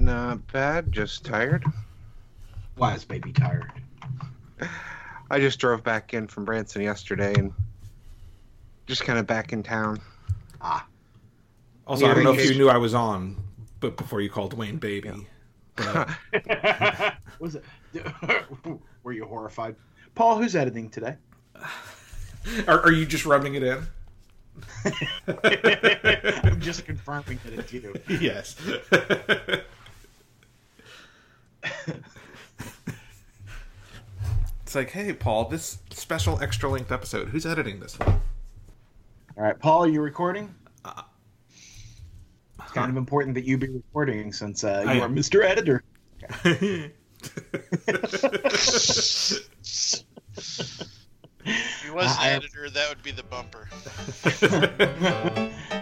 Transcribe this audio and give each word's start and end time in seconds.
Not 0.00 0.50
bad, 0.50 0.90
just 0.90 1.26
tired. 1.26 1.62
Why 2.76 2.94
is 2.94 3.04
baby 3.04 3.32
tired? 3.32 3.70
I 5.30 5.38
just 5.38 5.58
drove 5.58 5.84
back 5.84 6.14
in 6.14 6.26
from 6.26 6.46
Branson 6.46 6.80
yesterday 6.80 7.34
and 7.34 7.52
just 8.86 9.04
kind 9.04 9.18
of 9.18 9.26
back 9.26 9.52
in 9.52 9.62
town. 9.62 10.00
Ah, 10.62 10.86
Also, 11.86 12.06
Yeah, 12.06 12.12
I 12.12 12.14
don't 12.14 12.24
know 12.24 12.32
if 12.32 12.50
you 12.50 12.56
knew 12.56 12.70
I 12.70 12.78
was 12.78 12.94
on, 12.94 13.36
but 13.80 13.98
before 13.98 14.22
you 14.22 14.30
called 14.30 14.54
Wayne 14.54 14.78
baby. 14.78 15.26
But, 15.76 16.08
was 17.38 17.56
it? 17.56 17.64
Were 19.02 19.12
you 19.12 19.26
horrified? 19.26 19.76
Paul, 20.14 20.38
who's 20.38 20.56
editing 20.56 20.88
today? 20.88 21.16
are, 22.66 22.80
are 22.80 22.92
you 22.92 23.04
just 23.04 23.26
rubbing 23.26 23.54
it 23.54 23.62
in? 23.62 23.86
I'm 25.26 26.60
just 26.60 26.86
confirming 26.86 27.38
that 27.44 27.52
it's 27.52 27.72
you. 27.72 27.94
yes. 28.08 28.56
It's 34.62 34.74
like, 34.74 34.90
hey, 34.90 35.12
Paul, 35.12 35.48
this 35.48 35.78
special 35.90 36.40
extra 36.42 36.68
length 36.68 36.92
episode, 36.92 37.28
who's 37.28 37.46
editing 37.46 37.80
this 37.80 37.98
one? 37.98 38.20
All 39.36 39.42
right, 39.44 39.58
Paul, 39.58 39.84
are 39.84 39.88
you 39.88 40.00
recording? 40.00 40.54
It's 42.62 42.72
kind 42.72 42.90
of 42.90 42.96
important 42.96 43.34
that 43.34 43.44
you 43.44 43.58
be 43.58 43.68
recording 43.68 44.32
since 44.32 44.62
uh, 44.62 44.84
I 44.86 44.92
you 44.94 45.00
are 45.00 45.06
am. 45.06 45.16
Mr. 45.16 45.42
Editor. 45.44 45.82
If 46.44 46.50
he 51.82 51.90
was 51.90 52.16
the 52.16 52.22
I- 52.22 52.28
editor, 52.30 52.70
that 52.70 52.88
would 52.88 53.02
be 53.02 53.10
the 53.10 53.24
bumper. 53.24 53.68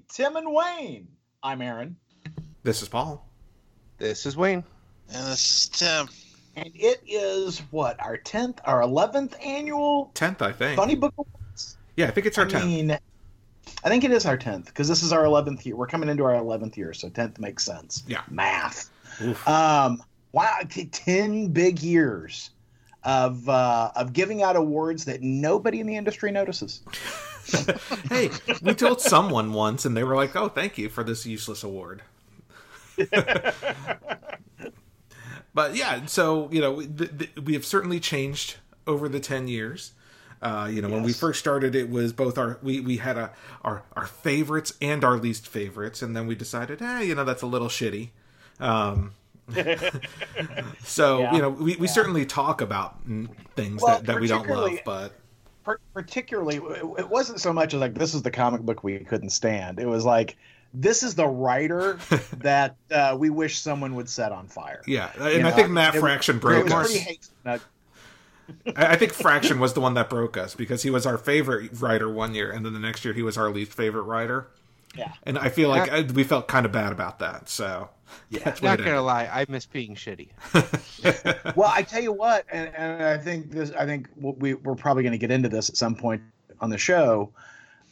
Polly, 0.00 0.04
Tim, 0.08 0.36
and 0.36 0.52
Wayne. 0.54 1.08
I'm 1.42 1.62
Aaron, 1.62 1.96
this 2.62 2.82
is 2.82 2.88
Paul. 2.88 3.26
This 3.98 4.26
is 4.26 4.36
Wayne. 4.36 4.62
And 5.12 5.26
this 5.26 5.40
is 5.40 5.68
Tim. 5.68 6.08
and 6.56 6.70
it 6.74 7.02
is 7.06 7.60
what 7.70 7.98
our 8.00 8.16
tenth, 8.16 8.60
our 8.64 8.82
eleventh 8.82 9.34
annual 9.44 10.10
10th, 10.14 10.42
I 10.42 10.52
think. 10.52 10.76
Funny 10.76 10.94
Book 10.94 11.14
Awards. 11.18 11.76
Yeah, 11.96 12.06
I 12.06 12.10
think 12.10 12.26
it's 12.26 12.38
our 12.38 12.46
I 12.46 12.50
10th. 12.50 12.64
mean, 12.64 12.90
I 12.92 13.88
think 13.88 14.04
it 14.04 14.10
is 14.10 14.26
our 14.26 14.36
tenth 14.36 14.66
because 14.66 14.88
this 14.88 15.02
is 15.02 15.12
our 15.12 15.24
eleventh 15.24 15.64
year. 15.66 15.76
We're 15.76 15.86
coming 15.86 16.08
into 16.08 16.24
our 16.24 16.34
eleventh 16.34 16.76
year, 16.76 16.92
so 16.92 17.08
tenth 17.08 17.38
makes 17.38 17.64
sense. 17.64 18.02
Yeah. 18.06 18.22
math. 18.30 18.90
Oof. 19.22 19.46
Um, 19.48 20.02
wow, 20.32 20.58
t- 20.68 20.86
ten 20.86 21.48
big 21.48 21.82
years 21.82 22.50
of 23.04 23.48
uh, 23.48 23.90
of 23.96 24.12
giving 24.12 24.42
out 24.42 24.56
awards 24.56 25.04
that 25.06 25.22
nobody 25.22 25.80
in 25.80 25.86
the 25.86 25.96
industry 25.96 26.30
notices. 26.30 26.82
hey, 28.08 28.30
we 28.62 28.74
told 28.74 29.00
someone 29.00 29.52
once, 29.52 29.84
and 29.84 29.96
they 29.96 30.04
were 30.04 30.16
like, 30.16 30.34
"Oh, 30.36 30.48
thank 30.48 30.78
you 30.78 30.88
for 30.88 31.02
this 31.04 31.26
useless 31.26 31.62
award." 31.62 32.02
but 35.54 35.74
yeah, 35.74 36.04
so 36.06 36.48
you 36.52 36.60
know, 36.60 36.80
th- 36.80 37.18
th- 37.18 37.30
we 37.42 37.54
have 37.54 37.64
certainly 37.64 38.00
changed 38.00 38.56
over 38.86 39.08
the 39.08 39.20
ten 39.20 39.48
years. 39.48 39.92
Uh, 40.42 40.70
you 40.72 40.80
know, 40.80 40.88
when 40.88 41.02
we 41.02 41.12
first 41.12 41.38
started, 41.38 41.74
it 41.74 41.90
was 41.90 42.12
both 42.12 42.38
our 42.38 42.58
we 42.62 42.80
we 42.80 42.96
had 42.98 43.18
a 43.18 43.30
our 43.62 43.82
our 43.94 44.06
favorites 44.06 44.72
and 44.80 45.04
our 45.04 45.18
least 45.18 45.46
favorites, 45.46 46.00
and 46.02 46.16
then 46.16 46.26
we 46.26 46.34
decided, 46.34 46.80
eh, 46.80 47.00
you 47.02 47.14
know, 47.14 47.24
that's 47.24 47.42
a 47.42 47.46
little 47.46 47.68
shitty. 47.68 48.08
Um, 48.58 49.12
so 50.84 51.20
Yeah. 51.20 51.34
you 51.34 51.42
know, 51.42 51.50
we, 51.50 51.76
we 51.76 51.86
certainly 51.88 52.24
talk 52.24 52.60
about 52.60 52.96
things 53.56 53.82
Well, 53.82 53.96
that, 53.96 54.06
that 54.06 54.20
we 54.20 54.28
don't 54.28 54.48
love, 54.48 54.78
but 54.84 55.12
particularly 55.94 56.56
it 56.56 56.84
it 56.98 57.08
wasn't 57.08 57.40
so 57.40 57.52
much 57.52 57.74
as 57.74 57.80
like 57.80 57.94
this 57.94 58.14
is 58.14 58.22
the 58.22 58.30
comic 58.30 58.62
book 58.62 58.82
we 58.82 58.98
couldn't 59.00 59.30
stand 59.30 59.78
it 59.78 59.86
was 59.86 60.04
like 60.04 60.36
this 60.72 61.02
is 61.02 61.14
the 61.14 61.26
writer 61.26 61.98
that 62.38 62.76
uh, 62.92 63.16
we 63.18 63.30
wish 63.30 63.58
someone 63.58 63.94
would 63.96 64.08
set 64.08 64.32
on 64.32 64.48
fire 64.48 64.86
yeah, 64.86 65.10
and 65.18 65.42
You 65.42 65.44
I 65.46 65.50
know, 65.50 65.50
think 65.50 65.70
Matt 65.70 65.94
it 65.94 66.00
Fraction 66.00 66.38
it 66.40 66.40
broke 66.40 66.64
was 66.64 66.72
us. 66.72 67.08
I 67.44 67.58
I 68.76 68.96
think 68.96 69.12
Fraction 69.14 69.60
was 69.60 69.74
the 69.74 69.80
one 69.80 69.94
that 69.94 70.08
broke 70.10 70.36
us 70.36 70.54
because 70.54 70.82
he 70.82 70.90
was 70.90 71.06
our 71.06 71.18
favorite 71.18 71.70
writer 71.80 72.08
one 72.10 72.34
year, 72.34 72.50
and 72.50 72.64
then 72.64 72.72
the 72.72 72.80
next 72.80 73.04
year 73.04 73.14
he 73.14 73.22
was 73.22 73.36
our 73.38 73.50
least 73.50 73.72
favorite 73.74 74.02
writer. 74.02 74.48
yeah 74.94 75.12
And 75.24 75.38
I 75.38 75.48
feel 75.50 75.68
like 75.68 75.90
uh 75.92 76.04
we 76.14 76.24
felt 76.24 76.48
kind 76.48 76.66
of 76.66 76.72
bad 76.72 76.92
about 76.92 77.18
that. 77.20 77.48
So 77.48 77.90
Yeah. 78.28 78.40
that's 78.44 78.62
Not 78.62 78.78
gonna 78.78 79.02
lie, 79.02 79.28
I 79.32 79.46
miss 79.48 79.66
being 79.66 79.94
shitty. 79.94 80.30
well 81.56 81.70
i 81.74 81.82
tell 81.82 82.02
you 82.02 82.12
what 82.12 82.44
and, 82.50 82.70
and 82.74 83.02
i 83.02 83.16
think 83.18 83.50
this 83.50 83.72
i 83.72 83.86
think 83.86 84.08
we, 84.16 84.54
we're 84.54 84.74
probably 84.74 85.02
going 85.02 85.12
to 85.12 85.18
get 85.18 85.30
into 85.30 85.48
this 85.48 85.68
at 85.68 85.76
some 85.76 85.94
point 85.94 86.22
on 86.60 86.70
the 86.70 86.78
show 86.78 87.32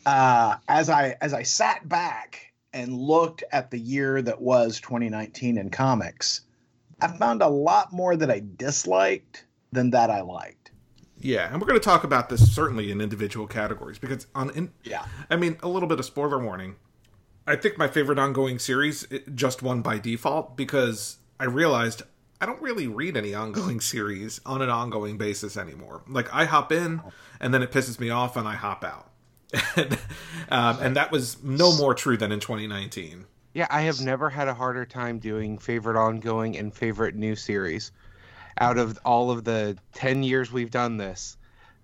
uh, 0.06 0.56
as 0.68 0.88
i 0.88 1.16
as 1.20 1.32
i 1.32 1.42
sat 1.42 1.88
back 1.88 2.52
and 2.72 2.92
looked 2.92 3.44
at 3.52 3.70
the 3.70 3.78
year 3.78 4.20
that 4.22 4.40
was 4.40 4.80
2019 4.80 5.58
in 5.58 5.70
comics 5.70 6.42
i 7.00 7.08
found 7.08 7.42
a 7.42 7.48
lot 7.48 7.92
more 7.92 8.16
that 8.16 8.30
i 8.30 8.42
disliked 8.56 9.44
than 9.72 9.90
that 9.90 10.10
i 10.10 10.20
liked 10.20 10.58
yeah, 11.20 11.50
and 11.50 11.60
we're 11.60 11.66
going 11.66 11.80
to 11.80 11.84
talk 11.84 12.04
about 12.04 12.28
this 12.28 12.54
certainly 12.54 12.92
in 12.92 13.00
individual 13.00 13.48
categories 13.48 13.98
because 13.98 14.28
on 14.36 14.50
in, 14.50 14.70
yeah 14.84 15.04
I 15.28 15.34
mean 15.34 15.56
a 15.64 15.68
little 15.68 15.88
bit 15.88 15.98
of 15.98 16.04
spoiler 16.04 16.38
warning. 16.38 16.76
I 17.48 17.56
think 17.56 17.78
my 17.78 17.88
favorite 17.88 18.18
ongoing 18.18 18.58
series 18.58 19.06
just 19.34 19.62
won 19.62 19.80
by 19.80 19.98
default 19.98 20.56
because 20.56 21.16
I 21.40 21.44
realized 21.44 22.02
I 22.40 22.46
don't 22.46 22.60
really 22.60 22.86
read 22.86 23.16
any 23.16 23.34
ongoing 23.34 23.80
series 23.94 24.40
on 24.44 24.60
an 24.60 24.68
ongoing 24.68 25.16
basis 25.16 25.56
anymore. 25.56 26.02
Like 26.06 26.32
I 26.32 26.44
hop 26.44 26.72
in 26.72 27.00
and 27.40 27.54
then 27.54 27.62
it 27.62 27.72
pisses 27.72 27.98
me 27.98 28.10
off 28.10 28.36
and 28.36 28.46
I 28.46 28.54
hop 28.54 28.84
out. 28.84 29.10
and, 29.76 29.98
um, 30.50 30.78
and 30.80 30.96
that 30.96 31.10
was 31.10 31.42
no 31.42 31.74
more 31.74 31.94
true 31.94 32.18
than 32.18 32.32
in 32.32 32.40
2019. 32.40 33.24
Yeah, 33.54 33.66
I 33.70 33.80
have 33.82 34.00
never 34.02 34.28
had 34.28 34.46
a 34.46 34.54
harder 34.54 34.84
time 34.84 35.18
doing 35.18 35.56
favorite 35.56 35.98
ongoing 35.98 36.56
and 36.58 36.72
favorite 36.72 37.14
new 37.14 37.34
series. 37.34 37.92
Out 38.60 38.76
of 38.76 38.98
all 39.06 39.30
of 39.30 39.44
the 39.44 39.78
10 39.94 40.22
years 40.22 40.52
we've 40.52 40.70
done 40.70 40.98
this, 40.98 41.38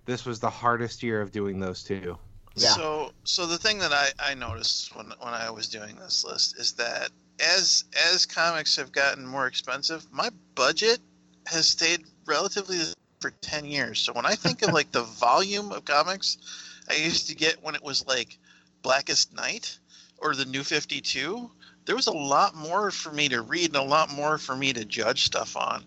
this 0.05 0.25
was 0.25 0.39
the 0.39 0.49
hardest 0.49 1.01
year 1.01 1.21
of 1.21 1.31
doing 1.31 1.59
those 1.59 1.83
two. 1.83 2.19
Yeah. 2.55 2.69
So, 2.69 3.11
so 3.25 3.45
the 3.45 3.57
thing 3.57 3.79
that 3.79 3.91
I, 3.91 4.11
I 4.19 4.33
noticed 4.33 4.95
when 4.95 5.07
when 5.19 5.33
I 5.33 5.49
was 5.49 5.67
doing 5.67 5.95
this 5.97 6.23
list 6.23 6.57
is 6.57 6.73
that 6.73 7.09
as 7.39 7.83
as 8.13 8.25
comics 8.25 8.75
have 8.77 8.91
gotten 8.93 9.25
more 9.25 9.47
expensive, 9.47 10.07
my 10.11 10.29
budget 10.55 10.99
has 11.47 11.67
stayed 11.67 12.05
relatively 12.25 12.77
the 12.77 12.85
same 12.85 12.93
for 13.19 13.31
ten 13.41 13.65
years. 13.65 13.99
So 13.99 14.13
when 14.13 14.25
I 14.25 14.35
think 14.35 14.61
of 14.61 14.73
like 14.73 14.91
the 14.91 15.03
volume 15.19 15.71
of 15.73 15.83
comics 15.83 16.37
I 16.89 16.95
used 16.95 17.27
to 17.27 17.35
get 17.35 17.61
when 17.61 17.75
it 17.75 17.83
was 17.83 18.05
like 18.07 18.37
Blackest 18.83 19.33
Night 19.33 19.77
or 20.19 20.33
the 20.33 20.45
New 20.45 20.63
Fifty 20.63 21.01
Two, 21.01 21.51
there 21.85 21.95
was 21.95 22.07
a 22.07 22.13
lot 22.13 22.55
more 22.55 22.89
for 22.89 23.11
me 23.11 23.27
to 23.29 23.41
read 23.41 23.67
and 23.67 23.75
a 23.75 23.81
lot 23.81 24.09
more 24.11 24.37
for 24.37 24.55
me 24.55 24.71
to 24.73 24.85
judge 24.85 25.25
stuff 25.25 25.57
on. 25.57 25.83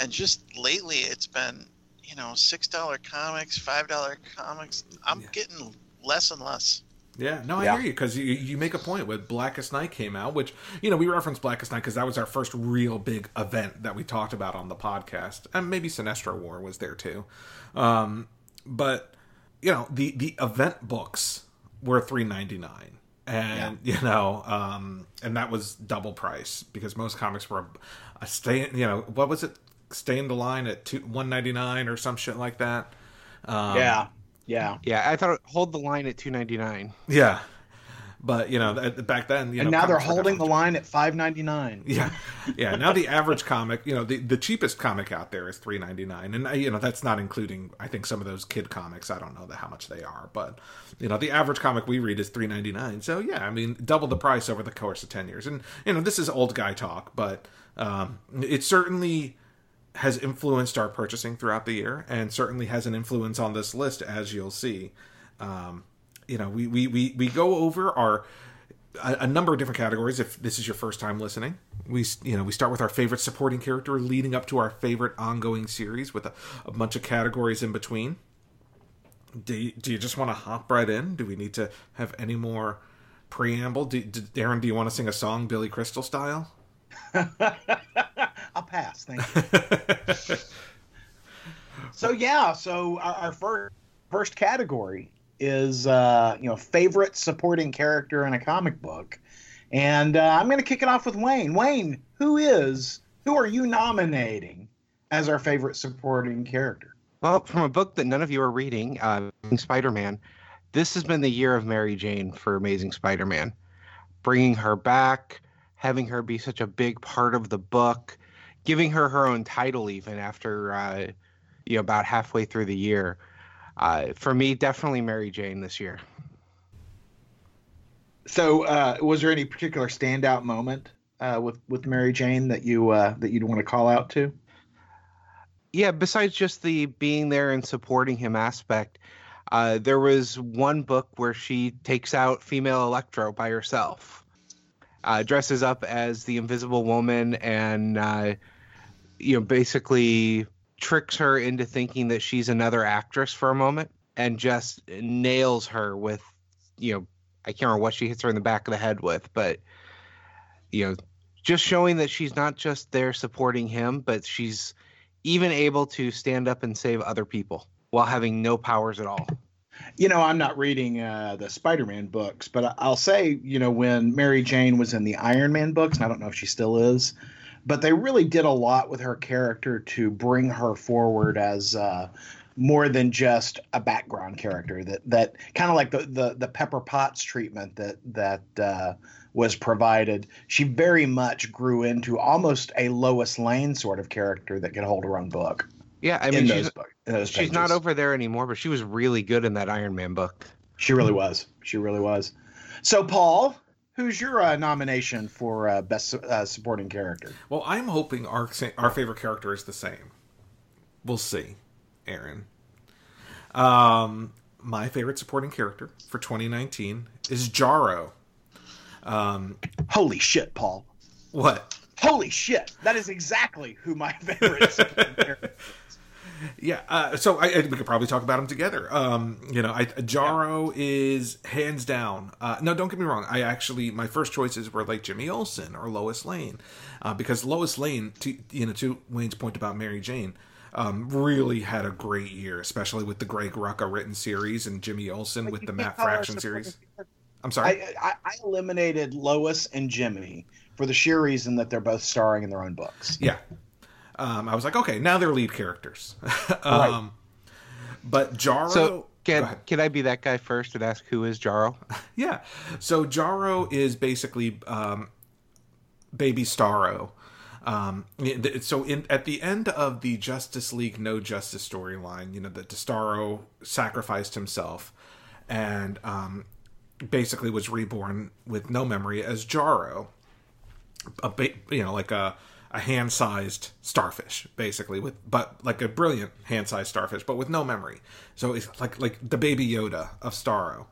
And 0.00 0.10
just 0.10 0.42
lately, 0.56 0.96
it's 0.96 1.28
been 1.28 1.64
you 2.02 2.16
know 2.16 2.32
six 2.34 2.66
dollar 2.66 2.98
comics, 2.98 3.56
five 3.56 3.86
dollar 3.86 4.18
comics. 4.34 4.82
I'm 5.04 5.20
Yeah. 5.20 5.28
getting 5.32 5.74
less 6.02 6.30
and 6.30 6.40
less. 6.40 6.82
Yeah, 7.16 7.42
no, 7.44 7.56
I 7.56 7.64
Yeah. 7.64 7.72
hear 7.72 7.80
you 7.86 7.90
because 7.90 8.16
you, 8.16 8.24
you 8.24 8.56
make 8.56 8.74
a 8.74 8.78
point 8.78 9.08
with 9.08 9.26
Blackest 9.26 9.72
Night 9.72 9.90
came 9.90 10.14
out, 10.14 10.34
which 10.34 10.54
you 10.80 10.88
know 10.88 10.96
we 10.96 11.08
referenced 11.08 11.42
Blackest 11.42 11.72
Night 11.72 11.78
because 11.78 11.94
that 11.94 12.06
was 12.06 12.16
our 12.16 12.26
first 12.26 12.54
real 12.54 12.98
big 13.00 13.28
event 13.36 13.82
that 13.82 13.96
we 13.96 14.04
talked 14.04 14.32
about 14.32 14.54
on 14.54 14.68
the 14.68 14.76
podcast, 14.76 15.46
and 15.52 15.68
maybe 15.68 15.88
Sinestro 15.88 16.38
War 16.38 16.60
was 16.60 16.78
there 16.78 16.94
too. 16.94 17.24
Um, 17.74 18.28
but 18.64 19.14
you 19.60 19.72
know 19.72 19.88
the 19.90 20.12
the 20.12 20.36
event 20.40 20.86
books 20.86 21.42
were 21.82 22.00
three 22.00 22.22
ninety 22.22 22.56
nine, 22.56 22.98
and 23.26 23.78
you 23.82 24.00
know, 24.00 24.44
um, 24.46 25.08
and 25.20 25.36
that 25.36 25.50
was 25.50 25.74
double 25.74 26.12
price 26.12 26.62
because 26.62 26.96
most 26.96 27.18
comics 27.18 27.50
were 27.50 27.58
a, 27.60 27.66
a 28.22 28.26
stay. 28.28 28.70
You 28.70 28.86
know, 28.86 29.00
what 29.12 29.28
was 29.28 29.42
it? 29.42 29.56
Stay 29.90 30.18
in 30.20 30.28
the 30.28 30.36
line 30.36 30.68
at 30.68 30.84
two 30.84 31.00
one 31.00 31.28
ninety 31.28 31.50
nine 31.52 31.88
or 31.88 31.96
some 31.96 32.14
shit 32.16 32.36
like 32.36 32.58
that. 32.58 32.92
Um, 33.44 33.76
yeah 33.76 34.06
yeah 34.48 34.78
Yeah, 34.82 35.08
I 35.08 35.14
thought 35.14 35.38
hold 35.44 35.70
the 35.72 35.78
line 35.78 36.06
at 36.06 36.16
299. 36.16 36.92
Yeah. 37.06 37.38
But 38.20 38.50
you 38.50 38.58
know, 38.58 38.90
back 38.90 39.28
then, 39.28 39.54
you 39.54 39.60
and 39.60 39.70
know, 39.70 39.78
now 39.78 39.86
they're 39.86 39.98
holding 40.00 40.38
the 40.38 40.46
line 40.46 40.74
at 40.74 40.84
five 40.84 41.14
ninety 41.14 41.42
nine. 41.42 41.84
Yeah, 41.86 42.10
yeah. 42.56 42.74
Now 42.74 42.92
the 42.92 43.06
average 43.06 43.44
comic, 43.44 43.82
you 43.84 43.94
know, 43.94 44.02
the, 44.02 44.16
the 44.16 44.36
cheapest 44.36 44.76
comic 44.76 45.12
out 45.12 45.30
there 45.30 45.48
is 45.48 45.58
three 45.58 45.78
ninety 45.78 46.04
nine, 46.04 46.34
and 46.34 46.60
you 46.60 46.68
know 46.70 46.78
that's 46.78 47.04
not 47.04 47.20
including 47.20 47.70
I 47.78 47.86
think 47.86 48.06
some 48.06 48.20
of 48.20 48.26
those 48.26 48.44
kid 48.44 48.70
comics. 48.70 49.08
I 49.10 49.20
don't 49.20 49.38
know 49.38 49.46
the, 49.46 49.54
how 49.54 49.68
much 49.68 49.86
they 49.86 50.02
are, 50.02 50.30
but 50.32 50.58
you 50.98 51.08
know 51.08 51.16
the 51.16 51.30
average 51.30 51.60
comic 51.60 51.86
we 51.86 52.00
read 52.00 52.18
is 52.18 52.28
three 52.28 52.48
ninety 52.48 52.72
nine. 52.72 53.02
So 53.02 53.20
yeah, 53.20 53.46
I 53.46 53.50
mean 53.50 53.76
double 53.84 54.08
the 54.08 54.16
price 54.16 54.48
over 54.48 54.64
the 54.64 54.72
course 54.72 55.04
of 55.04 55.10
ten 55.10 55.28
years, 55.28 55.46
and 55.46 55.62
you 55.86 55.92
know 55.92 56.00
this 56.00 56.18
is 56.18 56.28
old 56.28 56.56
guy 56.56 56.72
talk, 56.72 57.14
but 57.14 57.46
um, 57.76 58.18
it 58.42 58.64
certainly 58.64 59.36
has 59.98 60.18
influenced 60.18 60.78
our 60.78 60.88
purchasing 60.88 61.36
throughout 61.36 61.66
the 61.66 61.72
year, 61.72 62.04
and 62.08 62.32
certainly 62.32 62.66
has 62.66 62.86
an 62.86 62.94
influence 62.94 63.38
on 63.38 63.52
this 63.52 63.74
list, 63.74 64.00
as 64.02 64.32
you'll 64.32 64.50
see. 64.50 64.92
Um, 65.40 65.84
you 66.26 66.38
know, 66.38 66.48
we, 66.48 66.66
we, 66.66 66.86
we, 66.86 67.14
we 67.16 67.28
go 67.28 67.56
over 67.56 67.90
our 67.92 68.24
a, 69.02 69.16
a 69.20 69.26
number 69.26 69.52
of 69.52 69.58
different 69.58 69.76
categories. 69.76 70.20
If 70.20 70.40
this 70.40 70.58
is 70.58 70.66
your 70.66 70.74
first 70.74 71.00
time 71.00 71.18
listening, 71.18 71.58
we 71.86 72.04
you 72.22 72.36
know 72.36 72.44
we 72.44 72.52
start 72.52 72.70
with 72.70 72.80
our 72.80 72.88
favorite 72.88 73.20
supporting 73.20 73.60
character, 73.60 73.98
leading 73.98 74.34
up 74.34 74.46
to 74.46 74.58
our 74.58 74.70
favorite 74.70 75.12
ongoing 75.18 75.66
series 75.66 76.14
with 76.14 76.26
a, 76.26 76.32
a 76.64 76.72
bunch 76.72 76.96
of 76.96 77.02
categories 77.02 77.62
in 77.62 77.72
between. 77.72 78.16
Do 79.44 79.54
you, 79.54 79.72
do 79.72 79.92
you 79.92 79.98
just 79.98 80.16
want 80.16 80.30
to 80.30 80.34
hop 80.34 80.70
right 80.70 80.88
in? 80.88 81.14
Do 81.14 81.26
we 81.26 81.36
need 81.36 81.52
to 81.54 81.70
have 81.94 82.14
any 82.18 82.34
more 82.34 82.78
preamble? 83.30 83.84
Do, 83.84 84.00
do, 84.02 84.22
Aaron, 84.40 84.60
do 84.60 84.66
you 84.66 84.74
want 84.74 84.88
to 84.88 84.94
sing 84.94 85.06
a 85.06 85.12
song, 85.12 85.46
Billy 85.46 85.68
Crystal 85.68 86.02
style? 86.02 86.50
I'll 87.14 88.62
pass. 88.66 89.04
Thank 89.04 89.22
you. 90.28 90.36
so 91.92 92.10
yeah, 92.10 92.52
so 92.52 92.98
our, 93.00 93.14
our 93.14 93.32
first 93.32 93.74
first 94.10 94.36
category 94.36 95.10
is 95.40 95.86
uh, 95.86 96.36
you 96.40 96.48
know 96.48 96.56
favorite 96.56 97.16
supporting 97.16 97.72
character 97.72 98.26
in 98.26 98.34
a 98.34 98.40
comic 98.40 98.80
book, 98.80 99.18
and 99.72 100.16
uh, 100.16 100.38
I'm 100.40 100.46
going 100.46 100.58
to 100.58 100.64
kick 100.64 100.82
it 100.82 100.88
off 100.88 101.06
with 101.06 101.16
Wayne. 101.16 101.54
Wayne, 101.54 102.02
who 102.14 102.36
is 102.36 103.00
who 103.24 103.36
are 103.36 103.46
you 103.46 103.66
nominating 103.66 104.68
as 105.10 105.28
our 105.28 105.38
favorite 105.38 105.76
supporting 105.76 106.44
character? 106.44 106.94
Well, 107.20 107.44
from 107.44 107.62
a 107.62 107.68
book 107.68 107.94
that 107.96 108.06
none 108.06 108.22
of 108.22 108.30
you 108.30 108.40
are 108.40 108.50
reading, 108.50 109.00
uh, 109.00 109.30
Spider-Man, 109.56 110.20
this 110.72 110.94
has 110.94 111.02
been 111.02 111.20
the 111.20 111.30
year 111.30 111.56
of 111.56 111.66
Mary 111.66 111.96
Jane 111.96 112.30
for 112.30 112.54
Amazing 112.54 112.92
Spider-Man, 112.92 113.52
bringing 114.22 114.54
her 114.54 114.76
back, 114.76 115.40
having 115.78 116.06
her 116.08 116.22
be 116.22 116.36
such 116.38 116.60
a 116.60 116.66
big 116.66 117.00
part 117.00 117.34
of 117.34 117.48
the 117.48 117.58
book, 117.58 118.18
giving 118.64 118.90
her 118.90 119.08
her 119.08 119.26
own 119.26 119.44
title 119.44 119.88
even 119.88 120.18
after 120.18 120.72
uh, 120.74 121.06
you 121.64 121.76
know 121.76 121.80
about 121.80 122.04
halfway 122.04 122.44
through 122.44 122.66
the 122.66 122.76
year. 122.76 123.16
Uh, 123.76 124.08
for 124.14 124.34
me, 124.34 124.54
definitely 124.54 125.00
Mary 125.00 125.30
Jane 125.30 125.60
this 125.60 125.80
year. 125.80 125.98
So, 128.26 128.64
uh, 128.64 128.98
was 129.00 129.22
there 129.22 129.32
any 129.32 129.46
particular 129.46 129.88
standout 129.88 130.42
moment 130.42 130.90
uh, 131.20 131.40
with 131.42 131.58
with 131.68 131.86
Mary 131.86 132.12
Jane 132.12 132.48
that 132.48 132.64
you 132.64 132.90
uh, 132.90 133.14
that 133.18 133.32
you'd 133.32 133.44
want 133.44 133.58
to 133.58 133.64
call 133.64 133.88
out 133.88 134.10
to? 134.10 134.32
yeah, 135.72 135.90
besides 135.90 136.34
just 136.34 136.62
the 136.62 136.86
being 136.86 137.28
there 137.28 137.52
and 137.52 137.64
supporting 137.64 138.16
him 138.16 138.36
aspect, 138.36 138.98
uh, 139.52 139.78
there 139.78 140.00
was 140.00 140.38
one 140.38 140.82
book 140.82 141.08
where 141.16 141.34
she 141.34 141.72
takes 141.84 142.14
out 142.14 142.42
female 142.42 142.86
Electro 142.86 143.32
by 143.32 143.50
herself, 143.50 144.24
uh, 145.08 145.22
dresses 145.22 145.62
up 145.62 145.84
as 145.84 146.24
the 146.24 146.36
Invisible 146.36 146.84
Woman, 146.84 147.34
and 147.34 147.96
uh, 147.96 148.34
you 149.18 149.36
know 149.36 149.40
basically 149.40 150.46
tricks 150.78 151.16
her 151.16 151.38
into 151.38 151.64
thinking 151.64 152.08
that 152.08 152.20
she's 152.20 152.50
another 152.50 152.84
actress 152.84 153.32
for 153.32 153.50
a 153.50 153.54
moment, 153.54 153.90
and 154.18 154.38
just 154.38 154.86
nails 154.86 155.68
her 155.68 155.96
with, 155.96 156.20
you 156.78 156.92
know, 156.92 157.06
I 157.42 157.52
can't 157.52 157.62
remember 157.62 157.82
what 157.82 157.94
she 157.94 158.06
hits 158.06 158.20
her 158.20 158.28
in 158.28 158.34
the 158.34 158.42
back 158.42 158.68
of 158.68 158.72
the 158.72 158.78
head 158.78 159.00
with, 159.00 159.32
but 159.32 159.60
you 160.70 160.86
know, 160.86 160.96
just 161.42 161.64
showing 161.64 161.96
that 161.96 162.10
she's 162.10 162.36
not 162.36 162.56
just 162.56 162.92
there 162.92 163.14
supporting 163.14 163.66
him, 163.66 164.00
but 164.00 164.26
she's 164.26 164.74
even 165.24 165.52
able 165.52 165.86
to 165.86 166.10
stand 166.10 166.48
up 166.48 166.62
and 166.62 166.76
save 166.76 167.00
other 167.00 167.24
people 167.24 167.66
while 167.88 168.04
having 168.04 168.42
no 168.42 168.58
powers 168.58 169.00
at 169.00 169.06
all. 169.06 169.26
You 169.98 170.08
know, 170.08 170.22
I'm 170.22 170.38
not 170.38 170.56
reading 170.56 171.00
uh, 171.00 171.34
the 171.36 171.50
Spider-Man 171.50 172.06
books, 172.06 172.46
but 172.46 172.72
I'll 172.78 172.94
say, 172.94 173.40
you 173.42 173.58
know, 173.58 173.70
when 173.70 174.14
Mary 174.14 174.42
Jane 174.42 174.78
was 174.78 174.94
in 174.94 175.02
the 175.02 175.16
Iron 175.16 175.52
Man 175.52 175.72
books, 175.72 175.98
and 175.98 176.04
I 176.04 176.08
don't 176.08 176.20
know 176.20 176.28
if 176.28 176.36
she 176.36 176.46
still 176.46 176.76
is, 176.78 177.14
but 177.66 177.82
they 177.82 177.92
really 177.92 178.22
did 178.22 178.44
a 178.44 178.50
lot 178.50 178.88
with 178.88 179.00
her 179.00 179.16
character 179.16 179.80
to 179.80 180.08
bring 180.08 180.48
her 180.50 180.76
forward 180.76 181.36
as 181.36 181.74
uh, 181.74 182.08
more 182.56 182.88
than 182.88 183.10
just 183.10 183.58
a 183.72 183.80
background 183.80 184.38
character. 184.38 184.84
That 184.84 185.00
that 185.06 185.34
kind 185.56 185.68
of 185.68 185.74
like 185.74 185.90
the, 185.90 186.06
the 186.06 186.34
the 186.38 186.48
Pepper 186.48 186.80
Potts 186.80 187.22
treatment 187.22 187.74
that 187.74 187.96
that 188.06 188.42
uh, 188.60 188.94
was 189.34 189.56
provided. 189.56 190.28
She 190.46 190.62
very 190.62 191.06
much 191.06 191.50
grew 191.50 191.82
into 191.82 192.20
almost 192.20 192.70
a 192.76 192.88
Lois 192.88 193.36
Lane 193.36 193.74
sort 193.74 193.98
of 193.98 194.08
character 194.08 194.60
that 194.60 194.74
could 194.74 194.84
hold 194.84 195.02
her 195.04 195.18
own 195.18 195.28
book. 195.28 195.68
Yeah, 196.00 196.18
I 196.20 196.28
in 196.28 196.34
mean, 196.34 196.46
those 196.46 196.56
she's, 196.58 196.70
books. 196.70 196.94
in 197.06 197.12
those 197.14 197.30
she's 197.30 197.52
not 197.52 197.70
over 197.70 197.94
there 197.94 198.14
anymore, 198.14 198.46
but 198.46 198.56
she 198.56 198.68
was 198.68 198.82
really 198.82 199.22
good 199.22 199.44
in 199.44 199.54
that 199.54 199.68
Iron 199.68 199.94
Man 199.94 200.14
book. 200.14 200.46
She 200.76 200.92
really 200.92 201.12
was. 201.12 201.46
She 201.62 201.76
really 201.76 202.00
was. 202.00 202.32
So, 202.82 203.02
Paul, 203.02 203.56
who's 203.94 204.20
your 204.20 204.40
uh, 204.40 204.56
nomination 204.56 205.26
for 205.26 205.68
uh, 205.68 205.82
best 205.82 206.14
uh, 206.14 206.44
supporting 206.44 206.88
character? 206.88 207.32
Well, 207.48 207.62
I'm 207.66 207.88
hoping 207.88 208.26
our 208.26 208.48
our 208.78 208.90
favorite 208.90 209.18
character 209.18 209.52
is 209.52 209.64
the 209.64 209.72
same. 209.72 210.12
We'll 211.04 211.18
see, 211.18 211.56
Aaron. 212.06 212.46
Um, 213.54 214.32
my 214.60 214.88
favorite 214.88 215.18
supporting 215.18 215.50
character 215.50 215.90
for 216.08 216.18
2019 216.18 217.06
is 217.30 217.48
Jarro. 217.48 218.12
Um, 219.02 219.56
Holy 219.90 220.18
shit, 220.18 220.54
Paul! 220.54 220.84
what? 221.32 221.74
Holy 221.98 222.30
shit! 222.30 222.72
That 222.84 222.94
is 222.94 223.08
exactly 223.08 223.76
who 223.82 223.94
my 223.94 224.12
favorite 224.20 224.72
supporting 224.72 225.14
character. 225.14 225.52
Is. 226.58 226.68
Yeah, 226.68 226.80
uh, 226.88 227.16
so 227.16 227.38
I, 227.38 227.48
I, 227.48 227.60
we 227.60 227.76
could 227.76 227.86
probably 227.86 228.06
talk 228.06 228.22
about 228.22 228.36
them 228.36 228.46
together. 228.46 228.86
Um, 228.90 229.40
you 229.52 229.62
know, 229.62 229.72
I, 229.72 229.84
Jarro 229.84 230.72
is 230.74 231.38
hands 231.44 231.84
down. 231.84 232.32
Uh, 232.40 232.56
no, 232.62 232.74
don't 232.74 232.88
get 232.88 232.98
me 232.98 233.04
wrong. 233.04 233.26
I 233.28 233.42
actually 233.42 233.90
my 233.90 234.06
first 234.06 234.32
choices 234.32 234.72
were 234.72 234.84
like 234.84 235.02
Jimmy 235.02 235.28
Olsen 235.28 235.74
or 235.74 235.88
Lois 235.88 236.24
Lane, 236.24 236.60
uh, 237.02 237.14
because 237.14 237.44
Lois 237.44 237.78
Lane, 237.78 238.12
to, 238.20 238.36
you 238.50 238.66
know, 238.66 238.72
to 238.74 238.98
Wayne's 239.10 239.34
point 239.34 239.56
about 239.56 239.76
Mary 239.76 240.00
Jane, 240.00 240.34
um, 240.74 241.08
really 241.08 241.60
had 241.60 241.84
a 241.84 241.90
great 241.90 242.30
year, 242.30 242.60
especially 242.60 243.04
with 243.04 243.18
the 243.18 243.24
Greg 243.24 243.52
Rucka 243.52 243.90
written 243.90 244.14
series 244.14 244.66
and 244.66 244.82
Jimmy 244.82 245.10
Olsen 245.10 245.50
with 245.50 245.66
the 245.66 245.72
Matt 245.72 245.86
can't 245.86 245.96
call 245.96 246.06
her 246.06 246.12
Fraction 246.12 246.40
series. 246.40 246.76
I'm 247.42 247.50
sorry. 247.50 247.82
I, 247.82 247.94
I, 248.00 248.12
I 248.24 248.32
eliminated 248.44 249.14
Lois 249.14 249.66
and 249.66 249.88
Jimmy 249.88 250.46
for 250.76 250.86
the 250.86 250.94
sheer 250.94 251.20
reason 251.20 251.56
that 251.56 251.70
they're 251.70 251.80
both 251.80 252.02
starring 252.02 252.44
in 252.44 252.50
their 252.50 252.62
own 252.62 252.74
books. 252.74 253.18
Yeah. 253.20 253.36
Um, 254.18 254.48
I 254.48 254.54
was 254.54 254.64
like, 254.64 254.76
okay, 254.76 254.98
now 254.98 255.18
they're 255.18 255.32
lead 255.32 255.52
characters. 255.52 256.16
um, 256.62 257.12
But 258.02 258.36
Jarro. 258.36 258.70
So 258.70 259.06
can 259.24 259.56
can 259.66 259.80
I 259.80 259.88
be 259.88 260.02
that 260.02 260.22
guy 260.22 260.36
first 260.38 260.74
and 260.74 260.82
ask 260.82 261.04
who 261.06 261.24
is 261.24 261.38
Jarro? 261.38 261.76
Yeah. 262.16 262.40
So 262.80 263.04
Jarro 263.04 263.68
is 263.70 263.94
basically 263.94 264.58
um, 264.66 265.08
Baby 266.16 266.42
Starro. 266.42 267.10
Um, 267.64 268.06
so 268.60 268.82
in 268.84 269.04
at 269.10 269.24
the 269.24 269.42
end 269.42 269.68
of 269.68 270.00
the 270.00 270.16
Justice 270.16 270.72
League 270.72 270.98
No 270.98 271.20
Justice 271.20 271.68
storyline, 271.68 272.32
you 272.34 272.40
know 272.40 272.48
that 272.48 272.68
Starro 272.70 273.40
sacrificed 273.62 274.34
himself 274.34 274.92
and 275.48 275.98
um, 276.02 276.46
basically 277.10 277.50
was 277.50 277.68
reborn 277.68 278.30
with 278.46 278.70
no 278.70 278.84
memory 278.84 279.22
as 279.22 279.44
Jaro, 279.44 280.08
a 281.22 281.28
ba- 281.28 281.54
you 281.70 281.82
know 281.82 281.92
like 281.92 282.10
a 282.10 282.36
a 282.78 282.80
hand-sized 282.80 283.70
starfish 283.82 284.46
basically 284.56 285.00
with 285.00 285.14
but 285.28 285.46
like 285.64 285.82
a 285.82 285.88
brilliant 285.88 286.30
hand-sized 286.44 286.88
starfish 286.88 287.22
but 287.24 287.36
with 287.36 287.48
no 287.48 287.64
memory 287.64 287.98
so 288.34 288.52
it's 288.54 288.68
like 288.80 288.98
like 289.00 289.18
the 289.28 289.36
baby 289.36 289.66
yoda 289.68 290.10
of 290.22 290.32
starro 290.32 290.86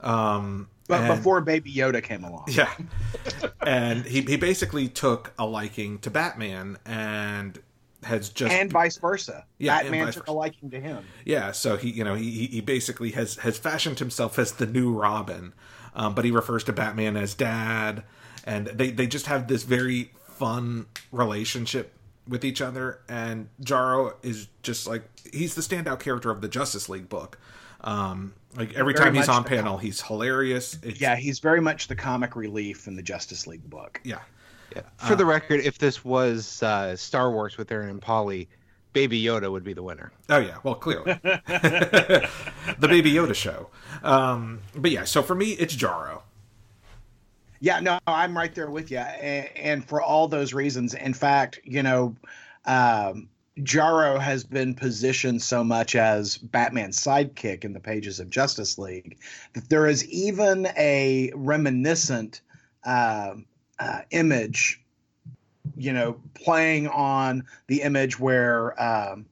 um 0.00 0.68
But 0.88 1.00
and- 1.02 1.16
before 1.16 1.40
Baby 1.40 1.72
Yoda 1.72 2.02
came 2.02 2.24
along. 2.24 2.46
yeah 2.48 2.72
and 3.66 4.04
he, 4.04 4.20
he 4.22 4.36
basically 4.36 4.88
took 4.88 5.32
a 5.38 5.46
liking 5.46 5.98
to 6.00 6.10
batman 6.10 6.78
and 6.86 7.58
has 8.04 8.30
just 8.30 8.52
And 8.52 8.68
vice 8.68 8.96
versa. 8.96 9.44
Yeah, 9.58 9.80
Batman 9.80 10.06
took 10.06 10.24
versa. 10.26 10.32
a 10.32 10.34
liking 10.34 10.70
to 10.70 10.80
him. 10.80 11.04
yeah 11.24 11.52
so 11.52 11.76
he 11.76 11.90
you 11.90 12.04
know 12.04 12.14
he 12.14 12.30
he- 12.30 12.46
he 12.56 12.60
basically 12.60 13.12
has 13.12 13.36
has 13.36 13.58
fashioned 13.58 13.98
himself 14.00 14.38
as 14.38 14.52
the 14.52 14.66
new 14.66 14.92
robin 14.92 15.52
um, 15.94 16.14
but 16.14 16.24
he 16.24 16.30
refers 16.30 16.64
to 16.64 16.72
batman 16.72 17.16
as 17.16 17.34
dad 17.34 18.02
and 18.44 18.66
they 18.68 18.90
they 18.90 19.06
just 19.06 19.26
have 19.26 19.46
this 19.46 19.62
very 19.62 20.10
fun 20.44 20.86
relationship 21.12 21.92
with 22.26 22.44
each 22.44 22.60
other 22.60 23.00
and 23.08 23.48
jarro 23.60 24.14
is 24.22 24.48
just 24.62 24.86
like 24.86 25.02
he's 25.32 25.54
the 25.54 25.62
standout 25.62 26.00
character 26.00 26.30
of 26.30 26.40
the 26.40 26.48
justice 26.48 26.88
league 26.88 27.08
book 27.08 27.38
um 27.82 28.32
like 28.56 28.74
every 28.74 28.92
Very 28.92 29.04
time 29.04 29.14
he's 29.14 29.28
on 29.28 29.42
the 29.44 29.48
panel 29.48 29.78
he's 29.78 30.00
hilarious 30.02 30.78
it's, 30.82 31.00
Yeah, 31.00 31.16
he's 31.16 31.38
very 31.38 31.60
much 31.60 31.88
the 31.88 31.96
comic 31.96 32.36
relief 32.36 32.86
in 32.86 32.96
the 32.96 33.02
Justice 33.02 33.46
League 33.46 33.68
book. 33.68 34.00
yeah 34.04 34.20
For 34.98 35.16
the 35.16 35.24
record, 35.24 35.60
if 35.60 35.78
this 35.78 36.04
was 36.04 36.62
uh, 36.62 36.96
Star 36.96 37.30
Wars 37.30 37.58
with 37.58 37.70
Aaron 37.70 37.90
and 37.90 38.00
Polly, 38.00 38.48
Baby 38.92 39.22
Yoda 39.22 39.50
would 39.50 39.64
be 39.64 39.72
the 39.72 39.82
winner. 39.82 40.12
Oh 40.28 40.38
yeah, 40.38 40.56
well 40.62 40.74
clearly, 40.74 41.18
the 41.22 42.28
Baby 42.80 43.12
Yoda 43.12 43.34
show. 43.34 43.68
Um, 44.02 44.60
but 44.74 44.90
yeah, 44.90 45.04
so 45.04 45.22
for 45.22 45.34
me, 45.34 45.52
it's 45.52 45.74
Jarro. 45.74 46.22
Yeah, 47.62 47.78
no, 47.78 48.00
I'm 48.08 48.36
right 48.36 48.52
there 48.52 48.68
with 48.68 48.90
you, 48.90 48.98
and, 48.98 49.48
and 49.56 49.88
for 49.88 50.02
all 50.02 50.26
those 50.26 50.52
reasons. 50.52 50.94
In 50.94 51.14
fact, 51.14 51.60
you 51.62 51.84
know, 51.84 52.16
um, 52.64 53.28
Jarro 53.62 54.18
has 54.18 54.42
been 54.42 54.74
positioned 54.74 55.40
so 55.42 55.62
much 55.62 55.94
as 55.94 56.38
Batman's 56.38 56.98
sidekick 56.98 57.64
in 57.64 57.72
the 57.72 57.78
pages 57.78 58.18
of 58.18 58.30
Justice 58.30 58.78
League 58.78 59.16
that 59.52 59.68
there 59.68 59.86
is 59.86 60.04
even 60.08 60.66
a 60.76 61.30
reminiscent 61.36 62.40
uh, 62.82 63.34
uh, 63.78 64.00
image, 64.10 64.82
you 65.76 65.92
know, 65.92 66.20
playing 66.34 66.88
on 66.88 67.44
the 67.68 67.82
image 67.82 68.18
where 68.18 68.82
um, 68.82 69.24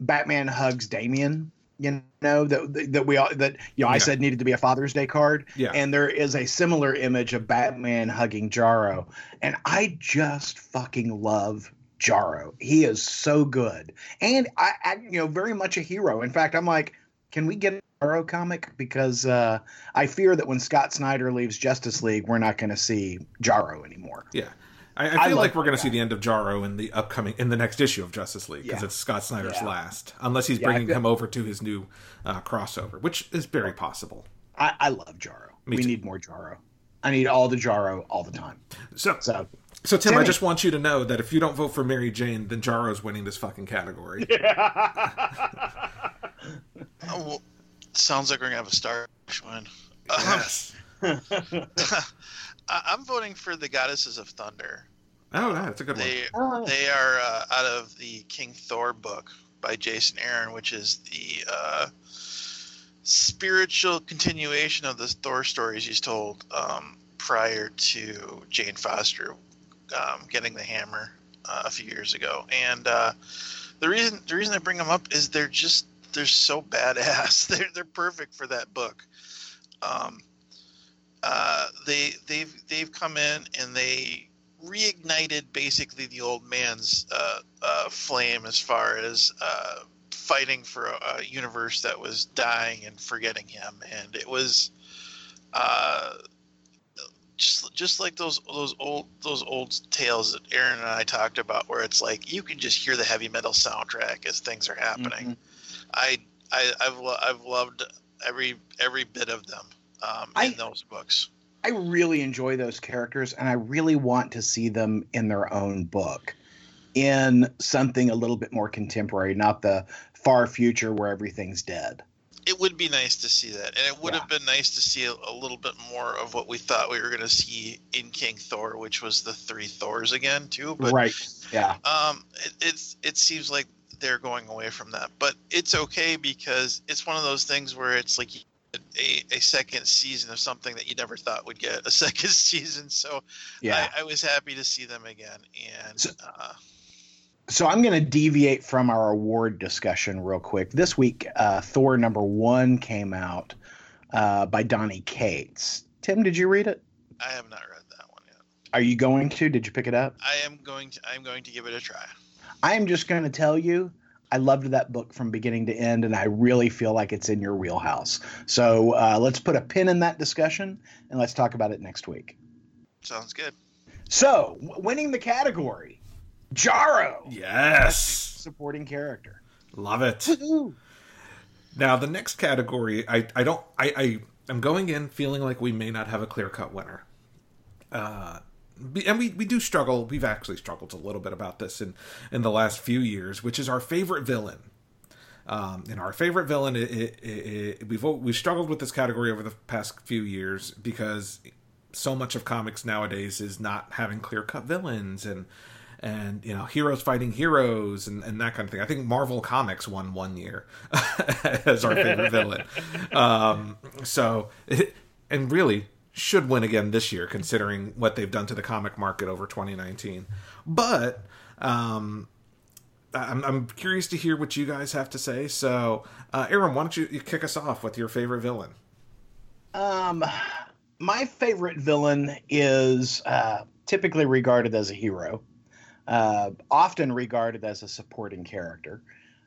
Batman 0.00 0.48
hugs 0.48 0.86
Damian. 0.86 1.52
You 1.78 2.02
know 2.22 2.44
that 2.44 2.88
that 2.92 3.06
we 3.06 3.16
all 3.16 3.34
that 3.34 3.56
you 3.76 3.84
know 3.84 3.90
I 3.90 3.98
said 3.98 4.20
needed 4.20 4.38
to 4.38 4.44
be 4.44 4.52
a 4.52 4.56
Father's 4.58 4.92
Day 4.92 5.06
card, 5.06 5.46
Yeah. 5.56 5.72
and 5.74 5.92
there 5.92 6.08
is 6.08 6.36
a 6.36 6.46
similar 6.46 6.94
image 6.94 7.34
of 7.34 7.46
Batman 7.46 8.08
hugging 8.08 8.48
Jarro, 8.50 9.08
and 9.42 9.56
I 9.64 9.96
just 9.98 10.60
fucking 10.60 11.20
love 11.20 11.72
Jarro. 11.98 12.54
He 12.60 12.84
is 12.84 13.02
so 13.02 13.44
good, 13.44 13.92
and 14.20 14.48
I, 14.56 14.70
I 14.84 14.96
you 15.02 15.18
know 15.18 15.26
very 15.26 15.54
much 15.54 15.76
a 15.76 15.80
hero. 15.82 16.22
In 16.22 16.30
fact, 16.30 16.54
I'm 16.54 16.66
like, 16.66 16.92
can 17.32 17.46
we 17.46 17.56
get 17.56 17.74
a 17.74 17.80
Jarro 18.00 18.22
comic 18.22 18.68
because 18.76 19.26
uh, 19.26 19.58
I 19.94 20.06
fear 20.06 20.36
that 20.36 20.46
when 20.46 20.60
Scott 20.60 20.92
Snyder 20.92 21.32
leaves 21.32 21.58
Justice 21.58 22.02
League, 22.02 22.28
we're 22.28 22.38
not 22.38 22.58
going 22.58 22.70
to 22.70 22.76
see 22.76 23.18
Jarro 23.40 23.84
anymore. 23.84 24.26
Yeah. 24.32 24.50
I, 24.96 25.08
I 25.08 25.24
I 25.24 25.28
feel 25.28 25.36
like 25.36 25.48
like 25.48 25.54
we're 25.56 25.64
going 25.64 25.76
to 25.76 25.82
see 25.82 25.88
the 25.88 25.98
end 26.00 26.12
of 26.12 26.20
Jarro 26.20 26.62
in 26.64 26.76
the 26.76 26.92
upcoming 26.92 27.34
in 27.38 27.48
the 27.48 27.56
next 27.56 27.80
issue 27.80 28.04
of 28.04 28.12
Justice 28.12 28.48
League 28.48 28.62
because 28.64 28.82
Yeah. 28.82 28.86
it's 28.86 28.94
Scott 28.94 29.24
Snyder's 29.24 29.54
Yeah. 29.60 29.66
last, 29.66 30.14
unless 30.20 30.46
he's 30.46 30.58
Yeah, 30.60 30.66
bringing 30.68 30.86
feel- 30.86 30.96
him 30.96 31.06
over 31.06 31.26
to 31.26 31.42
his 31.44 31.60
new 31.62 31.86
uh, 32.24 32.40
crossover, 32.42 33.00
which 33.00 33.28
is 33.32 33.46
very 33.46 33.72
possible. 33.72 34.24
I, 34.56 34.72
I 34.78 34.88
love 34.90 35.18
Jarro. 35.18 35.50
Me 35.66 35.76
we 35.76 35.82
too. 35.82 35.88
need 35.88 36.04
more 36.04 36.18
Jarro. 36.18 36.58
I 37.02 37.10
need 37.10 37.26
all 37.26 37.48
the 37.48 37.56
Jarro 37.56 38.06
all 38.08 38.22
the 38.22 38.30
time. 38.32 38.60
So, 38.94 39.16
So 39.20 39.46
so 39.82 39.96
Tim, 39.98 40.16
I 40.16 40.22
just 40.24 40.40
want 40.42 40.62
you 40.64 40.70
to 40.70 40.78
know 40.78 41.04
that 41.04 41.18
if 41.20 41.32
you 41.32 41.40
don't 41.40 41.54
vote 41.54 41.68
for 41.74 41.82
Mary 41.84 42.10
Jane, 42.10 42.48
then 42.48 42.60
Jarro's 42.62 43.02
winning 43.04 43.24
this 43.24 43.36
fucking 43.36 43.66
category. 43.66 44.26
Oh, 47.10 47.22
well, 47.22 47.42
sounds 47.92 48.30
like 48.30 48.40
we're 48.40 48.46
gonna 48.46 48.56
have 48.56 48.66
a 48.66 48.74
star 48.74 49.06
win. 49.44 49.56
Um, 49.58 49.66
Yes. 50.10 50.72
I- 52.68 52.82
I'm 52.86 53.04
voting 53.04 53.34
for 53.34 53.56
the 53.56 53.68
Goddesses 53.68 54.18
of 54.18 54.28
Thunder. 54.30 54.86
Oh, 55.32 55.52
that's 55.52 55.80
a 55.80 55.84
good 55.84 55.96
one. 55.96 56.06
They 56.06 56.24
Oh. 56.34 56.64
they 56.64 56.88
are 56.88 57.18
uh, 57.20 57.44
out 57.50 57.64
of 57.64 57.96
the 57.98 58.20
King 58.28 58.52
Thor 58.54 58.92
book 58.92 59.30
by 59.60 59.74
Jason 59.76 60.18
Aaron, 60.18 60.52
which 60.52 60.72
is 60.72 60.98
the 61.10 61.44
uh, 61.52 61.86
spiritual 63.02 64.00
continuation 64.00 64.86
of 64.86 64.96
the 64.96 65.06
Thor 65.08 65.44
stories 65.44 65.84
he's 65.86 66.00
told 66.00 66.44
um, 66.52 66.96
prior 67.18 67.68
to 67.68 68.42
Jane 68.48 68.76
Foster 68.76 69.34
um, 69.94 70.20
getting 70.30 70.54
the 70.54 70.62
hammer 70.62 71.12
uh, 71.46 71.62
a 71.66 71.70
few 71.70 71.86
years 71.90 72.14
ago. 72.14 72.46
And 72.50 72.86
uh, 72.86 73.12
the 73.80 73.88
reason 73.88 74.20
the 74.26 74.36
reason 74.36 74.54
I 74.54 74.58
bring 74.58 74.78
them 74.78 74.90
up 74.90 75.12
is 75.12 75.28
they're 75.30 75.48
just 75.48 75.86
they're 76.12 76.26
so 76.26 76.62
badass. 76.62 77.46
They're 77.48 77.66
they're 77.74 77.84
perfect 77.84 78.34
for 78.34 78.46
that 78.46 78.72
book. 78.72 79.04
Um, 79.82 80.20
uh, 81.26 81.68
they 81.86 82.12
they've 82.26 82.54
they've 82.68 82.92
come 82.92 83.16
in 83.16 83.44
and 83.58 83.74
they 83.74 84.28
reignited 84.62 85.44
basically 85.52 86.04
the 86.06 86.20
old 86.20 86.44
man's 86.44 87.06
uh, 87.10 87.40
uh, 87.62 87.88
flame 87.88 88.44
as 88.44 88.58
far 88.58 88.98
as 88.98 89.32
uh, 89.40 89.80
fighting 90.10 90.62
for 90.62 90.86
a, 90.86 90.98
a 91.18 91.24
universe 91.24 91.80
that 91.80 91.98
was 91.98 92.26
dying 92.26 92.84
and 92.84 93.00
forgetting 93.00 93.48
him, 93.48 93.80
and 93.90 94.14
it 94.14 94.28
was 94.28 94.70
uh, 95.54 96.12
just 97.38 97.74
just 97.74 98.00
like 98.00 98.16
those 98.16 98.38
those 98.46 98.74
old 98.78 99.08
those 99.22 99.42
old 99.44 99.90
tales 99.90 100.34
that 100.34 100.42
Aaron 100.52 100.78
and 100.78 100.86
I 100.86 101.04
talked 101.04 101.38
about, 101.38 101.70
where 101.70 101.82
it's 101.82 102.02
like 102.02 102.30
you 102.30 102.42
can 102.42 102.58
just 102.58 102.78
hear 102.78 102.96
the 102.96 103.04
heavy 103.04 103.30
metal 103.30 103.52
soundtrack 103.52 104.26
as 104.26 104.40
things 104.40 104.68
are 104.68 104.74
happening. 104.74 105.28
Mhm. 105.30 105.36
I, 105.94 106.18
I 106.52 106.72
I've 106.82 106.98
lo- 106.98 107.16
I've 107.22 107.40
loved 107.40 107.82
every 108.26 108.56
every 108.78 109.04
bit 109.04 109.30
of 109.30 109.46
them 109.46 109.66
um, 110.04 110.30
I- 110.36 110.46
in 110.46 110.56
those 110.56 110.82
books. 110.82 111.28
I 111.64 111.68
really 111.70 112.20
enjoy 112.20 112.56
those 112.58 112.78
characters, 112.78 113.32
and 113.32 113.48
I 113.48 113.52
really 113.52 113.96
want 113.96 114.32
to 114.32 114.42
see 114.42 114.68
them 114.68 115.06
in 115.14 115.28
their 115.28 115.50
own 115.50 115.84
book, 115.84 116.34
in 116.94 117.48
something 117.58 118.10
a 118.10 118.14
little 118.14 118.36
bit 118.36 118.52
more 118.52 118.68
contemporary, 118.68 119.34
not 119.34 119.62
the 119.62 119.86
far 120.12 120.46
future 120.46 120.92
where 120.92 121.10
everything's 121.10 121.62
dead. 121.62 122.02
It 122.46 122.60
would 122.60 122.76
be 122.76 122.90
nice 122.90 123.16
to 123.16 123.30
see 123.30 123.50
that, 123.52 123.78
and 123.78 123.86
it 123.86 123.98
would 124.02 124.12
Yeah. 124.12 124.20
have 124.20 124.28
been 124.28 124.44
nice 124.44 124.74
to 124.74 124.82
see 124.82 125.06
a, 125.06 125.14
a 125.26 125.32
little 125.32 125.56
bit 125.56 125.72
more 125.90 126.18
of 126.18 126.34
what 126.34 126.46
we 126.48 126.58
thought 126.58 126.90
we 126.90 127.00
were 127.00 127.08
going 127.08 127.22
to 127.22 127.28
see 127.30 127.80
in 127.94 128.10
King 128.10 128.36
Thor, 128.36 128.76
which 128.76 129.00
was 129.00 129.22
the 129.22 129.32
three 129.32 129.66
Thors 129.66 130.12
again 130.12 130.48
too. 130.48 130.76
But 130.78 130.92
right? 130.92 131.14
Yeah. 131.50 131.76
um, 131.84 132.26
it, 132.44 132.52
it's 132.60 132.96
it 133.02 133.16
seems 133.16 133.50
like 133.50 133.66
they're 134.00 134.18
going 134.18 134.48
away 134.48 134.68
from 134.68 134.90
that, 134.90 135.10
but 135.18 135.34
it's 135.50 135.74
okay 135.74 136.16
because 136.16 136.82
it's 136.88 137.06
one 137.06 137.16
of 137.16 137.22
those 137.22 137.44
things 137.44 137.74
where 137.74 137.96
it's 137.96 138.18
like 138.18 138.28
a, 138.98 139.36
a 139.36 139.40
second 139.40 139.86
season 139.86 140.30
of 140.30 140.38
something 140.38 140.74
that 140.76 140.88
you 140.88 140.94
never 140.94 141.16
thought 141.16 141.46
would 141.46 141.58
get 141.58 141.86
a 141.86 141.90
second 142.04 142.30
season. 142.30 142.90
So 142.90 143.22
Yeah. 143.62 143.88
I, 143.96 144.00
I 144.00 144.02
was 144.04 144.22
happy 144.22 144.54
to 144.54 144.64
see 144.64 144.84
them 144.84 145.04
again, 145.06 145.40
and 145.88 145.98
So- 146.00 146.10
uh, 146.24 146.52
so 147.46 147.66
I'm 147.66 147.82
going 147.82 147.92
to 147.92 148.00
deviate 148.10 148.64
from 148.64 148.88
our 148.88 149.10
award 149.10 149.58
discussion 149.58 150.20
real 150.20 150.40
quick. 150.40 150.70
This 150.70 150.96
week, 150.96 151.26
uh, 151.36 151.60
Thor 151.60 151.98
number 151.98 152.22
one 152.22 152.78
came 152.78 153.12
out 153.12 153.52
uh, 154.14 154.46
by 154.46 154.62
Donny 154.62 155.00
Cates. 155.00 155.84
Tim, 156.00 156.22
did 156.22 156.38
you 156.38 156.48
read 156.48 156.66
it? 156.66 156.82
I 157.20 157.28
have 157.32 157.50
not 157.50 157.60
read 157.70 157.82
that 157.98 158.06
one 158.10 158.22
yet. 158.26 158.36
Are 158.72 158.80
you 158.80 158.96
going 158.96 159.28
to? 159.28 159.50
Did 159.50 159.66
you 159.66 159.72
pick 159.72 159.86
it 159.86 159.92
up? 159.92 160.16
I 160.22 160.36
am 160.46 160.58
going 160.64 160.88
to 160.88 161.00
I'm 161.06 161.22
going 161.22 161.42
to 161.42 161.50
give 161.50 161.66
it 161.66 161.74
a 161.74 161.80
try. 161.80 162.06
I 162.62 162.74
am 162.76 162.86
just 162.86 163.08
going 163.08 163.24
to 163.24 163.28
tell 163.30 163.58
you, 163.58 163.90
I 164.32 164.38
loved 164.38 164.66
that 164.72 164.92
book 164.92 165.12
from 165.12 165.30
beginning 165.30 165.66
to 165.66 165.72
end, 165.74 166.04
and 166.04 166.14
I 166.16 166.24
really 166.24 166.68
feel 166.68 166.92
like 166.92 167.12
it's 167.12 167.28
in 167.28 167.40
your 167.40 167.54
wheelhouse. 167.54 168.20
So 168.46 168.92
uh, 168.94 169.18
let's 169.20 169.38
put 169.38 169.54
a 169.56 169.60
pin 169.60 169.88
in 169.88 170.00
that 170.00 170.18
discussion, 170.18 170.78
and 171.10 171.18
let's 171.20 171.34
talk 171.34 171.54
about 171.54 171.70
it 171.70 171.80
next 171.80 172.08
week. 172.08 172.36
Sounds 173.02 173.32
good. 173.32 173.54
So, 174.08 174.58
w- 174.62 174.82
winning 174.82 175.10
the 175.10 175.18
category, 175.18 176.00
Jarro, 176.52 177.26
Yes. 177.30 177.98
supporting 177.98 178.84
character. 178.86 179.40
Love 179.76 180.02
it. 180.02 180.28
Now 181.76 181.96
the 181.96 182.06
next 182.06 182.36
category, 182.36 183.08
I, 183.08 183.26
I 183.34 183.42
don't 183.42 183.60
I, 183.78 183.92
I 183.96 184.18
am 184.48 184.60
going 184.60 184.88
in 184.88 185.08
feeling 185.08 185.42
like 185.42 185.60
we 185.60 185.72
may 185.72 185.90
not 185.90 186.06
have 186.08 186.22
a 186.22 186.26
clear 186.26 186.48
cut 186.48 186.72
winner. 186.72 187.04
Uh 187.90 188.38
be- 188.38 188.42
and 189.06 189.18
we, 189.18 189.30
we 189.30 189.44
do 189.44 189.60
struggle 189.60 190.04
we've 190.06 190.24
actually 190.24 190.56
struggled 190.56 190.92
a 190.92 190.96
little 190.96 191.20
bit 191.20 191.32
about 191.32 191.58
this 191.58 191.80
in, 191.80 191.94
in 192.32 192.42
the 192.42 192.50
last 192.50 192.80
few 192.80 193.00
years, 193.00 193.42
which 193.42 193.58
is 193.58 193.68
our 193.68 193.80
favorite 193.80 194.24
villain. 194.24 194.58
Um, 195.46 195.84
and 195.90 196.00
our 196.00 196.12
favorite 196.14 196.46
villain, 196.46 196.74
it, 196.74 196.90
it, 196.90 197.18
it, 197.22 197.88
we've 197.88 198.02
we've 198.02 198.34
struggled 198.34 198.70
with 198.70 198.78
this 198.78 198.90
category 198.90 199.30
over 199.30 199.42
the 199.42 199.50
past 199.66 200.00
few 200.00 200.22
years 200.22 200.70
because 200.70 201.40
so 201.92 202.14
much 202.14 202.34
of 202.34 202.44
comics 202.44 202.84
nowadays 202.84 203.40
is 203.40 203.60
not 203.60 203.88
having 203.92 204.20
clear 204.20 204.42
cut 204.42 204.64
villains 204.64 205.26
and 205.26 205.44
and 206.00 206.44
you 206.44 206.54
know 206.54 206.64
heroes 206.64 207.02
fighting 207.02 207.32
heroes 207.32 208.06
and, 208.06 208.22
and 208.24 208.40
that 208.40 208.54
kind 208.54 208.66
of 208.66 208.70
thing. 208.70 208.80
I 208.80 208.86
think 208.86 209.06
Marvel 209.06 209.40
Comics 209.40 209.88
won 209.88 210.12
one 210.14 210.36
year 210.36 210.66
as 211.64 211.84
our 211.84 211.94
favorite 211.94 212.30
villain. 212.30 212.64
Um, 213.12 213.76
so 214.02 214.48
it, 214.66 214.94
and 215.30 215.50
really 215.52 215.86
should 216.16 216.48
win 216.48 216.62
again 216.62 216.92
this 216.92 217.10
year 217.10 217.26
considering 217.26 217.92
what 217.96 218.14
they've 218.14 218.30
done 218.30 218.46
to 218.46 218.54
the 218.54 218.62
comic 218.62 218.96
market 218.96 219.28
over 219.28 219.48
2019. 219.48 220.26
But 220.64 221.24
um, 221.58 222.28
I'm, 223.12 223.44
I'm 223.44 223.66
curious 223.66 224.06
to 224.08 224.16
hear 224.16 224.36
what 224.36 224.56
you 224.56 224.64
guys 224.64 224.92
have 224.92 225.10
to 225.10 225.18
say. 225.18 225.48
So, 225.48 226.04
uh, 226.32 226.46
Aaron, 226.48 226.72
why 226.74 226.84
don't 226.84 226.96
you, 226.96 227.08
you 227.10 227.20
kick 227.20 227.42
us 227.42 227.56
off 227.56 227.82
with 227.82 227.98
your 227.98 228.08
favorite 228.08 228.42
villain? 228.42 228.70
Um, 229.74 230.24
my 231.00 231.24
favorite 231.24 231.78
villain 231.78 232.36
is 232.48 233.20
uh, 233.26 233.64
typically 233.84 234.24
regarded 234.24 234.72
as 234.72 234.92
a 234.92 234.94
hero, 234.94 235.42
uh, 236.06 236.50
often 236.70 237.10
regarded 237.12 237.64
as 237.64 237.82
a 237.82 237.88
supporting 237.88 238.44
character, 238.44 239.02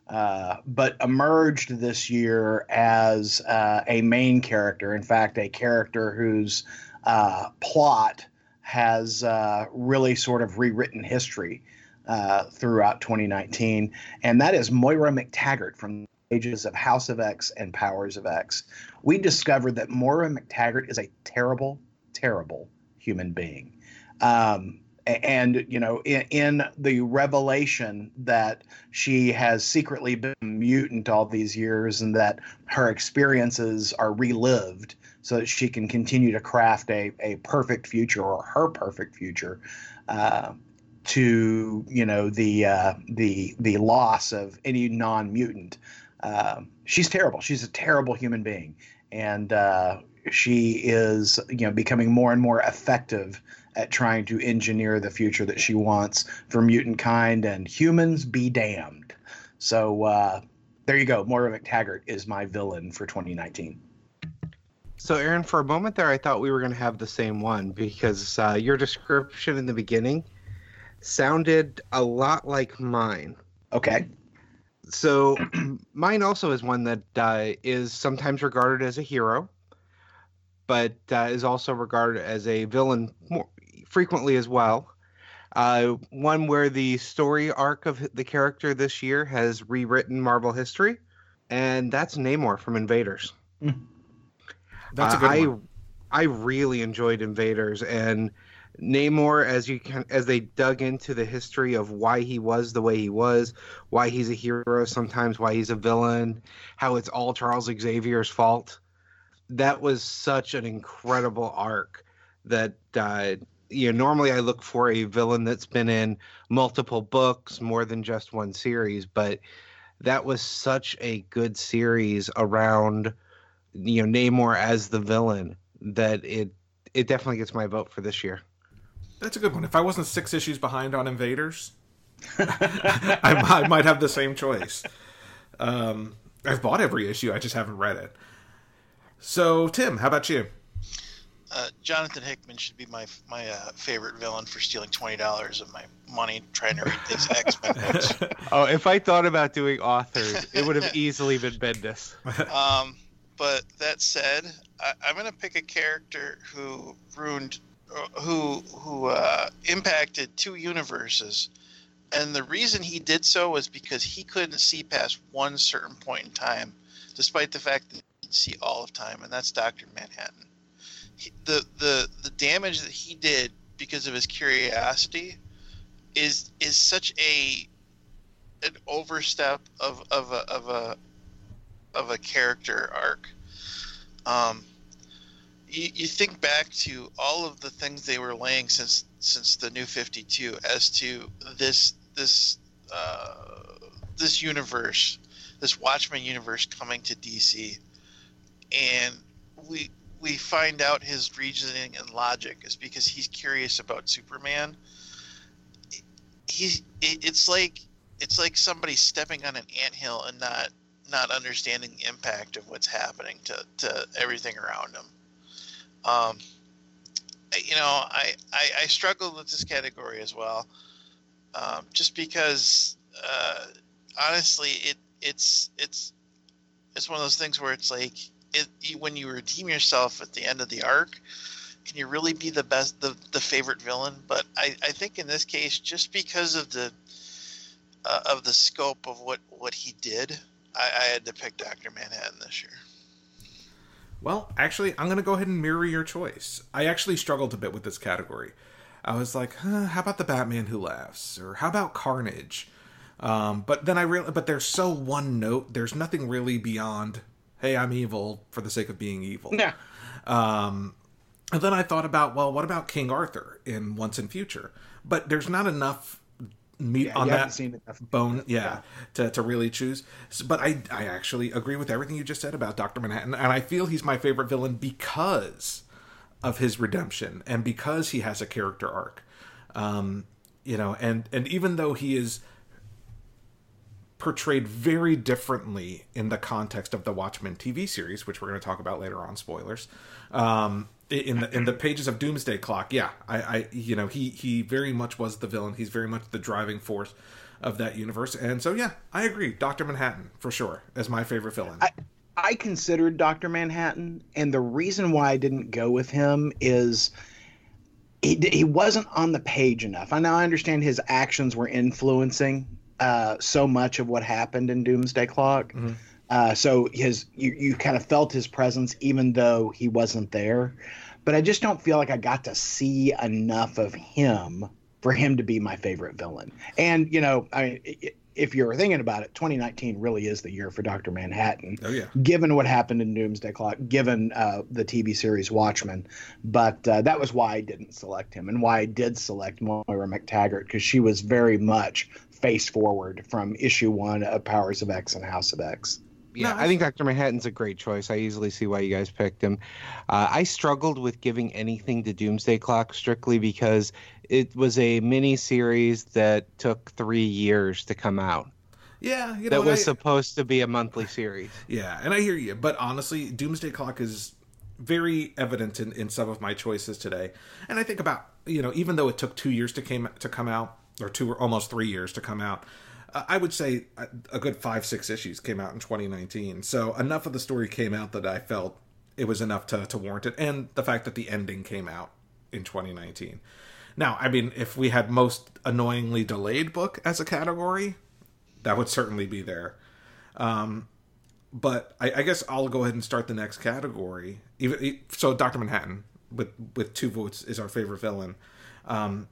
uh, 0.10 0.58
but 0.66 0.96
emerged 1.02 1.78
this 1.80 2.10
year 2.10 2.66
as 2.70 3.42
uh, 3.42 3.84
a 3.88 4.02
main 4.02 4.42
character. 4.42 4.96
In 4.96 5.04
fact, 5.04 5.38
a 5.38 5.50
character 5.50 6.12
whose 6.12 6.64
uh, 7.04 7.50
plot 7.60 8.26
has 8.62 9.24
uh, 9.24 9.66
really 9.72 10.16
sort 10.16 10.42
of 10.42 10.60
rewritten 10.60 11.04
history 11.04 11.64
uh, 12.08 12.46
throughout 12.46 13.02
2019, 13.02 13.94
and 14.24 14.42
that 14.42 14.56
is 14.56 14.72
Moira 14.72 15.12
MacTaggert 15.12 15.76
from 15.78 16.02
the 16.02 16.08
pages 16.30 16.66
of 16.66 16.74
House 16.74 17.10
of 17.10 17.20
X 17.20 17.52
and 17.56 17.74
Powers 17.74 18.18
of 18.18 18.26
X 18.26 18.64
we 19.08 19.18
discovered 19.18 19.76
that 19.76 19.90
Moira 19.90 20.30
MacTaggert 20.30 20.90
is 20.90 20.98
a 20.98 21.10
terrible, 21.24 21.80
terrible 22.12 22.68
human 22.98 23.32
being. 23.32 23.78
Um, 24.20 24.82
and, 25.08 25.66
you 25.70 25.80
know, 25.80 26.02
in, 26.04 26.26
in 26.30 26.64
the 26.78 27.00
revelation 27.02 28.12
that 28.18 28.64
she 28.92 29.32
has 29.32 29.64
secretly 29.64 30.16
been 30.16 30.36
mutant 30.42 31.08
all 31.08 31.26
these 31.26 31.56
years 31.56 32.02
and 32.02 32.16
that 32.16 32.40
her 32.66 32.90
experiences 32.90 33.94
are 33.94 34.12
relived 34.12 34.96
so 35.22 35.38
that 35.38 35.48
she 35.48 35.70
can 35.70 35.88
continue 35.88 36.32
to 36.32 36.40
craft 36.40 36.90
a, 36.90 37.12
a 37.22 37.38
perfect 37.38 37.88
future 37.88 38.22
or 38.22 38.44
her 38.44 38.68
perfect 38.70 39.16
future 39.16 39.62
uh, 40.10 40.52
to 41.06 41.86
you 41.88 42.06
know 42.06 42.30
the 42.30 42.66
uh, 42.66 42.94
the 43.08 43.56
the 43.60 43.78
loss 43.78 44.34
of 44.34 44.60
any 44.66 44.90
non 44.90 45.32
mutant. 45.32 45.78
Uh, 46.22 46.62
she's 46.84 47.10
terrible. 47.10 47.40
She's 47.40 47.64
a 47.64 47.70
terrible 47.70 48.14
human 48.14 48.44
being, 48.44 48.76
and 49.12 49.54
uh, 49.54 50.02
she 50.32 50.72
is 50.72 51.40
you 51.50 51.66
know 51.66 51.72
becoming 51.72 52.12
more 52.12 52.34
and 52.34 52.42
more 52.42 52.60
effective 52.62 53.42
at 53.78 53.92
trying 53.92 54.26
to 54.26 54.40
engineer 54.42 55.00
the 55.00 55.12
future 55.12 55.46
that 55.46 55.60
she 55.60 55.76
wants 55.76 56.26
for 56.50 56.62
mutant 56.62 56.98
kind 56.98 57.46
and 57.46 57.68
humans 57.68 58.26
be 58.26 58.50
damned. 58.50 59.14
So 59.60 60.04
uh, 60.04 60.42
there 60.88 60.98
you 60.98 61.06
go. 61.06 61.24
Moira 61.24 61.58
MacTaggert 61.58 62.02
is 62.08 62.28
my 62.28 62.46
villain 62.46 62.92
for 62.92 63.06
2019. 63.06 63.80
So, 65.00 65.16
Aaron, 65.16 65.44
for 65.44 65.60
a 65.60 65.64
moment 65.64 65.96
there, 65.96 66.10
I 66.10 66.18
thought 66.18 66.42
we 66.42 66.50
were 66.50 66.60
going 66.60 66.72
to 66.72 66.78
have 66.78 66.98
the 66.98 67.08
same 67.08 67.40
one 67.40 67.70
because 67.70 68.40
uh, 68.40 68.58
your 68.60 68.78
description 68.78 69.56
in 69.58 69.68
the 69.68 69.74
beginning 69.74 70.24
sounded 71.02 71.82
a 71.92 72.04
lot 72.04 72.48
like 72.48 72.80
mine. 72.80 73.36
Okay. 73.72 74.10
So, 74.90 75.38
mine 75.94 76.24
also 76.24 76.52
is 76.52 76.64
one 76.64 76.84
that 76.86 77.04
uh, 77.16 77.52
is 77.62 77.94
sometimes 77.94 78.42
regarded 78.42 78.84
as 78.84 78.98
a 78.98 79.04
hero, 79.04 79.50
but 80.66 80.96
uh, 81.12 81.28
is 81.30 81.44
also 81.44 81.74
regarded 81.74 82.24
as 82.24 82.48
a 82.48 82.66
villain 82.66 83.14
more 83.30 83.48
frequently 83.90 84.36
as 84.36 84.48
well. 84.48 84.90
Uh, 85.56 85.96
one 86.12 86.48
where 86.48 86.70
the 86.70 86.98
story 86.98 87.52
arc 87.52 87.86
of 87.86 88.08
the 88.14 88.24
character 88.24 88.74
this 88.74 89.02
year 89.02 89.26
has 89.26 89.68
rewritten 89.68 90.22
Marvel 90.22 90.52
history, 90.52 90.98
and 91.50 91.92
that's 91.92 92.16
Namor 92.16 92.60
from 92.60 92.76
Invaders. 92.76 93.34
Mm. 93.64 93.86
That's 94.94 95.16
a 95.16 95.18
good 95.18 95.32
I, 95.32 95.48
one. 95.48 95.68
I 96.12 96.24
really 96.24 96.82
enjoyed 96.82 97.22
Invaders 97.22 97.84
and 97.84 98.32
Namor 98.80 99.46
as 99.46 99.68
you 99.68 99.80
can 99.80 100.06
as 100.10 100.26
they 100.26 100.42
dug 100.42 100.82
into 100.82 101.14
the 101.14 101.26
history 101.26 101.74
of 101.74 101.92
why 101.92 102.22
he 102.22 102.40
was 102.40 102.74
the 102.74 102.82
way 102.82 102.98
he 102.98 103.10
was, 103.10 103.54
why 103.90 104.10
he's 104.10 104.30
a 104.30 104.36
hero 104.36 104.86
sometimes, 104.86 105.40
why 105.40 105.54
he's 105.54 105.70
a 105.70 105.76
villain, 105.76 106.42
how 106.76 106.96
it's 106.96 107.10
all 107.10 107.34
Charles 107.34 107.68
Xavier's 107.68 108.30
fault. 108.30 108.80
That 109.50 109.82
was 109.82 110.04
such 110.04 110.54
an 110.54 110.66
incredible 110.66 111.52
arc 111.56 112.06
that 112.46 112.74
uh, 112.96 113.36
you 113.70 113.92
know 113.92 113.98
normally 113.98 114.32
I 114.32 114.40
look 114.40 114.62
for 114.62 114.92
a 114.92 115.04
villain 115.04 115.44
that's 115.44 115.66
been 115.66 115.90
in 115.90 116.18
multiple 116.50 117.02
books, 117.02 117.62
more 117.62 117.86
than 117.86 118.04
just 118.04 118.34
one 118.34 118.54
series, 118.54 119.06
but 119.06 119.40
that 120.02 120.26
was 120.26 120.42
such 120.42 120.96
a 121.02 121.22
good 121.30 121.58
series 121.58 122.30
around 122.36 123.14
you 123.74 124.06
know 124.06 124.20
Namor 124.20 124.58
as 124.58 124.90
the 124.90 125.00
villain 125.00 125.56
that 125.82 126.24
it 126.26 126.50
it 126.94 127.08
definitely 127.08 127.38
gets 127.38 127.54
my 127.54 127.68
vote 127.68 127.92
for 127.92 128.02
this 128.02 128.24
year. 128.24 128.42
That's 129.20 129.36
a 129.36 129.40
good 129.40 129.54
one. 129.54 129.64
If 129.64 129.76
I 129.76 129.82
wasn't 129.82 130.08
six 130.08 130.34
issues 130.34 130.58
behind 130.58 130.94
on 130.94 131.08
Invaders, 131.08 131.72
I, 132.40 133.64
I 133.64 133.68
might 133.68 133.86
have 133.86 134.00
the 134.00 134.10
same 134.10 134.36
choice. 134.36 134.84
Um, 135.60 136.16
I've 136.46 136.62
bought 136.62 136.82
every 136.82 137.10
issue, 137.10 137.34
I 137.34 137.40
just 137.40 137.56
haven't 137.56 137.78
read 137.78 137.98
it. 137.98 138.16
So, 139.20 139.68
Tim, 139.68 139.98
how 139.98 140.08
about 140.08 140.30
you? 140.30 140.48
Uh, 141.50 141.70
Jonathan 141.82 142.24
Hickman 142.24 142.58
should 142.58 142.76
be 142.76 142.86
my 142.88 143.06
my 143.30 143.48
uh, 143.48 143.72
favorite 143.74 144.16
villain 144.16 144.46
for 144.46 144.60
stealing 144.60 144.90
twenty 144.90 145.16
dollars 145.16 145.62
of 145.62 145.72
my 145.72 145.84
money 146.10 146.42
trying 146.52 146.76
to 146.76 146.84
read 146.84 147.00
these 147.10 147.30
X 147.32 147.62
Men 147.62 147.74
books. 147.74 148.14
Oh, 148.52 148.64
if 148.64 148.88
I 148.88 148.98
thought 149.00 149.26
about 149.26 149.54
doing 149.54 149.80
authors, 149.82 150.48
it 150.54 150.66
would 150.66 150.78
have 150.78 150.96
easily 150.96 151.38
been 151.38 151.56
Bendis. 151.56 152.16
Um, 152.54 152.96
but 153.38 153.64
that 153.78 154.02
said, 154.02 154.52
I, 154.80 154.94
I'm 155.06 155.16
gonna 155.16 155.32
pick 155.32 155.56
a 155.56 155.62
character 155.62 156.40
who 156.54 156.96
ruined, 157.16 157.60
uh, 157.96 158.08
who 158.22 158.62
who 158.74 159.08
uh, 159.08 159.50
impacted 159.66 160.36
two 160.38 160.56
universes, 160.56 161.50
and 162.12 162.36
the 162.36 162.44
reason 162.44 162.82
he 162.82 163.00
did 163.00 163.26
so 163.26 163.50
was 163.52 163.68
because 163.68 164.04
he 164.04 164.24
couldn't 164.24 164.60
see 164.60 164.84
past 164.84 165.20
one 165.32 165.58
certain 165.58 165.96
point 165.96 166.26
in 166.26 166.32
time, 166.32 166.74
despite 167.16 167.52
the 167.52 167.60
fact 167.60 167.90
that 167.90 167.96
he 167.98 168.28
could 168.28 168.34
see 168.34 168.56
all 168.62 168.84
of 168.84 168.92
time, 168.92 169.24
and 169.24 169.32
that's 169.32 169.52
Doctor 169.52 169.86
Manhattan. 169.94 170.46
He, 171.18 171.32
the 171.46 171.66
the 171.78 172.08
the 172.24 172.30
damage 172.32 172.82
that 172.82 172.92
he 172.92 173.16
did 173.16 173.52
because 173.78 174.08
of 174.08 174.14
his 174.14 174.26
curiosity 174.26 175.38
is 176.16 176.52
is 176.60 176.76
such 176.76 177.14
a 177.20 177.68
an 178.64 178.76
overstep 178.88 179.62
of 179.80 180.04
of 180.12 180.32
a 180.32 180.50
of 180.50 180.70
a 180.70 180.98
of 181.94 182.12
a 182.12 182.18
character 182.18 182.92
arc. 182.94 183.28
Um, 184.26 184.64
you, 185.68 185.90
you 185.94 186.08
think 186.08 186.40
back 186.40 186.70
to 186.70 187.12
all 187.18 187.46
of 187.46 187.60
the 187.60 187.70
things 187.70 188.06
they 188.06 188.20
were 188.20 188.36
laying 188.36 188.70
since 188.70 189.06
since 189.20 189.56
the 189.56 189.70
New 189.70 189.86
Fifty 189.86 190.24
Two 190.24 190.58
as 190.64 190.90
to 191.00 191.30
this 191.58 191.94
this 192.16 192.58
uh, 192.94 193.36
this 194.18 194.42
universe, 194.42 195.20
this 195.60 195.80
Watchmen 195.80 196.24
universe 196.24 196.66
coming 196.66 197.02
to 197.02 197.16
DC, 197.16 197.78
and 198.72 199.16
we 199.68 199.90
we 200.20 200.36
find 200.38 200.82
out 200.82 201.04
his 201.04 201.38
reasoning 201.38 201.96
and 201.98 202.10
logic 202.10 202.58
is 202.64 202.76
because 202.76 203.08
he's 203.08 203.28
curious 203.28 203.80
about 203.80 204.10
Superman. 204.10 204.76
He's 206.48 206.80
it, 207.02 207.26
it's 207.26 207.48
like 207.48 207.80
it's 208.20 208.40
like 208.40 208.58
somebody 208.58 208.96
stepping 208.96 209.46
on 209.46 209.56
an 209.56 209.66
anthill 209.84 210.24
and 210.24 210.40
not 210.40 210.70
not 211.10 211.32
understanding 211.32 211.92
the 211.98 212.08
impact 212.08 212.58
of 212.58 212.68
what's 212.70 212.88
happening 212.88 213.40
to, 213.46 213.66
to 213.78 214.06
everything 214.18 214.58
around 214.58 214.94
him. 214.96 215.06
Um, 216.04 216.38
you 217.64 217.76
know, 217.76 217.86
I, 217.86 218.34
I, 218.52 218.70
I 218.84 218.86
struggled 218.88 219.38
with 219.38 219.50
this 219.50 219.64
category 219.64 220.22
as 220.22 220.36
well, 220.36 220.68
um, 221.56 221.86
just 221.94 222.16
because 222.16 222.98
uh, 223.24 223.66
honestly, 224.22 224.70
it 224.70 224.98
it's 225.22 225.70
it's 225.78 226.14
it's 226.96 227.10
one 227.10 227.18
of 227.18 227.24
those 227.24 227.38
things 227.38 227.60
where 227.62 227.74
it's 227.74 227.90
like 227.90 228.18
it, 228.54 228.68
when 229.00 229.16
you 229.16 229.30
redeem 229.30 229.70
yourself 229.70 230.22
at 230.22 230.34
the 230.34 230.46
end 230.46 230.62
of 230.62 230.70
the 230.70 230.84
arc, 230.84 231.20
can 231.86 231.98
you 231.98 232.08
really 232.08 232.34
be 232.34 232.50
the 232.50 232.64
best 232.64 233.00
the, 233.02 233.16
the 233.32 233.40
favorite 233.40 233.82
villain? 233.82 234.16
But 234.28 234.46
I, 234.58 234.76
I 234.84 234.92
think 234.92 235.20
in 235.20 235.28
this 235.28 235.46
case, 235.46 235.80
just 235.80 236.12
because 236.12 236.56
of 236.56 236.70
the 236.70 236.92
uh, 238.06 238.20
of 238.26 238.44
the 238.44 238.54
scope 238.54 239.08
of 239.08 239.20
what 239.20 239.40
what 239.50 239.74
he 239.74 239.94
did, 240.02 240.38
I, 240.76 240.90
I 241.02 241.04
had 241.06 241.26
to 241.26 241.34
pick 241.34 241.58
Doctor 241.58 241.90
Manhattan 241.92 242.40
this 242.40 242.62
year. 242.62 242.72
Well, 244.22 244.52
actually, 244.58 244.94
I'm 244.98 245.06
going 245.06 245.18
to 245.18 245.24
go 245.24 245.34
ahead 245.34 245.48
and 245.48 245.62
mirror 245.62 245.86
your 245.86 246.04
choice. 246.04 246.64
I 246.74 246.86
actually 246.86 247.18
struggled 247.18 247.54
a 247.54 247.58
bit 247.58 247.72
with 247.72 247.84
this 247.84 248.00
category. 248.00 248.52
I 249.06 249.16
was 249.16 249.36
like, 249.36 249.56
huh, 249.58 249.86
how 249.86 250.02
about 250.02 250.18
the 250.18 250.24
Batman 250.24 250.66
Who 250.66 250.82
Laughs? 250.82 251.40
Or 251.40 251.56
how 251.56 251.70
about 251.70 251.94
Carnage? 251.94 252.68
Um, 253.20 253.64
but 253.66 253.86
then 253.86 253.98
I 253.98 254.02
real 254.02 254.30
but 254.32 254.46
they're 254.46 254.60
so 254.60 254.90
one 254.90 255.40
note. 255.40 255.74
There's 255.74 255.96
nothing 255.96 256.28
really 256.28 256.58
beyond, 256.58 257.22
hey, 257.60 257.76
I'm 257.78 257.94
evil 257.94 258.44
for 258.52 258.62
the 258.62 258.70
sake 258.70 258.90
of 258.90 258.98
being 259.00 259.24
evil. 259.24 259.52
Yeah. 259.54 259.74
Um, 260.26 260.96
and 261.52 261.62
then 261.62 261.74
I 261.74 261.84
thought 261.84 262.06
about, 262.06 262.36
well, 262.36 262.52
what 262.52 262.66
about 262.66 262.88
King 262.88 263.10
Arthur 263.10 263.62
in 263.66 263.96
Once 263.96 264.20
and 264.20 264.30
Future? 264.30 264.72
But 265.06 265.30
there's 265.30 265.48
not 265.48 265.66
enough 265.68 266.20
meat 266.80 267.08
Yeah, 267.08 267.18
on 267.18 267.28
that 267.30 267.60
bone, 268.12 268.44
yeah, 268.46 268.64
Yeah. 268.64 268.80
To, 269.16 269.32
to 269.32 269.42
really 269.42 269.70
choose. 269.70 270.04
So, 270.30 270.46
but 270.46 270.60
I 270.60 270.84
I 270.92 271.06
actually 271.06 271.52
agree 271.52 271.76
with 271.76 271.90
everything 271.90 272.16
you 272.16 272.24
just 272.24 272.42
said 272.42 272.54
about 272.54 272.78
Doctor 272.78 273.00
Manhattan, 273.02 273.34
and 273.34 273.52
I 273.52 273.62
feel 273.62 273.86
he's 273.88 274.04
my 274.04 274.18
favorite 274.18 274.50
villain 274.50 274.76
because 274.76 275.84
of 276.44 276.60
his 276.60 276.80
redemption 276.80 277.42
and 277.48 277.64
because 277.64 278.10
he 278.10 278.20
has 278.20 278.42
a 278.42 278.46
character 278.46 278.90
arc. 278.90 279.24
Um, 279.74 280.26
you 280.64 280.78
know, 280.78 280.96
and 281.00 281.28
and 281.32 281.48
even 281.48 281.78
though 281.78 281.94
he 281.94 282.18
is 282.18 282.42
portrayed 284.20 284.68
very 284.68 285.16
differently 285.16 286.06
in 286.16 286.30
the 286.30 286.38
context 286.38 286.94
of 286.94 287.04
the 287.04 287.14
Watchmen 287.14 287.56
TV 287.56 287.88
series, 287.88 288.26
which 288.26 288.42
we're 288.42 288.50
going 288.50 288.60
to 288.60 288.66
talk 288.66 288.80
about 288.80 289.00
later 289.00 289.20
on. 289.20 289.36
Spoilers. 289.36 289.88
Um, 290.32 290.90
in 291.10 291.40
the 291.40 291.56
in 291.56 291.64
the 291.64 291.74
pages 291.74 292.08
of 292.08 292.20
Doomsday 292.20 292.58
Clock, 292.58 292.92
yeah, 292.92 293.12
I, 293.30 293.38
I 293.38 293.68
you 293.72 293.96
know 293.96 294.08
he 294.08 294.30
he 294.30 294.62
very 294.62 294.92
much 294.92 295.18
was 295.18 295.38
the 295.38 295.48
villain. 295.48 295.76
He's 295.76 295.90
very 295.90 296.08
much 296.08 296.24
the 296.32 296.40
driving 296.40 296.80
force 296.80 297.14
of 297.62 297.78
that 297.78 297.98
universe, 297.98 298.36
and 298.36 298.62
so 298.62 298.74
yeah, 298.74 298.92
I 299.14 299.24
agree. 299.24 299.54
Doctor 299.54 299.86
Manhattan 299.86 300.32
for 300.40 300.52
sure 300.52 300.84
as 300.96 301.10
my 301.10 301.24
favorite 301.24 301.54
villain. 301.54 301.78
I- 301.82 301.92
I 302.40 302.54
considered 302.54 303.18
Dr. 303.18 303.50
Manhattan, 303.50 304.24
and 304.36 304.54
the 304.54 304.60
reason 304.60 305.12
why 305.12 305.32
I 305.32 305.38
didn't 305.38 305.72
go 305.72 305.90
with 305.90 306.12
him 306.12 306.54
is 306.62 307.10
he, 308.22 308.36
he 308.54 308.64
wasn't 308.64 309.08
on 309.12 309.32
the 309.32 309.40
page 309.40 309.84
enough. 309.84 310.14
I 310.14 310.20
now 310.20 310.36
I 310.36 310.44
understand 310.44 310.84
his 310.84 311.02
actions 311.08 311.56
were 311.56 311.68
influencing 311.68 312.68
uh, 313.00 313.38
so 313.40 313.68
much 313.68 314.00
of 314.00 314.08
what 314.08 314.24
happened 314.24 314.70
in 314.70 314.84
Doomsday 314.84 315.28
Clock. 315.28 315.74
Mhm. 315.74 315.96
Uh, 316.30 316.54
so 316.54 316.90
his 316.92 317.26
you, 317.36 317.56
you 317.58 317.76
kind 317.76 317.96
of 317.96 318.06
felt 318.06 318.34
his 318.34 318.48
presence 318.48 318.96
even 319.00 319.34
though 319.34 319.70
he 319.70 319.88
wasn't 319.88 320.32
there. 320.32 320.74
But 321.26 321.36
I 321.36 321.42
just 321.42 321.62
don't 321.62 321.82
feel 321.82 321.98
like 321.98 322.10
I 322.10 322.18
got 322.18 322.46
to 322.46 322.56
see 322.56 323.14
enough 323.22 323.78
of 323.78 323.94
him 323.94 324.70
for 325.02 325.12
him 325.12 325.38
to 325.38 325.44
be 325.44 325.60
my 325.60 325.76
favorite 325.76 326.16
villain. 326.16 326.52
And 326.78 327.14
you 327.14 327.22
know, 327.22 327.48
I 327.54 327.64
mean, 327.64 328.12
if 328.38 328.54
you're 328.54 328.76
thinking 328.76 329.00
about 329.00 329.24
it, 329.24 329.34
2019 329.34 330.00
really 330.00 330.28
is 330.28 330.42
the 330.42 330.52
year 330.52 330.70
for 330.70 330.84
Doctor 330.84 331.12
Manhattan. 331.12 331.78
Oh 331.84 331.90
yeah. 331.90 332.06
Given 332.22 332.56
what 332.56 332.68
happened 332.68 333.02
in 333.02 333.14
Doomsday 333.14 333.52
Clock, 333.52 333.78
given 333.88 334.32
uh, 334.34 334.62
the 334.70 334.86
TV 334.86 335.16
series 335.16 335.52
Watchmen, 335.52 336.08
but 336.44 336.88
uh, 336.88 337.02
that 337.02 337.20
was 337.20 337.34
why 337.34 337.56
I 337.56 337.62
didn't 337.62 337.94
select 337.94 338.34
him, 338.34 338.48
and 338.48 338.62
why 338.62 338.80
I 338.80 338.86
did 338.86 339.18
select 339.18 339.62
Moira 339.62 340.08
MacTaggert 340.08 340.64
because 340.64 340.84
she 340.84 341.00
was 341.00 341.22
very 341.22 341.58
much 341.58 342.10
face 342.42 342.70
forward 342.70 343.26
from 343.30 343.56
issue 343.60 343.92
one 343.92 344.24
of 344.24 344.44
Powers 344.44 344.82
of 344.82 344.90
X 344.90 345.16
and 345.16 345.24
House 345.24 345.54
of 345.54 345.60
X. 345.60 346.00
Yeah, 346.36 346.54
No, 346.54 346.60
I 346.60 346.68
think 346.68 346.82
Dr. 346.82 347.04
Manhattan's 347.04 347.46
a 347.48 347.52
great 347.52 347.78
choice. 347.78 348.12
I 348.12 348.18
easily 348.18 348.52
see 348.52 348.68
why 348.68 348.80
you 348.82 348.96
guys 348.96 349.10
picked 349.10 349.42
him. 349.42 349.58
Uh, 350.08 350.28
I 350.30 350.44
struggled 350.44 351.00
with 351.00 351.20
giving 351.20 351.52
anything 351.54 352.04
to 352.04 352.14
Doomsday 352.14 352.60
Clock 352.60 352.94
strictly 352.94 353.40
because 353.40 353.92
it 354.30 354.56
was 354.56 354.78
a 354.78 355.00
mini 355.00 355.36
series 355.36 356.04
that 356.06 356.46
took 356.60 356.92
three 356.92 357.26
years 357.26 357.86
to 357.86 357.96
come 357.96 358.20
out. 358.20 358.52
Yeah, 359.00 359.36
you 359.38 359.50
know, 359.50 359.62
that 359.62 359.68
was 359.68 359.80
I- 359.80 359.84
supposed 359.84 360.36
to 360.36 360.46
be 360.46 360.62
a 360.62 360.68
monthly 360.68 361.08
series. 361.08 361.50
Yeah, 361.68 362.00
and 362.04 362.14
I 362.14 362.22
hear 362.22 362.36
you, 362.36 362.56
but 362.56 362.78
honestly, 362.78 363.30
Doomsday 363.32 363.72
Clock 363.72 364.00
is 364.02 364.34
very 364.80 365.34
evident 365.38 365.80
in, 365.80 365.92
in 365.94 366.10
some 366.10 366.30
of 366.30 366.40
my 366.40 366.54
choices 366.54 367.00
today. 367.00 367.32
And 367.68 367.80
I 367.80 367.84
think 367.84 368.00
about 368.00 368.28
you 368.46 368.62
know, 368.62 368.72
even 368.76 368.96
though 368.96 369.08
it 369.10 369.18
took 369.18 369.36
two 369.36 369.52
years 369.52 369.72
to 369.74 369.82
came 369.82 370.08
to 370.20 370.30
come 370.30 370.48
out, 370.48 370.78
or 371.02 371.10
two 371.10 371.32
or 371.32 371.40
almost 371.40 371.70
three 371.70 371.88
years 371.88 372.12
to 372.14 372.22
come 372.22 372.42
out, 372.42 372.64
I 373.14 373.38
would 373.38 373.54
say 373.54 373.86
a, 374.32 374.40
good 374.40 374.58
five 374.58 374.86
six 374.86 375.10
issues 375.10 375.40
came 375.40 375.60
out 375.60 375.74
in 375.74 375.80
2019. 375.80 376.64
So 376.64 376.94
enough 376.96 377.26
of 377.26 377.34
the 377.34 377.40
story 377.40 377.68
came 377.68 377.94
out 377.94 378.12
that 378.12 378.26
I 378.26 378.40
felt 378.40 378.78
it 379.16 379.26
was 379.26 379.42
enough 379.42 379.66
to 379.68 379.86
to 379.86 379.98
warrant 379.98 380.26
it, 380.26 380.36
and 380.38 380.70
the 380.76 380.84
fact 380.84 381.06
that 381.06 381.16
the 381.16 381.30
ending 381.30 381.64
came 381.64 381.88
out 381.88 382.12
in 382.52 382.64
2019. 382.64 383.40
Now, 383.96 384.18
I 384.20 384.30
mean, 384.30 384.52
if 384.56 384.78
we 384.78 384.90
had 384.90 385.10
most 385.10 385.50
annoyingly 385.66 386.24
delayed 386.24 386.72
book 386.72 387.00
as 387.04 387.20
a 387.20 387.26
category, 387.26 387.96
that 388.64 388.78
would 388.78 388.90
certainly 388.90 389.26
be 389.26 389.42
there. 389.42 389.76
Um, 390.36 390.88
but 391.52 391.96
I, 392.00 392.12
I 392.18 392.22
guess 392.22 392.44
I'll 392.48 392.68
go 392.68 392.84
ahead 392.84 392.94
and 392.94 393.04
start 393.04 393.28
the 393.28 393.34
next 393.34 393.58
category. 393.58 394.42
Even 394.60 395.00
so, 395.10 395.34
Doctor 395.34 395.58
Manhattan 395.58 396.04
with 396.32 396.50
with 396.76 396.94
two 396.94 397.10
votes 397.10 397.44
is 397.44 397.60
our 397.60 397.70
favorite 397.70 398.02
villain. 398.02 398.36
Um, 398.86 399.28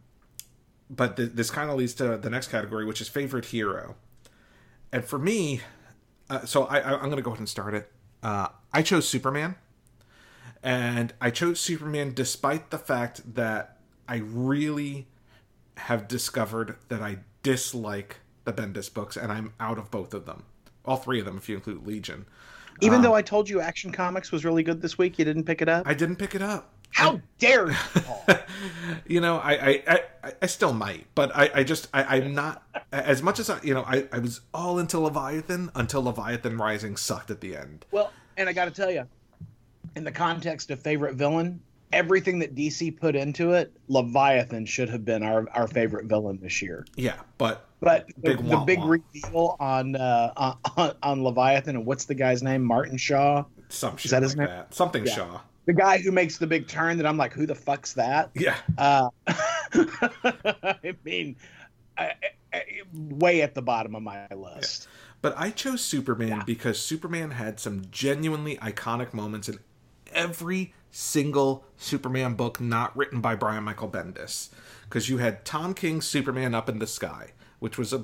but 0.90 1.18
th- 1.18 1.32
this 1.34 1.50
kind 1.50 1.70
of 1.70 1.78
leads 1.78 1.94
to 1.96 2.18
the 2.18 2.30
next 2.30 2.50
category, 2.50 2.86
which 2.86 3.02
is 3.02 3.08
favorite 3.10 3.46
hero. 3.46 3.96
And 4.92 5.04
for 5.04 5.20
me, 5.20 5.62
uh, 6.30 6.46
so 6.46 6.66
I, 6.66 6.80
I, 6.80 6.94
I'm 6.94 7.06
going 7.06 7.16
to 7.18 7.22
go 7.22 7.32
ahead 7.32 7.40
and 7.40 7.50
start 7.50 7.74
it. 7.74 7.92
Uh, 8.24 8.48
I 8.74 8.82
chose 8.82 9.08
Superman, 9.08 9.56
and 10.64 11.14
I 11.22 11.30
chose 11.32 11.60
Superman 11.60 12.14
despite 12.14 12.70
the 12.72 12.78
fact 12.78 13.36
that 13.36 13.78
I 14.08 14.18
really 14.18 15.08
have 15.78 16.08
discovered 16.08 16.78
that 16.90 17.02
I 17.02 17.18
dislike 17.44 18.18
the 18.46 18.54
Bendis 18.54 18.92
books, 18.94 19.18
and 19.18 19.32
I'm 19.32 19.54
out 19.60 19.78
of 19.78 19.92
both 19.92 20.14
of 20.14 20.26
them. 20.26 20.44
All 20.86 20.98
three 20.98 21.20
of 21.20 21.26
them, 21.26 21.38
if 21.38 21.50
you 21.50 21.56
include 21.56 21.86
Legion. 21.86 22.26
Even 22.82 22.98
Um, 22.98 23.04
though 23.04 23.14
I 23.16 23.22
told 23.22 23.50
you 23.50 23.60
Action 23.62 23.92
Comics 23.92 24.32
was 24.32 24.46
really 24.46 24.64
good 24.64 24.82
this 24.82 24.98
week, 24.98 25.18
you 25.18 25.26
didn't 25.26 25.44
pick 25.46 25.62
it 25.62 25.70
up. 25.70 25.88
I 25.88 25.94
didn't 25.94 26.18
pick 26.18 26.36
it 26.36 26.42
up. 26.42 26.72
How 26.92 27.20
dare 27.40 27.72
you, 27.72 27.78
Paul? 27.94 28.26
you 29.08 29.20
know, 29.22 29.38
I, 29.38 29.52
I, 29.54 29.84
I, 29.88 30.00
I 30.42 30.46
still 30.48 30.74
might, 30.74 31.06
but 31.16 31.36
I, 31.36 31.50
I 31.56 31.64
just, 31.64 31.88
I, 31.94 32.18
I'm 32.18 32.34
not 32.34 32.64
as 32.92 33.22
much 33.22 33.40
as 33.40 33.50
I, 33.50 33.60
you 33.62 33.74
know, 33.74 33.84
I, 33.84 34.08
I 34.12 34.20
was 34.20 34.42
all 34.54 34.80
into 34.80 35.00
Leviathan 35.00 35.72
until 35.76 36.04
Leviathan 36.04 36.58
Rising 36.58 36.98
sucked 36.98 37.32
at 37.32 37.42
the 37.42 37.56
end. 37.56 37.86
Well, 37.92 38.12
and 38.38 38.50
I 38.50 38.54
got 38.54 38.66
to 38.66 38.72
tell 38.72 38.92
you, 38.92 39.08
in 39.96 40.04
the 40.04 40.12
context 40.12 40.72
of 40.72 40.80
favorite 40.82 41.16
villain, 41.16 41.62
everything 41.94 42.40
that 42.40 42.56
DC 42.56 43.00
put 43.00 43.16
into 43.16 43.54
it, 43.54 43.72
Leviathan 43.88 44.66
should 44.66 44.90
have 44.90 45.06
been 45.06 45.24
our, 45.24 45.48
our 45.54 45.68
favorite 45.68 46.06
villain 46.06 46.40
this 46.42 46.62
year. 46.62 46.86
Yeah, 46.96 47.16
but 47.38 47.68
But 47.80 48.08
the 48.08 48.36
Big 48.36 48.40
wah 48.40 48.60
the 48.60 48.66
big 48.66 48.80
wah. 48.80 48.88
reveal 48.88 49.56
on, 49.60 49.96
uh, 49.96 50.56
on 50.78 50.96
on 51.04 51.24
Leviathan 51.24 51.76
and 51.76 51.86
what's 51.86 52.06
the 52.06 52.16
guy's 52.16 52.42
name? 52.44 52.64
Martin 52.64 52.98
Shaw, 52.98 53.46
some 53.70 53.98
shit 53.98 54.12
that 54.12 54.18
like 54.18 54.24
his 54.24 54.36
name? 54.36 54.48
that. 54.48 54.74
Something 54.74 55.06
Yeah. 55.06 55.14
Shaw. 55.14 55.42
The 55.66 55.74
guy 55.74 55.98
who 55.98 56.12
makes 56.12 56.38
the 56.38 56.48
big 56.48 56.68
turn. 56.68 56.98
That 56.98 57.06
I'm 57.06 57.18
like, 57.18 57.34
who 57.34 57.46
the 57.46 57.56
fuck's 57.56 57.94
that? 57.94 58.30
Yeah, 58.36 58.56
Uh, 58.78 59.10
I 59.74 60.96
mean, 61.04 61.36
I, 61.98 62.12
I, 62.54 62.64
way 62.94 63.42
at 63.42 63.54
the 63.56 63.62
bottom 63.62 63.96
of 63.96 64.04
my 64.04 64.28
list. 64.34 64.88
but 65.22 65.34
I 65.38 65.50
chose 65.50 65.82
Superman 65.82 66.30
Yeah. 66.30 66.44
because 66.46 66.80
Superman 66.80 67.32
had 67.32 67.60
some 67.60 67.86
genuinely 67.92 68.58
iconic 68.58 69.14
moments 69.14 69.50
in 69.50 69.60
every 70.14 70.74
single 70.92 71.66
Superman 71.78 72.36
book 72.36 72.60
not 72.62 72.96
written 72.96 73.20
by 73.22 73.36
Brian 73.36 73.64
Michael 73.64 73.90
Bendis. 73.90 74.50
Because 74.84 75.10
you 75.10 75.18
had 75.18 75.44
Tom 75.46 75.74
King's 75.74 76.06
Superman 76.08 76.54
Up 76.54 76.70
in 76.70 76.80
the 76.80 76.88
Sky, 76.88 77.32
which 77.60 77.78
was 77.78 77.92
a 77.92 78.04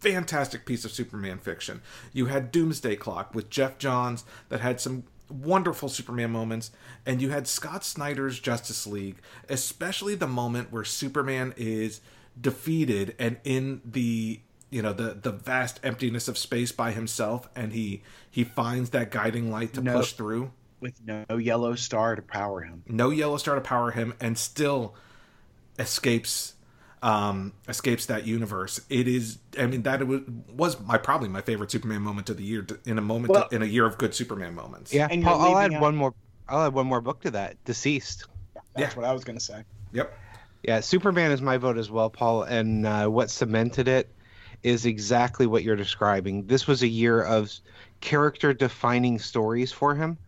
fantastic 0.00 0.64
piece 0.66 0.84
of 0.84 0.90
Superman 0.92 1.38
fiction. 1.38 1.82
You 2.12 2.26
had 2.26 2.50
Doomsday 2.50 2.96
Clock 2.96 3.34
with 3.34 3.50
Geoff 3.50 3.78
Johns 3.78 4.24
that 4.48 4.60
had 4.60 4.80
some 4.80 5.04
wonderful 5.30 5.88
Superman 5.88 6.30
moments, 6.30 6.70
and 7.04 7.20
you 7.20 7.30
had 7.30 7.46
Scott 7.48 7.84
Snyder's 7.84 8.38
Justice 8.40 8.86
League, 8.86 9.16
especially 9.48 10.14
the 10.14 10.26
moment 10.26 10.72
where 10.72 10.84
Superman 10.84 11.54
is 11.56 12.00
defeated 12.40 13.14
and 13.18 13.38
in 13.44 13.80
the 13.84 14.40
you 14.70 14.82
know 14.82 14.92
the 14.92 15.14
the 15.14 15.32
vast 15.32 15.80
emptiness 15.82 16.28
of 16.28 16.36
space 16.36 16.70
by 16.72 16.90
himself 16.92 17.48
and 17.56 17.72
he 17.72 18.02
he 18.30 18.44
finds 18.44 18.90
that 18.90 19.10
guiding 19.10 19.50
light 19.50 19.72
to 19.72 19.80
No. 19.80 19.94
push 19.98 20.12
through 20.12 20.50
With 20.80 21.00
no 21.02 21.24
yellow 21.38 21.76
star 21.76 22.14
to 22.14 22.20
power 22.20 22.60
him. 22.60 22.82
no 22.86 23.08
yellow 23.08 23.38
star 23.38 23.54
to 23.54 23.62
power 23.62 23.92
him 23.92 24.12
and 24.20 24.36
still 24.36 24.94
escapes 25.78 26.54
um 27.06 27.52
escapes 27.68 28.06
that 28.06 28.26
universe 28.26 28.80
it 28.90 29.06
is 29.06 29.38
i 29.60 29.66
mean 29.66 29.82
that 29.82 30.04
was, 30.06 30.20
was 30.56 30.80
my 30.80 30.98
probably 30.98 31.28
my 31.28 31.40
favorite 31.40 31.70
superman 31.70 32.02
moment 32.02 32.28
of 32.28 32.36
the 32.36 32.42
year 32.42 32.66
in 32.84 32.98
a 32.98 33.02
moment 33.02 33.32
Well- 33.32 33.48
in 33.52 33.62
a 33.62 33.66
year 33.66 33.86
of 33.86 33.96
good 33.96 34.12
superman 34.14 34.54
moments 34.54 34.92
Yeah, 34.92 35.06
And 35.10 35.22
you're 35.22 35.30
Paul, 35.30 35.40
I'll 35.54 35.58
add 35.58 35.72
out- 35.74 35.82
one 35.82 35.94
more. 35.96 36.14
I'll 36.48 36.66
add 36.66 36.74
one 36.74 36.86
more 36.86 37.00
book 37.00 37.20
to 37.22 37.30
that. 37.32 37.62
DCeased. 37.64 38.24
That's 38.74 38.94
Yeah. 38.94 39.00
what 39.00 39.04
I 39.06 39.12
was 39.12 39.22
going 39.24 39.38
to 39.38 39.44
say. 39.44 39.62
yep 39.92 40.16
Yeah, 40.64 40.80
Superman 40.80 41.30
is 41.30 41.40
my 41.42 41.56
vote 41.58 41.78
as 41.78 41.90
well, 41.92 42.10
Paul. 42.10 42.42
And 42.44 42.86
uh, 42.86 43.06
what 43.08 43.30
cemented 43.30 43.86
it 43.88 44.12
is 44.64 44.84
exactly 44.86 45.46
what 45.46 45.62
you're 45.64 45.76
describing. 45.76 46.46
This 46.46 46.66
was 46.66 46.82
a 46.82 46.88
year 46.88 47.22
of 47.22 47.52
character 48.00 48.52
defining 48.52 49.18
stories 49.20 49.70
for 49.72 49.94
him. 49.94 50.18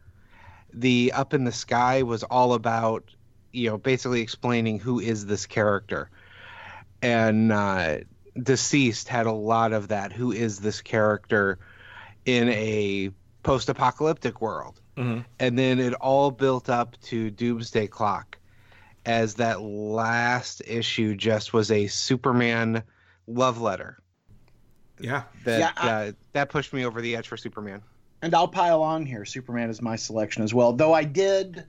The 0.72 1.12
Up 1.14 1.34
in 1.34 1.42
the 1.44 1.52
Sky 1.52 2.02
was 2.02 2.22
all 2.24 2.52
about, 2.54 3.04
you 3.52 3.68
know, 3.70 3.78
basically 3.78 4.20
explaining 4.20 4.78
who 4.78 5.00
is 5.00 5.26
this 5.26 5.44
character. 5.46 6.10
And 7.02 7.52
uh, 7.52 7.98
DCeased 8.36 9.08
had 9.08 9.26
a 9.26 9.32
lot 9.32 9.72
of 9.72 9.88
that. 9.88 10.12
Who 10.12 10.32
is 10.32 10.58
this 10.58 10.80
character 10.80 11.58
in 12.24 12.48
a 12.48 13.10
post 13.42 13.68
apocalyptic 13.68 14.40
world? 14.40 14.80
Mhm. 14.96 15.24
And 15.38 15.58
then 15.58 15.78
it 15.78 15.94
all 15.94 16.30
built 16.30 16.68
up 16.68 17.00
to 17.02 17.30
Doomsday 17.30 17.86
Clock 17.86 18.38
as 19.06 19.34
that 19.34 19.60
last 19.62 20.60
issue 20.66 21.14
just 21.14 21.52
was 21.52 21.70
a 21.70 21.86
Superman 21.86 22.82
love 23.26 23.60
letter. 23.60 23.98
yeah 25.00 25.22
That 25.44 25.58
Yeah, 25.60 25.72
I- 25.76 25.88
uh, 26.08 26.12
that 26.32 26.48
pushed 26.50 26.72
me 26.72 26.84
over 26.84 27.00
the 27.00 27.14
edge 27.14 27.28
for 27.28 27.36
Superman. 27.36 27.82
And 28.20 28.34
I'll 28.34 28.48
pile 28.48 28.82
on 28.82 29.06
here. 29.06 29.24
Superman 29.24 29.70
is 29.70 29.80
my 29.80 29.94
selection 29.94 30.42
as 30.42 30.52
well. 30.52 30.72
Though 30.72 30.92
I 30.92 31.04
did, 31.04 31.64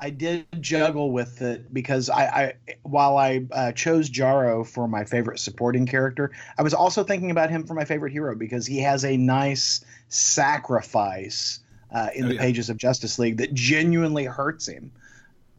I 0.00 0.10
did 0.10 0.46
juggle 0.60 1.10
with 1.10 1.42
it 1.42 1.72
because 1.74 2.08
I, 2.08 2.24
I 2.26 2.54
while 2.82 3.16
I 3.16 3.46
uh, 3.50 3.72
chose 3.72 4.08
Jarro 4.08 4.62
for 4.64 4.86
my 4.86 5.04
favorite 5.04 5.40
supporting 5.40 5.86
character, 5.86 6.30
I 6.56 6.62
was 6.62 6.72
also 6.74 7.02
thinking 7.02 7.30
about 7.32 7.50
him 7.50 7.64
for 7.64 7.74
my 7.74 7.84
favorite 7.84 8.12
hero 8.12 8.36
because 8.36 8.66
he 8.66 8.78
has 8.80 9.04
a 9.04 9.16
nice 9.16 9.84
sacrifice 10.08 11.60
uh, 11.90 12.10
in 12.14 12.26
Oh, 12.26 12.28
the 12.28 12.34
yeah. 12.34 12.40
pages 12.40 12.70
of 12.70 12.76
Justice 12.76 13.18
League 13.18 13.38
that 13.38 13.54
genuinely 13.54 14.24
hurts 14.24 14.68
him. 14.68 14.92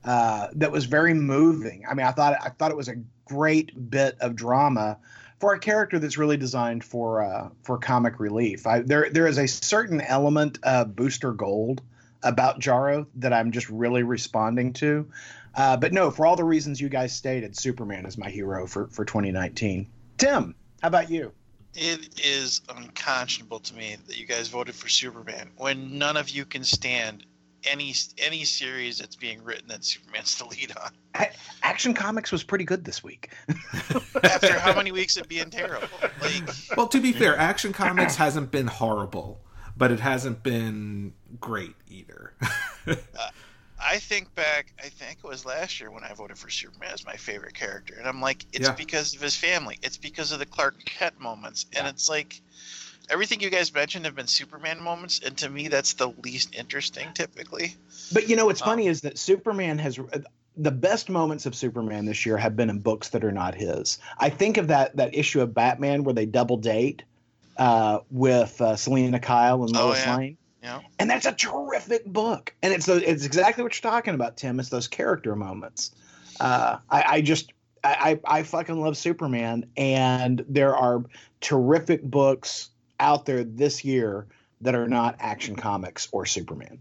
Uh, 0.06 0.48
that 0.54 0.72
was 0.72 0.86
very 0.86 1.14
moving. 1.14 1.84
I 1.90 1.94
mean, 1.94 2.06
I 2.06 2.12
thought 2.12 2.36
I 2.42 2.50
thought 2.50 2.72
it 2.72 2.78
was 2.78 2.88
a 2.88 2.96
great 3.26 3.90
bit 3.92 4.18
of 4.22 4.36
drama 4.36 4.98
for 5.40 5.54
a 5.54 5.60
character 5.60 6.00
that's 6.00 6.18
really 6.18 6.38
designed 6.38 6.84
for 6.84 7.22
uh, 7.22 7.50
for 7.64 7.78
comic 7.78 8.20
relief. 8.20 8.66
I, 8.66 8.80
there 8.80 9.10
there 9.10 9.28
is 9.28 9.38
a 9.38 9.48
certain 9.48 10.00
element 10.02 10.60
of 10.64 10.96
Booster 10.96 11.34
Gold 11.34 11.82
about 12.24 12.60
Jarro 12.60 13.08
that 13.16 13.34
I'm 13.34 13.52
just 13.52 13.70
really 13.70 14.04
responding 14.04 14.74
to. 14.74 15.10
Uh, 15.56 15.78
but 15.78 15.94
no, 15.94 16.12
for 16.12 16.26
all 16.26 16.36
the 16.36 16.44
reasons 16.44 16.80
you 16.80 16.90
guys 16.90 17.14
stated, 17.14 17.58
Superman 17.58 18.06
is 18.06 18.18
my 18.18 18.30
hero 18.30 18.68
for 18.68 18.88
for 18.88 19.06
2019. 19.06 19.88
Tim, 20.18 20.56
how 20.82 20.88
about 20.88 21.10
you? 21.10 21.32
It 21.76 22.20
is 22.24 22.62
unconscionable 22.70 23.60
to 23.60 23.76
me 23.76 23.98
that 24.08 24.18
you 24.18 24.26
guys 24.26 24.48
voted 24.48 24.76
for 24.76 24.90
Superman 24.90 25.50
when 25.58 25.98
none 25.98 26.18
of 26.18 26.30
you 26.30 26.46
can 26.46 26.64
stand 26.64 27.26
any 27.64 27.94
any 28.18 28.44
series 28.44 28.98
that's 28.98 29.16
being 29.16 29.44
written 29.44 29.68
that 29.68 29.84
Superman's 29.84 30.38
the 30.38 30.46
lead 30.46 30.74
on. 30.78 31.26
Action 31.64 31.94
Comics 31.94 32.32
was 32.32 32.44
pretty 32.44 32.64
good 32.64 32.86
this 32.86 33.04
week. 33.04 33.32
After 34.24 34.58
how 34.58 34.76
many 34.76 34.92
weeks 34.92 35.18
of 35.18 35.28
being 35.28 35.50
terrible? 35.50 35.88
Like 36.22 36.44
well 36.78 36.88
to 36.88 37.02
be 37.02 37.12
fair 37.12 37.38
action 37.38 37.74
comics 37.74 38.16
hasn't 38.16 38.52
been 38.52 38.68
horrible 38.68 39.42
but 39.80 39.92
it 39.92 40.00
hasn't 40.00 40.44
been 40.44 41.14
great 41.40 41.76
either 41.90 42.34
I 43.82 43.98
think 43.98 44.36
back, 44.36 44.74
I 44.78 44.90
think 44.90 45.20
it 45.24 45.28
was 45.28 45.46
last 45.46 45.80
year 45.80 45.90
when 45.90 46.04
I 46.04 46.14
voted 46.14 46.38
for 46.38 46.50
Superman 46.50 46.90
as 46.94 47.06
my 47.06 47.16
favorite 47.16 47.54
character, 47.54 47.96
and 47.98 48.06
I'm 48.08 48.20
like, 48.22 48.46
it's 48.52 48.68
Yeah. 48.68 48.76
because 48.76 49.16
of 49.16 49.22
his 49.22 49.38
family. 49.38 49.80
It's 49.82 49.96
because 49.98 50.34
of 50.34 50.40
the 50.40 50.46
Clark 50.46 50.84
Kent 50.84 51.18
moments, 51.20 51.66
and 51.74 51.88
it's 51.88 52.10
like 52.10 52.42
everything 53.10 53.40
you 53.40 53.50
guys 53.50 53.74
mentioned 53.74 54.04
have 54.04 54.16
been 54.16 54.28
Superman 54.28 54.84
moments, 54.84 55.22
and 55.26 55.38
to 55.38 55.50
me, 55.50 55.70
that's 55.70 55.94
the 55.94 56.10
least 56.10 56.54
interesting 56.56 57.08
typically. 57.14 57.74
But 58.12 58.28
you 58.28 58.36
know 58.36 58.48
what's 58.48 58.62
Oh. 58.62 58.66
funny 58.66 58.88
is 58.88 59.00
that 59.02 59.18
Superman 59.18 59.78
has 59.80 59.98
uh, 59.98 60.20
the 60.58 60.72
best 60.72 61.10
moments 61.10 61.46
of 61.46 61.56
Superman 61.56 62.06
this 62.06 62.26
year 62.26 62.36
have 62.36 62.58
been 62.58 62.70
in 62.70 62.80
books 62.80 63.10
that 63.10 63.24
are 63.24 63.32
not 63.32 63.56
his. 63.56 63.98
I 64.18 64.30
think 64.30 64.58
of 64.58 64.68
that 64.68 64.98
that 64.98 65.16
issue 65.16 65.40
of 65.40 65.54
Batman 65.54 66.04
where 66.04 66.14
they 66.14 66.26
double 66.26 66.58
date 66.58 67.04
uh, 67.60 68.00
with 68.10 68.60
uh, 68.62 68.76
Selina 68.76 69.20
Kyle 69.20 69.64
and 69.64 69.76
Oh, 69.78 69.88
Lois 69.88 70.04
yeah. 70.04 70.18
Lane. 70.18 70.38
Yeah. 70.64 70.80
And 70.98 71.10
that's 71.10 71.26
a 71.26 71.32
terrific 71.32 72.06
book. 72.06 72.54
And 72.64 72.74
it's 72.74 72.86
the, 72.88 72.96
it's 73.10 73.26
exactly 73.26 73.64
what 73.64 73.74
you're 73.82 73.92
talking 73.92 74.16
about, 74.16 74.36
Tim. 74.38 74.60
It's 74.60 74.70
those 74.70 74.88
character 74.88 75.36
moments. 75.36 75.92
Uh, 76.40 76.78
I, 76.90 77.04
I 77.08 77.22
just 77.22 77.54
I, 77.84 78.20
I 78.26 78.44
fucking 78.44 78.80
love 78.82 78.98
Superman, 78.98 79.66
and 79.78 80.44
there 80.50 80.76
are 80.76 81.04
terrific 81.40 82.04
books 82.04 82.70
out 83.00 83.26
there 83.26 83.44
this 83.44 83.86
year 83.86 84.28
that 84.62 84.76
are 84.76 84.88
not 84.88 85.16
action 85.20 85.56
comics 85.56 86.10
or 86.12 86.26
Superman. 86.26 86.78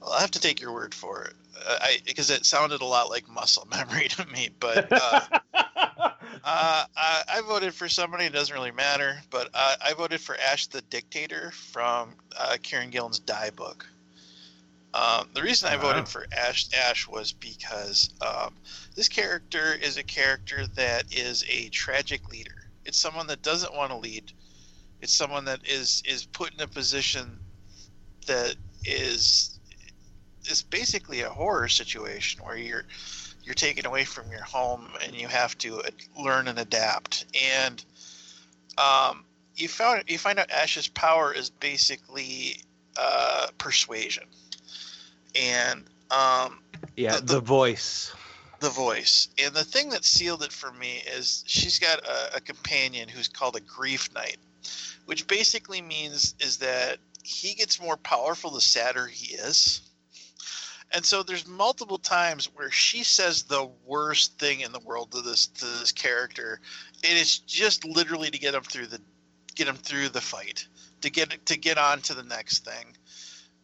Well, 0.00 0.12
I 0.12 0.20
have 0.20 0.30
to 0.32 0.40
take 0.40 0.60
your 0.60 0.72
word 0.72 0.94
for 0.94 1.24
it, 1.24 1.34
I 1.66 1.98
because 2.06 2.30
it 2.30 2.44
sounded 2.46 2.82
a 2.82 2.86
lot 2.86 3.10
like 3.10 3.28
muscle 3.28 3.66
memory 3.70 4.08
to 4.10 4.26
me. 4.26 4.50
But 4.60 4.86
uh, 4.94 5.26
uh, 5.54 6.12
I, 6.44 6.84
I 7.28 7.42
voted 7.46 7.74
for 7.74 7.88
somebody. 7.88 8.26
It 8.26 8.32
doesn't 8.32 8.54
really 8.54 8.72
matter. 8.72 9.18
But 9.30 9.50
uh, 9.54 9.76
I 9.84 9.94
voted 9.94 10.20
for 10.20 10.36
Ash 10.38 10.66
the 10.68 10.82
Dictator 10.82 11.50
from 11.52 12.16
uh, 12.38 12.56
Kieron 12.62 12.90
Gillen's 12.90 13.18
Die 13.20 13.50
book. 13.50 13.86
Um, 14.94 15.28
the 15.34 15.42
reason 15.42 15.68
I 15.68 15.76
Wow. 15.76 15.82
voted 15.82 16.08
for 16.08 16.26
Ash 16.36 16.66
Ash 16.74 17.08
was 17.08 17.32
because 17.32 18.10
um, 18.20 18.56
this 18.96 19.08
character 19.08 19.74
is 19.74 19.96
a 19.96 20.02
character 20.02 20.66
that 20.76 21.04
is 21.12 21.44
a 21.48 21.68
tragic 21.70 22.28
leader. 22.30 22.70
It's 22.84 22.98
someone 22.98 23.26
that 23.28 23.42
doesn't 23.42 23.74
want 23.74 23.90
to 23.92 23.98
lead. 23.98 24.32
It's 25.00 25.14
someone 25.14 25.44
that 25.46 25.60
is 25.66 26.02
is 26.06 26.26
put 26.26 26.54
in 26.54 26.60
a 26.60 26.66
position 26.68 27.40
that 28.26 28.56
is 28.84 29.59
is 30.50 30.62
basically 30.62 31.22
a 31.22 31.28
horror 31.30 31.68
situation 31.68 32.42
where 32.44 32.56
you're 32.56 32.84
you're 33.42 33.54
taken 33.54 33.86
away 33.86 34.04
from 34.04 34.30
your 34.30 34.42
home 34.42 34.88
and 35.02 35.14
you 35.14 35.26
have 35.26 35.56
to 35.58 35.82
learn 36.18 36.46
and 36.48 36.58
adapt. 36.58 37.24
And 37.42 37.82
um, 38.78 39.24
you 39.56 39.68
found 39.68 40.04
you 40.08 40.18
find 40.18 40.38
out 40.38 40.50
Ash's 40.50 40.88
power 40.88 41.32
is 41.32 41.50
basically 41.50 42.60
uh, 42.96 43.48
persuasion, 43.58 44.24
and 45.34 45.84
um, 46.10 46.60
Yeah, 46.96 47.16
The- 47.16 47.20
the- 47.20 47.34
the 47.34 47.40
voice. 47.40 48.12
the 48.60 48.70
voice. 48.70 49.28
And 49.38 49.54
the 49.54 49.64
thing 49.64 49.88
that 49.90 50.04
sealed 50.04 50.42
it 50.42 50.52
for 50.52 50.70
me 50.72 51.02
is 51.06 51.44
she's 51.46 51.78
got 51.78 52.04
a, 52.06 52.36
a 52.36 52.40
companion 52.40 53.08
who's 53.08 53.28
called 53.28 53.56
a 53.56 53.60
grief 53.60 54.12
knight, 54.12 54.36
which 55.06 55.26
basically 55.26 55.80
means 55.80 56.34
is 56.40 56.58
that 56.58 56.98
he 57.22 57.54
gets 57.54 57.80
more 57.80 57.96
powerful 57.96 58.50
the 58.50 58.60
sadder 58.60 59.06
he 59.06 59.34
is. 59.34 59.80
And 60.92 61.04
so 61.04 61.22
there's 61.22 61.46
multiple 61.46 61.98
times 61.98 62.46
where 62.54 62.70
she 62.70 63.04
says 63.04 63.44
the 63.44 63.70
worst 63.86 64.38
thing 64.38 64.60
in 64.60 64.72
the 64.72 64.80
world 64.80 65.12
to 65.12 65.20
this 65.22 65.46
to 65.46 65.64
this 65.64 65.92
character, 65.92 66.60
and 67.04 67.16
it's 67.16 67.38
just 67.38 67.84
literally 67.84 68.30
to 68.30 68.38
get 68.38 68.54
him 68.54 68.62
through 68.62 68.86
the 68.86 69.00
get 69.54 69.68
him 69.68 69.76
through 69.76 70.08
the 70.08 70.20
fight, 70.20 70.66
to 71.02 71.10
get 71.10 71.46
to 71.46 71.56
get 71.56 71.78
on 71.78 72.00
to 72.02 72.14
the 72.14 72.24
next 72.24 72.64
thing, 72.64 72.96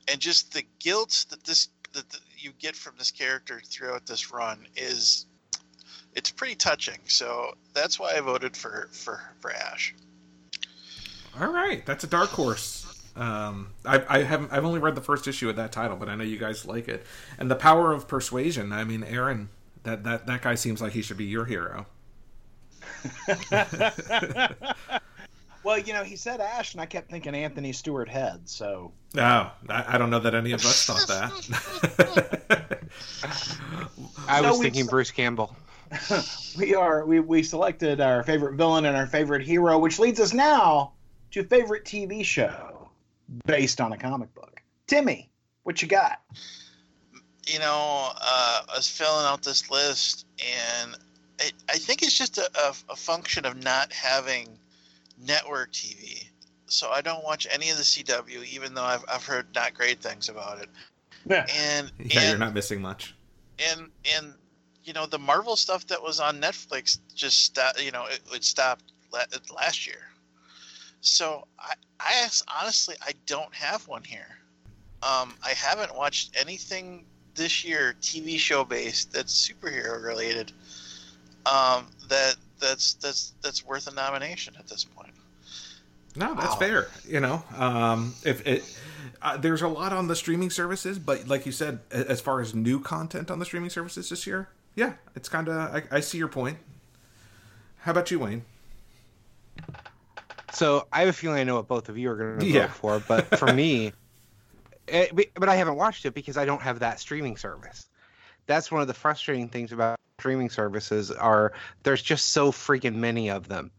and 0.09 0.21
just 0.21 0.53
the 0.53 0.65
guilt 0.79 1.27
that 1.31 1.43
this 1.43 1.69
that 1.95 2.09
the, 2.11 2.19
you 2.37 2.53
get 2.61 2.77
from 2.77 2.95
this 2.97 3.11
character 3.11 3.61
throughout 3.65 4.07
this 4.07 4.31
run 4.31 4.67
is 4.77 5.27
it's 6.15 6.31
pretty 6.31 6.55
touching. 6.55 6.99
So 7.07 7.55
that's 7.75 7.99
why 7.99 8.15
I 8.17 8.21
voted 8.21 8.57
for 8.57 8.89
for 8.93 9.21
for 9.41 9.53
Ash. 9.53 9.95
All 11.41 11.53
right, 11.53 11.85
that's 11.85 12.05
a 12.05 12.07
dark 12.07 12.31
horse. 12.31 12.86
Um, 13.17 13.71
I, 13.85 14.05
I 14.09 14.23
haven't. 14.23 14.53
I've 14.53 14.65
only 14.65 14.79
read 14.79 14.95
the 14.95 15.01
first 15.01 15.27
issue 15.27 15.49
of 15.49 15.57
that 15.57 15.73
title, 15.73 15.97
but 15.97 16.09
I 16.09 16.15
know 16.17 16.25
you 16.25 16.37
guys 16.39 16.67
like 16.67 16.87
it. 16.89 17.05
And 17.39 17.51
the 17.51 17.57
power 17.57 17.93
of 17.93 18.07
persuasion. 18.07 18.73
I 18.73 18.85
mean, 18.85 19.03
Aaron, 19.05 19.49
that 19.85 20.05
that 20.05 20.27
that 20.27 20.43
guy 20.43 20.55
seems 20.55 20.83
like 20.83 20.93
he 20.93 21.01
should 21.03 21.17
be 21.17 21.25
your 21.25 21.45
hero. 21.47 21.87
Well, 25.65 25.79
you 25.81 25.93
know, 25.95 26.05
he 26.05 26.15
said 26.15 26.41
Ash, 26.41 26.75
and 26.75 26.81
I 26.81 26.87
kept 26.87 27.11
thinking 27.11 27.35
Anthony 27.35 27.73
Stewart 27.73 28.09
Head. 28.09 28.43
So 28.49 28.93
No, 29.15 29.51
I, 29.69 29.95
I 29.95 29.99
don't 29.99 30.11
know 30.11 30.21
that 30.21 30.33
any 30.33 30.53
of 30.53 30.65
us 30.65 30.85
thought 30.87 31.09
that. 31.09 32.79
I 34.29 34.41
So 34.43 34.49
was 34.51 34.59
we- 34.61 34.65
thinking 34.67 34.87
Bruce 34.87 35.11
Campbell. 35.11 35.57
we 36.59 36.77
are 36.77 37.05
we 37.05 37.19
we 37.19 37.43
selected 37.43 38.01
our 38.01 38.23
favorite 38.23 38.55
villain 38.55 38.85
and 38.85 38.97
our 38.97 39.09
favorite 39.09 39.43
hero, 39.43 39.77
which 39.77 39.99
leads 39.99 40.21
us 40.21 40.33
now 40.33 40.93
to 41.33 41.43
favorite 41.43 41.85
TV 41.85 42.25
show 42.25 42.76
based 43.47 43.81
on 43.81 43.93
a 43.93 43.97
comic 43.97 44.35
book. 44.35 44.61
Timmy, 44.87 45.31
what 45.63 45.83
you 45.83 45.89
got? 45.89 46.21
You 47.47 47.59
know, 47.59 48.11
uh, 48.21 48.63
I 48.69 48.77
was 48.77 48.89
filling 48.89 49.25
out 49.27 49.43
this 49.43 49.71
list, 49.71 50.27
and 50.39 50.97
it, 51.39 51.53
I 51.69 51.79
think 51.79 52.03
it's 52.03 52.17
just 52.17 52.39
a, 52.39 52.51
a, 52.65 52.93
a 52.93 52.97
function 52.97 53.45
of 53.45 53.63
not 53.63 53.93
having 53.93 54.59
network 55.19 55.73
TV. 55.73 56.29
So 56.67 56.91
I 56.91 57.01
don't 57.01 57.23
watch 57.25 57.47
any 57.51 57.71
of 57.71 57.77
the 57.77 57.85
CW, 57.85 58.45
even 58.47 58.75
though 58.75 58.83
I've, 58.83 59.05
I've 59.09 59.25
heard 59.25 59.47
not 59.55 59.75
great 59.75 60.01
things 60.01 60.29
about 60.29 60.61
it. 60.61 60.69
Yeah. 61.29 61.47
And 61.57 61.93
yeah, 61.99 62.21
and, 62.21 62.29
you're 62.31 62.39
not 62.39 62.55
missing 62.55 62.81
much. 62.81 63.15
and 63.59 63.91
and 64.17 64.35
you 64.85 64.93
know 64.93 65.07
the 65.07 65.19
Marvel 65.19 65.57
stuff 65.57 65.87
that 65.89 66.03
was 66.03 66.21
on 66.21 66.41
Netflix 66.41 66.99
just 67.15 67.45
stopped. 67.45 67.83
You 67.83 67.91
know, 67.91 68.07
it, 68.07 68.21
it 68.33 68.45
stopped 68.45 68.93
last 69.55 69.87
year. 69.87 69.99
So 71.07 71.47
I, 71.59 71.75
I 72.01 72.29
honestly, 72.61 72.97
I 73.01 73.13
don't 73.27 73.55
have 73.55 73.87
one 73.87 74.03
here. 74.03 74.39
Um, 75.03 75.35
I 75.45 75.51
haven't 75.57 75.95
watched 75.95 76.37
anything 76.39 77.05
this 77.35 77.65
year 77.65 77.95
TV 78.01 78.39
show 78.39 78.65
based 78.65 79.13
that's 79.13 79.49
superhero 79.49 80.03
related. 80.03 80.53
Um, 81.47 81.87
that 82.09 82.37
that's 82.61 82.95
that's 82.95 83.35
that's 83.41 83.65
worth 83.65 83.87
a 83.87 83.95
nomination 83.95 84.55
at 84.59 84.67
this 84.67 84.83
point. 84.85 85.13
No, 86.17 86.35
that's 86.35 86.55
Wow. 86.55 86.61
fair. 86.61 86.87
You 87.07 87.21
know, 87.21 87.45
um, 87.57 88.15
if 88.25 88.45
it, 88.47 88.65
uh, 89.23 89.37
there's 89.37 89.63
a 89.63 89.69
lot 89.69 89.93
on 89.93 90.09
the 90.09 90.17
streaming 90.17 90.51
services, 90.51 90.99
but 90.99 91.29
like 91.29 91.47
you 91.47 91.53
said, 91.53 91.81
as 91.91 92.21
far 92.21 92.41
as 92.41 92.55
new 92.55 92.81
content 92.81 93.31
on 93.31 93.39
the 93.39 93.45
streaming 93.45 93.71
services 93.71 94.09
this 94.09 94.27
year, 94.27 94.49
yeah, 94.75 94.95
it's 95.15 95.29
kind 95.29 95.49
of. 95.49 95.55
I, 95.57 95.83
I 95.93 96.01
see 96.01 96.19
your 96.19 96.29
point. 96.29 96.59
How 97.81 97.93
about 97.93 98.11
you, 98.11 98.19
Wayne? 98.19 98.45
So 100.57 100.89
I 100.91 101.01
have 101.01 101.09
a 101.09 101.13
feeling 101.13 101.39
I 101.39 101.45
know 101.45 101.57
what 101.57 101.69
both 101.69 101.91
of 101.91 101.99
you 101.99 102.11
are 102.11 102.17
going 102.17 102.39
to 102.39 102.47
Yeah. 102.47 102.69
vote 102.69 102.77
for, 102.77 103.01
but 103.07 103.39
for 103.39 103.53
me, 103.53 103.93
it, 104.89 105.15
but- 105.17 105.27
but 105.35 105.49
I 105.51 105.57
haven't 105.57 105.77
watched 105.77 106.07
it 106.07 106.15
because 106.15 106.39
I 106.39 106.47
don't 106.47 106.63
have 106.63 106.79
that 106.79 106.99
streaming 106.99 107.37
service. 107.37 107.87
That's 108.47 108.73
one 108.73 108.81
of 108.81 108.87
the 108.89 108.95
frustrating 108.95 109.51
things 109.51 109.73
about 109.73 109.99
streaming 110.19 110.49
services 110.49 111.11
are 111.11 111.53
there's 111.83 112.01
just 112.01 112.31
so 112.31 112.53
freaking 112.53 112.95
many 112.95 113.29
of 113.29 113.49
them, 113.49 113.71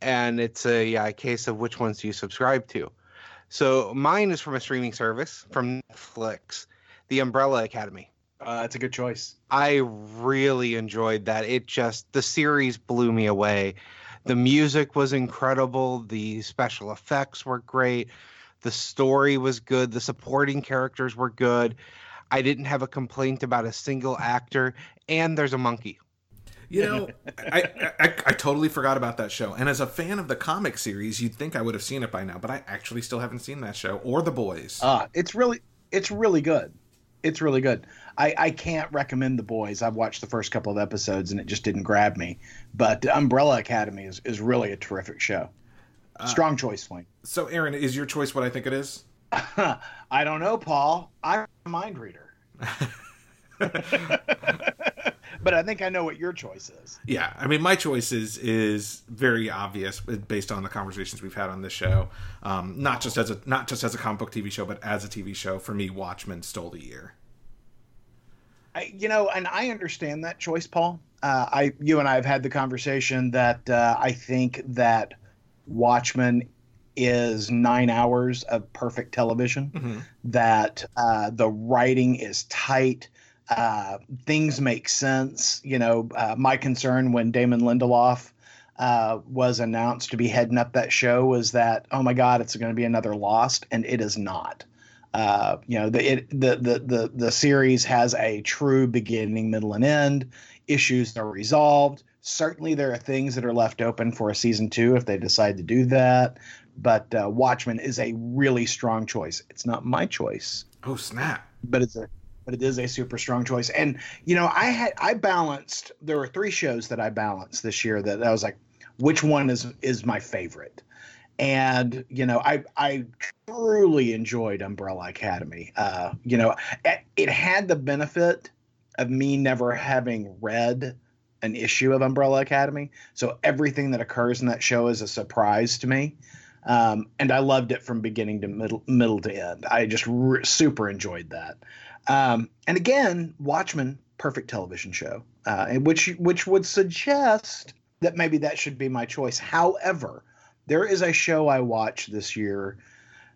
and 0.00 0.38
it's 0.38 0.64
a, 0.66 0.86
yeah, 0.86 1.06
a 1.06 1.12
case 1.12 1.48
of 1.48 1.58
which 1.58 1.80
ones 1.80 1.98
do 1.98 2.06
you 2.06 2.12
subscribe 2.12 2.68
to. 2.68 2.92
So 3.48 3.92
mine 3.94 4.30
is 4.30 4.40
from 4.40 4.54
a 4.54 4.60
streaming 4.60 4.92
service 4.92 5.46
from 5.50 5.80
Netflix, 5.90 6.66
The 7.08 7.18
Umbrella 7.20 7.64
Academy. 7.64 8.12
Uh, 8.40 8.60
that's 8.60 8.76
a 8.76 8.78
good 8.78 8.92
choice. 8.92 9.34
I 9.50 9.78
really 10.18 10.76
enjoyed 10.76 11.24
that. 11.24 11.44
It 11.44 11.66
just 11.66 12.12
the 12.12 12.22
series 12.22 12.76
blew 12.78 13.10
me 13.10 13.26
away. 13.26 13.74
The 14.28 14.36
music 14.36 14.94
was 14.94 15.14
incredible, 15.14 16.00
the 16.00 16.42
special 16.42 16.92
effects 16.92 17.46
were 17.46 17.60
great, 17.60 18.08
the 18.60 18.70
story 18.70 19.38
was 19.38 19.58
good, 19.58 19.90
the 19.90 20.02
supporting 20.02 20.60
characters 20.60 21.16
were 21.16 21.30
good. 21.30 21.76
I 22.30 22.42
didn't 22.42 22.66
have 22.66 22.82
a 22.82 22.86
complaint 22.86 23.42
about 23.42 23.64
a 23.64 23.72
single 23.72 24.18
actor, 24.18 24.74
and 25.08 25.38
there's 25.38 25.54
a 25.54 25.58
monkey. 25.58 25.98
You 26.68 26.82
know, 26.82 27.08
I, 27.38 27.92
I 27.98 28.14
I 28.26 28.32
totally 28.32 28.68
forgot 28.68 28.98
about 28.98 29.16
that 29.16 29.32
show. 29.32 29.54
And 29.54 29.66
as 29.66 29.80
a 29.80 29.86
fan 29.86 30.18
of 30.18 30.28
the 30.28 30.36
comic 30.36 30.76
series, 30.76 31.22
you'd 31.22 31.34
think 31.34 31.56
I 31.56 31.62
would 31.62 31.72
have 31.72 31.82
seen 31.82 32.02
it 32.02 32.12
by 32.12 32.22
now, 32.22 32.36
but 32.36 32.50
I 32.50 32.62
actually 32.66 33.00
still 33.00 33.20
haven't 33.20 33.38
seen 33.38 33.62
that 33.62 33.76
show 33.76 33.96
or 34.04 34.20
The 34.20 34.30
Boys. 34.30 34.80
Uh, 34.82 35.06
it's 35.14 35.34
really 35.34 35.62
it's 35.90 36.10
really 36.10 36.42
good. 36.42 36.74
It's 37.22 37.40
really 37.40 37.60
good. 37.60 37.86
I, 38.16 38.34
I 38.36 38.50
can't 38.50 38.90
recommend 38.92 39.38
the 39.38 39.42
boys. 39.42 39.82
I've 39.82 39.94
watched 39.94 40.20
the 40.20 40.26
first 40.26 40.50
couple 40.50 40.72
of 40.72 40.78
episodes 40.78 41.30
and 41.30 41.40
it 41.40 41.46
just 41.46 41.64
didn't 41.64 41.82
grab 41.82 42.16
me. 42.16 42.38
But 42.74 43.04
Umbrella 43.06 43.58
Academy 43.58 44.04
is, 44.04 44.20
is 44.24 44.40
really 44.40 44.72
a 44.72 44.76
terrific 44.76 45.20
show. 45.20 45.50
Uh, 46.18 46.26
Strong 46.26 46.56
choice, 46.56 46.88
Wayne. 46.90 47.06
So, 47.22 47.46
Aaron, 47.46 47.74
is 47.74 47.94
your 47.94 48.06
choice 48.06 48.34
what 48.34 48.44
I 48.44 48.50
think 48.50 48.66
it 48.66 48.72
is? 48.72 49.04
I 49.32 50.24
don't 50.24 50.40
know, 50.40 50.58
Paul. 50.58 51.12
I'm 51.22 51.46
a 51.66 51.68
mind 51.68 51.98
reader. 51.98 52.34
but 55.42 55.54
I 55.54 55.62
think 55.62 55.82
I 55.82 55.88
know 55.88 56.04
what 56.04 56.16
your 56.18 56.32
choice 56.32 56.70
is. 56.84 56.98
Yeah, 57.06 57.32
I 57.38 57.46
mean, 57.46 57.62
my 57.62 57.76
choice 57.76 58.12
is 58.12 58.38
is 58.38 59.02
very 59.08 59.50
obvious 59.50 60.00
based 60.00 60.50
on 60.52 60.62
the 60.62 60.68
conversations 60.68 61.22
we've 61.22 61.34
had 61.34 61.50
on 61.50 61.62
this 61.62 61.72
show. 61.72 62.08
Um, 62.42 62.74
not 62.76 63.00
just 63.00 63.16
as 63.16 63.30
a 63.30 63.38
not 63.46 63.68
just 63.68 63.84
as 63.84 63.94
a 63.94 63.98
comic 63.98 64.18
book 64.18 64.32
TV 64.32 64.50
show, 64.50 64.64
but 64.64 64.82
as 64.82 65.04
a 65.04 65.08
TV 65.08 65.34
show. 65.34 65.58
For 65.58 65.74
me, 65.74 65.90
Watchmen 65.90 66.42
stole 66.42 66.70
the 66.70 66.84
year. 66.84 67.14
I, 68.74 68.92
you 68.96 69.08
know, 69.08 69.28
and 69.28 69.48
I 69.48 69.70
understand 69.70 70.24
that 70.24 70.38
choice, 70.38 70.66
Paul. 70.66 71.00
Uh, 71.22 71.46
I, 71.50 71.72
you 71.80 71.98
and 71.98 72.08
I 72.08 72.14
have 72.14 72.24
had 72.24 72.42
the 72.44 72.50
conversation 72.50 73.32
that 73.32 73.68
uh, 73.68 73.96
I 73.98 74.12
think 74.12 74.62
that 74.66 75.14
Watchmen 75.66 76.48
is 76.94 77.50
nine 77.50 77.90
hours 77.90 78.42
of 78.44 78.72
perfect 78.72 79.12
television. 79.14 79.70
Mhm. 79.74 80.02
That 80.24 80.84
uh, 80.96 81.30
the 81.30 81.48
writing 81.48 82.16
is 82.16 82.44
tight. 82.44 83.08
Uh, 83.48 83.98
things 84.26 84.60
make 84.60 84.88
sense. 84.88 85.60
You 85.64 85.78
know, 85.78 86.08
uh, 86.14 86.34
my 86.36 86.56
concern 86.56 87.12
when 87.12 87.30
Damon 87.30 87.60
Lindelof 87.60 88.30
uh, 88.78 89.18
was 89.26 89.58
announced 89.60 90.10
to 90.10 90.16
be 90.16 90.28
heading 90.28 90.58
up 90.58 90.74
that 90.74 90.92
show 90.92 91.24
was 91.24 91.52
that, 91.52 91.86
oh 91.90 92.02
my 92.02 92.12
God, 92.12 92.40
it's 92.40 92.56
going 92.56 92.70
to 92.70 92.76
be 92.76 92.84
another 92.84 93.14
Lost, 93.14 93.66
and 93.70 93.84
it 93.86 94.00
is 94.00 94.16
not. 94.16 94.64
Uh, 95.14 95.56
you 95.66 95.78
know, 95.78 95.90
the, 95.90 96.12
it, 96.12 96.30
the 96.30 96.56
the 96.56 96.78
the 96.78 97.10
the 97.14 97.32
series 97.32 97.84
has 97.86 98.14
a 98.14 98.42
true 98.42 98.86
beginning, 98.86 99.50
middle, 99.50 99.72
and 99.72 99.84
end. 99.84 100.30
Issues 100.66 101.16
are 101.16 101.28
resolved. 101.28 102.02
Certainly, 102.20 102.74
there 102.74 102.92
are 102.92 102.98
things 102.98 103.34
that 103.34 103.44
are 103.46 103.54
left 103.54 103.80
open 103.80 104.12
for 104.12 104.28
a 104.28 104.34
season 104.34 104.68
two 104.68 104.96
if 104.96 105.06
they 105.06 105.16
decide 105.16 105.56
to 105.56 105.62
do 105.62 105.86
that. 105.86 106.36
But 106.76 107.12
uh, 107.14 107.28
Watchmen 107.28 107.80
is 107.80 107.98
a 107.98 108.12
really 108.16 108.66
strong 108.66 109.06
choice. 109.06 109.42
It's 109.50 109.64
not 109.66 109.84
my 109.84 110.04
choice, 110.06 110.66
Oh 110.84 110.96
snap! 110.96 111.48
but 111.64 111.80
it's 111.82 111.96
a 111.96 112.08
but 112.48 112.54
it 112.54 112.62
is 112.62 112.78
a 112.78 112.88
super 112.88 113.18
strong 113.18 113.44
choice. 113.44 113.68
And 113.68 113.98
you 114.24 114.34
know, 114.34 114.50
I 114.50 114.70
had 114.70 114.94
I 114.96 115.12
balanced. 115.12 115.92
There 116.00 116.16
were 116.16 116.26
three 116.26 116.50
shows 116.50 116.88
that 116.88 116.98
I 116.98 117.10
balanced 117.10 117.62
this 117.62 117.84
year 117.84 118.00
that 118.00 118.22
I 118.22 118.32
was 118.32 118.42
like, 118.42 118.56
which 118.98 119.22
one 119.22 119.50
is 119.50 119.66
is 119.82 120.06
my 120.06 120.18
favorite? 120.18 120.82
And 121.38 122.06
you 122.08 122.24
know, 122.24 122.40
I 122.42 122.64
I 122.74 123.04
truly 123.46 124.14
enjoyed 124.14 124.62
Umbrella 124.62 125.10
Academy. 125.10 125.74
Uh, 125.76 126.14
you 126.24 126.38
know, 126.38 126.56
it, 127.18 127.28
had 127.28 127.68
the 127.68 127.76
benefit 127.76 128.48
of 128.98 129.10
me 129.10 129.36
never 129.36 129.74
having 129.74 130.34
read 130.40 130.96
an 131.42 131.54
issue 131.54 131.92
of 131.92 132.00
Umbrella 132.00 132.40
Academy, 132.40 132.92
so 133.12 133.36
everything 133.44 133.90
that 133.90 134.00
occurs 134.00 134.40
in 134.40 134.48
that 134.48 134.62
show 134.62 134.88
is 134.88 135.02
a 135.02 135.06
surprise 135.06 135.76
to 135.80 135.86
me. 135.86 136.16
Um, 136.64 137.06
and 137.18 137.30
I 137.30 137.38
loved 137.38 137.72
it 137.72 137.82
from 137.82 138.00
beginning 138.00 138.40
to 138.40 138.48
middle, 138.48 138.82
middle 138.86 139.20
to 139.20 139.32
end. 139.32 139.64
I 139.64 139.86
just 139.86 140.06
re- 140.06 140.44
super 140.44 140.88
enjoyed 140.90 141.30
that. 141.30 141.56
Um, 142.08 142.48
and 142.66 142.76
again, 142.76 143.34
Watchmen, 143.38 143.98
perfect 144.16 144.50
television 144.50 144.92
show, 144.92 145.22
uh, 145.46 145.74
which 145.74 146.08
which 146.18 146.46
would 146.46 146.66
suggest 146.66 147.74
that 148.00 148.16
maybe 148.16 148.38
that 148.38 148.58
should 148.58 148.78
be 148.78 148.88
my 148.88 149.04
choice. 149.04 149.38
However, 149.38 150.24
there 150.66 150.84
is 150.84 151.02
a 151.02 151.12
show 151.12 151.48
I 151.48 151.60
watched 151.60 152.10
this 152.10 152.36
year 152.36 152.78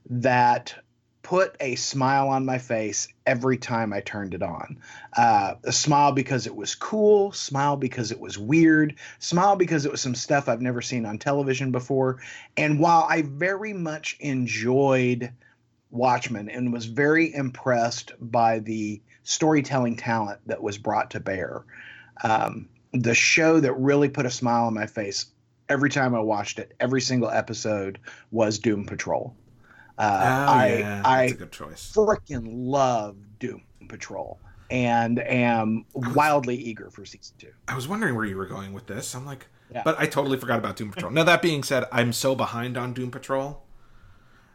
that 0.09 0.75
put 1.23 1.57
a 1.61 1.77
smile 1.77 2.29
on 2.29 2.45
my 2.45 2.59
face 2.59 3.09
every 3.27 3.57
time 3.57 3.93
I 3.93 4.01
turned 4.01 4.35
it 4.35 4.43
on. 4.43 4.79
Uh, 5.17 5.55
a 5.63 5.73
smile 5.73 6.13
because 6.13 6.47
it 6.47 6.55
was 6.55 6.75
cool, 6.75 7.31
smile 7.33 7.77
because 7.77 8.11
it 8.11 8.19
was 8.19 8.37
weird, 8.37 8.97
smile 9.21 9.55
because 9.55 9.87
it 9.87 9.93
was 9.93 10.01
some 10.01 10.17
stuff 10.17 10.49
I've 10.49 10.61
never 10.61 10.83
seen 10.83 11.07
on 11.07 11.19
television 11.19 11.71
before. 11.71 12.21
And 12.57 12.81
while 12.81 13.07
I 13.09 13.23
very 13.23 13.73
much 13.73 14.17
enjoyed 14.19 15.33
Watchmen 15.93 16.49
and 16.49 16.73
was 16.73 16.87
very 16.87 17.33
impressed 17.33 18.13
by 18.21 18.59
the 18.59 19.01
storytelling 19.23 19.97
talent 19.97 20.41
that 20.47 20.63
was 20.63 20.79
brought 20.79 21.11
to 21.13 21.21
bear, 21.21 21.65
um, 22.25 22.69
the 22.93 23.15
show 23.15 23.61
that 23.61 23.73
really 23.75 24.09
put 24.09 24.27
a 24.27 24.31
smile 24.31 24.67
on 24.67 24.75
my 24.75 24.87
face 24.87 25.27
every 25.69 25.91
time 25.91 26.15
I 26.15 26.21
watched 26.21 26.59
it, 26.59 26.75
every 26.81 27.01
single 27.01 27.31
episode, 27.31 27.99
was 28.31 28.59
Doom 28.59 28.85
Patrol. 28.85 29.35
Uh, 29.99 30.47
oh 30.49 30.53
I, 30.53 30.77
yeah, 30.79 31.03
I 31.05 31.29
freaking 31.29 32.47
love 32.49 33.17
Doom 33.39 33.63
Patrol 33.89 34.41
and 34.71 35.19
am 35.21 35.85
wildly 35.95 36.57
eager 36.57 36.91
for 36.91 37.05
season 37.05 37.37
two. 37.39 37.53
I 37.69 37.77
was 37.77 37.87
wondering 37.87 38.17
where 38.17 38.25
you 38.25 38.37
were 38.37 38.47
going 38.47 38.73
with 38.73 38.87
this. 38.87 39.15
I'm 39.15 39.27
like, 39.27 39.47
Yeah. 39.71 39.83
but 39.85 40.01
I 40.01 40.07
totally 40.07 40.39
forgot 40.39 40.59
about 40.59 40.77
Doom 40.77 40.91
Patrol. 40.91 41.13
now 41.13 41.25
that 41.25 41.43
being 41.43 41.63
said, 41.63 41.85
I'm 41.93 42.13
so 42.13 42.35
behind 42.35 42.79
on 42.79 42.95
Doom 42.95 43.11
Patrol. 43.11 43.63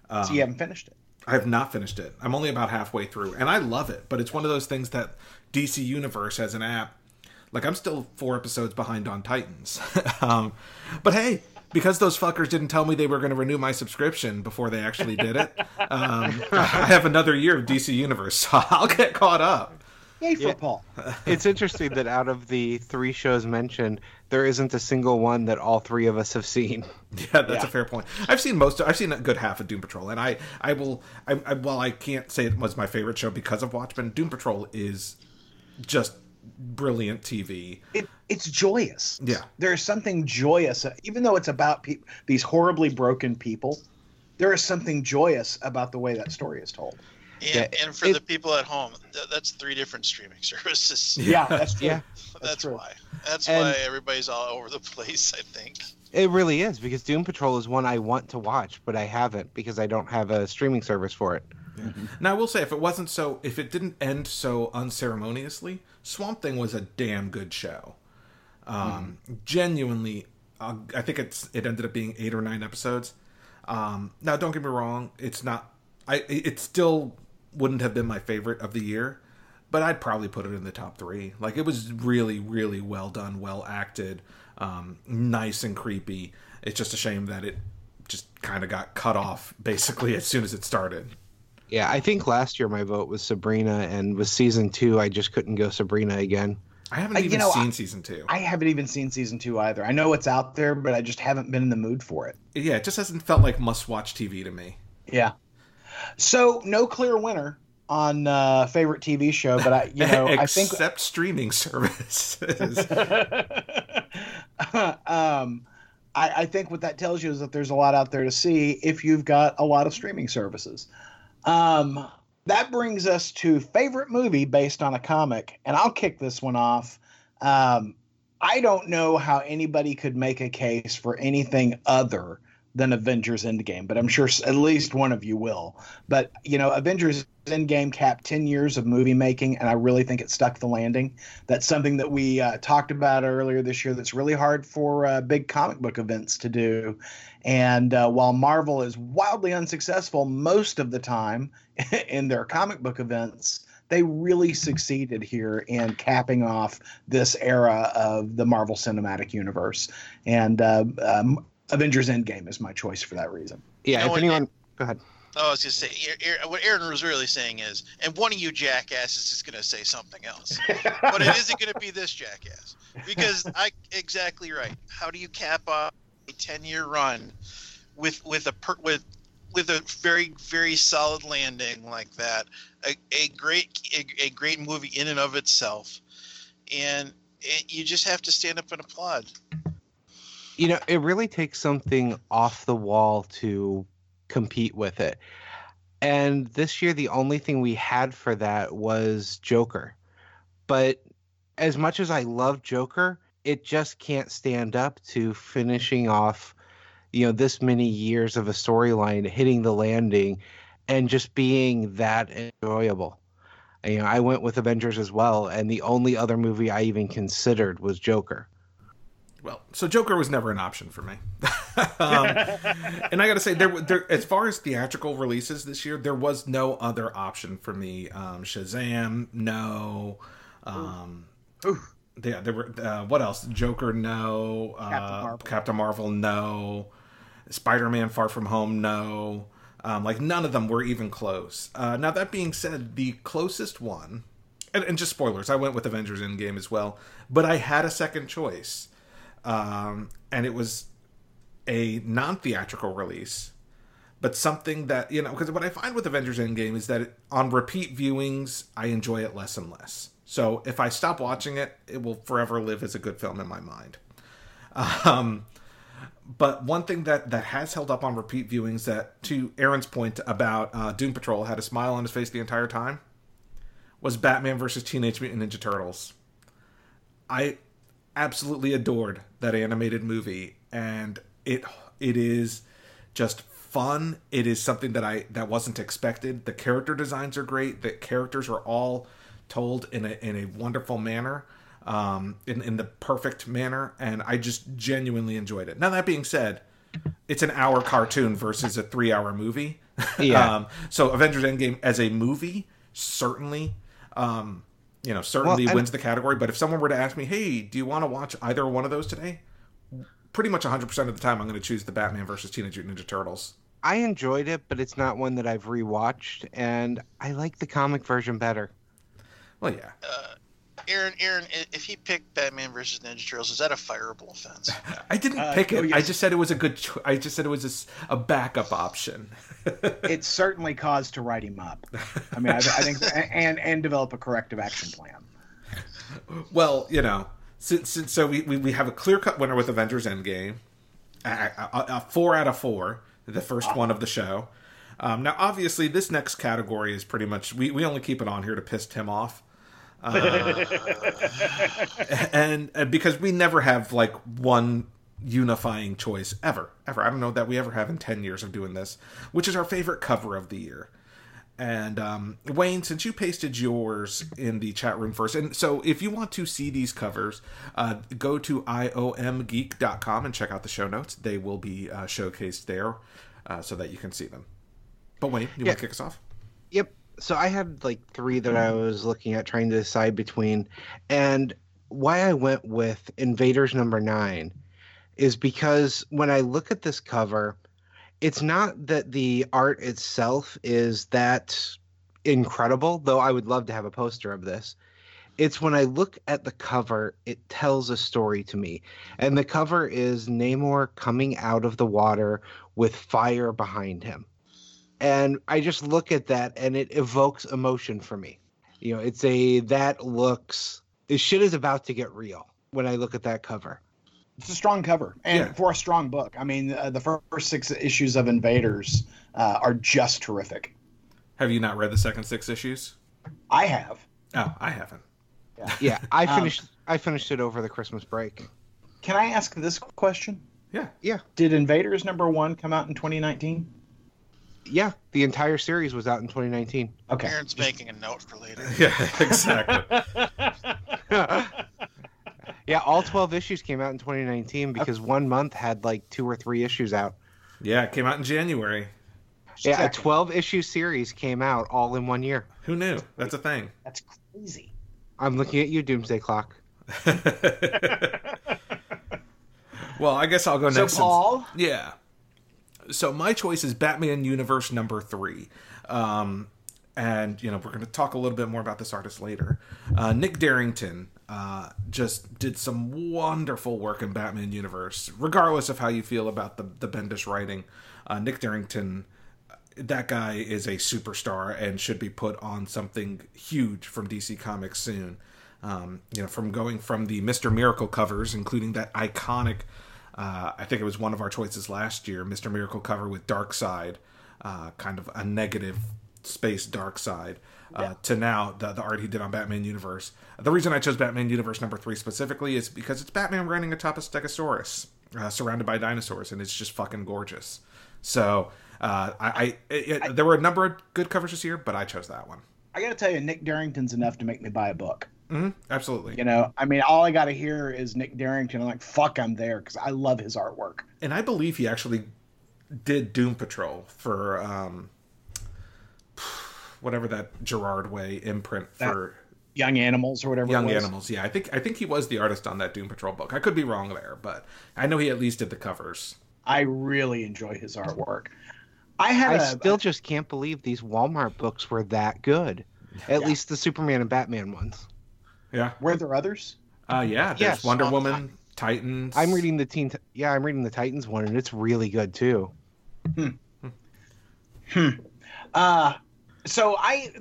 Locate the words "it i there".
509.70-510.26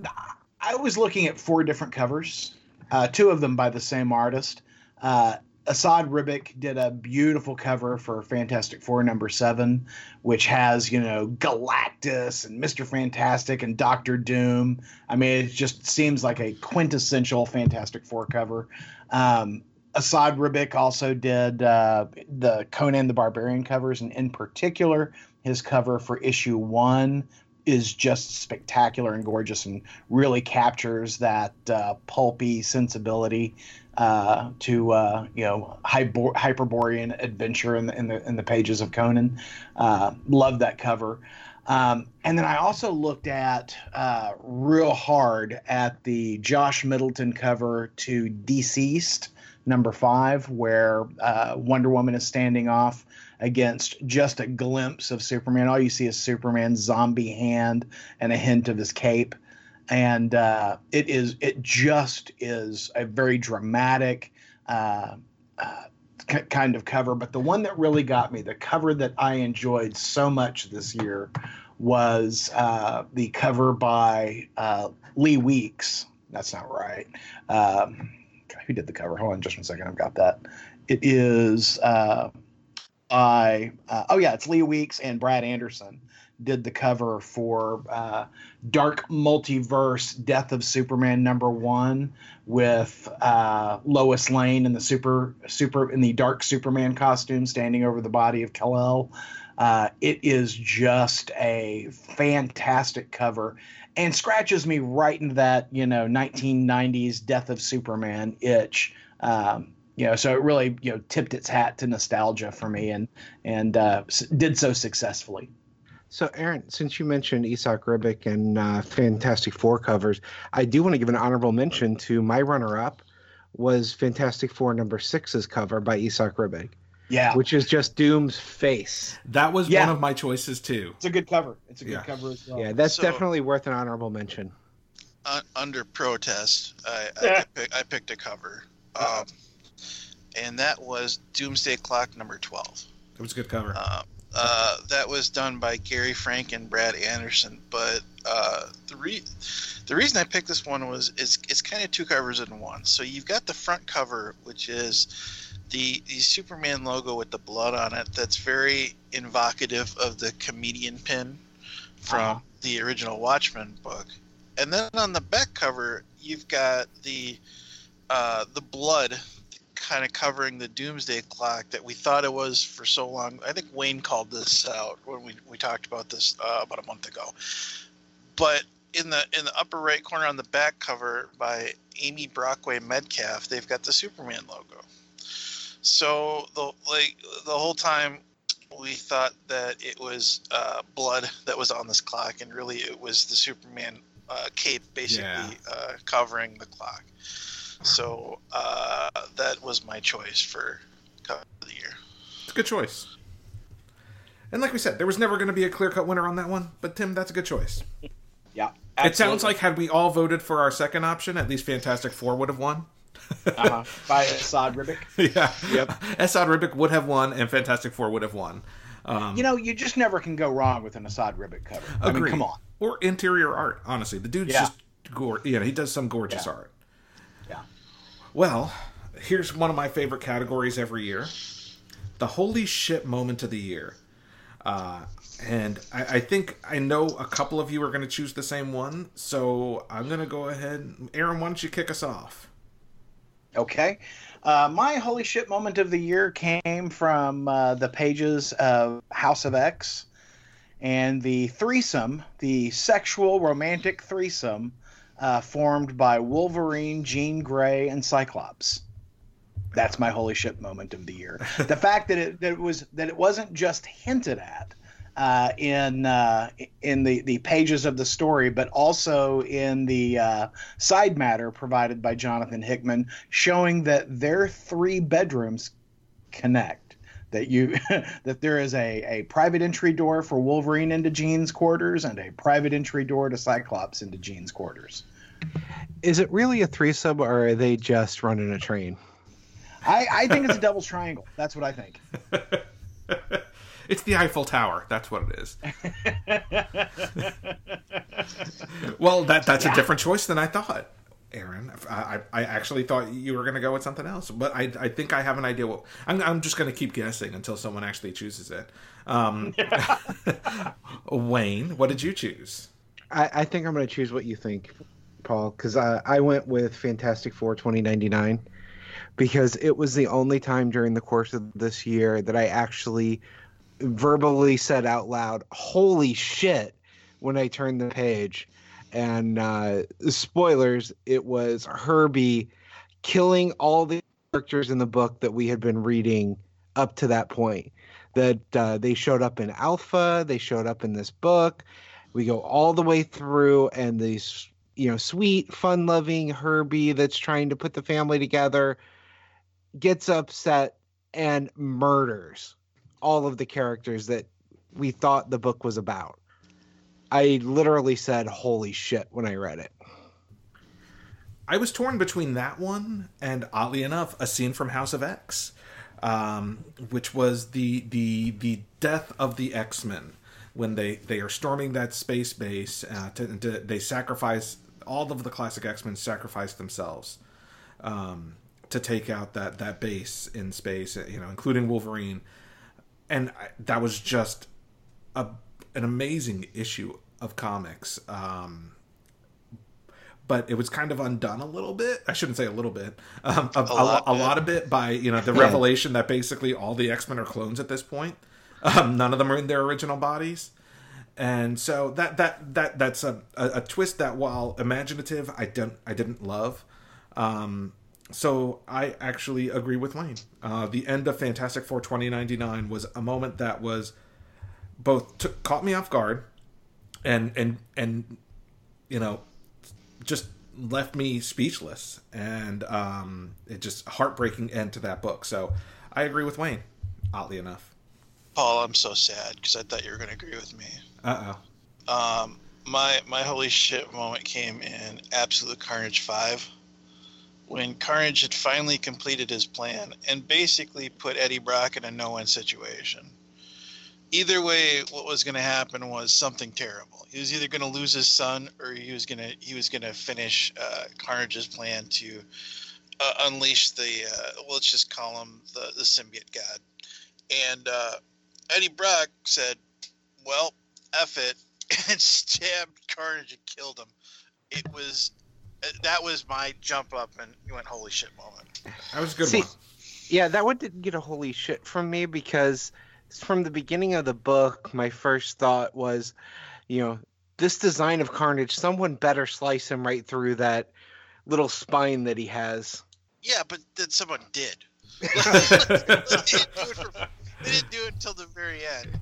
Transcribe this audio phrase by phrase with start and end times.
[0.61, 2.55] I was looking at four different covers,
[2.91, 4.62] uh, two of them by the same artist.
[5.01, 5.37] Uh,
[5.67, 9.87] Esad Ribic did a beautiful cover for Fantastic Four number seven,
[10.23, 12.87] which has, you know, Galactus and Mr.
[12.87, 14.81] Fantastic and Doctor Doom.
[15.09, 18.69] I mean, it just seems like a quintessential Fantastic Four cover.
[19.11, 19.62] Um,
[19.95, 22.07] Esad Ribic also did uh,
[22.39, 25.12] the Conan the Barbarian covers, and in particular,
[25.43, 27.27] his cover for issue one
[27.67, 33.55] is just spectacular and gorgeous and really captures that uh, pulpy sensibility
[33.99, 38.81] uh, to uh, you know hyper- hyperborean adventure in the, in the in the pages
[38.81, 39.41] of Conan.
[39.75, 41.19] Uh, love that cover.
[41.67, 47.91] Um, and then I also looked at uh, real hard at the Josh Middleton cover
[47.97, 49.29] to DCeased
[49.67, 53.05] number five, where uh, Wonder Woman is standing off
[53.41, 55.68] against just a glimpse of Superman.
[55.68, 57.87] All you see is Superman's zombie hand
[58.20, 59.34] and a hint of his cape.
[59.89, 64.32] And uh, it is it just is a very dramatic
[64.66, 65.16] uh,
[65.59, 65.84] uh,
[66.26, 67.14] k- kind of cover.
[67.14, 70.95] But the one that really got me, the cover that I enjoyed so much this
[70.95, 71.30] year,
[71.78, 76.07] was uh, the cover by uh, Lee Weeks.
[76.30, 77.07] That's not right.
[77.49, 78.11] Um,
[78.66, 79.16] who did the cover?
[79.16, 79.87] Hold on just one second.
[79.87, 80.41] I've got that.
[80.89, 82.30] It is uh,
[83.09, 86.01] by uh, oh yeah, it's Lee Weeks and Brad Anderson
[86.43, 88.27] did the cover for uh,
[88.69, 92.13] Dark Multiverse Death of Superman number one
[92.45, 98.01] with uh, Lois Lane in the super super in the Dark Superman costume standing over
[98.01, 99.11] the body of Kal-El.
[99.57, 103.57] Uh, it is just a fantastic cover
[103.97, 108.95] and scratches me right in that you know 1990s Death of Superman itch.
[109.21, 112.90] Um, you know, so it really you know tipped its hat to nostalgia for me,
[112.90, 113.09] and
[113.44, 114.05] and uh,
[114.36, 115.51] did so successfully.
[116.09, 120.20] So, Aaron, since you mentioned Esad Ribic and uh, Fantastic Four covers,
[120.53, 123.03] I do want to give an honorable mention to my runner-up
[123.57, 126.70] was Fantastic Four number six's cover by Esad Ribic.
[127.09, 129.16] Yeah, which is just Doom's face.
[129.26, 129.86] That was yeah.
[129.86, 130.92] one of my choices too.
[130.97, 131.57] It's a good cover.
[131.68, 132.03] It's a good yeah.
[132.03, 132.59] cover as well.
[132.59, 134.51] Yeah, that's so, definitely worth an honorable mention.
[135.24, 138.64] Uh, under protest, I, I, pick, I, picked a cover.
[138.97, 139.24] Um,
[140.37, 142.84] and that was Doomsday Clock number 12.
[143.18, 143.74] It was a good cover.
[143.76, 144.03] Uh,
[144.34, 147.59] uh, that was done by Gary Frank and Brad Anderson.
[147.70, 149.22] But uh, the re-
[149.87, 152.84] the reason I picked this one was it's, it's kind of two covers in one.
[152.84, 157.74] So you've got the front cover, which is the the Superman logo with the blood
[157.74, 158.12] on it.
[158.12, 161.39] That's very evocative of the comedian pin
[162.01, 162.39] from uh-huh.
[162.61, 164.07] the original Watchmen book.
[164.59, 167.39] And then on the back cover, you've got the
[168.11, 169.18] uh, the blood
[169.77, 173.39] kind of covering the doomsday clock that we thought it was for so long.
[173.47, 176.87] I think Wayne called this out when we, we talked about this uh, about a
[176.87, 177.33] month ago.
[178.37, 178.64] But
[178.95, 183.49] in the in the upper right corner on the back cover by Amy Brockway Medcalf,
[183.49, 184.83] they've got the Superman logo.
[185.83, 188.18] So the like the whole time
[188.81, 193.01] we thought that it was uh, blood that was on this clock, and really it
[193.01, 193.99] was the Superman
[194.29, 195.72] uh, cape basically yeah.
[195.72, 197.05] uh, covering the clock.
[197.83, 200.81] So uh, that was my choice for
[201.22, 201.91] cover of the year.
[202.43, 203.07] It's a good choice.
[204.53, 206.37] And like we said, there was never going to be a clear cut winner on
[206.37, 206.70] that one.
[206.81, 207.83] But Tim, that's a good choice.
[208.55, 208.70] Yeah.
[208.99, 212.37] It sounds like had we all voted for our second option, at least Fantastic Four
[212.37, 212.87] would have won.
[213.47, 213.85] uh-huh.
[214.09, 214.99] by Esad Ribic.
[215.35, 215.53] yeah.
[215.74, 215.89] Yep.
[216.18, 218.62] Esad Ribic would have won, and Fantastic Four would have won.
[219.05, 221.83] Um, You know, you just never can go wrong with an Esad Ribic cover.
[222.01, 222.59] I mean, come on.
[222.81, 223.83] Or interior art.
[223.85, 224.61] Honestly, the dude's Yeah.
[224.61, 224.79] just
[225.12, 225.41] gore.
[225.45, 226.53] You know, he does some gorgeous Yeah.
[226.53, 226.72] art.
[228.37, 228.70] Well,
[229.18, 231.26] here's one of my favorite categories every year:
[232.18, 233.97] the holy shit moment of the year.
[234.62, 235.07] Uh,
[235.43, 238.43] and I, I think I know a couple of you are going to choose the
[238.43, 240.95] same one, so I'm going to go ahead.
[241.14, 242.51] Aaron, why don't you kick us off?
[243.57, 244.01] Okay.
[244.43, 249.47] Uh, my holy shit moment of the year came from uh, the pages of House
[249.47, 250.05] of X
[250.82, 254.74] and the threesome, the sexual romantic threesome
[255.21, 258.83] uh, formed by Wolverine, Jean Grey, and Cyclops.
[259.75, 261.47] That's my holy shit moment of the year.
[261.59, 264.75] the fact that it that it was that it wasn't just hinted at
[265.17, 266.51] uh, in uh,
[266.83, 270.49] in the, the pages of the story, but also in the uh,
[270.79, 275.71] side matter provided by Jonathan Hickman, showing that their three bedrooms
[276.33, 276.86] connect.
[277.33, 277.77] That you
[278.24, 282.31] that there is a, a private entry door for Wolverine into Jean's quarters and a
[282.33, 285.05] private entry door to Cyclops into Jean's quarters.
[286.03, 288.97] Is it really a threesome, or are they just running a train?
[289.87, 291.27] I, I think it's a double triangle.
[291.37, 292.01] That's what I think.
[293.89, 294.85] It's the Eiffel Tower.
[294.89, 295.57] That's what it is.
[298.99, 300.89] well, that that's a different choice than I thought,
[301.37, 301.70] Aaron.
[301.89, 304.72] I, I, I actually thought you were going to go with something else, but I,
[304.78, 305.66] I think I have an idea.
[305.66, 308.70] What I'm, I'm just going to keep guessing until someone actually chooses it.
[309.07, 309.55] Um,
[311.11, 312.68] Wayne, what did you choose?
[313.11, 314.74] I, I think I'm going to choose what you think,
[315.22, 318.41] Paul, because I, I went with Fantastic Four 2099
[319.16, 323.20] because it was the only time during the course of this year that I actually
[323.80, 326.74] verbally said out loud, "Holy shit!"
[327.20, 328.49] when I turned the page.
[328.93, 332.49] And uh, spoilers, it was Herbie
[333.03, 336.37] killing all the characters in the book that we had been reading
[336.76, 337.72] up to that point.
[338.14, 341.64] That uh, they showed up in Alpha, they showed up in this book.
[342.12, 347.51] We go all the way through, and these, you know, sweet, fun-loving Herbie that's trying
[347.51, 348.78] to put the family together
[349.78, 350.76] gets upset
[351.12, 352.57] and murders
[353.03, 354.26] all of the characters that
[354.72, 356.18] we thought the book was about.
[357.11, 359.73] I literally said, "Holy shit!" when I read it.
[361.49, 365.53] I was torn between that one and, oddly enough, a scene from House of X,
[366.03, 370.15] um, which was the the the death of the X Men
[370.55, 372.85] when they they are storming that space base.
[372.85, 377.19] Uh, to, to, they sacrifice all of the classic X Men sacrifice themselves
[377.81, 378.37] um,
[378.71, 380.97] to take out that that base in space.
[380.97, 382.23] You know, including Wolverine,
[383.09, 384.49] and I, that was just
[385.15, 385.29] a
[385.77, 388.01] an amazing issue of comics.
[388.09, 388.72] Um,
[390.29, 392.03] but it was kind of undone a little bit.
[392.09, 394.91] I shouldn't say a little bit, um, a, a, lot, a lot of it by
[394.91, 398.16] you know the revelation that basically all the X Men are clones at this point.
[398.62, 400.51] Um, none of them are in their original bodies,
[401.16, 405.74] and so that that that that's a, a, a twist that while imaginative, I don't
[405.87, 406.64] I didn't love.
[407.16, 407.72] Um,
[408.11, 410.16] so I actually agree with Wayne.
[410.43, 413.93] Uh, the end of Fantastic Four 2099 was a moment that was
[414.79, 416.24] both took, caught me off guard,
[417.05, 418.16] and and and
[418.89, 419.20] you know
[420.05, 420.27] just
[420.59, 425.53] left me speechless and um it just heartbreaking end to that book so
[425.93, 426.62] i agree with wayne
[427.12, 427.72] oddly enough
[428.35, 430.66] Paul, I'm so sad because I thought you were going to agree with me.
[431.03, 431.39] uh-oh
[431.91, 436.47] Um, my my holy shit moment came in Absolute Carnage Five,
[437.47, 442.27] when Carnage had finally completed his plan and basically put Eddie Brock in a no-win
[442.27, 443.11] situation.
[444.13, 447.07] Either way, what was going to happen was something terrible.
[447.11, 449.69] He was either going to lose his son, or he was going to he was
[449.69, 452.23] going to finish uh, Carnage's plan to
[453.01, 456.59] uh, unleash the uh, well, let's just call him the the symbiote god.
[457.51, 457.93] And uh,
[458.55, 459.57] Eddie Brock said,
[460.25, 460.55] "Well,
[460.93, 461.35] F it,"
[461.91, 463.89] and stabbed Carnage and killed him.
[464.51, 465.11] It was
[465.83, 468.61] that was my jump up and you went holy shit moment.
[468.93, 469.49] that was a good See, one
[470.09, 472.73] Yeah, that one didn't get a holy shit from me because
[473.11, 476.15] from the beginning of the book, my first thought was,
[476.69, 476.99] you know,
[477.37, 480.71] this design of Carnage, someone better slice him right through that
[481.27, 482.83] little spine that he has.
[483.23, 484.57] Yeah, but then someone did.
[485.01, 487.09] they, didn't do it for,
[487.45, 488.99] they didn't do it until the very end,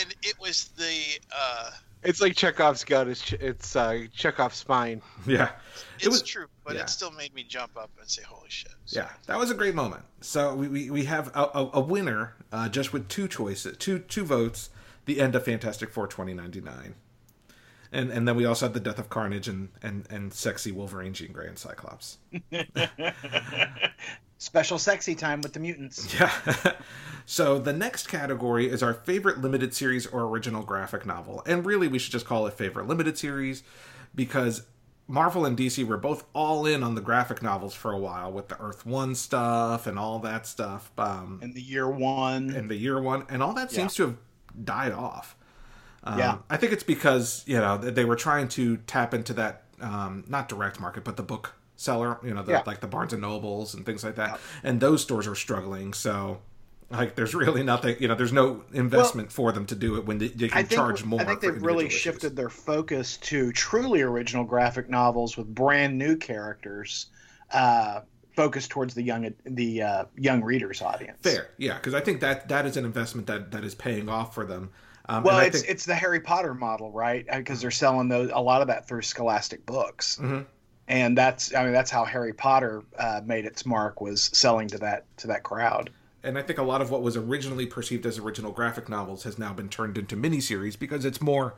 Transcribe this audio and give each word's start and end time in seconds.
and 0.00 0.14
it 0.22 0.38
was 0.38 0.68
the. 0.76 1.18
Uh, 1.34 1.70
It's 2.02 2.20
like 2.20 2.34
Chekhov's 2.34 2.84
gun. 2.84 3.10
It's 3.10 3.32
it's 3.34 3.76
uh, 3.76 4.04
Chekhov's 4.14 4.56
spine. 4.56 5.02
yeah 5.26 5.50
it's 5.96 6.06
it 6.06 6.08
was 6.08 6.22
true, 6.22 6.46
but 6.64 6.74
yeah. 6.74 6.82
it 6.82 6.90
still 6.90 7.10
made 7.10 7.34
me 7.34 7.42
jump 7.42 7.76
up 7.76 7.90
and 8.00 8.08
say 8.08 8.22
holy 8.22 8.48
shit. 8.48 8.72
So, 8.86 9.00
yeah 9.00 9.08
that 9.26 9.38
was 9.38 9.50
a 9.50 9.54
great 9.54 9.74
moment 9.74 10.02
so 10.20 10.54
we, 10.54 10.68
we, 10.68 10.90
we 10.90 11.04
have 11.04 11.28
a, 11.28 11.42
a, 11.54 11.70
a 11.74 11.80
winner 11.80 12.34
uh, 12.52 12.68
just 12.68 12.92
with 12.92 13.08
two 13.08 13.28
choices 13.28 13.76
two 13.76 13.98
two 13.98 14.24
votes 14.24 14.70
the 15.04 15.20
end 15.20 15.34
of 15.34 15.44
Fantastic 15.44 15.90
Four 15.90 16.06
2099. 16.06 16.94
And 17.92 18.10
and 18.10 18.28
then 18.28 18.36
we 18.36 18.44
also 18.44 18.66
had 18.66 18.74
the 18.74 18.80
death 18.80 19.00
of 19.00 19.08
Carnage 19.10 19.48
and 19.48 19.70
and 19.82 20.06
and 20.08 20.32
sexy 20.32 20.70
Wolverine, 20.70 21.12
Jean 21.12 21.32
Grey, 21.32 21.48
and 21.48 21.58
Cyclops. 21.58 22.18
Special 24.42 24.78
sexy 24.78 25.14
time 25.14 25.42
with 25.42 25.52
the 25.52 25.60
mutants. 25.60 26.14
Yeah. 26.18 26.30
so 27.26 27.58
the 27.58 27.74
next 27.74 28.08
category 28.08 28.70
is 28.70 28.82
our 28.82 28.94
favorite 28.94 29.38
limited 29.42 29.74
series 29.74 30.06
or 30.06 30.22
original 30.22 30.62
graphic 30.62 31.04
novel. 31.04 31.42
And 31.46 31.64
really 31.66 31.88
we 31.88 31.98
should 31.98 32.12
just 32.12 32.24
call 32.24 32.46
it 32.46 32.54
favorite 32.54 32.88
limited 32.88 33.18
series 33.18 33.62
because 34.14 34.62
Marvel 35.06 35.44
and 35.44 35.58
DC 35.58 35.86
were 35.86 35.98
both 35.98 36.24
all 36.32 36.64
in 36.64 36.82
on 36.82 36.94
the 36.94 37.02
graphic 37.02 37.42
novels 37.42 37.74
for 37.74 37.92
a 37.92 37.98
while 37.98 38.32
with 38.32 38.48
the 38.48 38.58
Earth 38.58 38.86
One 38.86 39.14
stuff 39.14 39.86
and 39.86 39.98
all 39.98 40.20
that 40.20 40.46
stuff. 40.46 40.90
Um, 40.96 41.40
In 41.42 41.52
the 41.52 41.60
year 41.60 41.88
one. 41.90 42.48
and 42.48 42.70
the 42.70 42.76
year 42.76 42.98
one, 42.98 43.26
and 43.28 43.42
all 43.42 43.52
that 43.52 43.70
seems 43.70 43.94
to 43.96 44.02
have 44.04 44.16
died 44.64 44.92
off. 44.92 45.36
Um, 46.02 46.18
Yeah. 46.18 46.38
I 46.48 46.56
think 46.56 46.72
it's 46.72 46.82
because 46.84 47.44
you 47.46 47.58
know 47.58 47.76
they 47.76 48.06
were 48.06 48.16
trying 48.16 48.48
to 48.48 48.78
tap 48.86 49.12
into 49.12 49.34
that 49.34 49.64
um, 49.82 50.24
not 50.28 50.48
direct 50.48 50.80
market, 50.80 51.04
but 51.04 51.18
the 51.18 51.22
book 51.22 51.54
seller, 51.80 52.18
you 52.22 52.34
know, 52.34 52.42
the, 52.42 52.52
Yeah. 52.52 52.62
like 52.66 52.80
the 52.80 52.86
Barnes 52.86 53.12
and 53.14 53.22
Nobles 53.22 53.74
and 53.74 53.86
things 53.86 54.04
like 54.04 54.16
that, 54.16 54.38
and 54.62 54.80
those 54.80 55.02
stores 55.02 55.26
are 55.26 55.34
struggling. 55.34 55.92
So. 55.94 56.40
Like 56.92 57.14
there's 57.14 57.36
really 57.36 57.62
nothing, 57.62 57.94
you 58.00 58.08
know. 58.08 58.16
There's 58.16 58.32
no 58.32 58.64
investment 58.72 59.30
for 59.30 59.52
them 59.52 59.64
to 59.66 59.76
do 59.76 59.94
it 59.94 60.04
when 60.06 60.18
they, 60.18 60.26
they 60.26 60.48
can 60.48 60.66
think, 60.66 60.70
charge 60.72 61.04
more. 61.04 61.20
I 61.20 61.24
think 61.24 61.40
they've 61.40 61.62
really 61.62 61.86
issues. 61.86 62.00
shifted 62.00 62.34
their 62.34 62.48
focus 62.48 63.16
to 63.18 63.52
truly 63.52 64.02
original 64.02 64.42
graphic 64.42 64.90
novels 64.90 65.36
with 65.36 65.46
brand 65.54 65.96
new 65.96 66.16
characters, 66.16 67.06
uh, 67.52 68.00
focused 68.34 68.70
towards 68.70 68.94
the 68.94 69.02
young 69.02 69.32
the 69.44 69.82
uh, 69.82 70.04
young 70.16 70.42
readers 70.42 70.82
audience. 70.82 71.18
Fair, 71.22 71.50
yeah, 71.58 71.74
because 71.76 71.94
I 71.94 72.00
think 72.00 72.22
that 72.22 72.48
that 72.48 72.66
is 72.66 72.76
an 72.76 72.84
investment 72.84 73.28
that 73.28 73.52
that 73.52 73.62
is 73.62 73.76
paying 73.76 74.08
off 74.08 74.34
for 74.34 74.44
them. 74.44 74.70
Um, 75.08 75.22
Well, 75.22 75.38
it's 75.38 75.60
think- 75.60 75.70
it's 75.70 75.84
the 75.84 75.94
Harry 75.94 76.18
Potter 76.18 76.54
model, 76.54 76.90
right? 76.90 77.24
Because 77.32 77.60
they're 77.60 77.70
selling 77.70 78.08
those 78.08 78.32
a 78.34 78.40
lot 78.40 78.62
of 78.62 78.66
that 78.66 78.88
through 78.88 79.02
Scholastic 79.02 79.64
books, 79.64 80.18
Mhm. 80.20 80.44
And 80.90 81.16
that's 81.16 81.54
I 81.54 81.64
mean 81.64 81.72
that's 81.72 81.90
how 81.90 82.04
Harry 82.04 82.34
Potter 82.34 82.82
uh, 82.98 83.22
made 83.24 83.46
its 83.46 83.64
mark 83.64 84.00
was 84.02 84.24
selling 84.34 84.68
to 84.68 84.78
that 84.78 85.04
to 85.18 85.26
that 85.28 85.42
crowd. 85.44 85.88
and 86.22 86.36
I 86.36 86.42
think 86.42 86.58
a 86.58 86.62
lot 86.62 86.82
of 86.82 86.90
what 86.90 87.00
was 87.02 87.16
originally 87.16 87.64
perceived 87.64 88.04
as 88.04 88.18
original 88.18 88.52
graphic 88.52 88.88
novels 88.90 89.22
has 89.24 89.38
now 89.38 89.54
been 89.54 89.68
turned 89.70 89.96
into 89.96 90.16
miniseries 90.16 90.78
because 90.78 91.04
it's 91.06 91.20
more 91.22 91.54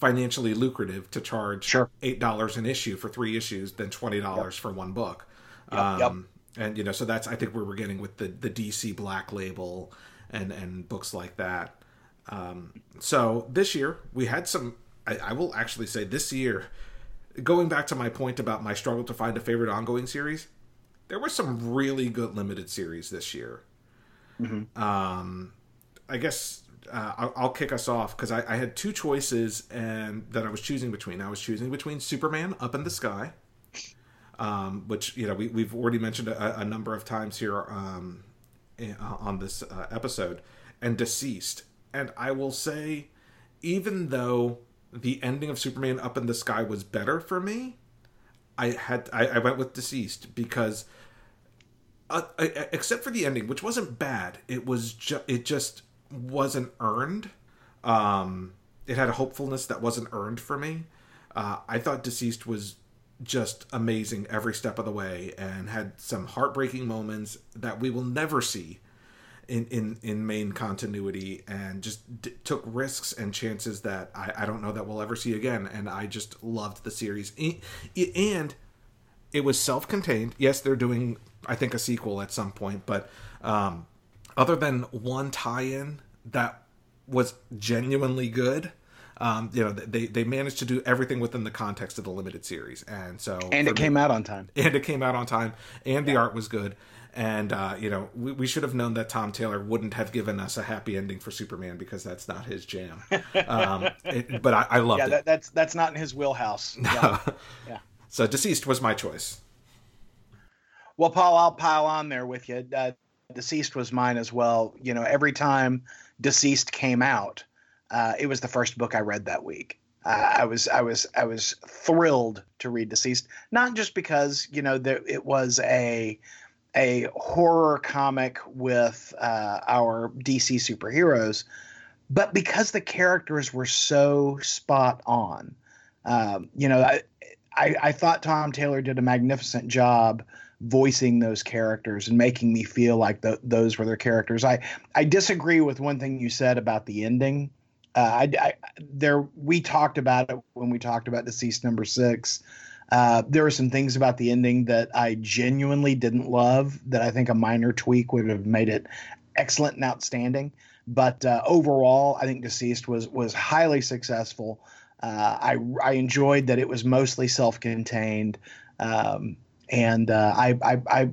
financially 0.00 0.54
lucrative 0.54 1.10
to 1.10 1.20
charge 1.20 1.64
Sure. 1.64 1.90
eight 2.02 2.18
dollars 2.20 2.56
an 2.56 2.64
issue 2.66 2.96
for 2.96 3.08
three 3.10 3.36
issues 3.36 3.72
than 3.72 3.90
twenty 3.90 4.20
dollars 4.20 4.56
for 4.56 4.72
one 4.72 4.92
book. 4.92 5.26
Yep, 5.72 5.98
yep. 5.98 6.10
Um, 6.10 6.28
And 6.58 6.78
you 6.78 6.84
know, 6.84 6.92
so 6.92 7.04
that's 7.04 7.26
I 7.28 7.36
think 7.36 7.54
where 7.54 7.64
we're 7.64 7.74
getting 7.74 7.98
with 8.00 8.16
the 8.18 8.28
the 8.28 8.50
DC 8.50 8.94
Black 8.96 9.32
Label 9.32 9.92
and 10.30 10.52
and 10.52 10.88
books 10.88 11.12
like 11.12 11.36
that. 11.36 11.74
Um, 12.28 12.72
so 12.98 13.46
this 13.52 13.74
year 13.74 13.98
we 14.12 14.26
had 14.26 14.48
some. 14.48 14.74
I, 15.06 15.18
I 15.18 15.32
will 15.34 15.54
actually 15.54 15.86
say 15.86 16.04
this 16.04 16.32
year, 16.32 16.66
going 17.42 17.68
back 17.68 17.86
to 17.88 17.94
my 17.94 18.08
point 18.08 18.40
about 18.40 18.62
my 18.62 18.74
struggle 18.74 19.04
to 19.04 19.14
find 19.14 19.36
a 19.36 19.40
favorite 19.40 19.70
ongoing 19.70 20.06
series, 20.06 20.48
there 21.08 21.18
were 21.18 21.28
some 21.28 21.72
really 21.72 22.08
good 22.08 22.34
limited 22.34 22.68
series 22.70 23.10
this 23.10 23.34
year. 23.34 23.62
Um, 24.76 25.52
I 26.08 26.16
guess 26.18 26.62
uh, 26.92 27.12
I'll, 27.16 27.32
I'll 27.36 27.50
kick 27.50 27.72
us 27.72 27.88
off 27.88 28.16
because 28.16 28.30
I, 28.30 28.44
I 28.52 28.56
had 28.56 28.76
two 28.76 28.92
choices 28.92 29.66
and 29.70 30.26
that 30.30 30.44
I 30.46 30.50
was 30.50 30.60
choosing 30.60 30.90
between. 30.90 31.20
I 31.20 31.30
was 31.30 31.40
choosing 31.40 31.70
between 31.70 32.00
Superman 32.00 32.54
Up 32.60 32.74
in 32.74 32.84
the 32.84 32.90
Sky, 32.90 33.32
um, 34.38 34.84
which 34.88 35.16
you 35.16 35.26
know 35.26 35.34
we, 35.34 35.48
we've 35.48 35.74
already 35.74 35.98
mentioned 35.98 36.28
a, 36.28 36.60
a 36.60 36.64
number 36.64 36.94
of 36.94 37.04
times 37.04 37.38
here 37.38 37.64
um, 37.68 38.24
in- 38.78 38.96
uh, 39.00 39.16
on 39.20 39.38
this 39.38 39.62
uh, 39.62 39.86
episode, 39.90 40.42
and 40.82 40.98
DCeased. 40.98 41.62
And 41.92 42.12
I 42.16 42.30
will 42.32 42.50
say, 42.52 43.08
even 43.62 44.08
though 44.10 44.58
the 44.92 45.22
ending 45.22 45.50
of 45.50 45.58
Superman 45.58 46.00
Up 46.00 46.16
in 46.16 46.26
the 46.26 46.34
Sky 46.34 46.62
was 46.62 46.84
better 46.84 47.20
for 47.20 47.40
me, 47.40 47.76
I 48.58 48.68
had 48.70 49.10
I, 49.12 49.26
I 49.26 49.38
went 49.38 49.58
with 49.58 49.74
DCeased 49.74 50.34
because 50.34 50.86
uh, 52.08 52.22
uh, 52.38 52.46
except 52.72 53.02
for 53.04 53.10
the 53.10 53.26
ending, 53.26 53.46
which 53.46 53.62
wasn't 53.62 53.98
bad. 53.98 54.38
It 54.48 54.64
was 54.64 54.92
ju- 54.92 55.20
it 55.26 55.44
just 55.44 55.82
wasn't 56.10 56.72
earned. 56.80 57.30
Um, 57.84 58.54
it 58.86 58.96
had 58.96 59.08
a 59.08 59.12
hopefulness 59.12 59.66
that 59.66 59.82
wasn't 59.82 60.08
earned 60.12 60.40
for 60.40 60.56
me. 60.56 60.84
Uh, 61.34 61.58
I 61.68 61.78
thought 61.78 62.04
DCeased 62.04 62.46
was 62.46 62.76
just 63.22 63.66
amazing 63.72 64.26
every 64.28 64.54
step 64.54 64.78
of 64.78 64.84
the 64.84 64.92
way 64.92 65.32
and 65.38 65.70
had 65.70 65.98
some 66.00 66.26
heartbreaking 66.26 66.86
moments 66.86 67.38
that 67.54 67.80
we 67.80 67.90
will 67.90 68.04
never 68.04 68.40
see 68.40 68.78
in 69.48 69.66
in 69.66 69.98
in 70.02 70.26
main 70.26 70.52
continuity 70.52 71.42
and 71.46 71.82
just 71.82 72.20
d- 72.22 72.32
took 72.44 72.62
risks 72.66 73.12
and 73.12 73.32
chances 73.32 73.82
that 73.82 74.10
I, 74.14 74.32
I 74.38 74.46
don't 74.46 74.60
know 74.60 74.72
that 74.72 74.86
we'll 74.86 75.00
ever 75.00 75.14
see 75.16 75.34
again. 75.34 75.68
And 75.72 75.88
I 75.88 76.06
just 76.06 76.42
loved 76.42 76.82
the 76.84 76.90
series. 76.90 77.32
And 77.38 78.54
it 79.32 79.40
was 79.44 79.58
self-contained. 79.60 80.34
Yes 80.38 80.60
they're 80.60 80.76
doing 80.76 81.16
I 81.46 81.54
think 81.54 81.74
a 81.74 81.78
sequel 81.78 82.20
at 82.22 82.32
some 82.32 82.52
point 82.52 82.86
but 82.86 83.08
um 83.42 83.86
other 84.36 84.56
than 84.56 84.82
one 84.90 85.30
tie-in 85.30 86.00
that 86.32 86.62
was 87.06 87.34
genuinely 87.58 88.28
good 88.28 88.72
um 89.18 89.50
you 89.52 89.62
know 89.64 89.70
they 89.72 90.06
they 90.06 90.24
managed 90.24 90.58
to 90.58 90.64
do 90.64 90.82
everything 90.84 91.20
within 91.20 91.44
the 91.44 91.50
context 91.50 91.98
of 91.98 92.04
the 92.04 92.10
limited 92.10 92.44
series. 92.44 92.82
And 92.84 93.20
so 93.20 93.38
And 93.52 93.68
it 93.68 93.72
me- 93.74 93.76
came 93.80 93.96
out 93.96 94.10
on 94.10 94.24
time. 94.24 94.48
and 94.56 94.74
it 94.74 94.82
came 94.82 95.02
out 95.02 95.14
on 95.14 95.24
time. 95.26 95.52
And 95.84 96.04
the 96.06 96.16
art 96.16 96.34
was 96.34 96.48
good 96.48 96.74
and 97.16 97.52
uh, 97.52 97.74
you 97.78 97.90
know 97.90 98.08
we, 98.14 98.32
we 98.32 98.46
should 98.46 98.62
have 98.62 98.74
known 98.74 98.94
that 98.94 99.08
tom 99.08 99.32
taylor 99.32 99.62
wouldn't 99.62 99.94
have 99.94 100.12
given 100.12 100.38
us 100.38 100.56
a 100.56 100.62
happy 100.62 100.96
ending 100.96 101.18
for 101.18 101.30
superman 101.30 101.76
because 101.76 102.04
that's 102.04 102.28
not 102.28 102.44
his 102.46 102.64
jam 102.66 103.02
um, 103.48 103.88
it, 104.04 104.42
but 104.42 104.54
i, 104.54 104.66
I 104.70 104.78
loved 104.78 105.00
Yeah, 105.00 105.06
it 105.06 105.10
that, 105.10 105.24
that's 105.24 105.48
that's 105.50 105.74
not 105.74 105.92
in 105.94 105.98
his 106.00 106.14
wheelhouse. 106.14 106.76
Yeah. 106.84 107.18
yeah. 107.66 107.78
so 108.08 108.26
DCeased 108.28 108.66
was 108.66 108.80
my 108.80 108.94
choice 108.94 109.40
Well, 110.96 111.10
Paul, 111.10 111.36
I'll 111.36 111.52
pile 111.52 111.86
on 111.86 112.08
there 112.08 112.26
with 112.26 112.48
you. 112.48 112.66
Uh, 112.74 112.92
DCeased 113.34 113.74
was 113.74 113.92
mine 113.92 114.16
as 114.16 114.32
well. 114.32 114.74
You 114.80 114.94
know, 114.94 115.02
every 115.02 115.32
time 115.32 115.82
DCeased 116.22 116.70
came 116.70 117.02
out, 117.02 117.44
uh, 117.90 118.14
it 118.18 118.26
was 118.26 118.40
the 118.40 118.48
first 118.48 118.78
book 118.78 118.94
I 118.94 119.00
read 119.00 119.24
that 119.26 119.44
week. 119.44 119.78
Uh, 120.04 120.34
I 120.38 120.44
was 120.44 120.68
I 120.68 120.82
was 120.82 121.06
I 121.16 121.24
was 121.24 121.56
thrilled 121.68 122.42
to 122.60 122.70
read 122.70 122.90
DCeased, 122.90 123.26
not 123.50 123.74
just 123.74 123.94
because 123.94 124.46
you 124.52 124.62
know 124.62 124.78
there, 124.78 125.00
it 125.06 125.24
was 125.26 125.58
a 125.64 126.18
a 126.76 127.08
horror 127.14 127.78
comic 127.78 128.38
with 128.46 129.14
uh, 129.18 129.60
our 129.66 130.10
DC 130.18 130.56
superheroes, 130.56 131.44
but 132.10 132.34
because 132.34 132.70
the 132.70 132.80
characters 132.80 133.52
were 133.52 133.66
so 133.66 134.38
spot 134.42 135.02
on. 135.06 135.54
Um, 136.04 136.50
you 136.54 136.68
know, 136.68 136.80
I, 136.80 137.02
I 137.56 137.74
I 137.82 137.92
thought 137.92 138.22
Tom 138.22 138.52
Taylor 138.52 138.82
did 138.82 138.98
a 138.98 139.02
magnificent 139.02 139.68
job 139.68 140.22
voicing 140.60 141.18
those 141.18 141.42
characters 141.42 142.08
and 142.08 142.16
making 142.16 142.52
me 142.52 142.62
feel 142.62 142.96
like 142.96 143.22
th- 143.22 143.40
those 143.42 143.76
were 143.78 143.84
their 143.84 143.96
characters. 143.96 144.44
I 144.44 144.60
I 144.94 145.04
disagree 145.04 145.60
with 145.60 145.80
one 145.80 145.98
thing 145.98 146.20
you 146.20 146.30
said 146.30 146.58
about 146.58 146.86
the 146.86 147.04
ending. 147.04 147.50
Uh, 147.94 148.00
I, 148.00 148.30
I 148.40 148.52
there 148.78 149.26
we 149.36 149.60
talked 149.60 149.98
about 149.98 150.30
it 150.30 150.38
when 150.52 150.70
we 150.70 150.78
talked 150.78 151.08
about 151.08 151.24
DCeased 151.24 151.64
number 151.64 151.84
six. 151.84 152.42
Uh, 152.90 153.22
there 153.28 153.42
were 153.42 153.50
some 153.50 153.70
things 153.70 153.96
about 153.96 154.16
the 154.16 154.30
ending 154.30 154.66
that 154.66 154.90
I 154.94 155.16
genuinely 155.20 155.94
didn't 155.94 156.30
love. 156.30 156.78
That 156.86 157.02
I 157.02 157.10
think 157.10 157.28
a 157.28 157.34
minor 157.34 157.72
tweak 157.72 158.12
would 158.12 158.28
have 158.28 158.46
made 158.46 158.68
it 158.68 158.86
excellent 159.36 159.74
and 159.74 159.84
outstanding. 159.84 160.52
But 160.86 161.24
uh, 161.24 161.42
overall, 161.44 162.16
I 162.20 162.26
think 162.26 162.44
DCeased 162.44 162.86
was 162.86 163.08
was 163.08 163.34
highly 163.34 163.80
successful. 163.80 164.60
Uh, 165.02 165.38
I 165.40 165.56
I 165.82 165.92
enjoyed 165.92 166.46
that 166.46 166.58
it 166.58 166.68
was 166.68 166.84
mostly 166.84 167.28
self-contained. 167.28 168.38
Um, 168.78 169.36
and 169.68 170.10
uh, 170.10 170.32
I, 170.36 170.58
I, 170.62 170.80
I, 170.88 171.04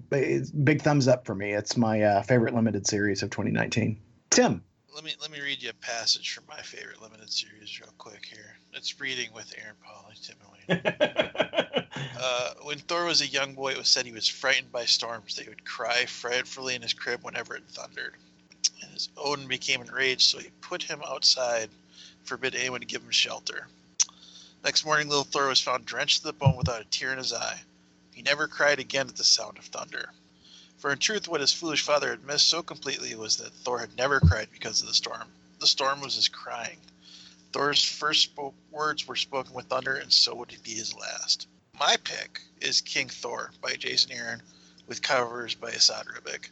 big 0.63 0.81
thumbs 0.81 1.07
up 1.07 1.25
for 1.25 1.33
me. 1.33 1.53
It's 1.53 1.75
my 1.75 2.03
uh, 2.03 2.21
favorite 2.21 2.53
limited 2.53 2.85
series 2.85 3.23
of 3.23 3.31
2019. 3.31 3.99
Tim, 4.29 4.63
Let 4.93 5.03
me 5.03 5.13
let 5.19 5.31
me 5.31 5.41
read 5.41 5.61
you 5.63 5.69
a 5.69 5.73
passage 5.73 6.33
from 6.33 6.43
my 6.47 6.61
favorite 6.61 7.01
limited 7.01 7.31
series 7.31 7.79
real 7.79 7.93
quick 7.97 8.25
here. 8.25 8.57
It's 8.75 8.99
reading 8.99 9.29
with 9.33 9.53
Aaron 9.61 9.75
Paul, 9.83 10.11
Wayne. 10.67 10.81
Uh, 12.25 12.53
when 12.63 12.79
Thor 12.79 13.05
was 13.05 13.21
a 13.21 13.27
young 13.27 13.53
boy, 13.53 13.71
it 13.73 13.77
was 13.77 13.89
said 13.89 14.05
he 14.05 14.13
was 14.13 14.27
frightened 14.27 14.71
by 14.71 14.85
storms. 14.85 15.35
They 15.35 15.43
would 15.43 15.65
cry 15.65 16.05
frightfully 16.05 16.73
in 16.73 16.81
his 16.81 16.93
crib 16.93 17.21
whenever 17.21 17.55
it 17.55 17.63
thundered. 17.67 18.15
And 18.81 18.91
his 18.91 19.09
Odin 19.17 19.47
became 19.47 19.81
enraged, 19.81 20.21
so 20.21 20.39
he 20.39 20.49
put 20.61 20.83
him 20.83 21.01
outside, 21.05 21.69
forbid 22.23 22.55
anyone 22.55 22.79
to 22.79 22.85
give 22.85 23.03
him 23.03 23.11
shelter. 23.11 23.67
Next 24.63 24.85
morning, 24.85 25.09
little 25.09 25.25
Thor 25.25 25.49
was 25.49 25.59
found 25.59 25.85
drenched 25.85 26.19
to 26.19 26.23
the 26.23 26.33
bone 26.33 26.55
without 26.55 26.81
a 26.81 26.85
tear 26.85 27.11
in 27.11 27.17
his 27.17 27.33
eye. 27.33 27.61
He 28.13 28.21
never 28.21 28.47
cried 28.47 28.79
again 28.79 29.09
at 29.09 29.17
the 29.17 29.23
sound 29.23 29.57
of 29.57 29.65
thunder. 29.65 30.09
For 30.77 30.91
in 30.91 30.99
truth, 30.99 31.27
what 31.27 31.41
his 31.41 31.53
foolish 31.53 31.81
father 31.81 32.09
had 32.09 32.23
missed 32.23 32.47
so 32.47 32.63
completely 32.63 33.15
was 33.15 33.37
that 33.37 33.53
Thor 33.53 33.79
had 33.79 33.97
never 33.97 34.19
cried 34.21 34.49
because 34.51 34.81
of 34.81 34.87
the 34.87 34.93
storm. 34.93 35.27
The 35.59 35.67
storm 35.67 35.99
was 35.99 36.15
his 36.15 36.29
crying. 36.29 36.79
Thor's 37.53 37.83
first 37.83 38.23
spoke, 38.23 38.55
words 38.71 39.07
were 39.07 39.15
spoken 39.15 39.53
with 39.53 39.65
thunder, 39.67 39.95
and 39.95 40.11
so 40.11 40.33
would 40.35 40.51
it 40.51 40.63
be 40.63 40.71
his 40.71 40.95
last. 40.95 41.47
My 41.79 41.95
pick 42.03 42.41
is 42.61 42.81
King 42.81 43.07
Thor 43.09 43.51
by 43.61 43.73
Jason 43.73 44.11
Aaron, 44.11 44.41
with 44.87 45.01
covers 45.01 45.53
by 45.55 45.69
Esad 45.71 46.05
Ribic. 46.07 46.49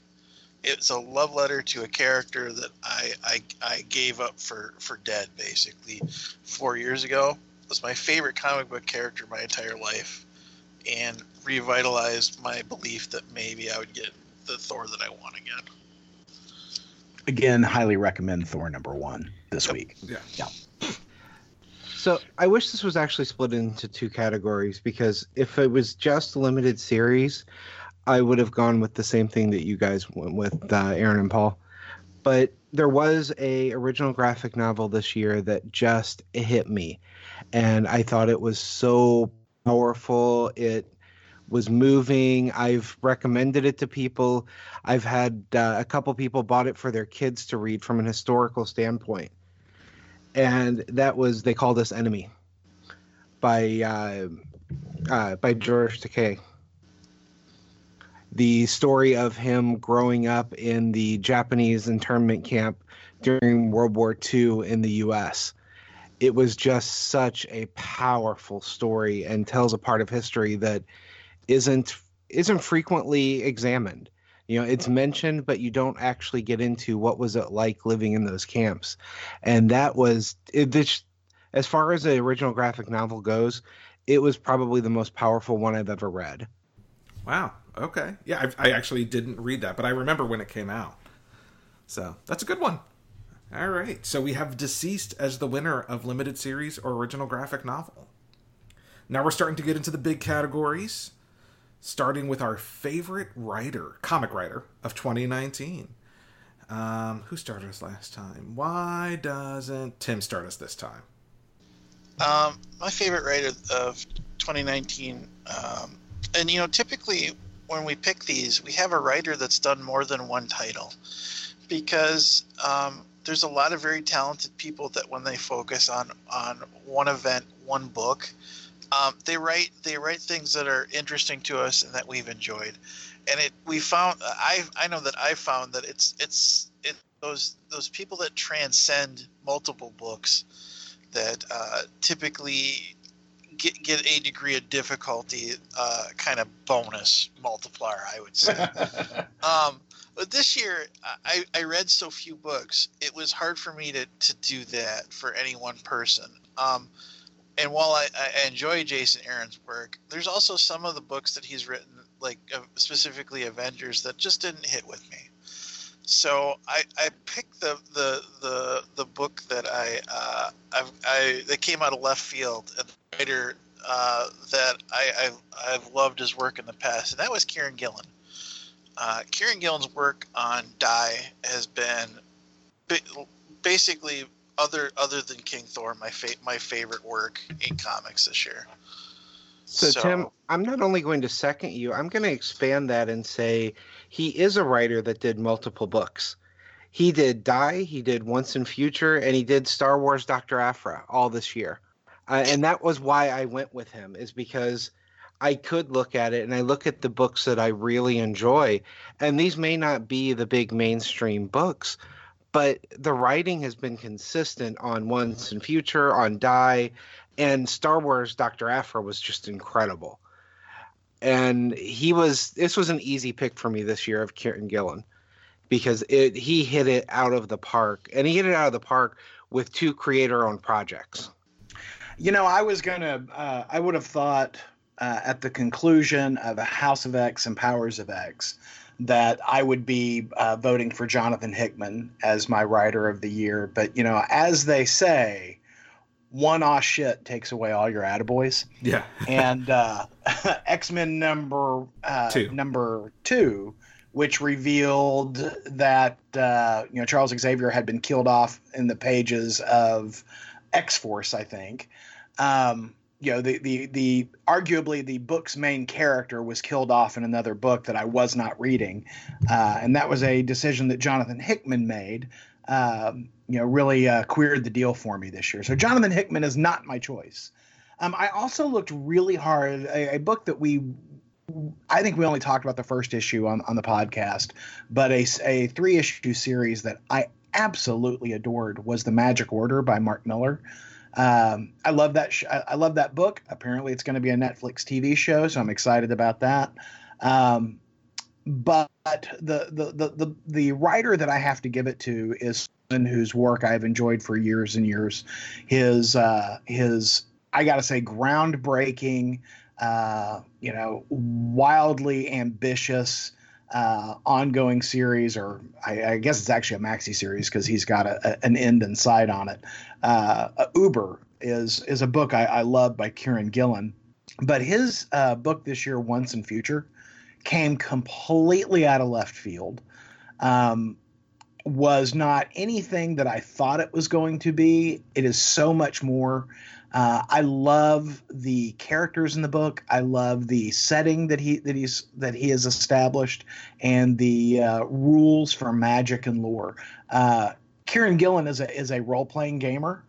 it's 0.63 0.91
a 0.91 0.97
love 0.97 1.33
letter 1.33 1.61
to 1.63 1.83
a 1.83 1.87
character 1.87 2.53
that 2.53 2.69
I 2.83 3.13
I, 3.23 3.41
I 3.61 3.81
gave 3.89 4.19
up 4.19 4.39
for 4.39 4.75
for 4.79 4.97
dead 4.97 5.27
basically 5.37 6.01
four 6.43 6.77
years 6.77 7.03
ago. 7.03 7.35
It 7.63 7.69
was 7.69 7.81
my 7.81 7.93
favorite 7.95 8.35
comic 8.35 8.69
book 8.69 8.85
character 8.85 9.25
my 9.29 9.41
entire 9.41 9.75
life, 9.77 10.25
and 10.91 11.21
revitalized 11.43 12.41
my 12.43 12.61
belief 12.63 13.09
that 13.09 13.23
maybe 13.33 13.71
I 13.71 13.79
would 13.79 13.93
get 13.93 14.11
the 14.45 14.57
Thor 14.57 14.85
that 14.87 15.01
I 15.01 15.09
want 15.09 15.35
again. 15.35 15.63
Again, 17.27 17.63
highly 17.63 17.97
recommend 17.97 18.47
Thor 18.47 18.69
number 18.69 18.93
one 18.93 19.31
this 19.51 19.65
Yep. 19.65 19.73
week. 19.73 19.95
Yeah. 20.03 20.17
Yeah. 20.35 20.47
So 22.01 22.17
I 22.35 22.47
wish 22.47 22.71
this 22.71 22.83
was 22.83 22.97
actually 22.97 23.25
split 23.25 23.53
into 23.53 23.87
two 23.87 24.09
categories 24.09 24.79
because 24.79 25.27
if 25.35 25.59
it 25.59 25.69
was 25.69 25.93
just 25.93 26.35
limited 26.35 26.79
series, 26.79 27.45
I 28.07 28.21
would 28.21 28.39
have 28.39 28.49
gone 28.49 28.79
with 28.79 28.95
the 28.95 29.03
same 29.03 29.27
thing 29.27 29.51
that 29.51 29.67
you 29.67 29.77
guys 29.77 30.09
went 30.09 30.33
with, 30.33 30.73
uh, 30.73 30.93
Aaron 30.95 31.19
and 31.19 31.29
Paul. 31.29 31.59
But 32.23 32.53
there 32.73 32.89
was 32.89 33.31
a 33.37 33.71
original 33.73 34.13
graphic 34.13 34.55
novel 34.55 34.89
this 34.89 35.15
year 35.15 35.43
that 35.43 35.71
just 35.71 36.23
hit 36.33 36.67
me, 36.67 36.99
and 37.53 37.87
I 37.87 38.01
thought 38.01 38.29
it 38.29 38.41
was 38.41 38.57
so 38.57 39.31
powerful. 39.65 40.51
It 40.55 40.91
was 41.49 41.69
moving. 41.69 42.51
I've 42.51 42.97
recommended 43.03 43.65
it 43.65 43.77
to 43.79 43.87
people. 43.87 44.47
I've 44.83 45.03
had 45.03 45.43
uh, 45.53 45.75
a 45.77 45.85
couple 45.85 46.13
people 46.15 46.41
bought 46.41 46.65
it 46.65 46.77
for 46.77 46.91
their 46.91 47.05
kids 47.05 47.45
to 47.47 47.57
read 47.57 47.83
from 47.83 47.99
an 47.99 48.05
historical 48.05 48.65
standpoint 48.65 49.31
and 50.35 50.83
that 50.87 51.17
was 51.17 51.43
they 51.43 51.53
called 51.53 51.79
us 51.79 51.91
enemy 51.91 52.29
by 53.39 53.81
uh, 53.81 54.27
uh, 55.09 55.35
by 55.37 55.53
George 55.53 56.01
Takei. 56.01 56.39
The 58.33 58.65
story 58.65 59.15
of 59.15 59.35
him 59.35 59.77
growing 59.77 60.27
up 60.27 60.53
in 60.53 60.93
the 60.93 61.17
Japanese 61.17 61.89
internment 61.89 62.45
camp 62.45 62.81
during 63.21 63.71
World 63.71 63.95
War 63.95 64.17
II 64.33 64.67
in 64.67 64.81
the 64.81 64.89
U.S. 64.89 65.53
It 66.21 66.33
was 66.33 66.55
just 66.55 67.09
such 67.09 67.45
a 67.49 67.65
powerful 67.75 68.61
story 68.61 69.25
and 69.25 69.45
tells 69.45 69.73
a 69.73 69.77
part 69.77 70.01
of 70.01 70.09
history 70.09 70.55
that 70.57 70.83
isn't 71.47 71.97
isn't 72.29 72.59
frequently 72.59 73.43
examined. 73.43 74.09
You 74.51 74.59
know, 74.59 74.67
it's 74.67 74.87
mentioned, 74.87 75.45
but 75.45 75.59
you 75.59 75.71
don't 75.71 75.97
actually 75.99 76.41
get 76.41 76.59
into 76.59 76.97
what 76.97 77.17
was 77.17 77.35
it 77.35 77.51
like 77.51 77.85
living 77.85 78.13
in 78.13 78.25
those 78.25 78.45
camps 78.45 78.97
and 79.43 79.69
that 79.71 79.95
was 79.95 80.35
it, 80.53 80.71
this, 80.71 81.03
as 81.53 81.67
far 81.67 81.93
as 81.93 82.03
the 82.03 82.17
original 82.17 82.51
graphic 82.51 82.89
novel 82.89 83.21
goes 83.21 83.61
it 84.07 84.21
was 84.21 84.35
probably 84.35 84.81
the 84.81 84.89
most 84.89 85.13
powerful 85.13 85.57
one 85.57 85.75
i've 85.75 85.89
ever 85.89 86.09
read 86.09 86.47
Wow. 87.25 87.53
Okay. 87.77 88.15
Yeah, 88.25 88.51
I, 88.57 88.69
I 88.69 88.71
actually 88.71 89.05
didn't 89.05 89.39
read 89.39 89.61
that, 89.61 89.75
but 89.75 89.85
I 89.85 89.89
remember 89.89 90.25
when 90.25 90.41
it 90.41 90.47
came 90.47 90.69
out. 90.69 90.97
So 91.87 92.15
that's 92.25 92.43
a 92.43 92.45
good 92.45 92.59
one. 92.59 92.79
All 93.53 93.69
right. 93.69 94.05
So 94.05 94.21
we 94.21 94.33
have 94.33 94.57
DCeased 94.57 95.13
as 95.19 95.39
the 95.39 95.47
winner 95.47 95.81
of 95.81 96.05
limited 96.05 96.37
series 96.37 96.77
or 96.79 96.91
original 96.93 97.27
graphic 97.27 97.65
novel. 97.65 98.07
Now 99.09 99.23
we're 99.23 99.31
starting 99.31 99.55
to 99.57 99.63
get 99.63 99.75
into 99.75 99.91
the 99.91 99.97
big 99.97 100.19
categories, 100.19 101.11
starting 101.81 102.27
with 102.27 102.41
our 102.41 102.57
favorite 102.57 103.29
writer, 103.35 103.97
comic 104.01 104.33
writer 104.33 104.63
of 104.83 104.93
2019. 104.95 105.89
Um, 106.69 107.23
who 107.27 107.35
started 107.35 107.67
us 107.67 107.81
last 107.81 108.13
time? 108.13 108.55
Why 108.55 109.19
doesn't 109.21 109.99
Tim 109.99 110.21
start 110.21 110.45
us 110.45 110.55
this 110.55 110.75
time? 110.75 111.01
Um, 112.25 112.59
my 112.79 112.89
favorite 112.89 113.25
writer 113.25 113.49
of 113.75 114.05
2019, 114.37 115.27
um, 115.47 115.97
and 116.37 116.49
you 116.49 116.59
know, 116.59 116.67
typically 116.67 117.31
when 117.67 117.83
we 117.83 117.95
pick 117.95 118.23
these, 118.23 118.63
we 118.63 118.71
have 118.73 118.93
a 118.93 118.99
writer 118.99 119.35
that's 119.35 119.59
done 119.59 119.83
more 119.83 120.05
than 120.05 120.27
one 120.27 120.47
title, 120.47 120.93
because 121.67 122.45
um, 122.65 123.05
there's 123.25 123.43
a 123.43 123.49
lot 123.49 123.73
of 123.73 123.81
very 123.81 124.01
talented 124.01 124.55
people 124.57 124.89
that 124.89 125.09
when 125.09 125.23
they 125.23 125.35
focus 125.35 125.89
on 125.89 126.11
on 126.31 126.61
one 126.85 127.07
event, 127.07 127.43
one 127.65 127.87
book, 127.87 128.29
um, 128.91 129.15
they 129.25 129.37
write 129.37 129.71
they 129.83 129.97
write 129.97 130.19
things 130.19 130.53
that 130.53 130.67
are 130.67 130.87
interesting 130.91 131.41
to 131.41 131.59
us 131.59 131.83
and 131.83 131.93
that 131.93 132.07
we've 132.07 132.29
enjoyed, 132.29 132.77
and 133.29 133.39
it 133.39 133.51
we 133.65 133.79
found 133.79 134.21
I 134.21 134.63
I 134.75 134.87
know 134.87 134.99
that 134.99 135.15
I 135.17 135.33
found 135.33 135.73
that 135.73 135.85
it's 135.85 136.15
it's 136.19 136.71
it 136.83 136.95
those 137.21 137.55
those 137.69 137.89
people 137.89 138.17
that 138.17 138.35
transcend 138.35 139.27
multiple 139.45 139.93
books 139.97 140.45
that 141.13 141.43
uh, 141.51 141.81
typically 142.01 142.95
get, 143.57 143.81
get 143.83 144.05
a 144.05 144.19
degree 144.19 144.55
of 144.55 144.69
difficulty 144.69 145.53
uh, 145.77 146.05
kind 146.17 146.39
of 146.39 146.47
bonus 146.65 147.29
multiplier, 147.41 148.03
I 148.13 148.19
would 148.21 148.35
say. 148.35 148.53
um, 149.43 149.79
but 150.15 150.31
this 150.31 150.57
year, 150.57 150.87
I, 151.25 151.43
I 151.55 151.63
read 151.63 151.89
so 151.89 152.09
few 152.09 152.35
books, 152.35 152.89
it 153.01 153.15
was 153.15 153.31
hard 153.31 153.57
for 153.57 153.73
me 153.73 153.91
to, 153.91 154.05
to 154.05 154.35
do 154.35 154.65
that 154.65 155.11
for 155.13 155.33
any 155.33 155.55
one 155.55 155.77
person. 155.83 156.25
Um, 156.57 156.89
and 157.61 157.71
while 157.71 157.91
I, 157.91 158.07
I 158.15 158.47
enjoy 158.47 158.83
Jason 158.83 159.21
Aaron's 159.25 159.59
work, 159.67 159.99
there's 160.09 160.27
also 160.27 160.55
some 160.55 160.85
of 160.85 160.95
the 160.95 161.01
books 161.01 161.35
that 161.35 161.45
he's 161.45 161.67
written, 161.67 161.91
like 162.19 162.39
uh, 162.53 162.59
specifically 162.75 163.43
Avengers, 163.43 164.03
that 164.03 164.17
just 164.17 164.41
didn't 164.41 164.65
hit 164.65 164.85
with 164.87 165.07
me. 165.11 165.17
So 166.03 166.55
I, 166.67 166.81
I 166.97 167.09
picked 167.25 167.61
the, 167.61 167.77
the 167.93 168.21
the 168.41 168.83
the 168.95 169.05
book 169.05 169.43
that 169.43 169.65
I 169.71 170.01
uh, 170.11 170.49
I've, 170.73 170.91
I 171.05 171.43
that 171.47 171.61
came 171.61 171.81
out 171.81 171.93
of 171.93 172.01
left 172.01 172.21
field 172.21 172.73
and 172.77 172.87
the 172.87 173.17
writer 173.17 173.55
uh, 173.87 174.27
that 174.51 174.77
I 174.91 175.11
I've, 175.21 175.37
I've 175.67 175.93
loved 175.93 176.19
his 176.19 176.35
work 176.35 176.59
in 176.59 176.65
the 176.65 176.73
past, 176.73 177.13
and 177.13 177.19
that 177.19 177.31
was 177.31 177.45
Kieron 177.45 177.75
Gillen. 177.75 178.05
Uh, 178.97 179.21
Kieron 179.31 179.59
Gillen's 179.61 179.93
work 179.95 180.27
on 180.35 180.65
Die 180.79 181.31
has 181.43 181.67
been 181.67 182.09
ba- 182.87 183.25
basically 183.61 184.25
other 184.61 184.91
other 184.95 185.21
than 185.21 185.37
King 185.37 185.63
Thor 185.65 185.95
my 185.95 186.09
fa- 186.09 186.37
my 186.45 186.57
favorite 186.57 187.03
work 187.03 187.41
in 187.67 187.77
comics 187.77 188.25
this 188.25 188.45
year. 188.45 188.67
so, 189.65 190.01
tim 190.01 190.27
i'm 190.49 190.61
not 190.61 190.81
only 190.81 191.01
going 191.01 191.21
to 191.21 191.29
second 191.29 191.71
you 191.71 191.91
i'm 191.93 192.07
going 192.07 192.23
to 192.23 192.31
expand 192.31 192.89
that 192.89 193.09
and 193.09 193.25
say 193.25 193.73
he 194.09 194.29
is 194.29 194.57
a 194.57 194.63
writer 194.63 195.01
that 195.01 195.19
did 195.19 195.39
multiple 195.39 195.87
books. 195.87 196.35
He 196.91 197.11
did 197.13 197.43
die 197.43 197.83
he 197.83 198.01
did 198.01 198.23
once 198.23 198.55
in 198.55 198.65
future 198.65 199.15
and 199.17 199.33
he 199.33 199.43
did 199.43 199.67
star 199.67 199.97
wars 199.99 200.25
dr 200.25 200.59
aphra 200.59 201.03
all 201.09 201.29
this 201.29 201.55
year. 201.55 201.79
Uh, 202.27 202.43
and 202.45 202.63
that 202.63 202.83
was 202.83 202.99
why 202.99 203.29
i 203.29 203.45
went 203.45 203.73
with 203.73 203.89
him 203.91 204.15
is 204.15 204.31
because 204.31 204.91
I 205.43 205.55
could 205.55 205.89
look 205.89 206.13
at 206.13 206.33
it 206.33 206.43
and 206.43 206.53
I 206.53 206.61
look 206.61 206.85
at 206.85 207.01
the 207.01 207.09
books 207.09 207.45
that 207.45 207.59
I 207.59 207.67
really 207.67 208.19
enjoy, 208.19 208.81
and 209.19 209.39
these 209.39 209.57
may 209.57 209.75
not 209.75 210.07
be 210.07 210.33
the 210.33 210.45
big 210.45 210.71
mainstream 210.71 211.47
books, 211.47 211.97
but 212.51 212.79
the 212.97 213.13
writing 213.13 213.61
has 213.61 213.75
been 213.75 213.97
consistent 213.97 214.77
on 214.79 215.07
Once 215.07 215.51
and 215.51 215.63
Future, 215.63 216.13
on 216.13 216.39
Die, 216.39 216.91
and 217.37 217.67
Star 217.67 217.99
Wars 217.99 218.35
Dr. 218.35 218.69
Aphra 218.69 219.01
was 219.01 219.19
just 219.19 219.47
incredible. 219.47 220.19
And 221.21 221.73
he 221.73 222.13
was 222.13 222.51
this 222.51 222.75
was 222.75 222.89
an 222.89 222.99
easy 222.99 223.31
pick 223.31 223.57
for 223.57 223.69
me 223.69 223.83
this 223.83 224.07
year 224.07 224.21
of 224.21 224.35
Kieron 224.35 224.67
Gillen 224.67 225.03
because 225.69 226.03
it 226.09 226.35
he 226.35 226.63
hit 226.63 226.87
it 226.87 227.05
out 227.09 227.33
of 227.33 227.47
the 227.47 227.57
park 227.57 228.09
and 228.13 228.25
he 228.25 228.35
hit 228.35 228.45
it 228.45 228.53
out 228.53 228.67
of 228.67 228.73
the 228.73 228.79
park 228.79 229.17
with 229.51 229.71
two 229.71 229.93
creator 229.93 230.47
owned 230.47 230.63
projects. 230.63 231.29
You 232.17 232.31
know, 232.31 232.45
I 232.45 232.61
was 232.63 232.81
gonna. 232.81 233.25
Uh, 233.33 233.63
I 233.69 233.79
would 233.79 233.95
have 233.95 234.05
thought 234.05 234.57
uh, 234.97 235.19
at 235.23 235.41
the 235.41 235.49
conclusion 235.49 236.37
of 236.37 236.57
House 236.57 237.05
of 237.05 237.15
X 237.15 237.45
and 237.45 237.55
Powers 237.55 237.99
of 237.99 238.09
X 238.09 238.57
that 239.05 239.39
I 239.47 239.63
would 239.63 239.85
be 239.85 240.27
uh, 240.37 240.55
voting 240.57 240.91
for 240.91 241.07
Jonathan 241.07 241.53
Hickman 241.53 242.11
as 242.23 242.47
my 242.47 242.63
writer 242.63 243.09
of 243.09 243.21
the 243.21 243.29
year. 243.29 243.67
But 243.73 243.95
you 243.97 244.03
know, 244.03 244.23
as 244.29 244.65
they 244.65 244.85
say, 244.85 245.59
one 246.29 246.63
aw 246.63 246.79
shit 246.79 247.25
takes 247.25 247.51
away 247.51 247.71
all 247.71 247.89
your 247.89 248.03
attaboys. 248.03 248.65
Yeah. 248.81 249.03
and 249.27 249.69
uh, 249.69 250.05
X 250.65 250.91
Men 250.91 251.19
number 251.19 251.85
uh, 252.03 252.29
Two. 252.29 252.51
number 252.51 253.11
two, 253.23 253.73
which 254.11 254.39
revealed 254.41 255.35
that 255.65 256.17
uh, 256.35 256.83
you 256.91 256.99
know 257.01 257.05
Charles 257.05 257.33
Xavier 257.37 257.69
had 257.69 257.85
been 257.85 257.99
killed 258.01 258.27
off 258.27 258.59
in 258.73 258.87
the 258.87 258.95
pages 258.95 259.59
of 259.61 260.23
X 260.73 260.97
Force, 260.97 261.33
I 261.33 261.43
think. 261.43 261.89
Um, 262.39 262.93
you 263.21 263.31
know 263.31 263.41
the, 263.41 263.59
the 263.59 263.85
the 263.85 264.27
arguably 264.47 265.05
the 265.05 265.19
book's 265.19 265.55
main 265.55 265.85
character 265.85 266.41
was 266.41 266.61
killed 266.61 266.89
off 266.89 267.17
in 267.17 267.23
another 267.23 267.53
book 267.53 267.85
that 267.85 267.95
I 267.95 268.05
was 268.05 268.35
not 268.35 268.59
reading, 268.59 269.05
uh, 269.49 269.77
and 269.79 269.95
that 269.95 270.09
was 270.09 270.23
a 270.23 270.41
decision 270.41 270.87
that 270.89 270.97
Jonathan 270.97 271.39
Hickman 271.39 271.87
made. 271.87 272.29
Um, 272.67 273.29
you 273.47 273.59
know, 273.59 273.65
really 273.65 274.07
uh, 274.07 274.23
queered 274.23 274.63
the 274.63 274.69
deal 274.69 274.93
for 274.93 275.17
me 275.17 275.29
this 275.29 275.53
year. 275.53 275.61
So 275.61 275.75
Jonathan 275.75 276.11
Hickman 276.11 276.43
is 276.43 276.57
not 276.57 276.85
my 276.85 276.99
choice. 276.99 277.51
Um, 277.99 278.15
I 278.17 278.29
also 278.29 278.67
looked 278.67 278.91
really 278.91 279.35
hard 279.35 279.85
a, 279.85 280.15
a 280.15 280.17
book 280.17 280.45
that 280.45 280.59
we. 280.59 280.81
I 281.89 282.01
think 282.01 282.17
we 282.17 282.25
only 282.25 282.39
talked 282.39 282.63
about 282.65 282.77
the 282.77 282.83
first 282.83 283.13
issue 283.13 283.45
on, 283.45 283.61
on 283.67 283.75
the 283.75 283.81
podcast, 283.81 284.51
but 284.89 285.11
a, 285.11 285.25
a 285.43 285.67
three 285.67 285.97
issue 285.97 286.33
series 286.33 286.83
that 286.83 286.99
I 287.09 287.27
absolutely 287.53 288.31
adored 288.31 288.85
was 288.85 289.03
The 289.03 289.11
Magic 289.11 289.51
Order 289.51 289.81
by 289.81 289.99
Mark 289.99 290.25
Millar. 290.25 290.61
Um, 291.15 291.73
I 291.83 291.91
love 291.91 292.13
that. 292.13 292.31
Sh- 292.33 292.45
I 292.49 292.63
I 292.69 292.75
love 292.75 292.95
that 292.95 293.15
book. 293.15 293.41
Apparently, 293.49 293.91
it's 293.93 294.03
going 294.03 294.13
to 294.15 294.21
be 294.21 294.29
a 294.29 294.35
Netflix 294.35 294.83
TV 294.83 295.15
show, 295.15 295.47
so 295.47 295.59
I'm 295.59 295.69
excited 295.69 296.11
about 296.11 296.39
that. 296.39 296.71
Um, 297.19 297.79
but 298.45 298.89
the, 299.05 299.67
the 299.71 299.91
the 299.93 300.09
the 300.25 300.35
the 300.47 300.71
writer 300.73 301.15
that 301.15 301.29
I 301.29 301.37
have 301.37 301.61
to 301.63 301.69
give 301.69 301.87
it 301.87 301.99
to 301.99 302.35
is 302.39 302.67
someone 302.89 303.05
whose 303.05 303.35
work 303.35 303.63
I've 303.63 303.83
enjoyed 303.83 304.23
for 304.23 304.37
years 304.37 304.75
and 304.75 304.85
years. 304.87 305.23
His 305.67 306.15
uh, 306.15 306.59
his 306.65 307.23
I 307.53 307.63
gotta 307.63 307.83
say 307.83 308.01
groundbreaking, 308.01 309.39
uh, 309.79 310.41
you 310.59 310.73
know, 310.73 311.05
wildly 311.09 312.31
ambitious. 312.31 313.31
Uh, 313.73 314.15
ongoing 314.25 314.81
series, 314.81 315.37
or 315.37 315.61
I, 315.85 316.03
I, 316.03 316.17
guess 316.17 316.39
it's 316.39 316.49
actually 316.49 316.83
a 316.83 316.87
maxi 316.87 317.15
series 317.15 317.49
because 317.49 317.65
he's 317.65 317.85
got 317.85 318.05
a, 318.05 318.19
a, 318.31 318.45
an 318.45 318.57
end 318.57 318.83
in 318.83 318.97
sight 318.97 319.29
on 319.29 319.47
it. 319.47 319.63
Uh, 320.03 320.49
Uber 320.75 321.21
is 321.39 321.81
is 321.83 322.01
a 322.01 322.07
book 322.07 322.33
I, 322.33 322.43
I 322.43 322.61
love 322.63 322.97
by 322.97 323.09
Kieron 323.09 323.49
Gillen, 323.49 323.93
but 324.41 324.61
his 324.61 325.07
uh, 325.13 325.35
book 325.35 325.63
this 325.63 325.85
year, 325.85 325.99
Once 325.99 326.33
and 326.33 326.45
Future, 326.45 326.85
came 327.45 327.77
completely 327.77 328.85
out 328.85 328.99
of 328.99 329.07
left 329.07 329.35
field. 329.35 329.81
Um, 330.41 330.97
was 331.63 332.15
not 332.15 332.47
anything 332.55 333.15
that 333.15 333.27
I 333.27 333.39
thought 333.39 333.79
it 333.79 333.93
was 333.93 334.07
going 334.07 334.39
to 334.39 334.51
be. 334.51 335.03
It 335.15 335.25
is 335.25 335.39
so 335.39 335.73
much 335.73 336.01
more. 336.01 336.47
Uh, 336.93 337.23
I 337.29 337.41
love 337.41 338.21
the 338.29 338.73
characters 338.73 339.35
in 339.35 339.41
the 339.41 339.47
book. 339.47 339.83
I 339.89 340.01
love 340.01 340.47
the 340.47 340.71
setting 340.71 341.27
that 341.27 341.39
he 341.39 341.59
that 341.59 341.75
he's 341.75 342.05
that 342.17 342.35
he 342.35 342.49
has 342.49 342.65
established, 342.65 343.45
and 343.79 344.17
the 344.17 344.61
uh, 344.61 344.83
rules 344.85 345.53
for 345.53 345.71
magic 345.71 346.27
and 346.27 346.41
lore. 346.41 346.75
Uh, 347.09 347.53
Kieron 347.85 348.17
Gillen 348.17 348.47
is 348.47 348.59
a 348.59 348.69
is 348.77 348.91
a 348.91 349.01
role 349.01 349.25
playing 349.25 349.59
gamer. 349.59 350.03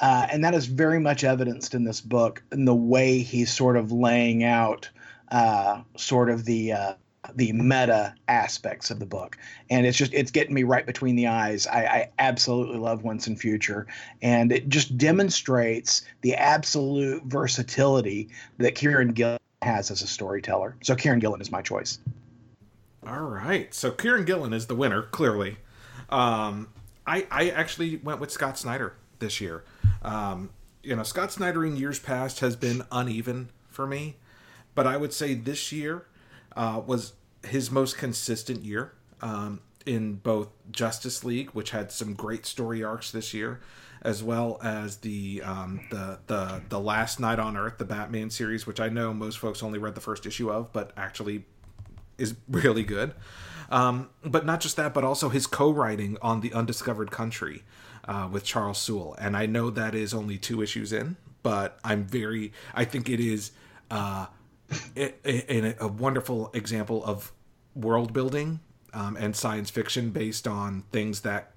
Uh, 0.00 0.26
and 0.30 0.42
that 0.42 0.54
is 0.54 0.64
very 0.64 0.98
much 0.98 1.24
evidenced 1.24 1.74
in 1.74 1.84
this 1.84 2.00
book 2.00 2.42
in 2.52 2.64
the 2.64 2.74
way 2.74 3.18
he's 3.18 3.52
sort 3.52 3.76
of 3.76 3.92
laying 3.92 4.42
out 4.42 4.88
uh, 5.30 5.82
sort 5.96 6.30
of 6.30 6.46
the 6.46 6.72
uh, 6.72 6.94
the 7.36 7.52
meta 7.52 8.14
aspects 8.28 8.90
of 8.90 8.98
the 8.98 9.06
book. 9.06 9.36
And 9.68 9.86
it's 9.86 9.96
just 9.96 10.12
it's 10.14 10.30
getting 10.30 10.54
me 10.54 10.62
right 10.62 10.86
between 10.86 11.16
the 11.16 11.26
eyes. 11.26 11.66
I, 11.66 11.84
I, 11.84 12.10
absolutely 12.18 12.78
love 12.78 13.02
once 13.02 13.26
and 13.26 13.38
future. 13.38 13.86
And 14.22 14.52
it 14.52 14.68
just 14.68 14.96
demonstrates 14.96 16.02
the 16.22 16.34
absolute 16.34 17.24
versatility 17.24 18.28
that 18.58 18.74
Kieron 18.74 19.14
Gillen 19.14 19.38
has 19.62 19.90
as 19.90 20.02
a 20.02 20.06
storyteller. 20.06 20.76
So 20.82 20.94
Kieron 20.94 21.20
Gillen 21.20 21.40
is 21.40 21.50
my 21.50 21.62
choice. 21.62 21.98
All 23.06 23.22
right. 23.22 23.72
So 23.74 23.90
Kieron 23.90 24.26
Gillen 24.26 24.52
is 24.52 24.66
the 24.66 24.74
winner 24.74 25.02
clearly. 25.02 25.56
Um, 26.08 26.68
I, 27.06 27.26
I 27.30 27.50
actually 27.50 27.96
went 27.96 28.20
with 28.20 28.30
scott 28.30 28.58
snyder 28.58 28.94
this 29.18 29.40
year. 29.40 29.64
Um, 30.02 30.50
you 30.82 30.96
know, 30.96 31.02
Scott 31.02 31.32
Snyder 31.32 31.64
in 31.64 31.76
years 31.76 31.98
past 31.98 32.40
has 32.40 32.56
been 32.56 32.82
uneven 32.90 33.50
for 33.68 33.86
me, 33.86 34.16
but 34.74 34.86
I 34.86 34.96
would 34.96 35.12
say 35.12 35.34
this 35.34 35.72
year 35.72 36.06
uh, 36.56 36.80
was 36.84 37.12
his 37.44 37.70
most 37.70 37.98
consistent 37.98 38.64
year 38.64 38.92
um, 39.20 39.60
in 39.86 40.14
both 40.16 40.48
Justice 40.70 41.24
League, 41.24 41.50
which 41.50 41.70
had 41.70 41.90
some 41.90 42.14
great 42.14 42.46
story 42.46 42.82
arcs 42.82 43.10
this 43.10 43.32
year, 43.32 43.60
as 44.02 44.22
well 44.22 44.58
as 44.62 44.98
the 44.98 45.42
um, 45.42 45.80
the 45.90 46.18
the 46.26 46.62
the 46.68 46.80
Last 46.80 47.20
Night 47.20 47.38
on 47.38 47.56
Earth, 47.56 47.78
the 47.78 47.84
Batman 47.84 48.30
series, 48.30 48.66
which 48.66 48.80
I 48.80 48.88
know 48.88 49.12
most 49.12 49.38
folks 49.38 49.62
only 49.62 49.78
read 49.78 49.94
the 49.94 50.00
first 50.00 50.26
issue 50.26 50.50
of, 50.50 50.72
but 50.72 50.92
actually 50.96 51.44
is 52.18 52.34
really 52.48 52.84
good. 52.84 53.14
Um, 53.70 54.10
but 54.24 54.44
not 54.44 54.60
just 54.60 54.76
that, 54.76 54.92
but 54.92 55.04
also 55.04 55.28
his 55.28 55.46
co-writing 55.46 56.18
on 56.20 56.40
the 56.40 56.52
Undiscovered 56.52 57.12
Country, 57.12 57.62
uh, 58.06 58.28
with 58.30 58.44
Charles 58.44 58.78
Soule, 58.78 59.14
and 59.18 59.36
I 59.36 59.46
know 59.46 59.70
that 59.70 59.94
is 59.94 60.12
only 60.12 60.38
two 60.38 60.62
issues 60.62 60.92
in, 60.92 61.16
but 61.42 61.78
I'm 61.84 62.04
very. 62.04 62.52
I 62.74 62.84
think 62.84 63.08
it 63.08 63.20
is 63.20 63.52
uh, 63.90 64.26
a, 64.96 65.88
wonderful 65.88 66.50
example 66.54 67.04
of 67.04 67.32
world 67.74 68.12
building 68.12 68.60
um, 68.92 69.16
and 69.16 69.34
science 69.36 69.70
fiction 69.70 70.10
based 70.10 70.46
on 70.46 70.84
things 70.92 71.20
that 71.20 71.52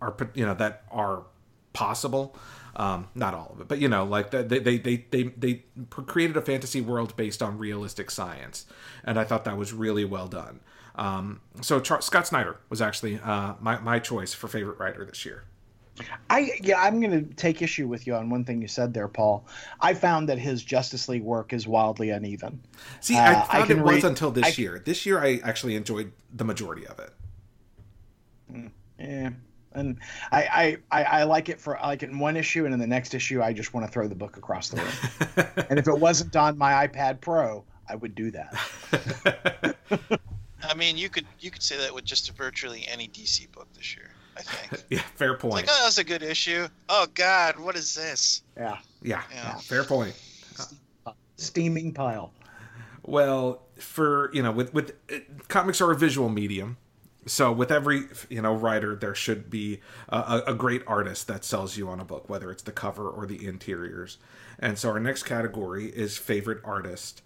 are 0.00 0.14
you 0.34 0.44
know 0.44 0.54
that 0.54 0.82
are 0.90 1.24
possible. 1.72 2.36
Um, 2.74 3.08
not 3.14 3.34
all 3.34 3.50
of 3.52 3.60
it, 3.60 3.68
but 3.68 3.80
you 3.80 3.88
know, 3.88 4.04
like 4.04 4.30
they 4.30 4.42
they 4.42 4.78
they 4.78 5.04
they 5.10 5.22
they 5.24 5.64
created 5.90 6.36
a 6.36 6.40
fantasy 6.40 6.80
world 6.80 7.14
based 7.16 7.42
on 7.42 7.58
realistic 7.58 8.10
science, 8.10 8.64
and 9.04 9.18
I 9.18 9.24
thought 9.24 9.44
that 9.44 9.58
was 9.58 9.72
really 9.72 10.04
well 10.06 10.26
done. 10.26 10.60
Um, 10.94 11.40
so 11.60 11.80
Char- 11.80 12.00
Scott 12.00 12.26
Snyder 12.26 12.58
was 12.70 12.80
actually 12.80 13.18
uh, 13.18 13.54
my 13.60 13.78
my 13.78 13.98
choice 13.98 14.32
for 14.32 14.48
favorite 14.48 14.78
writer 14.78 15.04
this 15.04 15.24
year. 15.26 15.44
I 16.30 16.52
yeah, 16.62 16.80
I'm 16.80 17.00
going 17.00 17.28
to 17.28 17.34
take 17.34 17.60
issue 17.60 17.86
with 17.86 18.06
you 18.06 18.14
on 18.14 18.30
one 18.30 18.44
thing 18.44 18.62
you 18.62 18.68
said 18.68 18.94
there, 18.94 19.08
Paul. 19.08 19.46
I 19.80 19.94
found 19.94 20.28
that 20.28 20.38
his 20.38 20.62
Justice 20.62 21.08
League 21.08 21.22
work 21.22 21.52
is 21.52 21.66
wildly 21.66 22.10
uneven. 22.10 22.60
See, 23.00 23.16
I 23.16 23.34
uh, 23.34 23.42
found 23.44 23.70
I 23.70 23.74
it 23.74 23.82
was 23.82 24.04
until 24.04 24.30
this 24.30 24.58
I, 24.58 24.60
year. 24.60 24.82
This 24.84 25.04
year, 25.04 25.22
I 25.22 25.40
actually 25.44 25.76
enjoyed 25.76 26.12
the 26.32 26.44
majority 26.44 26.86
of 26.86 26.98
it. 26.98 27.12
Hmm, 28.50 28.66
yeah, 28.98 29.30
and 29.74 29.98
I, 30.30 30.78
I, 30.90 31.04
I 31.04 31.22
like 31.24 31.48
it 31.50 31.60
for 31.60 31.78
I 31.78 31.88
like 31.88 32.02
it 32.02 32.10
in 32.10 32.18
one 32.18 32.36
issue, 32.36 32.64
and 32.64 32.72
in 32.72 32.80
the 32.80 32.86
next 32.86 33.14
issue, 33.14 33.42
I 33.42 33.52
just 33.52 33.74
want 33.74 33.86
to 33.86 33.92
throw 33.92 34.08
the 34.08 34.14
book 34.14 34.38
across 34.38 34.70
the 34.70 34.78
room. 34.78 35.46
and 35.68 35.78
if 35.78 35.88
it 35.88 35.98
wasn't 35.98 36.34
on 36.36 36.56
my 36.56 36.86
iPad 36.86 37.20
Pro, 37.20 37.64
I 37.88 37.96
would 37.96 38.14
do 38.14 38.30
that. 38.30 39.76
I 40.62 40.74
mean, 40.74 40.96
you 40.96 41.10
could 41.10 41.26
you 41.40 41.50
could 41.50 41.62
say 41.62 41.76
that 41.78 41.94
with 41.94 42.04
just 42.04 42.30
virtually 42.36 42.86
any 42.88 43.08
DC 43.08 43.50
book 43.52 43.68
this 43.74 43.94
year. 43.94 44.10
I 44.48 44.54
think. 44.66 44.84
yeah, 44.90 45.02
fair 45.16 45.36
point. 45.36 45.54
Like, 45.54 45.64
oh, 45.68 45.78
that 45.78 45.86
was 45.86 45.98
a 45.98 46.04
good 46.04 46.22
issue. 46.22 46.66
Oh 46.88 47.06
God, 47.14 47.58
what 47.58 47.76
is 47.76 47.94
this? 47.94 48.42
Yeah. 48.56 48.78
Yeah. 49.02 49.22
yeah. 49.32 49.56
Fair 49.56 49.84
point. 49.84 50.14
Steaming 51.36 51.92
pile. 51.92 52.32
Well, 53.04 53.62
for 53.76 54.30
you 54.32 54.42
know, 54.42 54.52
with 54.52 54.72
with 54.72 54.92
uh, 55.12 55.16
comics 55.48 55.80
are 55.80 55.90
a 55.90 55.96
visual 55.96 56.28
medium, 56.28 56.76
so 57.26 57.52
with 57.52 57.70
every 57.70 58.04
you 58.28 58.42
know 58.42 58.54
writer, 58.54 58.94
there 58.94 59.14
should 59.14 59.50
be 59.50 59.80
a, 60.08 60.42
a 60.48 60.54
great 60.54 60.82
artist 60.86 61.26
that 61.28 61.44
sells 61.44 61.76
you 61.76 61.88
on 61.88 62.00
a 62.00 62.04
book, 62.04 62.28
whether 62.28 62.50
it's 62.50 62.62
the 62.62 62.72
cover 62.72 63.08
or 63.08 63.26
the 63.26 63.46
interiors. 63.46 64.18
And 64.58 64.78
so 64.78 64.90
our 64.90 65.00
next 65.00 65.24
category 65.24 65.86
is 65.86 66.16
favorite 66.16 66.60
artist. 66.64 67.22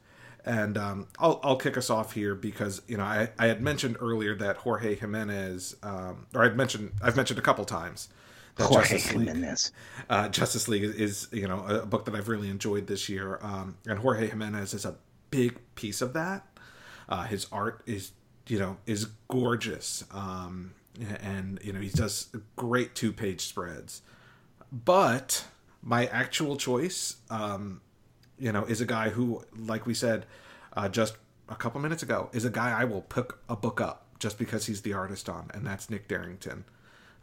And 0.47 0.79
um, 0.79 1.09
I'll, 1.19 1.41
I'll 1.43 1.57
kick 1.57 1.77
us 1.77 1.91
off 1.91 2.13
here 2.13 2.37
because 2.37 2.81
you 2.87 2.97
know 2.97 3.03
I, 3.03 3.31
I 3.37 3.49
had 3.49 3.61
mentioned 3.61 3.97
earlier 4.01 4.37
that 4.37 4.59
Jorge 4.59 4.95
Jimenez, 4.95 5.77
um, 5.83 6.27
or 6.35 6.45
I'd 6.45 6.57
mentioned 6.57 6.93
I've 7.03 7.17
mentioned 7.17 7.41
a 7.41 7.43
couple 7.43 7.65
times 7.65 8.09
that 8.55 8.69
Jorge 8.69 8.91
Justice 8.91 9.15
League, 9.15 9.57
uh, 10.09 10.29
Justice 10.29 10.69
League 10.69 10.85
is, 10.85 10.95
is, 10.95 11.29
you 11.33 11.49
know 11.49 11.65
a 11.67 11.85
book 11.85 12.05
that 12.05 12.15
I've 12.15 12.29
really 12.29 12.49
enjoyed 12.49 12.87
this 12.87 13.09
year, 13.09 13.41
um, 13.43 13.77
and 13.87 13.99
Jorge 13.99 14.29
Jimenez 14.29 14.73
is 14.73 14.85
a 14.85 14.95
big 15.31 15.59
piece 15.75 16.01
of 16.01 16.13
that. 16.13 16.47
Uh, 17.09 17.25
his 17.25 17.47
art 17.51 17.83
is 17.87 18.13
you 18.47 18.61
know 18.61 18.77
is 18.87 19.07
gorgeous, 19.29 20.05
um, 20.13 20.75
and 21.21 21.59
you 21.63 21.73
know 21.73 21.81
he 21.81 21.89
does 21.89 22.29
great 22.55 22.95
two 22.95 23.13
page 23.13 23.41
spreads. 23.41 24.03
But 24.73 25.45
my 25.83 26.07
actual 26.07 26.57
choice 26.57 27.17
um, 27.31 27.81
you 28.39 28.53
know, 28.53 28.65
is 28.65 28.81
a 28.81 28.87
guy 28.87 29.11
who, 29.11 29.43
like 29.57 29.87
we 29.87 29.95
said 29.95 30.27
uh, 30.77 30.89
just 30.89 31.17
a 31.49 31.55
couple 31.55 31.81
minutes 31.81 32.03
ago, 32.03 32.31
is 32.33 32.45
a 32.45 32.51
guy 32.51 32.79
I 32.79 32.85
will 32.85 33.03
pick 33.03 33.33
a 33.49 33.57
book 33.57 33.81
up 33.81 34.07
just 34.19 34.39
because 34.39 34.67
he's 34.67 34.83
the 34.83 34.93
artist 34.93 35.29
on, 35.29 35.51
and 35.55 35.67
that's 35.67 35.91
Nick 35.91 36.09
Derington. 36.09 36.65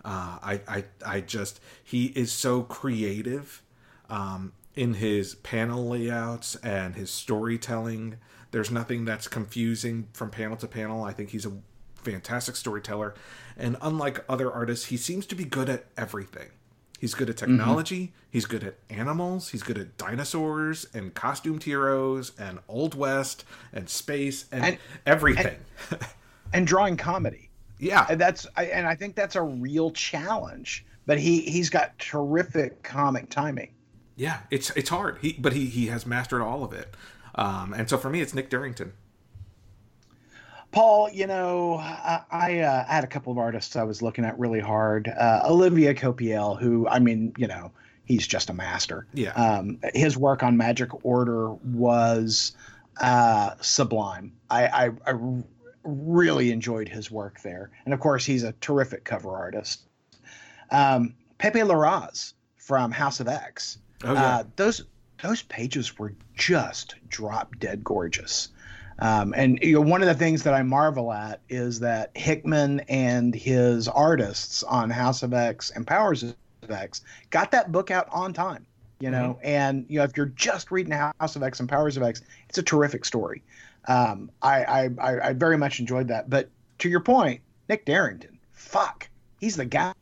Uh, 0.05 0.38
I, 0.41 0.61
I, 0.68 0.84
I 1.05 1.22
just 1.22 1.59
he 1.84 2.07
is 2.07 2.32
so 2.32 2.64
creative 2.64 3.61
um, 4.09 4.53
in 4.76 4.95
his 4.95 5.36
panel 5.36 5.88
layouts 5.88 6.55
and 6.57 6.95
his 6.95 7.09
storytelling. 7.09 8.18
There's 8.51 8.70
nothing 8.70 9.05
that's 9.05 9.28
confusing 9.28 10.09
from 10.14 10.30
panel 10.30 10.57
to 10.57 10.68
panel. 10.68 11.03
I 11.03 11.14
think 11.14 11.30
he's 11.30 11.45
a 11.45 11.53
fantastic 11.95 12.55
storyteller, 12.55 13.14
and 13.57 13.78
unlike 13.82 14.24
other 14.28 14.51
artists, 14.51 14.88
he 14.88 14.97
seems 14.97 15.26
to 15.28 15.36
be 15.36 15.45
good 15.45 15.70
at 15.70 15.86
everything. 15.97 16.49
He's 17.04 17.16
good 17.16 17.30
at 17.30 17.36
mm-hmm. 17.36 17.58
technology. 17.58 17.99
Mm-hmm. 17.99 18.28
He's 18.30 18.45
good 18.45 18.64
at 18.64 18.76
animals. 18.89 19.49
He's 19.49 19.62
good 19.62 19.78
at 19.78 19.97
dinosaurs 19.97 20.88
and 20.93 21.14
costumed 21.14 21.64
heroes 21.64 22.32
and 22.39 22.60
Old 22.70 22.95
West 22.95 23.43
and 23.74 23.89
space 23.89 24.45
and, 24.54 24.64
and 24.64 24.78
everything. 25.06 25.58
And, 25.91 25.99
and, 26.54 26.66
drawing 26.66 26.95
comedy. 26.95 27.49
Yeah, 27.78 28.06
and 28.10 28.22
that's 28.22 28.47
and 28.56 28.88
I 28.88 28.95
think 28.95 29.16
that's 29.16 29.36
a 29.36 29.41
real 29.41 29.91
challenge. 29.91 30.86
But 31.06 31.20
he 31.20 31.41
he's 31.41 31.70
got 31.70 31.99
terrific 31.99 32.84
comic 32.84 33.30
timing. 33.30 33.74
Yeah, 34.16 34.38
it's 34.49 34.70
it's 34.70 34.88
hard. 34.88 35.18
He 35.22 35.34
but 35.34 35.51
he 35.51 35.66
he 35.66 35.88
has 35.88 36.06
mastered 36.06 36.41
all 36.41 36.64
of 36.64 36.72
it. 36.72 36.95
Um, 37.36 37.74
and 37.74 37.89
so 37.89 37.97
for 37.97 38.10
me, 38.10 38.22
it's 38.22 38.34
Nick 38.34 38.49
Derington. 38.49 38.93
Paul, 40.74 41.09
you 41.11 41.28
know, 41.28 41.78
I, 41.78 42.21
I, 42.32 42.59
uh, 42.59 42.86
had 42.86 43.03
a 43.03 43.07
couple 43.07 43.32
of 43.32 43.38
artists 43.38 43.76
I 43.76 43.84
was 43.84 44.01
looking 44.01 44.26
at 44.26 44.38
really 44.38 44.59
hard. 44.59 45.07
Uh, 45.07 45.41
Olivier 45.45 45.93
Coipel, 45.93 46.59
who, 46.59 46.88
I 46.88 46.97
mean, 46.99 47.34
you 47.38 47.47
know, 47.47 47.71
he's 48.05 48.26
just 48.26 48.49
a 48.49 48.53
master. 48.53 49.05
Yeah. 49.13 49.34
Um, 49.34 49.80
his 49.93 50.17
work 50.17 50.41
on 50.41 50.57
Magic 50.57 51.05
Order 51.05 51.51
was 51.51 52.53
uh, 52.99 53.51
sublime. 53.61 54.34
I, 54.49 54.67
I, 54.67 54.91
I, 55.07 55.13
really 55.86 56.51
enjoyed 56.51 56.88
his 56.88 57.11
work 57.11 57.41
there. 57.41 57.69
And 57.84 57.93
of 57.93 57.99
course, 57.99 58.26
he's 58.26 58.43
a 58.43 58.53
terrific 58.53 59.03
cover 59.03 59.36
artist. 59.36 59.82
Um, 60.71 61.13
Pepe 61.38 61.59
Larraz 61.59 62.34
from 62.55 62.91
House 62.91 63.19
of 63.19 63.28
X. 63.28 63.78
Oh, 64.03 64.13
yeah. 64.13 64.24
Uh, 64.24 64.43
those 64.55 64.86
those 65.21 65.41
pages 65.43 65.99
were 65.99 66.13
just 66.36 66.95
drop 67.09 67.57
dead 67.59 67.84
gorgeous. 67.84 68.49
Um, 68.99 69.33
and 69.35 69.59
you 69.61 69.73
know, 69.73 69.81
one 69.81 70.01
of 70.01 70.07
the 70.07 70.13
things 70.13 70.43
that 70.43 70.53
I 70.53 70.63
marvel 70.63 71.11
at 71.11 71.41
is 71.49 71.79
that 71.79 72.11
Hickman 72.15 72.81
and 72.81 73.33
his 73.33 73.87
artists 73.87 74.63
on 74.63 74.89
House 74.89 75.23
of 75.23 75.33
X 75.33 75.71
and 75.71 75.85
Powers 75.85 76.23
of 76.23 76.35
X 76.69 77.01
got 77.29 77.51
that 77.51 77.71
book 77.71 77.91
out 77.91 78.07
on 78.11 78.33
time. 78.33 78.65
You 78.99 79.11
know, 79.11 79.37
mm-hmm. 79.39 79.47
and 79.47 79.85
you 79.89 79.97
know, 79.97 80.05
if 80.05 80.15
you're 80.15 80.27
just 80.27 80.71
reading 80.71 80.93
House 80.93 81.35
of 81.35 81.43
X 81.43 81.59
and 81.59 81.67
Powers 81.67 81.97
of 81.97 82.03
X, 82.03 82.21
it's 82.47 82.57
a 82.57 82.63
terrific 82.63 83.03
story. 83.03 83.43
Um, 83.87 84.31
I, 84.41 84.63
I 84.63 85.29
I 85.29 85.33
very 85.33 85.57
much 85.57 85.79
enjoyed 85.79 86.07
that. 86.07 86.29
But 86.29 86.49
to 86.79 86.89
your 86.89 87.01
point, 87.01 87.41
Nick 87.67 87.85
Derington, 87.85 88.37
fuck, 88.53 89.09
he's 89.39 89.57
the 89.57 89.65
guy. 89.65 89.93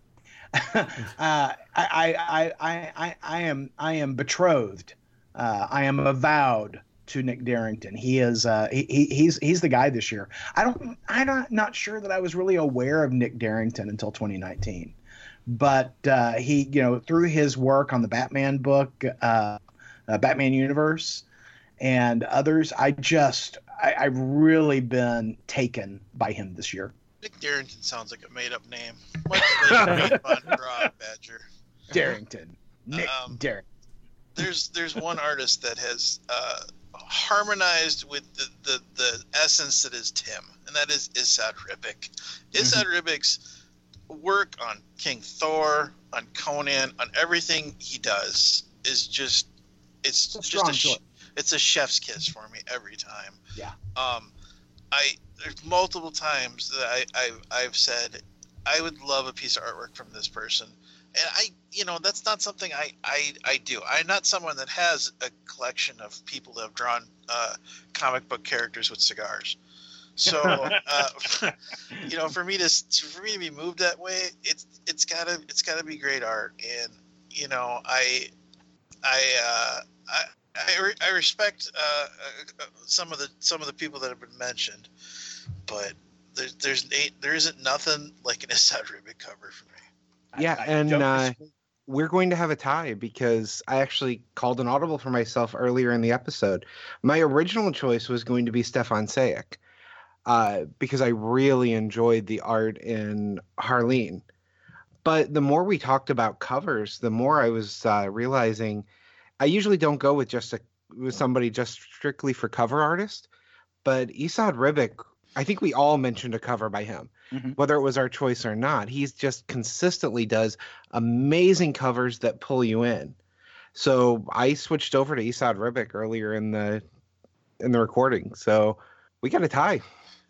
uh, 0.54 0.86
I, 1.18 1.56
I, 1.76 2.16
I, 2.60 2.92
I, 2.96 3.16
I 3.24 3.42
am 3.42 3.72
I 3.80 3.94
am 3.94 4.14
betrothed. 4.16 4.94
Uh, 5.34 5.66
I 5.70 5.86
am 5.86 6.00
avowed 6.00 6.82
to 7.12 7.22
Nick 7.22 7.44
Derington. 7.44 7.98
He 7.98 8.20
is 8.20 8.46
uh, 8.46 8.70
he, 8.72 8.86
he's 9.12 9.38
he's 9.38 9.60
the 9.60 9.68
guy 9.68 9.90
this 9.90 10.12
year. 10.12 10.30
I 10.56 10.64
don't 10.64 10.98
I'm 11.10 11.28
not, 11.28 11.52
not 11.52 11.76
sure 11.76 12.00
that 12.00 12.12
I 12.12 12.20
was 12.20 12.36
really 12.36 12.56
aware 12.56 13.04
of 13.04 13.12
Nick 13.12 13.38
Derington 13.38 13.90
until 13.90 14.12
2019, 14.12 14.94
but 15.46 15.94
uh, 16.08 16.34
he 16.34 16.64
you 16.72 16.82
know 16.82 17.00
through 17.00 17.28
his 17.28 17.58
work 17.58 17.92
on 17.92 18.02
the 18.02 18.08
Batman 18.08 18.58
book, 18.60 19.04
uh, 19.22 19.58
uh 20.08 20.18
Batman 20.18 20.54
Universe, 20.54 21.24
and 21.82 22.24
others, 22.24 22.72
I 22.72 22.92
just 22.92 23.58
I, 23.84 23.94
I've 23.98 24.18
really 24.18 24.80
been 24.80 25.36
taken 25.48 26.00
by 26.14 26.32
him 26.32 26.54
this 26.56 26.74
year. 26.74 26.94
Nick 27.22 27.38
Derington 27.40 27.84
sounds 27.84 28.12
like 28.12 28.22
a 28.28 28.34
made 28.34 28.54
up 28.54 28.66
name. 28.70 28.94
What's 29.28 29.70
Badger? 29.70 31.42
Derington. 31.92 32.48
Nick 32.88 33.10
um, 33.10 33.38
Derington. 33.38 33.64
There's 34.36 34.70
there's 34.70 34.96
one 34.96 35.20
artist 35.20 35.62
that 35.64 35.78
has 35.78 36.22
uh, 36.30 36.62
harmonized 37.08 38.10
with 38.10 38.24
the, 38.34 38.48
the, 38.64 38.82
the 38.96 39.24
essence 39.34 39.84
that 39.84 39.94
is 39.94 40.12
Tim, 40.12 40.44
and 40.68 40.76
that 40.76 40.90
is 40.90 41.10
Esad 41.10 41.54
Ribic. 41.56 42.10
Esad 42.54 42.86
mm-hmm. 42.86 43.08
Ribic's 43.08 43.62
work 44.08 44.56
on 44.62 44.82
King 44.98 45.22
Thor, 45.22 45.94
on 46.14 46.28
Conan, 46.34 46.94
on 47.00 47.12
everything 47.20 47.76
he 47.80 47.98
does 47.98 48.64
is 48.86 49.08
just 49.08 49.48
it's, 50.04 50.36
it's 50.36 50.50
just 50.50 50.70
a 50.70 50.74
sh- 50.74 50.98
it's 51.38 51.54
a 51.54 51.60
chef's 51.60 52.00
kiss 52.00 52.28
for 52.28 52.48
me 52.50 52.60
every 52.68 52.96
time. 52.96 53.34
Yeah. 53.56 53.72
Um, 53.96 54.32
I 54.92 55.16
there's 55.42 55.64
multiple 55.64 56.12
times 56.12 56.70
that 56.70 56.86
I 56.86 57.06
I've, 57.16 57.42
I've 57.52 57.76
said 57.76 58.22
I 58.66 58.82
would 58.82 59.02
love 59.02 59.28
a 59.28 59.34
piece 59.34 59.58
of 59.58 59.64
artwork 59.64 59.96
from 59.96 60.08
this 60.14 60.28
person, 60.28 60.68
and 61.16 61.26
I 61.34 61.46
you 61.72 61.86
know 61.86 62.00
that's 62.02 62.26
not 62.26 62.42
something 62.42 62.72
I, 62.74 62.92
I 63.04 63.34
I 63.46 63.58
do. 63.58 63.82
I'm 63.88 64.08
not 64.08 64.26
someone 64.26 64.58
that 64.58 64.70
has 64.70 65.12
a 65.22 65.30
collection 65.46 66.00
of 66.00 66.24
people 66.26 66.54
that 66.54 66.62
have 66.64 66.74
drawn 66.74 67.04
uh, 67.30 67.56
comic 67.94 68.28
book 68.28 68.44
characters 68.44 68.90
with 68.90 69.00
cigars. 69.00 69.58
So 70.16 70.40
uh, 70.88 71.52
you 72.08 72.18
know, 72.18 72.30
for 72.30 72.44
me 72.44 72.58
to 72.58 72.70
for 72.70 73.24
me 73.24 73.34
to 73.34 73.40
be 73.40 73.50
moved 73.50 73.80
that 73.80 74.00
way, 74.00 74.30
it's 74.44 74.66
it's 74.88 75.06
gotta 75.06 75.42
it's 75.50 75.62
gotta 75.62 75.84
be 75.84 75.98
great 75.98 76.24
art, 76.24 76.54
and 76.82 76.94
you 77.30 77.48
know, 77.48 77.82
I 77.86 78.30
I 79.04 79.24
uh, 79.44 79.80
I. 80.10 80.22
I, 80.54 80.82
re- 80.84 80.96
I 81.02 81.12
respect 81.12 81.72
uh, 81.80 82.08
uh, 82.60 82.66
some 82.86 83.14
of 83.14 83.20
the 83.20 83.30
some 83.40 83.62
of 83.62 83.68
the 83.68 83.74
people 83.74 84.02
that 84.02 84.10
have 84.10 84.20
been 84.20 84.38
mentioned, 84.38 84.90
but 85.66 85.94
there, 86.36 86.48
there's 86.62 86.90
there 87.22 87.34
isn't 87.34 87.64
nothing 87.64 88.12
like 88.26 88.44
an 88.44 88.50
Esad 88.52 88.84
Ribic 88.88 89.18
cover 89.18 89.52
for 89.52 89.66
me. 89.66 89.71
Yeah, 90.40 90.56
I, 90.60 90.64
I 90.64 90.66
and 90.66 90.94
uh, 90.94 91.32
we're 91.88 92.08
going 92.08 92.30
to 92.30 92.36
have 92.36 92.52
a 92.52 92.56
tie 92.56 92.94
because 92.94 93.62
I 93.68 93.82
actually 93.82 94.24
called 94.36 94.60
an 94.60 94.68
audible 94.68 94.98
for 94.98 95.10
myself 95.10 95.56
earlier 95.58 95.92
in 95.92 96.02
the 96.02 96.12
episode. 96.12 96.66
My 97.04 97.20
original 97.20 97.72
choice 97.72 98.08
was 98.08 98.24
going 98.24 98.46
to 98.46 98.52
be 98.52 98.64
Stjepan 98.64 99.08
Sejic 99.08 99.58
uh, 100.26 100.66
because 100.80 101.02
I 101.02 101.10
really 101.10 101.74
enjoyed 101.74 102.28
the 102.28 102.42
art 102.42 102.78
in 102.78 103.40
Harleen. 103.60 104.22
But 105.04 105.34
the 105.34 105.42
more 105.42 105.64
we 105.64 105.80
talked 105.80 106.10
about 106.10 106.40
covers, 106.40 107.00
the 107.00 107.10
more 107.10 107.42
I 107.42 107.50
was 107.50 107.86
uh, 107.86 108.08
realizing 108.10 108.86
I 109.40 109.46
usually 109.46 109.78
don't 109.78 109.98
go 109.98 110.14
with 110.14 110.30
just 110.30 110.54
a 110.54 110.60
with 110.96 111.16
somebody 111.16 111.50
just 111.50 111.82
strictly 111.82 112.34
for 112.34 112.50
cover 112.50 112.82
artist. 112.82 113.28
But 113.84 114.10
Esad 114.10 114.56
Ribic, 114.56 115.04
I 115.36 115.44
think 115.44 115.62
we 115.62 115.74
all 115.74 115.98
mentioned 115.98 116.36
a 116.36 116.40
cover 116.40 116.70
by 116.70 116.84
him 116.84 117.10
mm-hmm. 117.32 117.50
whether 117.52 117.76
it 117.76 117.82
was 117.82 117.98
our 117.98 118.10
choice 118.10 118.46
or 118.46 118.56
not. 118.56 118.90
He's 118.90 119.12
just 119.12 119.48
consistently 119.48 120.26
does 120.26 120.58
amazing 120.92 121.74
covers 121.74 122.20
that 122.20 122.40
pull 122.40 122.64
you 122.64 122.84
in. 122.84 123.16
So 123.74 124.26
I 124.32 124.54
switched 124.54 124.96
over 124.96 125.16
to 125.16 125.22
Esad 125.22 125.56
Ribic 125.56 125.92
earlier 125.94 126.34
in 126.34 126.52
the 126.52 126.82
in 127.60 127.72
the 127.72 127.80
recording. 127.80 128.34
So 128.36 128.78
we 129.22 129.30
got 129.30 129.44
a 129.44 129.48
tie. 129.48 129.82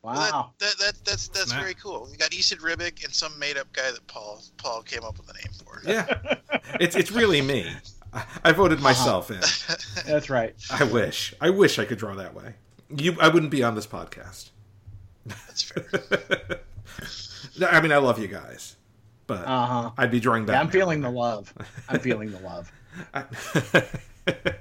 Wow, 0.03 0.13
well, 0.13 0.53
that, 0.59 0.77
that, 0.79 0.85
that, 0.95 1.05
that's 1.05 1.27
that's 1.27 1.51
very 1.51 1.75
cool. 1.75 2.07
We 2.09 2.17
got 2.17 2.31
Esad 2.31 2.59
Ribic 2.59 3.03
and 3.03 3.13
some 3.13 3.37
made 3.37 3.57
up 3.57 3.71
guy 3.71 3.91
that 3.91 4.05
Paul 4.07 4.41
Paul 4.57 4.81
came 4.81 5.03
up 5.03 5.17
with 5.17 5.29
a 5.29 5.33
name 5.33 5.53
for. 5.63 5.81
Yeah, 5.85 6.61
it's 6.79 6.95
it's 6.95 7.11
really 7.11 7.41
me. 7.41 7.67
I 8.43 8.51
voted 8.51 8.79
uh-huh. 8.79 8.83
myself 8.83 9.31
uh-huh. 9.31 9.75
in. 10.05 10.05
That's 10.11 10.29
right. 10.29 10.55
I 10.69 10.83
wish. 10.83 11.33
I 11.39 11.49
wish 11.49 11.79
I 11.79 11.85
could 11.85 11.97
draw 11.97 12.15
that 12.15 12.33
way. 12.33 12.55
You, 12.89 13.15
I 13.21 13.29
wouldn't 13.29 13.51
be 13.51 13.63
on 13.63 13.75
this 13.75 13.87
podcast. 13.87 14.49
That's 15.25 15.61
fair. 15.61 16.59
I 17.69 17.81
mean, 17.81 17.91
I 17.91 17.97
love 17.97 18.19
you 18.19 18.27
guys, 18.27 18.75
but 19.27 19.47
uh-huh. 19.47 19.91
I'd 19.97 20.11
be 20.11 20.19
drawing 20.19 20.45
that. 20.45 20.53
Yeah, 20.53 20.61
I'm 20.61 20.69
feeling 20.69 21.01
the 21.01 21.11
love. 21.11 21.53
I'm 21.89 21.99
feeling 21.99 22.31
the 22.31 22.39
love. 22.39 22.71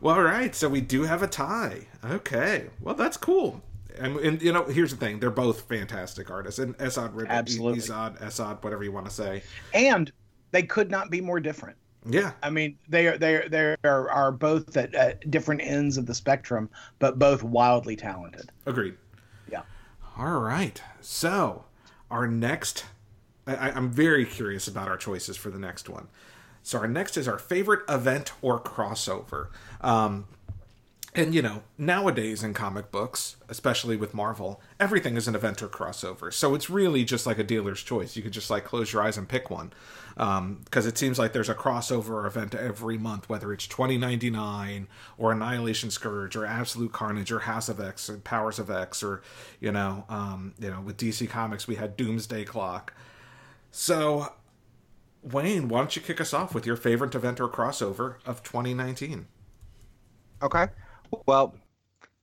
well, 0.00 0.16
all 0.16 0.22
right. 0.22 0.54
So 0.54 0.68
we 0.68 0.80
do 0.80 1.02
have 1.02 1.22
a 1.22 1.26
tie. 1.26 1.86
Okay. 2.04 2.68
Well, 2.80 2.94
that's 2.94 3.16
cool. 3.16 3.62
And, 3.98 4.16
and 4.18 4.42
you 4.42 4.52
know, 4.52 4.64
here's 4.64 4.90
the 4.90 4.96
thing: 4.96 5.20
they're 5.20 5.30
both 5.30 5.62
fantastic 5.62 6.30
artists, 6.30 6.58
and 6.58 6.76
Esad 6.78 7.14
Ribic, 7.14 7.28
Absolutely. 7.28 7.80
Esad, 7.80 8.20
Esad, 8.20 8.62
whatever 8.62 8.84
you 8.84 8.92
want 8.92 9.06
to 9.06 9.12
say. 9.12 9.42
And 9.74 10.10
they 10.50 10.62
could 10.62 10.90
not 10.90 11.10
be 11.10 11.20
more 11.20 11.40
different. 11.40 11.76
Yeah, 12.04 12.32
I 12.42 12.50
mean 12.50 12.78
they 12.88 13.06
are 13.06 13.16
they 13.16 13.36
are, 13.36 13.48
they 13.48 13.76
are, 13.84 14.10
are 14.10 14.32
both 14.32 14.76
at, 14.76 14.92
at 14.94 15.30
different 15.30 15.60
ends 15.62 15.98
of 15.98 16.06
the 16.06 16.14
spectrum, 16.14 16.68
but 16.98 17.18
both 17.18 17.42
wildly 17.42 17.94
talented. 17.94 18.50
Agreed. 18.66 18.96
All 20.18 20.40
right. 20.40 20.80
So 21.00 21.64
our 22.10 22.26
next, 22.26 22.84
I, 23.46 23.70
I'm 23.70 23.90
very 23.90 24.24
curious 24.24 24.68
about 24.68 24.88
our 24.88 24.96
choices 24.96 25.36
for 25.36 25.50
the 25.50 25.58
next 25.58 25.88
one. 25.88 26.08
So 26.62 26.78
our 26.78 26.86
next 26.86 27.16
is 27.16 27.26
our 27.26 27.38
favorite 27.38 27.82
event 27.88 28.32
or 28.40 28.60
crossover. 28.60 29.48
Um, 29.80 30.26
and 31.14 31.34
you 31.34 31.42
know, 31.42 31.62
nowadays 31.76 32.42
in 32.42 32.54
comic 32.54 32.90
books, 32.90 33.36
especially 33.50 33.96
with 33.96 34.14
Marvel, 34.14 34.62
everything 34.80 35.16
is 35.16 35.28
an 35.28 35.34
event 35.34 35.62
or 35.62 35.68
crossover. 35.68 36.32
So 36.32 36.54
it's 36.54 36.70
really 36.70 37.04
just 37.04 37.26
like 37.26 37.38
a 37.38 37.44
dealer's 37.44 37.82
choice. 37.82 38.16
You 38.16 38.22
could 38.22 38.32
just 38.32 38.48
like 38.48 38.64
close 38.64 38.94
your 38.94 39.02
eyes 39.02 39.18
and 39.18 39.28
pick 39.28 39.50
one, 39.50 39.74
because 40.14 40.38
um, 40.38 40.64
it 40.74 40.96
seems 40.96 41.18
like 41.18 41.34
there's 41.34 41.50
a 41.50 41.54
crossover 41.54 42.26
event 42.26 42.54
every 42.54 42.96
month, 42.96 43.28
whether 43.28 43.52
it's 43.52 43.66
2099 43.66 44.88
or 45.18 45.32
Annihilation 45.32 45.90
Scourge 45.90 46.34
or 46.34 46.46
Absolute 46.46 46.92
Carnage 46.92 47.30
or 47.30 47.40
House 47.40 47.68
of 47.68 47.78
X 47.78 48.08
or 48.08 48.16
Powers 48.16 48.58
of 48.58 48.70
X 48.70 49.02
or 49.02 49.20
you 49.60 49.70
know, 49.70 50.06
um, 50.08 50.54
you 50.58 50.70
know, 50.70 50.80
with 50.80 50.96
DC 50.96 51.28
Comics 51.28 51.68
we 51.68 51.74
had 51.74 51.94
Doomsday 51.94 52.44
Clock. 52.44 52.94
So, 53.70 54.32
Wayne, 55.22 55.68
why 55.68 55.80
don't 55.80 55.94
you 55.94 56.00
kick 56.00 56.22
us 56.22 56.32
off 56.32 56.54
with 56.54 56.64
your 56.64 56.76
favorite 56.76 57.14
event 57.14 57.38
or 57.38 57.48
crossover 57.48 58.16
of 58.24 58.42
2019? 58.42 59.26
Okay. 60.42 60.68
Well, 61.26 61.54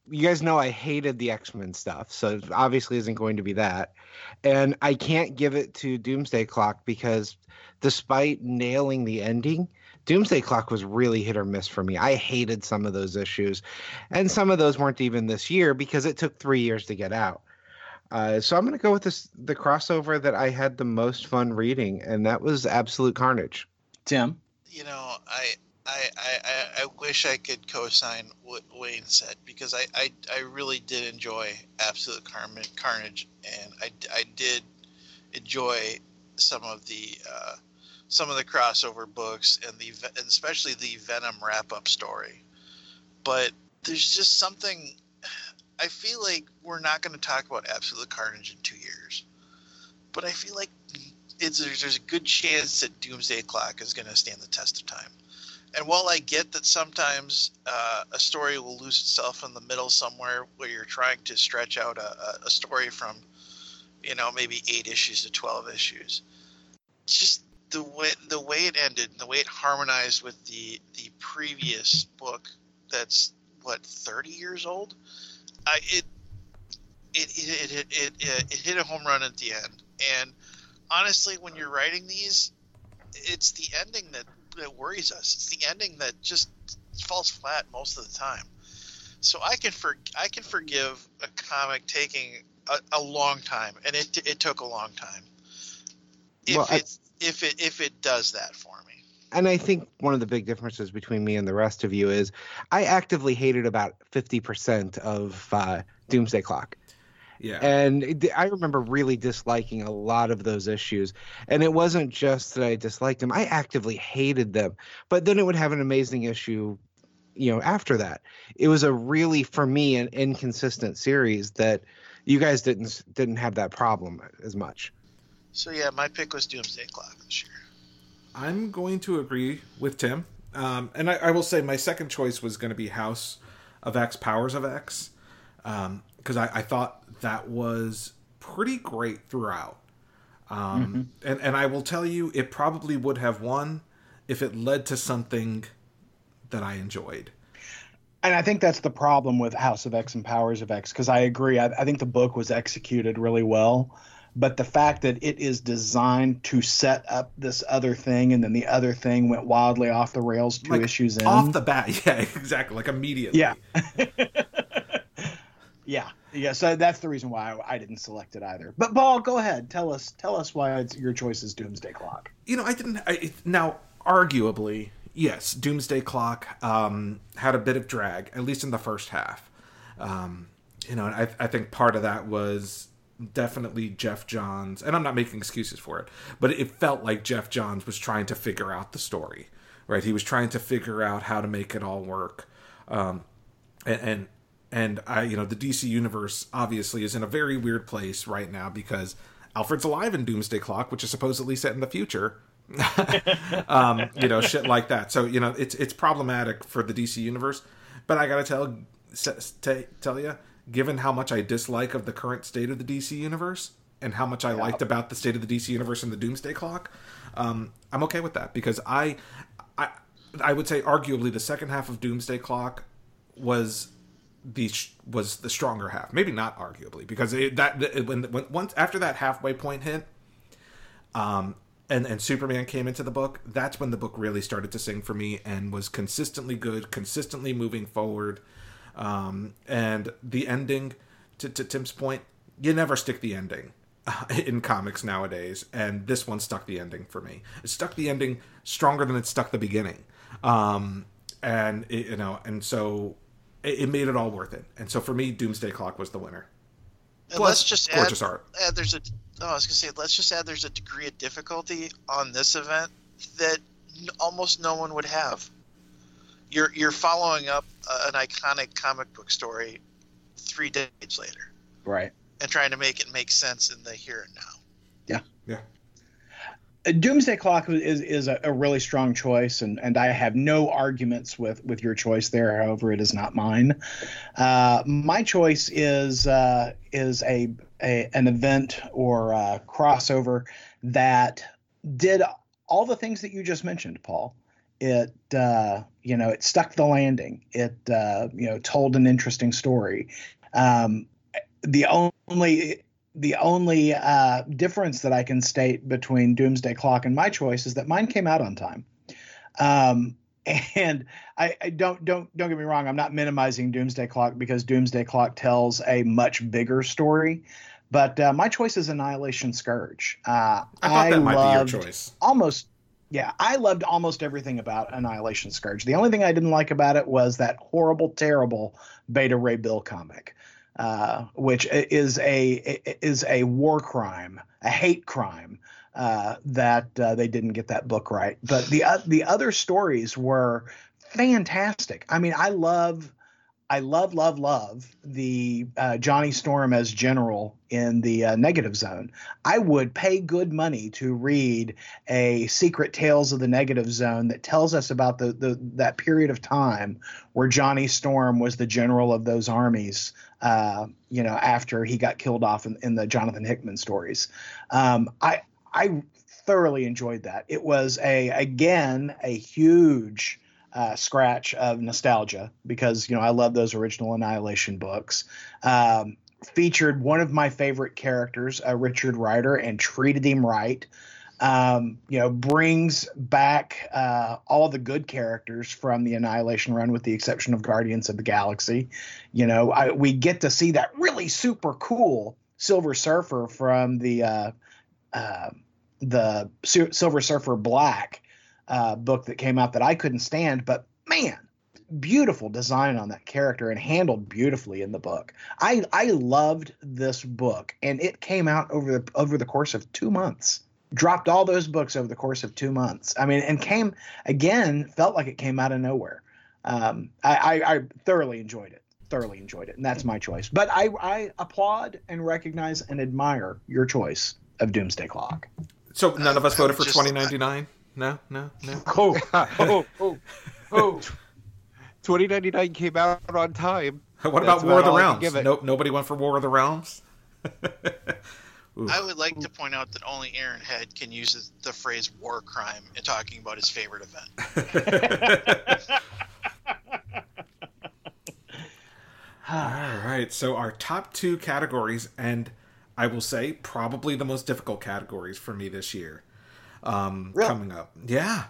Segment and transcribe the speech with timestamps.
[0.10, 3.44] you guys know I hated the X Men stuff, so it obviously isn't going to
[3.44, 3.94] be that.
[4.44, 7.38] And I can't give it to Doomsday Clock because
[7.82, 9.68] despite nailing the ending,
[10.06, 11.98] Doomsday Clock was really hit or miss for me.
[11.98, 13.62] I hated some of those issues,
[14.10, 17.14] and some of those weren't even this year because it took three years to get
[17.14, 17.42] out.
[18.12, 21.28] Uh, so I'm going to go with this the crossover that I had the most
[21.28, 23.68] fun reading, and that was Absolute Carnage.
[24.06, 25.54] Tim, you know, I
[25.90, 30.80] I, I, I wish I could co-sign what Wayne said because I, I, I really
[30.80, 34.62] did enjoy Absolute Carnage and I, I did
[35.34, 36.00] enjoy
[36.36, 37.56] some of the uh,
[38.08, 42.44] some of the crossover books and the and especially the Venom wrap-up story.
[43.24, 43.52] But
[43.84, 44.96] there's just something
[45.80, 49.26] I feel like we're not going to talk about Absolute Carnage in two years,
[50.12, 50.70] but I feel like
[51.40, 54.82] it's there's, there's a good chance that Doomsday Clock is going to stand the test
[54.82, 55.12] of time
[55.76, 59.90] and while I get that sometimes uh, a story will lose itself in the middle
[59.90, 63.18] somewhere where you're trying to stretch out a, a story from,
[64.04, 66.24] you know, maybe eight issues to 12 issues,
[67.06, 72.06] just the way the way it ended, the way it harmonized with the the previous
[72.18, 72.48] book,
[72.92, 74.96] that's what 30 years old.
[75.68, 76.06] I it
[77.14, 79.84] it it it it, it, it hit a home run at the end,
[80.20, 80.34] and
[80.90, 82.52] honestly, when you're writing these,
[83.14, 84.26] it's the ending that
[84.60, 85.34] that worries us.
[85.36, 86.50] It's the ending that just
[87.02, 88.46] falls flat most of the time.
[89.22, 93.96] So I can for I can forgive a comic taking a, a long time, and
[93.96, 95.24] it it took a long time.
[96.48, 98.94] If Well, I- it if it if it does that for me.
[99.32, 102.10] and I think one of the big differences between me and the rest of you
[102.10, 102.32] is
[102.72, 106.76] I actively hated about 50% of uh, Doomsday Clock.
[107.40, 107.60] Yeah.
[107.62, 111.14] And it- I remember really disliking a lot of those issues.
[111.48, 114.76] And it wasn't just that I disliked them, I actively hated them.
[115.08, 116.78] But then it would have an amazing issue,
[117.36, 118.22] you know, after that.
[118.58, 121.82] It was a really, for me, an inconsistent series that
[122.26, 124.94] you guys didn't didn't have that problem as much.
[125.52, 127.52] So yeah, my pick was Doomsday Clock this year.
[128.36, 130.26] I'm going to agree with Tim.
[130.54, 133.38] Um, and I, I will say my second choice was going to be House
[133.82, 135.12] of X, Powers of X,
[135.64, 139.78] because I, I thought that was pretty great throughout.
[140.50, 143.82] Um, and, and I will tell you, it probably would have won
[144.28, 145.66] if it led to something
[146.50, 147.32] that I enjoyed.
[148.24, 151.08] And I think that's the problem with House of X and Powers of X, because
[151.08, 151.60] I agree.
[151.60, 153.96] I, I think the book was executed really well.
[154.36, 158.54] But the fact that it is designed to set up this other thing, and then
[158.54, 161.26] the other thing went wildly off the rails two Like, issues in.
[161.26, 163.40] Off the bat, yeah, exactly, like immediately.
[163.40, 163.56] Yeah.
[165.90, 166.10] yeah.
[166.32, 166.52] Yeah.
[166.52, 168.76] So that's the reason why I, I didn't select it either.
[168.78, 169.72] But Paul, go ahead.
[169.72, 170.12] Tell us.
[170.12, 172.32] Tell us why your choice is Doomsday Clock.
[172.46, 173.02] you know, I didn't.
[173.08, 178.70] I, now, arguably, yes, Doomsday Clock um, had a bit of drag, at least in
[178.70, 179.50] the first half.
[179.98, 180.50] Um,
[180.88, 182.90] you know, and I, I think part of that was
[183.34, 186.08] definitely Geoff Johns, and I'm not making excuses for it,
[186.40, 189.50] but it felt like Geoff Johns was trying to figure out the story,
[189.88, 190.04] right?
[190.04, 192.48] He was trying to figure out how to make it all work.
[192.88, 193.24] Um,
[193.86, 194.28] and, and
[194.72, 198.52] and I, you know, the DC universe obviously is in a very weird place right
[198.52, 199.16] now because
[199.56, 202.38] Alfred's alive in Doomsday Clock, which is supposedly set in the future.
[203.68, 205.12] um, you know, shit like that.
[205.12, 207.64] So you know, it's it's problematic for the DC universe.
[208.06, 208.78] But I gotta tell
[209.62, 210.38] t- tell you,
[210.72, 213.72] given how much I dislike of the current state of the DC universe
[214.02, 216.54] and how much I liked about the state of the DC universe in the Doomsday
[216.54, 216.92] Clock,
[217.36, 219.18] um, I'm okay with that because I,
[219.78, 219.90] I,
[220.40, 222.84] I would say arguably the second half of Doomsday Clock
[223.36, 223.90] was
[224.44, 224.72] the
[225.06, 226.14] was the stronger half.
[226.14, 230.08] Maybe not arguably because it, that it, when, when once after that halfway point hit,
[231.14, 231.56] um,
[231.90, 235.02] and and Superman came into the book, that's when the book really started to sing
[235.02, 238.40] for me and was consistently good, consistently moving forward.
[238.96, 240.94] Um, and the ending,
[241.38, 242.22] to, to Tim's point,
[242.62, 243.72] you never stick the ending
[244.46, 247.42] in comics nowadays, and this one stuck the ending for me.
[247.64, 250.04] It stuck the ending stronger than it stuck the beginning,
[250.44, 251.06] um,
[251.42, 253.16] and it, you know, and so
[253.64, 254.66] it, it made it all worth it.
[254.78, 256.46] And so for me, Doomsday Clock was the winner.
[257.30, 258.46] And Plus, let's just add, art.
[258.66, 259.02] add there's a
[259.42, 262.56] oh, I was gonna say let's just add there's a degree of difficulty on this
[262.56, 262.92] event
[263.38, 263.60] that
[264.02, 265.48] n- almost no one would have.
[266.50, 269.80] You're you're following up uh, an iconic comic book story
[270.38, 271.52] three decades later
[271.86, 272.12] Right.
[272.42, 275.22] and trying to make it make sense in the here and now.
[275.46, 275.56] Yeah.
[275.56, 275.60] Uh,
[276.92, 281.38] Doomsday Clock is is a, a really strong choice, and, and I have no arguments
[281.38, 282.62] with with your choice there.
[282.62, 283.82] However, it is not mine.
[284.36, 290.46] Uh, my choice is uh, is a, a an event or a crossover
[290.84, 291.44] that
[291.96, 292.22] did
[292.68, 294.36] all the things that you just mentioned, Paul.
[294.80, 297.44] It uh, you know it stuck the landing.
[297.52, 300.08] It uh, you know told an interesting story.
[300.54, 301.08] Um,
[301.62, 302.84] the only
[303.20, 307.74] the only uh, difference that I can state between Doomsday Clock and my choice is
[307.74, 308.86] that mine came out on time.
[309.60, 310.16] Um,
[310.76, 311.06] and
[311.38, 312.88] I, I don't don't don't get me wrong.
[312.88, 317.44] I'm not minimizing Doomsday Clock because Doomsday Clock tells a much bigger story.
[317.92, 320.20] But uh, my choice is Annihilation Scourge.
[320.26, 322.12] Uh, I thought that might be your choice.
[322.22, 322.68] almost
[323.12, 326.96] yeah i loved almost everything about annihilation scourge the only thing i didn't like about
[326.96, 328.76] it was that horrible terrible
[329.12, 330.36] beta ray bill comic
[330.80, 335.60] uh, which is a is a war crime a hate crime
[335.94, 340.18] uh, that uh, they didn't get that book right but the uh, the other stories
[340.18, 340.66] were
[341.10, 343.12] fantastic i mean i love
[343.72, 349.12] I love, love, love the uh, Johnny Storm as general in the uh, Negative Zone.
[349.46, 351.76] I would pay good money to read
[352.08, 356.32] a Secret Tales of the Negative Zone that tells us about the, the that period
[356.32, 357.00] of time
[357.34, 360.14] where Johnny Storm was the general of those armies.
[360.42, 364.30] Uh, you know, after he got killed off in, in the Jonathan Hickman stories.
[364.72, 365.42] Um, I
[365.74, 366.04] I
[366.46, 367.46] thoroughly enjoyed that.
[367.48, 370.40] It was a again a huge
[370.74, 375.26] uh, scratch of nostalgia because you know I love those original Annihilation books.
[375.64, 376.18] Um,
[376.54, 380.86] featured one of my favorite characters, uh, Richard Rider, and treated him right.
[381.42, 387.04] Um, you know, brings back uh, all the good characters from the Annihilation run, with
[387.04, 388.90] the exception of Guardians of the Galaxy.
[389.32, 394.24] You know, I, we get to see that really super cool Silver Surfer from the
[394.24, 394.52] uh,
[395.14, 395.50] uh
[396.02, 398.22] the Silver Surfer Black
[398.68, 401.40] uh, book that came out that I couldn't stand, but man,
[402.00, 405.34] beautiful design on that character and handled beautifully in the book.
[405.60, 409.92] I I loved this book, and it came out over the over the course of
[409.92, 410.62] two months.
[410.94, 413.14] Dropped all those books over the course of two months.
[413.20, 413.94] I mean, and came
[414.26, 416.22] again, felt like it came out of nowhere.
[416.66, 418.82] Um, I, I, I thoroughly enjoyed it.
[419.10, 420.50] Thoroughly enjoyed it, and that's my choice.
[420.50, 425.48] But I, I applaud and recognize and admire your choice of Doomsday Clock.
[425.94, 427.68] So none of us voted for twenty ninety nine.
[427.96, 428.82] No, no, no.
[428.98, 429.18] Oh,
[429.60, 430.18] oh, oh,
[430.72, 431.02] oh.
[432.04, 434.02] 2099 came out on time.
[434.22, 435.34] What about War of the Realms?
[435.44, 437.02] Nope, nobody went for War of the Realms.
[438.90, 442.42] I would like to point out that only Aaron Head can use the phrase war
[442.42, 444.30] crime in talking about his favorite event.
[449.52, 452.52] All right, so our top two categories, and
[452.96, 456.24] I will say probably the most difficult categories for me this year
[456.84, 457.48] um, really?
[457.48, 457.92] coming up.
[458.06, 458.44] Yeah.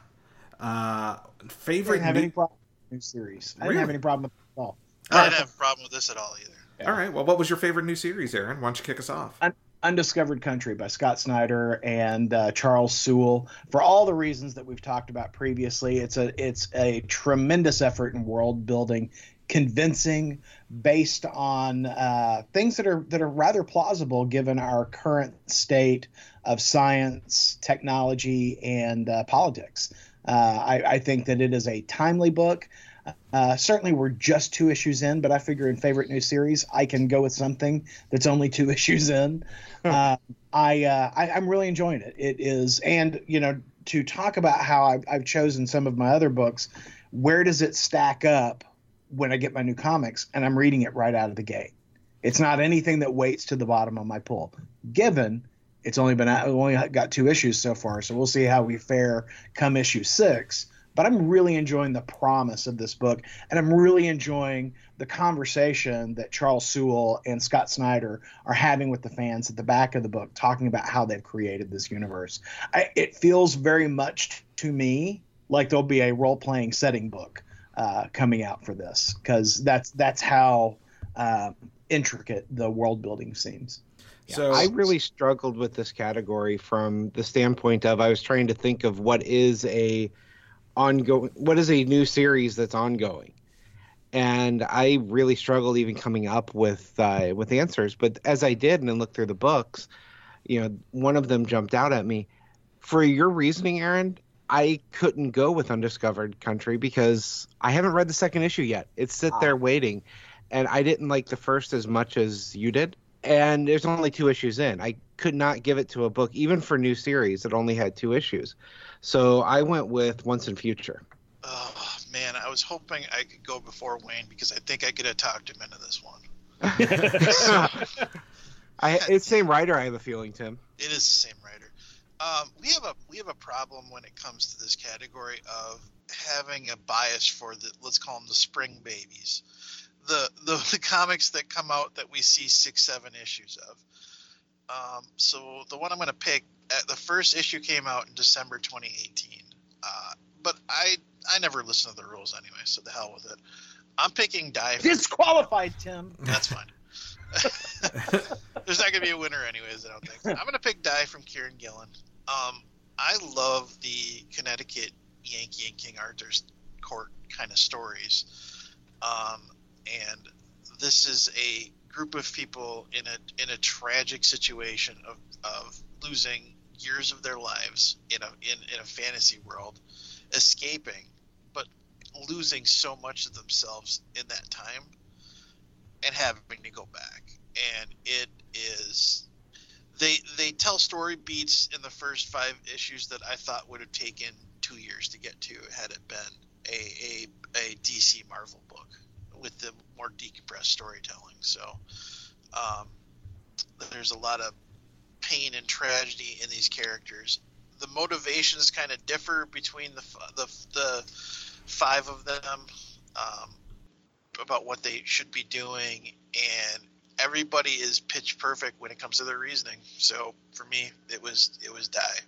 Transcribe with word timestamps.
Uh, 0.59 1.17
favorite. 1.47 2.01
I 2.01 2.05
didn't 2.05 2.05
have 2.05 2.15
new... 2.15 2.21
any 2.21 2.31
problem 2.31 2.57
with 2.89 2.97
new 2.97 3.01
series. 3.01 3.55
I 3.59 3.63
really? 3.63 3.75
didn't 3.75 3.81
have 3.81 3.89
any 3.91 3.99
problem 3.99 4.23
with 4.23 4.31
it 4.31 4.59
at 4.59 4.61
all. 4.61 4.77
I 5.11 5.23
didn't 5.23 5.39
have 5.39 5.49
a 5.49 5.57
problem 5.57 5.83
with 5.83 5.91
this 5.91 6.09
at 6.09 6.17
all 6.17 6.35
either. 6.41 6.51
Yeah. 6.79 6.91
All 6.91 6.97
right. 6.97 7.11
Well, 7.11 7.25
what 7.25 7.37
was 7.37 7.49
your 7.49 7.57
favorite 7.57 7.85
new 7.85 7.95
series, 7.95 8.35
Aaron? 8.35 8.59
Why 8.59 8.67
don't 8.67 8.79
you 8.79 8.83
kick 8.83 8.99
us 8.99 9.09
off? 9.09 9.37
Un- 9.41 9.53
Undiscovered 9.81 10.41
Country 10.41 10.75
by 10.75 10.87
Scott 10.87 11.19
Snyder 11.19 11.79
and 11.83 12.33
uh, 12.33 12.51
Charles 12.51 12.93
Soule. 12.93 13.47
For 13.71 13.81
all 13.81 14.05
the 14.05 14.13
reasons 14.13 14.55
that 14.55 14.65
we've 14.65 14.81
talked 14.81 15.09
about 15.09 15.33
previously, 15.33 15.97
it's 15.99 16.17
a 16.17 16.33
it's 16.43 16.67
a 16.73 17.01
tremendous 17.01 17.81
effort 17.81 18.13
in 18.13 18.25
world 18.25 18.65
building 18.65 19.11
convincing 19.49 20.43
based 20.81 21.25
on 21.25 21.85
uh, 21.85 22.43
things 22.53 22.77
that 22.77 22.87
are 22.87 23.05
that 23.09 23.21
are 23.21 23.29
rather 23.29 23.63
plausible 23.63 24.25
given 24.25 24.59
our 24.59 24.85
current 24.85 25.33
state 25.49 26.07
of 26.45 26.61
science, 26.61 27.57
technology, 27.61 28.59
and 28.63 29.09
uh, 29.09 29.23
politics. 29.25 29.93
Uh, 30.25 30.31
I, 30.31 30.83
I, 30.85 30.99
think 30.99 31.25
that 31.25 31.41
it 31.41 31.53
is 31.53 31.67
a 31.67 31.81
timely 31.81 32.29
book. 32.29 32.69
Uh, 33.31 33.55
certainly, 33.55 33.93
we're 33.93 34.09
just 34.09 34.53
two 34.53 34.69
issues 34.69 35.03
in, 35.03 35.21
but 35.21 35.31
I 35.31 35.37
figure 35.37 35.67
in 35.67 35.75
favorite 35.75 36.09
new 36.09 36.21
series, 36.21 36.65
I 36.73 36.85
can 36.85 37.07
go 37.07 37.21
with 37.21 37.33
something 37.33 37.87
that's 38.09 38.27
only 38.27 38.49
two 38.49 38.69
issues 38.71 39.09
in. 39.09 39.43
Uh, 39.83 40.17
I, 40.51 40.83
uh, 40.85 41.11
I 41.15 41.27
am 41.27 41.47
really 41.47 41.67
enjoying 41.67 42.01
it. 42.01 42.15
It 42.17 42.37
is, 42.39 42.79
and 42.79 43.21
you 43.27 43.39
know, 43.39 43.61
to 43.85 44.03
talk 44.03 44.37
about 44.37 44.59
how 44.59 44.85
I've, 44.85 45.03
I've 45.11 45.25
chosen 45.25 45.67
some 45.67 45.87
of 45.87 45.97
my 45.97 46.09
other 46.09 46.29
books, 46.29 46.69
where 47.11 47.43
does 47.43 47.61
it 47.61 47.75
stack 47.75 48.25
up 48.25 48.63
when 49.09 49.31
I 49.31 49.37
get 49.37 49.53
my 49.53 49.61
new 49.61 49.75
comics 49.75 50.27
and 50.33 50.45
I'm 50.45 50.57
reading 50.57 50.83
it 50.83 50.93
right 50.93 51.13
out 51.13 51.29
of 51.29 51.35
the 51.35 51.43
gate. 51.43 51.73
It's 52.21 52.39
not 52.39 52.59
anything 52.59 52.99
that 52.99 53.13
waits 53.13 53.45
to 53.45 53.55
the 53.55 53.65
bottom 53.65 53.97
of 53.97 54.05
my 54.05 54.19
pull. 54.19 54.53
Given 54.91 55.47
it's 55.83 55.97
only 55.97 56.15
been 56.15 56.27
only 56.27 56.89
got 56.89 57.11
two 57.11 57.27
issues 57.27 57.57
so 57.57 57.73
far, 57.73 58.01
so 58.01 58.15
we'll 58.15 58.27
see 58.27 58.43
how 58.43 58.63
we 58.63 58.77
fare 58.77 59.27
come 59.53 59.77
issue 59.77 60.03
six. 60.03 60.65
But 60.95 61.05
I'm 61.05 61.27
really 61.29 61.55
enjoying 61.55 61.93
the 61.93 62.01
promise 62.01 62.67
of 62.67 62.77
this 62.77 62.95
book, 62.95 63.21
and 63.49 63.59
I'm 63.59 63.73
really 63.73 64.07
enjoying 64.07 64.73
the 64.97 65.05
conversation 65.05 66.15
that 66.15 66.31
Charles 66.31 66.65
Soule 66.65 67.21
and 67.25 67.41
Scott 67.41 67.69
Snyder 67.69 68.21
are 68.45 68.53
having 68.53 68.89
with 68.89 69.01
the 69.01 69.09
fans 69.09 69.49
at 69.49 69.55
the 69.55 69.63
back 69.63 69.95
of 69.95 70.03
the 70.03 70.09
book, 70.09 70.31
talking 70.35 70.67
about 70.67 70.85
how 70.85 71.05
they've 71.05 71.23
created 71.23 71.71
this 71.71 71.89
universe. 71.89 72.41
I, 72.73 72.89
it 72.95 73.15
feels 73.15 73.55
very 73.55 73.87
much 73.87 74.43
to 74.57 74.71
me 74.71 75.21
like 75.47 75.69
there'll 75.69 75.83
be 75.83 76.01
a 76.01 76.13
role 76.13 76.37
playing 76.37 76.73
setting 76.73 77.09
book 77.09 77.43
uh, 77.75 78.05
coming 78.13 78.43
out 78.43 78.65
for 78.65 78.73
this 78.73 79.15
because 79.21 79.63
that's 79.63 79.91
that's 79.91 80.21
how 80.21 80.77
uh, 81.15 81.51
intricate 81.89 82.45
the 82.51 82.69
world 82.69 83.01
building 83.01 83.33
seems. 83.33 83.81
So 84.27 84.51
I 84.51 84.65
really 84.65 84.99
struggled 84.99 85.57
with 85.57 85.73
this 85.73 85.91
category 85.91 86.57
from 86.57 87.09
the 87.11 87.23
standpoint 87.23 87.85
of 87.85 87.99
I 87.99 88.09
was 88.09 88.21
trying 88.21 88.45
to 88.47 88.53
think 88.53 88.83
of 88.83 88.99
what 88.99 89.23
is 89.23 89.65
a 89.65 90.11
ongoing 90.79 91.29
what 91.35 91.59
is 91.59 91.69
a 91.69 91.83
new 91.83 92.05
series 92.05 92.55
that's 92.55 92.73
ongoing 92.73 93.33
and 94.11 94.63
I 94.63 94.99
really 95.01 95.35
struggled 95.35 95.77
even 95.77 95.95
coming 95.95 96.27
up 96.27 96.53
with 96.55 96.99
uh, 96.99 97.33
with 97.35 97.51
answers. 97.51 97.95
But 97.95 98.19
as 98.25 98.43
I 98.43 98.53
did 98.53 98.79
and 98.79 98.89
then 98.89 98.97
looked 98.97 99.13
through 99.13 99.27
the 99.27 99.35
books, 99.35 99.87
you 100.45 100.61
know, 100.61 100.77
one 100.91 101.15
of 101.15 101.27
them 101.27 101.45
jumped 101.45 101.73
out 101.73 101.93
at 101.93 102.05
me. 102.05 102.27
For 102.79 103.03
your 103.03 103.29
reasoning, 103.29 103.81
Aaron, 103.81 104.17
I 104.49 104.79
couldn't 104.91 105.31
go 105.31 105.51
with 105.51 105.69
Undiscovered 105.69 106.39
Country 106.39 106.77
because 106.77 107.47
I 107.61 107.71
haven't 107.71 107.91
read 107.91 108.09
the 108.09 108.13
second 108.13 108.43
issue 108.43 108.63
yet. 108.63 108.87
It's 108.95 109.13
sit 109.13 109.33
there 109.41 109.55
waiting, 109.55 110.01
and 110.49 110.67
I 110.67 110.81
didn't 110.81 111.09
like 111.09 111.27
the 111.27 111.37
first 111.37 111.73
as 111.73 111.87
much 111.87 112.17
as 112.17 112.55
you 112.55 112.71
did. 112.71 112.95
And 113.23 113.67
there's 113.67 113.85
only 113.85 114.09
two 114.09 114.29
issues 114.29 114.57
in. 114.57 114.81
I 114.81 114.95
could 115.19 115.35
not 115.35 115.61
give 115.61 115.77
it 115.77 115.89
to 115.89 116.05
a 116.05 116.09
book, 116.09 116.31
even 116.33 116.61
for 116.61 116.77
new 116.77 116.95
series 116.95 117.43
that 117.43 117.53
only 117.53 117.75
had 117.75 117.95
two 117.95 118.13
issues. 118.13 118.55
So 119.01 119.41
I 119.41 119.61
went 119.61 119.87
with 119.87 120.25
Once 120.25 120.47
in 120.47 120.55
Future. 120.55 121.03
Oh 121.43 121.97
man, 122.11 122.35
I 122.35 122.49
was 122.49 122.61
hoping 122.61 123.03
I 123.11 123.23
could 123.23 123.45
go 123.45 123.59
before 123.59 123.99
Wayne 124.03 124.25
because 124.27 124.51
I 124.51 124.59
think 124.65 124.85
I 124.85 124.91
could 124.91 125.05
have 125.05 125.17
talked 125.17 125.49
him 125.49 125.61
into 125.61 125.77
this 125.77 126.01
one. 126.03 126.21
I 128.81 128.99
it's 129.09 129.27
same 129.27 129.47
writer. 129.47 129.77
I 129.77 129.85
have 129.85 129.93
a 129.93 129.99
feeling, 129.99 130.33
Tim. 130.33 130.57
It 130.77 130.91
is 130.91 130.95
the 130.95 131.27
same 131.27 131.35
writer. 131.43 131.71
Um, 132.19 132.49
we 132.61 132.69
have 132.69 132.83
a 132.83 132.93
we 133.09 133.17
have 133.17 133.29
a 133.29 133.33
problem 133.33 133.89
when 133.89 134.03
it 134.03 134.15
comes 134.15 134.53
to 134.53 134.61
this 134.61 134.75
category 134.75 135.39
of 135.47 135.79
having 136.27 136.69
a 136.69 136.77
bias 136.77 137.27
for 137.27 137.55
the 137.55 137.71
let's 137.81 137.97
call 137.97 138.19
them 138.19 138.27
the 138.27 138.33
spring 138.33 138.81
babies, 138.83 139.43
the 140.07 140.29
the, 140.45 140.67
the 140.71 140.79
comics 140.81 141.29
that 141.31 141.49
come 141.49 141.71
out 141.71 141.95
that 141.95 142.11
we 142.11 142.21
see 142.21 142.49
six 142.49 142.83
seven 142.85 143.13
issues 143.21 143.57
of. 143.69 143.77
Um, 144.69 145.03
so 145.17 145.63
the 145.69 145.77
one 145.77 145.91
I'm 145.91 145.97
going 145.97 146.07
to 146.07 146.13
pick, 146.13 146.43
uh, 146.71 146.79
the 146.87 146.95
first 146.95 147.35
issue 147.35 147.59
came 147.59 147.87
out 147.87 148.07
in 148.07 148.13
December 148.13 148.59
2018, 148.59 149.41
uh, 149.83 149.87
but 150.43 150.55
I 150.69 150.95
I 151.33 151.39
never 151.39 151.63
listened 151.63 151.95
to 151.95 152.03
the 152.03 152.07
rules 152.07 152.35
anyway, 152.37 152.61
so 152.65 152.81
the 152.81 152.91
hell 152.91 153.11
with 153.13 153.31
it. 153.31 153.39
I'm 153.97 154.11
picking 154.11 154.51
Die. 154.51 154.77
Disqualified, 154.77 155.73
Tim. 155.79 156.13
That's 156.19 156.47
fine. 156.47 156.67
There's 158.65 158.79
not 158.79 158.91
going 158.91 158.93
to 158.93 159.01
be 159.01 159.09
a 159.09 159.17
winner, 159.17 159.43
anyways. 159.43 159.85
I 159.85 159.89
don't 159.89 160.07
think. 160.07 160.39
I'm 160.39 160.45
going 160.45 160.53
to 160.53 160.59
pick 160.59 160.81
Die 160.81 161.05
from 161.05 161.21
Kieron 161.23 161.57
Gillen. 161.57 161.89
Um, 162.27 162.63
I 162.97 163.17
love 163.35 163.75
the 163.81 164.25
Connecticut 164.33 164.91
Yankee 165.23 165.67
and 165.67 165.77
King 165.77 165.95
Arthur's 165.99 166.43
court 166.81 167.09
kind 167.35 167.51
of 167.51 167.57
stories. 167.57 168.25
Um, 169.01 169.41
and 169.85 170.21
this 170.79 171.07
is 171.07 171.29
a 171.37 171.71
group 171.99 172.15
of 172.15 172.31
people 172.31 172.87
in 172.93 173.05
a 173.07 173.43
in 173.43 173.49
a 173.49 173.57
tragic 173.57 174.23
situation 174.23 174.95
of, 175.05 175.17
of 175.43 175.83
losing 176.01 176.55
years 176.79 177.11
of 177.11 177.21
their 177.21 177.37
lives 177.37 177.97
in 178.09 178.21
a 178.23 178.27
in, 178.41 178.57
in 178.73 178.79
a 178.79 178.85
fantasy 178.85 179.37
world, 179.43 179.77
escaping, 180.31 181.03
but 181.53 181.67
losing 182.29 182.63
so 182.63 182.95
much 182.95 183.25
of 183.25 183.33
themselves 183.33 184.01
in 184.15 184.25
that 184.29 184.49
time 184.49 184.83
and 186.05 186.15
having 186.15 186.63
to 186.63 186.71
go 186.71 186.87
back, 186.93 187.33
and 187.81 187.93
it 188.05 188.29
is 188.53 189.27
they 189.99 190.15
they 190.37 190.51
tell 190.51 190.79
story 190.79 191.17
beats 191.17 191.67
in 191.75 191.81
the 191.81 191.89
first 191.89 192.29
five 192.29 192.57
issues 192.73 193.07
that 193.07 193.19
I 193.29 193.35
thought 193.35 193.69
would 193.69 193.81
have 193.81 193.91
taken 193.91 194.29
two 194.61 194.77
years 194.77 195.09
to 195.09 195.19
get 195.19 195.41
to 195.41 195.55
had 195.75 195.91
it 195.91 196.07
been 196.07 196.33
a 196.69 196.77
a, 197.03 197.27
a 197.57 197.75
DC 197.83 198.23
Marvel 198.29 198.61
book 198.69 198.87
with 199.41 199.57
the 199.59 199.71
more 199.97 200.09
decompressed 200.09 200.65
storytelling. 200.65 201.35
So 201.39 201.61
um, 202.53 202.87
there's 203.91 204.11
a 204.11 204.17
lot 204.17 204.41
of 204.41 204.53
pain 205.21 205.51
and 205.55 205.67
tragedy 205.67 206.39
in 206.41 206.49
these 206.49 206.69
characters. 206.69 207.39
The 207.79 207.87
motivations 207.87 208.71
kind 208.71 208.91
of 208.91 209.05
differ 209.05 209.47
between 209.51 209.95
the 209.95 210.03
the, 210.35 210.45
the 210.73 211.03
five 211.65 212.07
of 212.09 212.25
them 212.25 212.59
um, 213.15 213.49
about 214.41 214.65
what 214.65 214.83
they 214.83 215.01
should 215.05 215.31
be 215.31 215.43
doing, 215.43 216.13
and 216.33 216.83
everybody 217.19 217.71
is 217.71 217.99
pitch 217.99 218.37
perfect 218.39 218.79
when 218.79 218.91
it 218.91 218.99
comes 218.99 219.17
to 219.17 219.23
their 219.23 219.37
reasoning. 219.37 219.77
So 219.97 220.33
for 220.53 220.65
me, 220.65 220.91
it 221.09 221.21
was 221.21 221.59
it 221.63 221.73
was 221.73 221.87
die. 221.87 222.19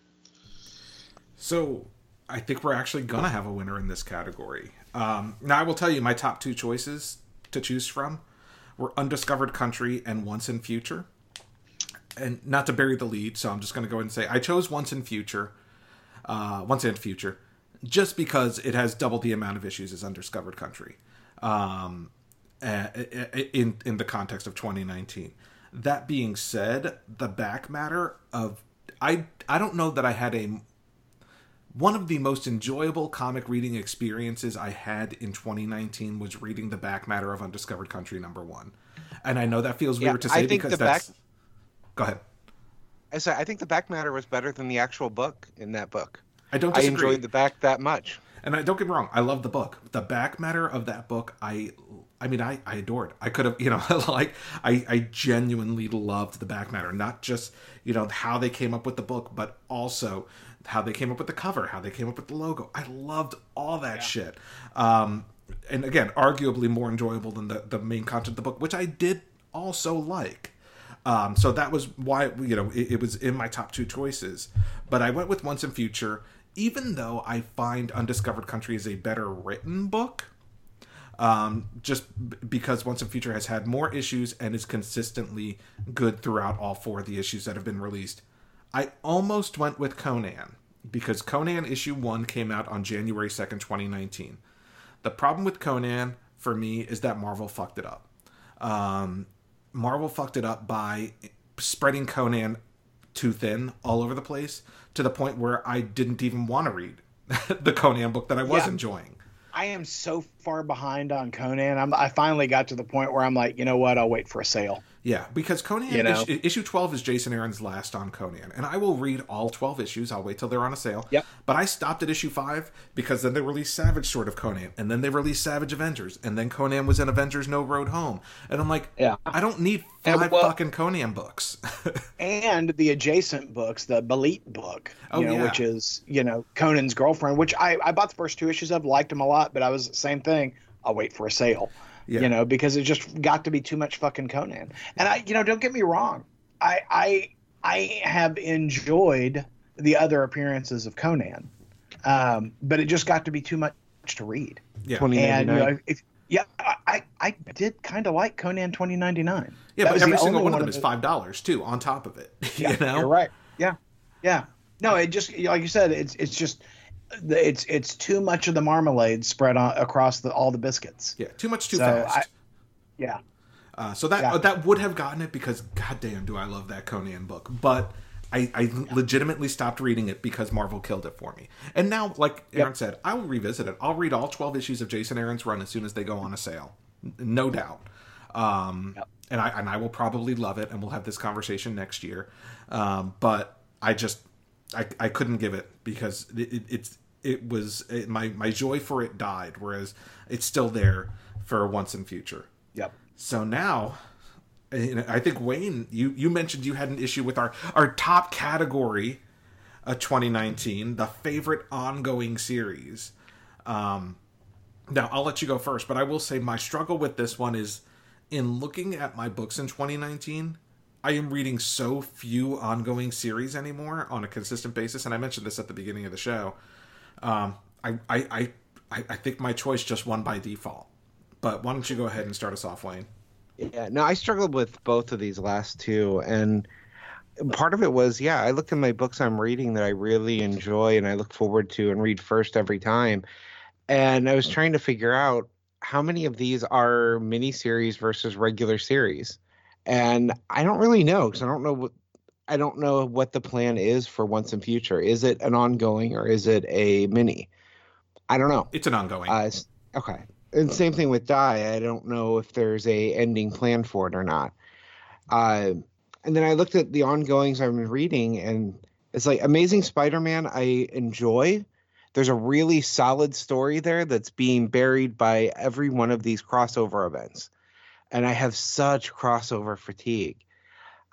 So 1.35 1.87
I 2.29 2.39
think 2.39 2.63
we're 2.63 2.73
actually 2.73 3.03
gonna 3.03 3.29
have 3.29 3.45
a 3.45 3.51
winner 3.51 3.79
in 3.79 3.87
this 3.87 4.03
category. 4.03 4.71
Um, 4.93 5.37
now 5.41 5.59
I 5.59 5.63
will 5.63 5.73
tell 5.73 5.89
you 5.89 6.01
my 6.01 6.13
top 6.13 6.39
two 6.39 6.53
choices 6.53 7.17
to 7.51 7.61
choose 7.61 7.87
from 7.87 8.21
were 8.77 8.93
Undiscovered 8.97 9.53
Country 9.53 10.01
and 10.05 10.25
Once 10.25 10.49
in 10.49 10.59
Future. 10.59 11.05
And 12.17 12.45
not 12.45 12.65
to 12.65 12.73
bury 12.73 12.97
the 12.97 13.05
lead, 13.05 13.37
so 13.37 13.51
I'm 13.51 13.61
just 13.61 13.73
going 13.73 13.85
to 13.85 13.89
go 13.89 13.97
ahead 13.97 14.03
and 14.03 14.11
say 14.11 14.27
I 14.27 14.39
chose 14.39 14.69
Once 14.69 14.91
in 14.91 15.01
Future, 15.03 15.53
uh, 16.25 16.65
Once 16.67 16.83
in 16.83 16.95
Future, 16.95 17.37
just 17.83 18.17
because 18.17 18.59
it 18.59 18.75
has 18.75 18.93
double 18.93 19.19
the 19.19 19.31
amount 19.31 19.55
of 19.55 19.63
issues 19.63 19.93
as 19.93 20.03
Undiscovered 20.03 20.57
Country, 20.57 20.97
um, 21.41 22.11
in 22.61 23.77
in 23.85 23.97
the 23.97 24.03
context 24.03 24.45
of 24.45 24.55
2019. 24.55 25.31
That 25.71 26.05
being 26.05 26.35
said, 26.35 26.97
the 27.07 27.29
back 27.29 27.69
matter 27.69 28.17
of 28.33 28.61
I 29.01 29.25
I 29.47 29.57
don't 29.57 29.75
know 29.75 29.89
that 29.89 30.05
I 30.05 30.11
had 30.11 30.35
a 30.35 30.59
one 31.73 31.95
of 31.95 32.07
the 32.07 32.17
most 32.17 32.47
enjoyable 32.47 33.07
comic 33.09 33.47
reading 33.47 33.75
experiences 33.75 34.57
I 34.57 34.69
had 34.69 35.13
in 35.13 35.31
2019 35.31 36.19
was 36.19 36.41
reading 36.41 36.69
the 36.69 36.77
back 36.77 37.07
matter 37.07 37.33
of 37.33 37.41
Undiscovered 37.41 37.89
Country 37.89 38.19
number 38.19 38.43
one. 38.43 38.71
And 39.23 39.39
I 39.39 39.45
know 39.45 39.61
that 39.61 39.77
feels 39.77 39.99
weird 39.99 40.21
to 40.21 40.29
say 40.29 40.47
because 40.47 40.77
that's. 40.77 41.09
Back... 41.09 41.17
Go 41.95 42.03
ahead. 42.03 42.19
I 43.13 43.17
say 43.17 43.33
I 43.37 43.43
think 43.43 43.59
the 43.59 43.65
back 43.65 43.89
matter 43.89 44.11
was 44.11 44.25
better 44.25 44.51
than 44.51 44.67
the 44.67 44.79
actual 44.79 45.09
book 45.09 45.47
in 45.57 45.73
that 45.73 45.89
book. 45.89 46.21
I 46.51 46.57
don't. 46.57 46.73
Disagree. 46.73 46.89
I 46.89 46.93
enjoyed 46.93 47.21
the 47.21 47.29
back 47.29 47.59
that 47.61 47.79
much. 47.79 48.19
And 48.43 48.55
I 48.55 48.61
don't 48.63 48.77
get 48.77 48.87
me 48.87 48.93
wrong, 48.93 49.09
I 49.13 49.19
love 49.19 49.43
the 49.43 49.49
book. 49.49 49.77
The 49.91 50.01
back 50.01 50.39
matter 50.39 50.67
of 50.67 50.85
that 50.87 51.07
book, 51.07 51.35
I, 51.41 51.71
I 52.19 52.27
mean, 52.27 52.41
I, 52.41 52.59
I 52.65 52.77
adored. 52.77 53.13
I 53.21 53.29
could 53.29 53.45
have, 53.45 53.61
you 53.61 53.69
know, 53.69 53.81
like 54.07 54.33
I, 54.63 54.83
I 54.89 54.97
genuinely 55.11 55.87
loved 55.87 56.39
the 56.39 56.45
back 56.45 56.71
matter, 56.71 56.91
not 56.91 57.21
just 57.21 57.53
you 57.83 57.93
know 57.93 58.07
how 58.07 58.37
they 58.37 58.49
came 58.49 58.73
up 58.73 58.85
with 58.85 58.95
the 58.95 59.03
book, 59.03 59.31
but 59.35 59.59
also 59.69 60.27
how 60.67 60.81
they 60.81 60.93
came 60.93 61.11
up 61.11 61.17
with 61.17 61.27
the 61.27 61.33
cover, 61.33 61.67
how 61.67 61.79
they 61.79 61.89
came 61.89 62.07
up 62.07 62.17
with 62.17 62.27
the 62.27 62.35
logo. 62.35 62.69
I 62.75 62.83
loved 62.87 63.35
all 63.55 63.79
that 63.79 63.97
yeah. 63.97 64.01
shit. 64.01 64.37
Um, 64.75 65.25
and 65.69 65.83
again, 65.83 66.09
arguably 66.15 66.69
more 66.69 66.89
enjoyable 66.89 67.31
than 67.31 67.47
the, 67.47 67.63
the 67.67 67.79
main 67.79 68.03
content 68.03 68.29
of 68.29 68.35
the 68.35 68.41
book, 68.41 68.61
which 68.61 68.73
I 68.73 68.85
did 68.85 69.21
also 69.53 69.95
like. 69.95 70.51
Um, 71.05 71.35
so 71.35 71.51
that 71.51 71.71
was 71.71 71.97
why 71.97 72.25
you 72.39 72.55
know 72.55 72.69
it, 72.75 72.93
it, 72.93 73.01
was 73.01 73.15
in 73.15 73.35
my 73.35 73.47
top 73.47 73.71
two 73.71 73.85
choices. 73.85 74.49
But 74.89 75.01
I 75.01 75.09
went 75.09 75.29
with 75.29 75.43
Once 75.43 75.63
in 75.63 75.71
Future, 75.71 76.21
even 76.55 76.95
though 76.95 77.23
I 77.25 77.41
find 77.41 77.91
Undiscovered 77.91 78.47
Country 78.47 78.75
is 78.75 78.87
a 78.87 78.95
better 78.95 79.29
written 79.29 79.87
book. 79.87 80.25
Um, 81.17 81.69
just 81.83 82.05
because 82.49 82.85
Once 82.85 83.01
in 83.01 83.07
Future 83.07 83.33
has 83.33 83.47
had 83.47 83.67
more 83.67 83.93
issues 83.93 84.33
and 84.33 84.55
is 84.55 84.65
consistently 84.65 85.59
good 85.93 86.21
throughout 86.21 86.57
all 86.59 86.73
four 86.73 86.99
of 87.01 87.05
the 87.05 87.19
issues 87.19 87.45
that 87.45 87.55
have 87.55 87.65
been 87.65 87.79
released. 87.79 88.21
I 88.73 88.91
almost 89.03 89.57
went 89.57 89.79
with 89.79 89.97
Conan 89.97 90.55
because 90.89 91.21
Conan 91.21 91.65
issue 91.65 91.93
1 91.93 92.25
came 92.25 92.51
out 92.51 92.67
on 92.67 92.83
January 92.83 93.29
2nd, 93.29 93.59
2019. 93.59 94.37
The 95.03 95.11
problem 95.11 95.43
with 95.45 95.59
Conan 95.59 96.15
for 96.37 96.55
me 96.55 96.81
is 96.81 97.01
that 97.01 97.19
Marvel 97.19 97.47
fucked 97.47 97.77
it 97.77 97.85
up. 97.85 98.07
Um, 98.59 99.27
Marvel 99.73 100.07
fucked 100.07 100.37
it 100.37 100.45
up 100.45 100.67
by 100.67 101.13
spreading 101.57 102.05
Conan 102.05 102.57
too 103.13 103.31
thin 103.31 103.73
all 103.83 104.01
over 104.01 104.13
the 104.13 104.21
place 104.21 104.63
to 104.93 105.03
the 105.03 105.09
point 105.09 105.37
where 105.37 105.67
I 105.67 105.81
didn't 105.81 106.21
even 106.21 106.47
want 106.47 106.65
to 106.65 106.71
read 106.71 107.01
the 107.61 107.73
Conan 107.73 108.11
book 108.11 108.29
that 108.29 108.37
I 108.37 108.43
was 108.43 108.65
yeah. 108.65 108.71
enjoying. 108.71 109.15
I 109.53 109.65
am 109.65 109.83
so 109.83 110.21
far 110.39 110.63
behind 110.63 111.11
on 111.11 111.31
Conan. 111.31 111.77
I'm, 111.77 111.93
I 111.93 112.09
finally 112.09 112.47
got 112.47 112.69
to 112.69 112.75
the 112.75 112.83
point 112.83 113.11
where 113.11 113.23
I'm 113.23 113.33
like, 113.33 113.57
you 113.57 113.65
know 113.65 113.77
what? 113.77 113.97
I'll 113.97 114.09
wait 114.09 114.27
for 114.27 114.41
a 114.41 114.45
sale. 114.45 114.83
Yeah, 115.03 115.25
because 115.33 115.63
Conan 115.63 115.89
you 115.89 116.03
know? 116.03 116.21
issue, 116.21 116.39
issue, 116.43 116.63
12 116.63 116.93
is 116.93 117.01
Jason 117.01 117.33
Aaron's 117.33 117.59
last 117.59 117.95
on 117.95 118.11
Conan, 118.11 118.51
and 118.55 118.65
I 118.65 118.77
will 118.77 118.95
read 118.95 119.23
all 119.27 119.49
12 119.49 119.79
issues. 119.79 120.11
I'll 120.11 120.21
wait 120.21 120.37
till 120.37 120.47
they're 120.47 120.63
on 120.63 120.73
a 120.73 120.77
sale. 120.77 121.07
Yep. 121.09 121.25
But 121.47 121.55
I 121.55 121.65
stopped 121.65 122.03
at 122.03 122.09
issue 122.09 122.29
5 122.29 122.71
because 122.93 123.23
then 123.23 123.33
they 123.33 123.41
released 123.41 123.73
Savage 123.73 124.07
Sword 124.07 124.27
of 124.27 124.35
Conan, 124.35 124.73
and 124.77 124.91
then 124.91 125.01
they 125.01 125.09
released 125.09 125.43
Savage 125.43 125.73
Avengers, 125.73 126.19
and 126.23 126.37
then 126.37 126.49
Conan 126.49 126.85
was 126.85 126.99
in 126.99 127.09
Avengers 127.09 127.47
No 127.47 127.63
Road 127.63 127.89
Home. 127.89 128.21
And 128.49 128.61
I'm 128.61 128.69
like, 128.69 128.89
yeah. 128.97 129.15
I 129.25 129.41
don't 129.41 129.59
need 129.59 129.85
five 130.03 130.31
well, 130.31 130.43
fucking 130.43 130.69
Conan 130.69 131.13
books. 131.13 131.57
and 132.19 132.69
the 132.69 132.91
adjacent 132.91 133.55
books, 133.55 133.85
the 133.85 134.03
Belit 134.03 134.45
book, 134.45 134.91
you 135.13 135.19
oh, 135.19 135.21
know, 135.21 135.33
yeah. 135.33 135.43
which 135.43 135.59
is, 135.59 136.03
you 136.05 136.23
know, 136.23 136.45
Conan's 136.53 136.93
girlfriend, 136.93 137.39
which 137.39 137.55
I, 137.59 137.77
I 137.83 137.91
bought 137.91 138.09
the 138.09 138.15
first 138.15 138.37
two 138.37 138.49
issues 138.49 138.71
of, 138.71 138.85
liked 138.85 139.09
them 139.09 139.21
a 139.21 139.27
lot, 139.27 139.51
but 139.51 139.63
I 139.63 139.69
was 139.69 139.89
same 139.97 140.21
thing. 140.21 140.53
I'll 140.83 140.95
wait 140.95 141.13
for 141.13 141.27
a 141.27 141.31
sale 141.31 141.71
yeah. 142.07 142.21
you 142.21 142.29
know, 142.29 142.45
because 142.45 142.75
it 142.75 142.83
just 142.83 143.21
got 143.21 143.45
to 143.45 143.51
be 143.51 143.61
too 143.61 143.77
much 143.77 143.97
fucking 143.97 144.27
Conan. 144.27 144.71
And 144.97 145.07
I, 145.07 145.23
you 145.25 145.33
know, 145.33 145.43
don't 145.43 145.61
get 145.61 145.73
me 145.73 145.81
wrong, 145.81 146.23
I, 146.59 146.79
I, 146.89 147.29
I 147.63 148.01
have 148.03 148.37
enjoyed 148.37 149.45
the 149.77 149.97
other 149.97 150.23
appearances 150.23 150.85
of 150.85 150.95
Conan, 150.95 151.49
um, 152.05 152.51
but 152.61 152.79
it 152.79 152.85
just 152.85 153.05
got 153.05 153.25
to 153.25 153.31
be 153.31 153.41
too 153.41 153.57
much 153.57 153.73
to 154.07 154.25
read. 154.25 154.59
Yeah, 154.83 155.03
and 155.03 155.49
you 155.49 155.55
know, 155.55 155.77
if, 155.85 156.01
yeah, 156.27 156.43
I, 156.87 157.03
I 157.19 157.35
did 157.53 157.81
kind 157.83 158.07
of 158.07 158.15
like 158.15 158.37
Conan 158.37 158.71
twenty 158.71 158.95
ninety 158.95 159.21
nine. 159.21 159.53
Yeah, 159.75 159.85
that 159.85 159.93
but 159.93 160.01
every 160.01 160.17
single 160.17 160.43
one, 160.43 160.53
one 160.53 160.53
of 160.53 160.59
them 160.61 160.69
is 160.69 160.77
five 160.77 161.01
dollars 161.01 161.41
too 161.41 161.63
on 161.63 161.79
top 161.79 162.05
of 162.05 162.17
it. 162.17 162.33
Yeah, 162.57 162.71
you 162.71 162.77
know, 162.77 162.97
you're 162.99 163.07
right. 163.07 163.29
Yeah, 163.57 163.75
yeah. 164.23 164.45
No, 164.81 164.95
it 164.95 165.07
just 165.07 165.37
like 165.37 165.61
you 165.61 165.67
said, 165.67 165.91
it's 165.91 166.15
it's 166.15 166.35
just 166.35 166.63
it's 167.29 167.65
it's 167.65 167.95
too 167.95 168.21
much 168.21 168.47
of 168.47 168.55
the 168.55 168.61
marmalade 168.61 169.25
spread 169.25 169.57
on 169.57 169.77
across 169.77 170.19
the, 170.21 170.31
all 170.31 170.51
the 170.51 170.57
biscuits. 170.57 171.15
Yeah, 171.17 171.27
too 171.37 171.49
much 171.49 171.69
too 171.69 171.77
so 171.77 171.85
fast. 171.85 172.17
I, 172.17 172.23
yeah. 172.97 173.19
Uh, 173.77 173.93
so 173.93 174.07
that 174.07 174.41
that 174.43 174.65
would 174.65 174.77
have 174.79 174.95
gotten 174.95 175.21
it 175.21 175.31
because 175.31 175.61
goddamn 175.61 176.25
do 176.25 176.37
I 176.37 176.45
love 176.45 176.67
that 176.67 176.85
Conan 176.85 177.25
book, 177.25 177.49
but 177.49 177.93
I, 178.33 178.51
I 178.53 178.61
yeah. 178.61 178.83
legitimately 178.93 179.47
stopped 179.47 179.79
reading 179.79 180.07
it 180.07 180.21
because 180.21 180.51
Marvel 180.51 180.79
killed 180.79 181.05
it 181.05 181.17
for 181.17 181.33
me. 181.35 181.49
And 181.75 181.89
now, 181.89 182.13
like 182.17 182.45
Aaron 182.53 182.69
yep. 182.69 182.77
said, 182.77 182.99
I 183.03 183.13
will 183.13 183.23
revisit 183.23 183.67
it. 183.67 183.75
I'll 183.81 183.95
read 183.95 184.13
all 184.13 184.27
twelve 184.27 184.55
issues 184.55 184.81
of 184.81 184.87
Jason 184.87 185.17
Aaron's 185.17 185.45
run 185.45 185.61
as 185.61 185.69
soon 185.69 185.83
as 185.83 185.93
they 185.93 186.03
go 186.03 186.17
on 186.17 186.33
a 186.33 186.37
sale, 186.37 186.75
no 187.17 187.49
doubt. 187.49 187.81
Um, 188.33 188.93
yep. 188.95 189.07
And 189.29 189.41
I 189.41 189.49
and 189.49 189.69
I 189.69 189.77
will 189.77 189.89
probably 189.89 190.35
love 190.35 190.57
it, 190.57 190.71
and 190.71 190.81
we'll 190.81 190.91
have 190.91 191.03
this 191.03 191.17
conversation 191.17 191.75
next 191.75 192.03
year. 192.03 192.29
Um, 192.69 193.15
but 193.19 193.59
I 193.81 193.93
just 193.93 194.19
I, 194.75 194.85
I 194.99 195.09
couldn't 195.09 195.37
give 195.37 195.53
it 195.53 195.69
because 195.83 196.27
it, 196.37 196.53
it, 196.53 196.63
it's 196.69 196.97
it 197.23 197.47
was 197.49 197.85
it, 197.89 198.09
my 198.09 198.29
my 198.29 198.51
joy 198.51 198.79
for 198.79 199.01
it 199.01 199.17
died, 199.17 199.57
whereas 199.57 199.93
it's 200.29 200.45
still 200.45 200.69
there 200.69 201.09
for 201.43 201.65
once 201.67 201.93
in 201.93 202.05
future. 202.05 202.45
Yep. 202.75 202.93
So 203.15 203.43
now, 203.43 203.97
I 204.71 205.19
think 205.19 205.39
Wayne, 205.39 205.87
you 205.91 206.13
you 206.15 206.29
mentioned 206.29 206.65
you 206.65 206.73
had 206.73 206.89
an 206.89 206.99
issue 206.99 207.23
with 207.23 207.37
our 207.37 207.53
our 207.75 207.91
top 207.93 208.31
category, 208.31 209.19
of 209.83 209.99
2019, 209.99 210.95
the 210.95 211.07
favorite 211.07 211.65
ongoing 211.71 212.37
series. 212.37 213.13
Um, 213.65 214.17
now 214.89 215.09
I'll 215.11 215.23
let 215.23 215.41
you 215.41 215.47
go 215.47 215.57
first, 215.57 215.87
but 215.87 215.97
I 215.97 216.03
will 216.03 216.19
say 216.19 216.39
my 216.39 216.57
struggle 216.57 216.97
with 216.97 217.17
this 217.17 217.39
one 217.39 217.55
is 217.55 217.81
in 218.29 218.59
looking 218.59 218.95
at 218.95 219.15
my 219.15 219.29
books 219.29 219.57
in 219.57 219.67
2019. 219.67 220.57
I 221.03 221.11
am 221.11 221.33
reading 221.33 221.57
so 221.57 222.01
few 222.01 222.59
ongoing 222.59 223.11
series 223.11 223.55
anymore 223.55 224.07
on 224.11 224.23
a 224.23 224.27
consistent 224.27 224.75
basis, 224.75 225.05
and 225.05 225.13
I 225.15 225.17
mentioned 225.17 225.47
this 225.47 225.57
at 225.57 225.67
the 225.67 225.73
beginning 225.73 226.05
of 226.05 226.11
the 226.11 226.17
show. 226.17 226.53
Um, 227.21 227.55
I, 227.83 227.97
I, 228.09 228.49
I, 228.91 229.03
I 229.09 229.15
think 229.15 229.39
my 229.39 229.53
choice 229.53 229.83
just 229.83 230.05
won 230.05 230.23
by 230.23 230.39
default. 230.39 230.87
But 231.41 231.63
why 231.63 231.73
don't 231.73 231.89
you 231.89 231.95
go 231.95 232.05
ahead 232.05 232.25
and 232.25 232.35
start 232.35 232.53
us 232.53 232.63
off, 232.63 232.83
Wayne? 232.83 233.05
Yeah, 233.57 233.89
no, 233.91 234.03
I 234.03 234.13
struggled 234.13 234.53
with 234.53 234.83
both 234.83 235.11
of 235.11 235.19
these 235.19 235.39
last 235.39 235.79
two, 235.79 236.19
and 236.21 236.67
part 237.51 237.73
of 237.73 237.83
it 237.83 237.93
was, 237.93 238.19
yeah, 238.19 238.41
I 238.41 238.51
looked 238.51 238.71
at 238.71 238.77
my 238.77 238.91
books 238.91 239.21
I'm 239.21 239.39
reading 239.39 239.73
that 239.73 239.83
I 239.83 239.89
really 239.89 240.41
enjoy 240.41 240.97
and 240.97 241.07
I 241.07 241.13
look 241.13 241.33
forward 241.33 241.69
to 241.71 241.91
and 241.91 242.01
read 242.01 242.19
first 242.19 242.57
every 242.57 242.79
time, 242.79 243.23
and 243.87 244.29
I 244.29 244.35
was 244.35 244.47
trying 244.47 244.73
to 244.73 244.79
figure 244.79 245.13
out 245.13 245.49
how 245.81 246.01
many 246.01 246.25
of 246.25 246.37
these 246.37 246.63
are 246.63 247.19
miniseries 247.21 247.97
versus 247.97 248.35
regular 248.35 248.77
series, 248.77 249.37
and 249.85 250.31
I 250.49 250.63
don't 250.63 250.79
really 250.79 251.03
know 251.03 251.27
because 251.27 251.43
I 251.43 251.47
don't 251.47 251.63
know 251.63 251.73
what 251.73 251.91
I 252.51 252.57
don't 252.57 252.79
know 252.79 253.05
what 253.05 253.31
the 253.31 253.39
plan 253.39 253.77
is 253.77 254.07
for 254.07 254.25
Once 254.25 254.51
in 254.51 254.59
Future. 254.59 254.99
Is 254.99 255.23
it 255.23 255.41
an 255.41 255.55
ongoing 255.55 256.17
or 256.17 256.27
is 256.27 256.47
it 256.47 256.65
a 256.67 257.07
mini? 257.07 257.47
I 258.27 258.37
don't 258.37 258.49
know. 258.49 258.67
It's 258.73 258.87
an 258.87 258.93
ongoing. 258.93 259.29
Uh, 259.29 259.51
okay. 259.95 260.23
and 260.51 260.69
same 260.69 260.91
thing 260.91 261.09
with 261.09 261.25
Die. 261.25 261.73
I 261.73 261.79
don't 261.79 262.07
know 262.07 262.39
if 262.39 262.51
there's 262.51 262.85
a 262.87 263.13
ending 263.13 263.51
plan 263.51 263.85
for 263.85 264.07
it 264.07 264.15
or 264.15 264.25
not. 264.25 264.51
Uh, 265.29 265.75
and 266.25 266.35
then 266.35 266.43
I 266.43 266.53
looked 266.53 266.75
at 266.75 266.91
the 266.91 267.03
ongoings 267.03 267.61
I've 267.61 267.73
been 267.73 267.87
reading, 267.87 268.39
and 268.39 268.77
it's 269.13 269.25
like 269.25 269.41
Amazing 269.41 269.83
Spider-Man. 269.83 270.45
I 270.45 270.89
enjoy. 270.91 271.63
There's 272.13 272.27
a 272.27 272.33
really 272.33 272.81
solid 272.81 273.33
story 273.33 273.79
there 273.79 274.03
that's 274.03 274.29
being 274.29 274.67
buried 274.67 275.17
by 275.17 275.53
every 275.55 275.89
one 275.89 276.11
of 276.11 276.21
these 276.21 276.43
crossover 276.43 277.07
events, 277.07 277.49
and 278.11 278.25
I 278.25 278.33
have 278.33 278.57
such 278.57 279.13
crossover 279.13 279.77
fatigue 279.77 280.35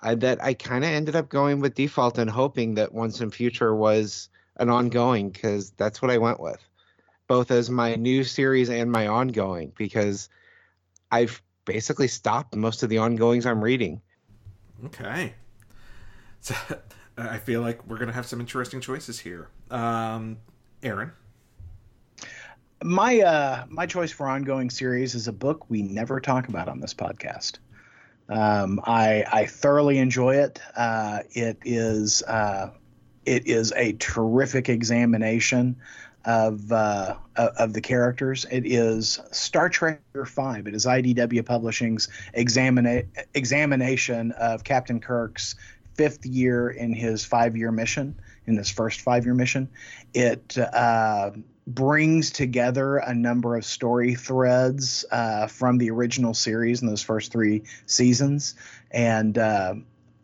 uh, 0.01 0.15
that 0.15 0.43
I 0.43 0.53
kind 0.53 0.83
of 0.83 0.89
ended 0.89 1.15
up 1.15 1.29
going 1.29 1.59
with 1.59 1.75
default 1.75 2.17
and 2.17 2.29
hoping 2.29 2.75
that 2.75 2.93
Once 2.93 3.21
in 3.21 3.31
Future 3.31 3.75
was 3.75 4.29
an 4.57 4.69
ongoing 4.69 5.29
because 5.29 5.71
that's 5.71 6.01
what 6.01 6.11
I 6.11 6.17
went 6.17 6.39
with, 6.39 6.63
both 7.27 7.51
as 7.51 7.69
my 7.69 7.95
new 7.95 8.23
series 8.23 8.69
and 8.69 8.91
my 8.91 9.07
ongoing 9.07 9.71
because 9.77 10.29
I've 11.11 11.41
basically 11.65 12.07
stopped 12.07 12.55
most 12.55 12.83
of 12.83 12.89
the 12.89 12.97
ongoings 12.97 13.45
I'm 13.45 13.63
reading. 13.63 14.01
Okay. 14.85 15.33
So 16.41 16.55
I 17.17 17.37
feel 17.37 17.59
like 17.59 17.85
we're 17.85 17.97
gonna 17.97 18.13
have 18.13 18.25
some 18.25 18.39
interesting 18.39 18.79
choices 18.79 19.19
here. 19.19 19.49
Um, 19.69 20.37
Aaron. 20.81 21.11
My 22.81 23.19
uh, 23.19 23.65
my 23.67 23.85
choice 23.85 24.09
for 24.09 24.25
ongoing 24.25 24.69
series 24.69 25.15
is 25.15 25.27
a 25.27 25.33
book 25.33 25.69
we 25.69 25.81
never 25.81 26.21
talk 26.21 26.47
about 26.47 26.69
on 26.69 26.79
this 26.79 26.93
podcast. 26.93 27.57
Um, 28.29 28.79
I 28.85 29.25
I 29.31 29.45
thoroughly 29.47 29.97
enjoy 29.97 30.35
it. 30.35 30.59
Uh, 30.75 31.19
it 31.31 31.57
is 31.65 32.21
uh, 32.23 32.71
it 33.25 33.47
is 33.47 33.73
a 33.75 33.93
terrific 33.93 34.69
examination 34.69 35.77
of 36.25 36.71
uh, 36.71 37.15
of 37.35 37.73
the 37.73 37.81
characters. 37.81 38.45
It 38.51 38.65
is 38.65 39.19
Star 39.31 39.67
Trek 39.69 40.01
Five. 40.27 40.67
It 40.67 40.75
is 40.75 40.85
IDW 40.85 41.45
Publishing's 41.45 42.07
examina- 42.37 43.07
examination 43.33 44.31
of 44.33 44.63
Captain 44.63 44.99
Kirk's 44.99 45.55
fifth 45.95 46.25
year 46.25 46.69
in 46.69 46.93
his 46.93 47.25
five 47.25 47.57
year 47.57 47.71
mission, 47.71 48.19
in 48.45 48.55
his 48.55 48.69
first 48.69 49.01
five 49.01 49.25
year 49.25 49.33
mission. 49.33 49.69
It 50.13 50.57
uh, 50.57 51.31
brings 51.69 52.31
together 52.31 52.97
a 52.97 53.13
number 53.13 53.55
of 53.55 53.63
story 53.63 54.15
threads 54.15 55.05
uh, 55.11 55.47
from 55.47 55.77
the 55.77 55.89
original 55.91 56.33
series 56.33 56.81
in 56.81 56.87
those 56.87 57.01
first 57.01 57.31
three 57.31 57.63
seasons 57.85 58.55
and 58.91 59.37
uh, 59.37 59.75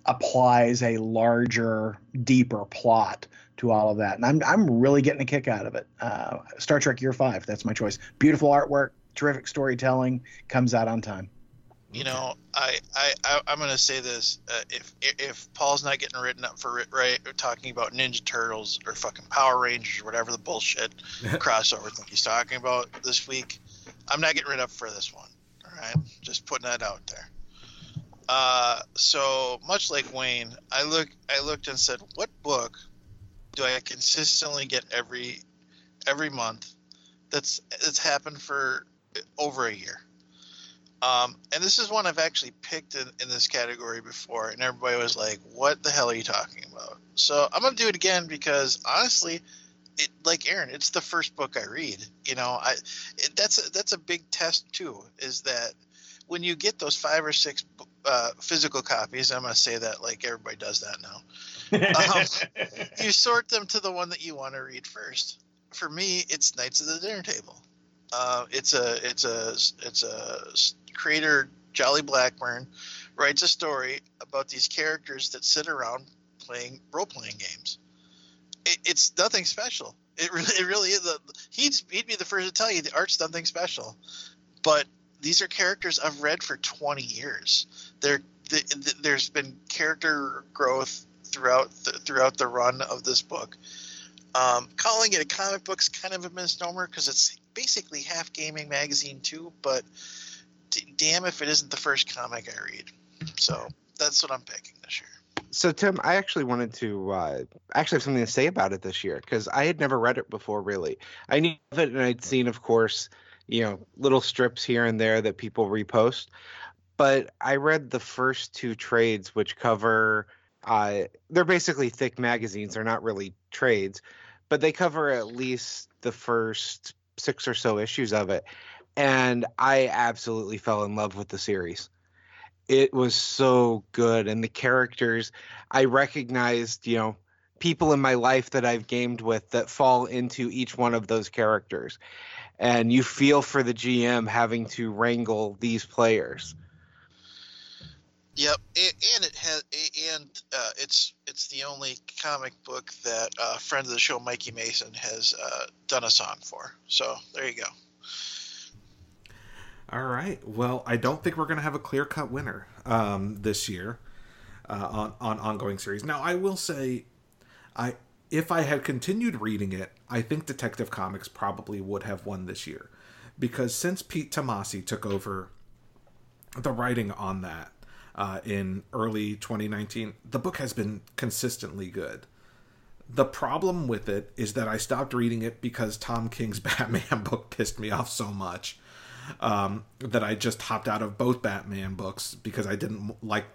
applies 0.05 0.81
a 0.81 0.97
larger, 0.97 1.97
deeper 2.23 2.65
plot 2.65 3.27
to 3.57 3.71
all 3.71 3.89
of 3.89 3.97
that. 3.97 4.15
And 4.15 4.25
I'm 4.25 4.41
I'm 4.45 4.79
really 4.79 5.01
getting 5.01 5.21
a 5.21 5.25
kick 5.25 5.47
out 5.47 5.65
of 5.65 5.75
it. 5.75 5.87
Uh, 6.01 6.39
Star 6.57 6.79
Trek 6.79 7.01
Year 7.01 7.13
Five, 7.13 7.45
that's 7.45 7.63
my 7.63 7.73
choice. 7.73 7.99
Beautiful 8.19 8.49
artwork, 8.49 8.89
terrific 9.13 9.47
storytelling, 9.47 10.23
comes 10.47 10.73
out 10.73 10.87
on 10.87 11.01
time. 11.01 11.29
You 11.95 12.03
know, 12.03 12.33
I 12.53 12.77
I, 12.93 13.13
I 13.23 13.53
am 13.53 13.59
gonna 13.59 13.77
say 13.77 14.01
this: 14.01 14.39
uh, 14.49 14.63
if 14.69 14.93
if 15.01 15.53
Paul's 15.53 15.81
not 15.81 15.97
getting 15.97 16.19
written 16.19 16.43
up 16.43 16.59
for 16.59 16.79
it, 16.79 16.89
right, 16.91 17.19
talking 17.37 17.71
about 17.71 17.93
Ninja 17.93 18.23
Turtles 18.25 18.81
or 18.85 18.93
fucking 18.93 19.27
Power 19.29 19.57
Rangers 19.57 20.01
or 20.01 20.05
whatever 20.05 20.29
the 20.29 20.37
bullshit 20.37 20.93
crossover 21.23 21.89
thing 21.95 22.05
he's 22.09 22.21
talking 22.21 22.57
about 22.57 22.89
this 23.03 23.29
week, 23.29 23.59
I'm 24.09 24.19
not 24.19 24.33
getting 24.33 24.49
written 24.49 24.61
up 24.63 24.71
for 24.71 24.89
this 24.91 25.13
one. 25.13 25.29
All 25.63 25.71
right, 25.79 25.95
just 26.19 26.45
putting 26.45 26.65
that 26.65 26.83
out 26.83 26.99
there. 27.07 27.29
Uh, 28.27 28.81
so 28.95 29.61
much 29.65 29.89
like 29.89 30.13
Wayne, 30.13 30.53
I 30.73 30.83
look 30.83 31.07
I 31.29 31.45
looked 31.45 31.69
and 31.69 31.79
said, 31.79 32.01
what 32.15 32.29
book 32.43 32.77
do 33.55 33.63
I 33.63 33.79
consistently 33.79 34.65
get 34.65 34.83
every 34.91 35.43
every 36.05 36.29
month 36.29 36.73
that's 37.29 37.61
that's 37.69 37.99
happened 37.99 38.41
for 38.41 38.85
over 39.37 39.67
a 39.67 39.73
year. 39.73 40.01
Um, 41.05 41.35
and 41.53 41.63
this 41.63 41.77
is 41.77 41.89
one 41.89 42.07
I've 42.07 42.19
actually 42.19 42.51
picked 42.61 42.95
in, 42.95 43.07
in 43.21 43.29
this 43.29 43.47
category 43.47 44.01
before, 44.01 44.49
and 44.49 44.61
everybody 44.61 44.97
was 44.97 45.15
like, 45.15 45.39
"What 45.53 45.83
the 45.83 45.91
hell 45.91 46.09
are 46.09 46.15
you 46.15 46.23
talking 46.23 46.63
about?" 46.71 46.97
So 47.15 47.47
I'm 47.53 47.61
gonna 47.61 47.75
do 47.75 47.87
it 47.87 47.95
again 47.95 48.27
because 48.27 48.79
honestly, 48.85 49.41
it 49.97 50.09
like 50.23 50.49
Aaron, 50.49 50.69
it's 50.71 50.89
the 50.89 51.01
first 51.01 51.35
book 51.35 51.57
I 51.57 51.69
read. 51.69 52.03
You 52.25 52.35
know, 52.35 52.57
I 52.61 52.73
it, 53.17 53.35
that's 53.35 53.67
a, 53.67 53.71
that's 53.71 53.93
a 53.93 53.97
big 53.97 54.29
test 54.31 54.71
too. 54.71 55.03
Is 55.19 55.41
that 55.41 55.73
when 56.27 56.41
you 56.41 56.55
get 56.55 56.79
those 56.79 56.95
five 56.95 57.23
or 57.23 57.33
six 57.33 57.65
uh, 58.05 58.31
physical 58.39 58.81
copies, 58.81 59.31
I'm 59.31 59.43
gonna 59.43 59.55
say 59.55 59.77
that 59.77 60.01
like 60.01 60.25
everybody 60.25 60.55
does 60.55 60.79
that 60.79 60.97
now 61.01 61.21
um, 61.71 62.25
you 63.03 63.11
sort 63.11 63.49
them 63.49 63.65
to 63.67 63.79
the 63.79 63.91
one 63.91 64.09
that 64.09 64.25
you 64.25 64.35
want 64.35 64.55
to 64.55 64.61
read 64.61 64.85
first. 64.85 65.43
For 65.71 65.89
me, 65.89 66.23
it's 66.29 66.55
Knights 66.55 66.81
of 66.81 66.87
the 66.87 66.99
Dinner 66.99 67.21
Table. 67.21 67.61
Uh, 68.13 68.45
it's 68.51 68.73
a 68.73 69.07
it's 69.07 69.25
a 69.25 69.51
it's 69.85 70.03
a 70.03 70.39
creator 70.95 71.49
Jolly 71.73 72.01
Blackburn 72.01 72.67
writes 73.15 73.43
a 73.43 73.47
story 73.47 73.99
about 74.21 74.47
these 74.47 74.67
characters 74.67 75.29
that 75.31 75.43
sit 75.43 75.67
around 75.67 76.05
playing 76.39 76.79
role 76.91 77.05
playing 77.05 77.35
games. 77.37 77.79
It, 78.65 78.77
it's 78.85 79.13
nothing 79.17 79.45
special. 79.45 79.95
It 80.17 80.31
really 80.31 80.53
it 80.59 80.65
really 80.65 80.89
is. 80.89 81.05
A, 81.05 81.17
he'd 81.51 81.75
he'd 81.89 82.07
be 82.07 82.15
the 82.15 82.25
first 82.25 82.47
to 82.47 82.53
tell 82.53 82.71
you 82.71 82.81
the 82.81 82.95
art's 82.95 83.19
nothing 83.19 83.45
special, 83.45 83.95
but 84.63 84.85
these 85.21 85.41
are 85.41 85.47
characters 85.47 85.99
I've 85.99 86.21
read 86.21 86.43
for 86.43 86.57
20 86.57 87.01
years. 87.01 87.65
There, 88.01 88.21
the, 88.49 88.93
there's 89.01 89.29
been 89.29 89.57
character 89.69 90.45
growth 90.53 91.05
throughout 91.23 91.71
the, 91.83 91.93
throughout 91.93 92.37
the 92.37 92.47
run 92.47 92.81
of 92.81 93.03
this 93.03 93.21
book. 93.21 93.57
Um, 94.35 94.67
calling 94.75 95.13
it 95.13 95.21
a 95.21 95.25
comic 95.25 95.63
book 95.63 95.79
is 95.79 95.89
kind 95.89 96.13
of 96.13 96.25
a 96.25 96.29
misnomer 96.29 96.87
because 96.87 97.07
it's 97.07 97.37
basically 97.53 98.01
half 98.01 98.33
gaming 98.33 98.69
magazine 98.69 99.19
too. 99.21 99.51
But 99.61 99.83
damn 100.81 101.25
if 101.25 101.41
it 101.41 101.49
isn't 101.49 101.71
the 101.71 101.77
first 101.77 102.13
comic 102.15 102.49
I 102.49 102.63
read. 102.63 102.91
So 103.37 103.67
that's 103.97 104.21
what 104.23 104.31
I'm 104.31 104.41
picking 104.41 104.75
this 104.83 105.01
year. 105.01 105.09
So 105.51 105.71
Tim, 105.71 105.99
I 106.03 106.15
actually 106.15 106.43
wanted 106.43 106.73
to 106.75 107.11
uh, 107.11 107.39
actually 107.73 107.97
have 107.97 108.03
something 108.03 108.25
to 108.25 108.31
say 108.31 108.47
about 108.47 108.73
it 108.73 108.81
this 108.81 109.03
year 109.03 109.21
because 109.23 109.47
I 109.47 109.65
had 109.65 109.79
never 109.79 109.97
read 109.97 110.17
it 110.17 110.29
before. 110.29 110.61
Really, 110.61 110.97
I 111.29 111.39
knew 111.39 111.55
of 111.71 111.79
it 111.79 111.89
and 111.89 112.01
I'd 112.01 112.23
seen, 112.23 112.47
of 112.47 112.61
course, 112.61 113.09
you 113.47 113.61
know, 113.63 113.79
little 113.97 114.21
strips 114.21 114.63
here 114.63 114.85
and 114.85 114.99
there 114.99 115.21
that 115.21 115.37
people 115.37 115.67
repost. 115.67 116.27
But 116.97 117.31
I 117.39 117.57
read 117.57 117.89
the 117.89 117.99
first 117.99 118.53
two 118.53 118.75
trades, 118.75 119.35
which 119.35 119.57
cover 119.57 120.27
uh, 120.65 121.03
they're 121.29 121.45
basically 121.45 121.89
thick 121.89 122.19
magazines. 122.19 122.73
They're 122.73 122.83
not 122.83 123.03
really 123.03 123.33
trades, 123.51 124.01
but 124.49 124.61
they 124.61 124.71
cover 124.71 125.11
at 125.11 125.27
least 125.27 125.89
the 126.01 126.11
first 126.11 126.95
six 127.17 127.47
or 127.47 127.53
so 127.53 127.77
issues 127.77 128.13
of 128.13 128.29
it. 128.29 128.43
And 128.97 129.45
I 129.57 129.87
absolutely 129.87 130.57
fell 130.57 130.83
in 130.83 130.95
love 130.95 131.15
with 131.15 131.27
the 131.27 131.37
series. 131.37 131.89
It 132.67 132.93
was 132.93 133.13
so 133.13 133.83
good. 133.91 134.27
And 134.27 134.43
the 134.43 134.47
characters, 134.47 135.31
I 135.69 135.85
recognized, 135.85 136.87
you 136.87 136.97
know, 136.97 137.15
people 137.59 137.93
in 137.93 137.99
my 137.99 138.15
life 138.15 138.51
that 138.51 138.65
I've 138.65 138.87
gamed 138.87 139.21
with 139.21 139.49
that 139.51 139.69
fall 139.69 140.05
into 140.05 140.49
each 140.51 140.77
one 140.77 140.93
of 140.93 141.07
those 141.07 141.29
characters. 141.29 141.99
And 142.57 142.91
you 142.91 143.03
feel 143.03 143.41
for 143.41 143.63
the 143.63 143.73
GM 143.73 144.27
having 144.27 144.65
to 144.67 144.91
wrangle 144.91 145.57
these 145.59 145.85
players. 145.85 146.55
Yep, 148.35 148.57
and 148.75 149.23
it 149.23 149.35
has, 149.37 149.63
and 150.11 150.25
uh, 150.53 150.71
it's 150.77 151.13
it's 151.25 151.47
the 151.47 151.63
only 151.63 151.97
comic 152.21 152.51
book 152.65 152.91
that 153.05 153.29
uh, 153.39 153.57
friend 153.57 153.85
of 153.85 153.93
the 153.93 153.99
show, 153.99 154.19
Mikey 154.19 154.51
Mason, 154.51 154.93
has 154.93 155.33
uh, 155.41 155.67
done 155.87 156.03
a 156.03 156.09
song 156.09 156.35
for. 156.43 156.73
So 156.87 157.15
there 157.33 157.47
you 157.47 157.55
go. 157.55 157.69
All 159.91 160.03
right. 160.03 160.39
Well, 160.47 160.83
I 160.85 160.97
don't 160.97 161.23
think 161.23 161.37
we're 161.37 161.45
going 161.45 161.57
to 161.57 161.63
have 161.63 161.75
a 161.75 161.79
clear 161.79 162.05
cut 162.05 162.31
winner 162.31 162.67
um, 162.85 163.37
this 163.41 163.69
year 163.69 163.99
uh, 164.67 164.87
on 164.91 165.13
on 165.21 165.39
ongoing 165.39 165.77
series. 165.77 166.03
Now, 166.03 166.21
I 166.21 166.35
will 166.35 166.57
say, 166.57 167.05
I 167.75 167.95
if 168.31 168.51
I 168.51 168.61
had 168.61 168.83
continued 168.83 169.41
reading 169.41 169.71
it, 169.71 169.91
I 170.09 170.21
think 170.21 170.45
Detective 170.45 170.89
Comics 170.89 171.27
probably 171.27 171.81
would 171.81 172.03
have 172.03 172.25
won 172.25 172.45
this 172.45 172.65
year, 172.65 172.89
because 173.37 173.75
since 173.75 174.01
Pete 174.01 174.31
Tomasi 174.31 174.83
took 174.83 175.05
over 175.05 175.49
the 176.57 176.71
writing 176.71 177.11
on 177.11 177.41
that 177.41 177.71
uh, 178.15 178.39
in 178.43 178.83
early 178.91 179.35
2019, 179.35 180.13
the 180.29 180.39
book 180.39 180.57
has 180.57 180.73
been 180.73 181.01
consistently 181.15 181.89
good. 181.89 182.25
The 183.07 183.25
problem 183.25 183.87
with 183.87 184.09
it 184.09 184.31
is 184.35 184.53
that 184.53 184.67
I 184.67 184.77
stopped 184.77 185.13
reading 185.13 185.43
it 185.43 185.61
because 185.61 185.95
Tom 185.95 186.27
King's 186.27 186.59
Batman 186.61 187.23
book 187.23 187.51
pissed 187.51 187.79
me 187.79 187.91
off 187.91 188.09
so 188.09 188.27
much 188.31 188.79
um, 189.39 189.85
that 189.99 190.23
I 190.23 190.35
just 190.35 190.61
hopped 190.63 190.87
out 190.87 191.01
of 191.01 191.17
both 191.17 191.41
Batman 191.41 191.95
books 191.95 192.35
because 192.35 192.67
I 192.67 192.75
didn't 192.75 193.15
like, 193.23 193.45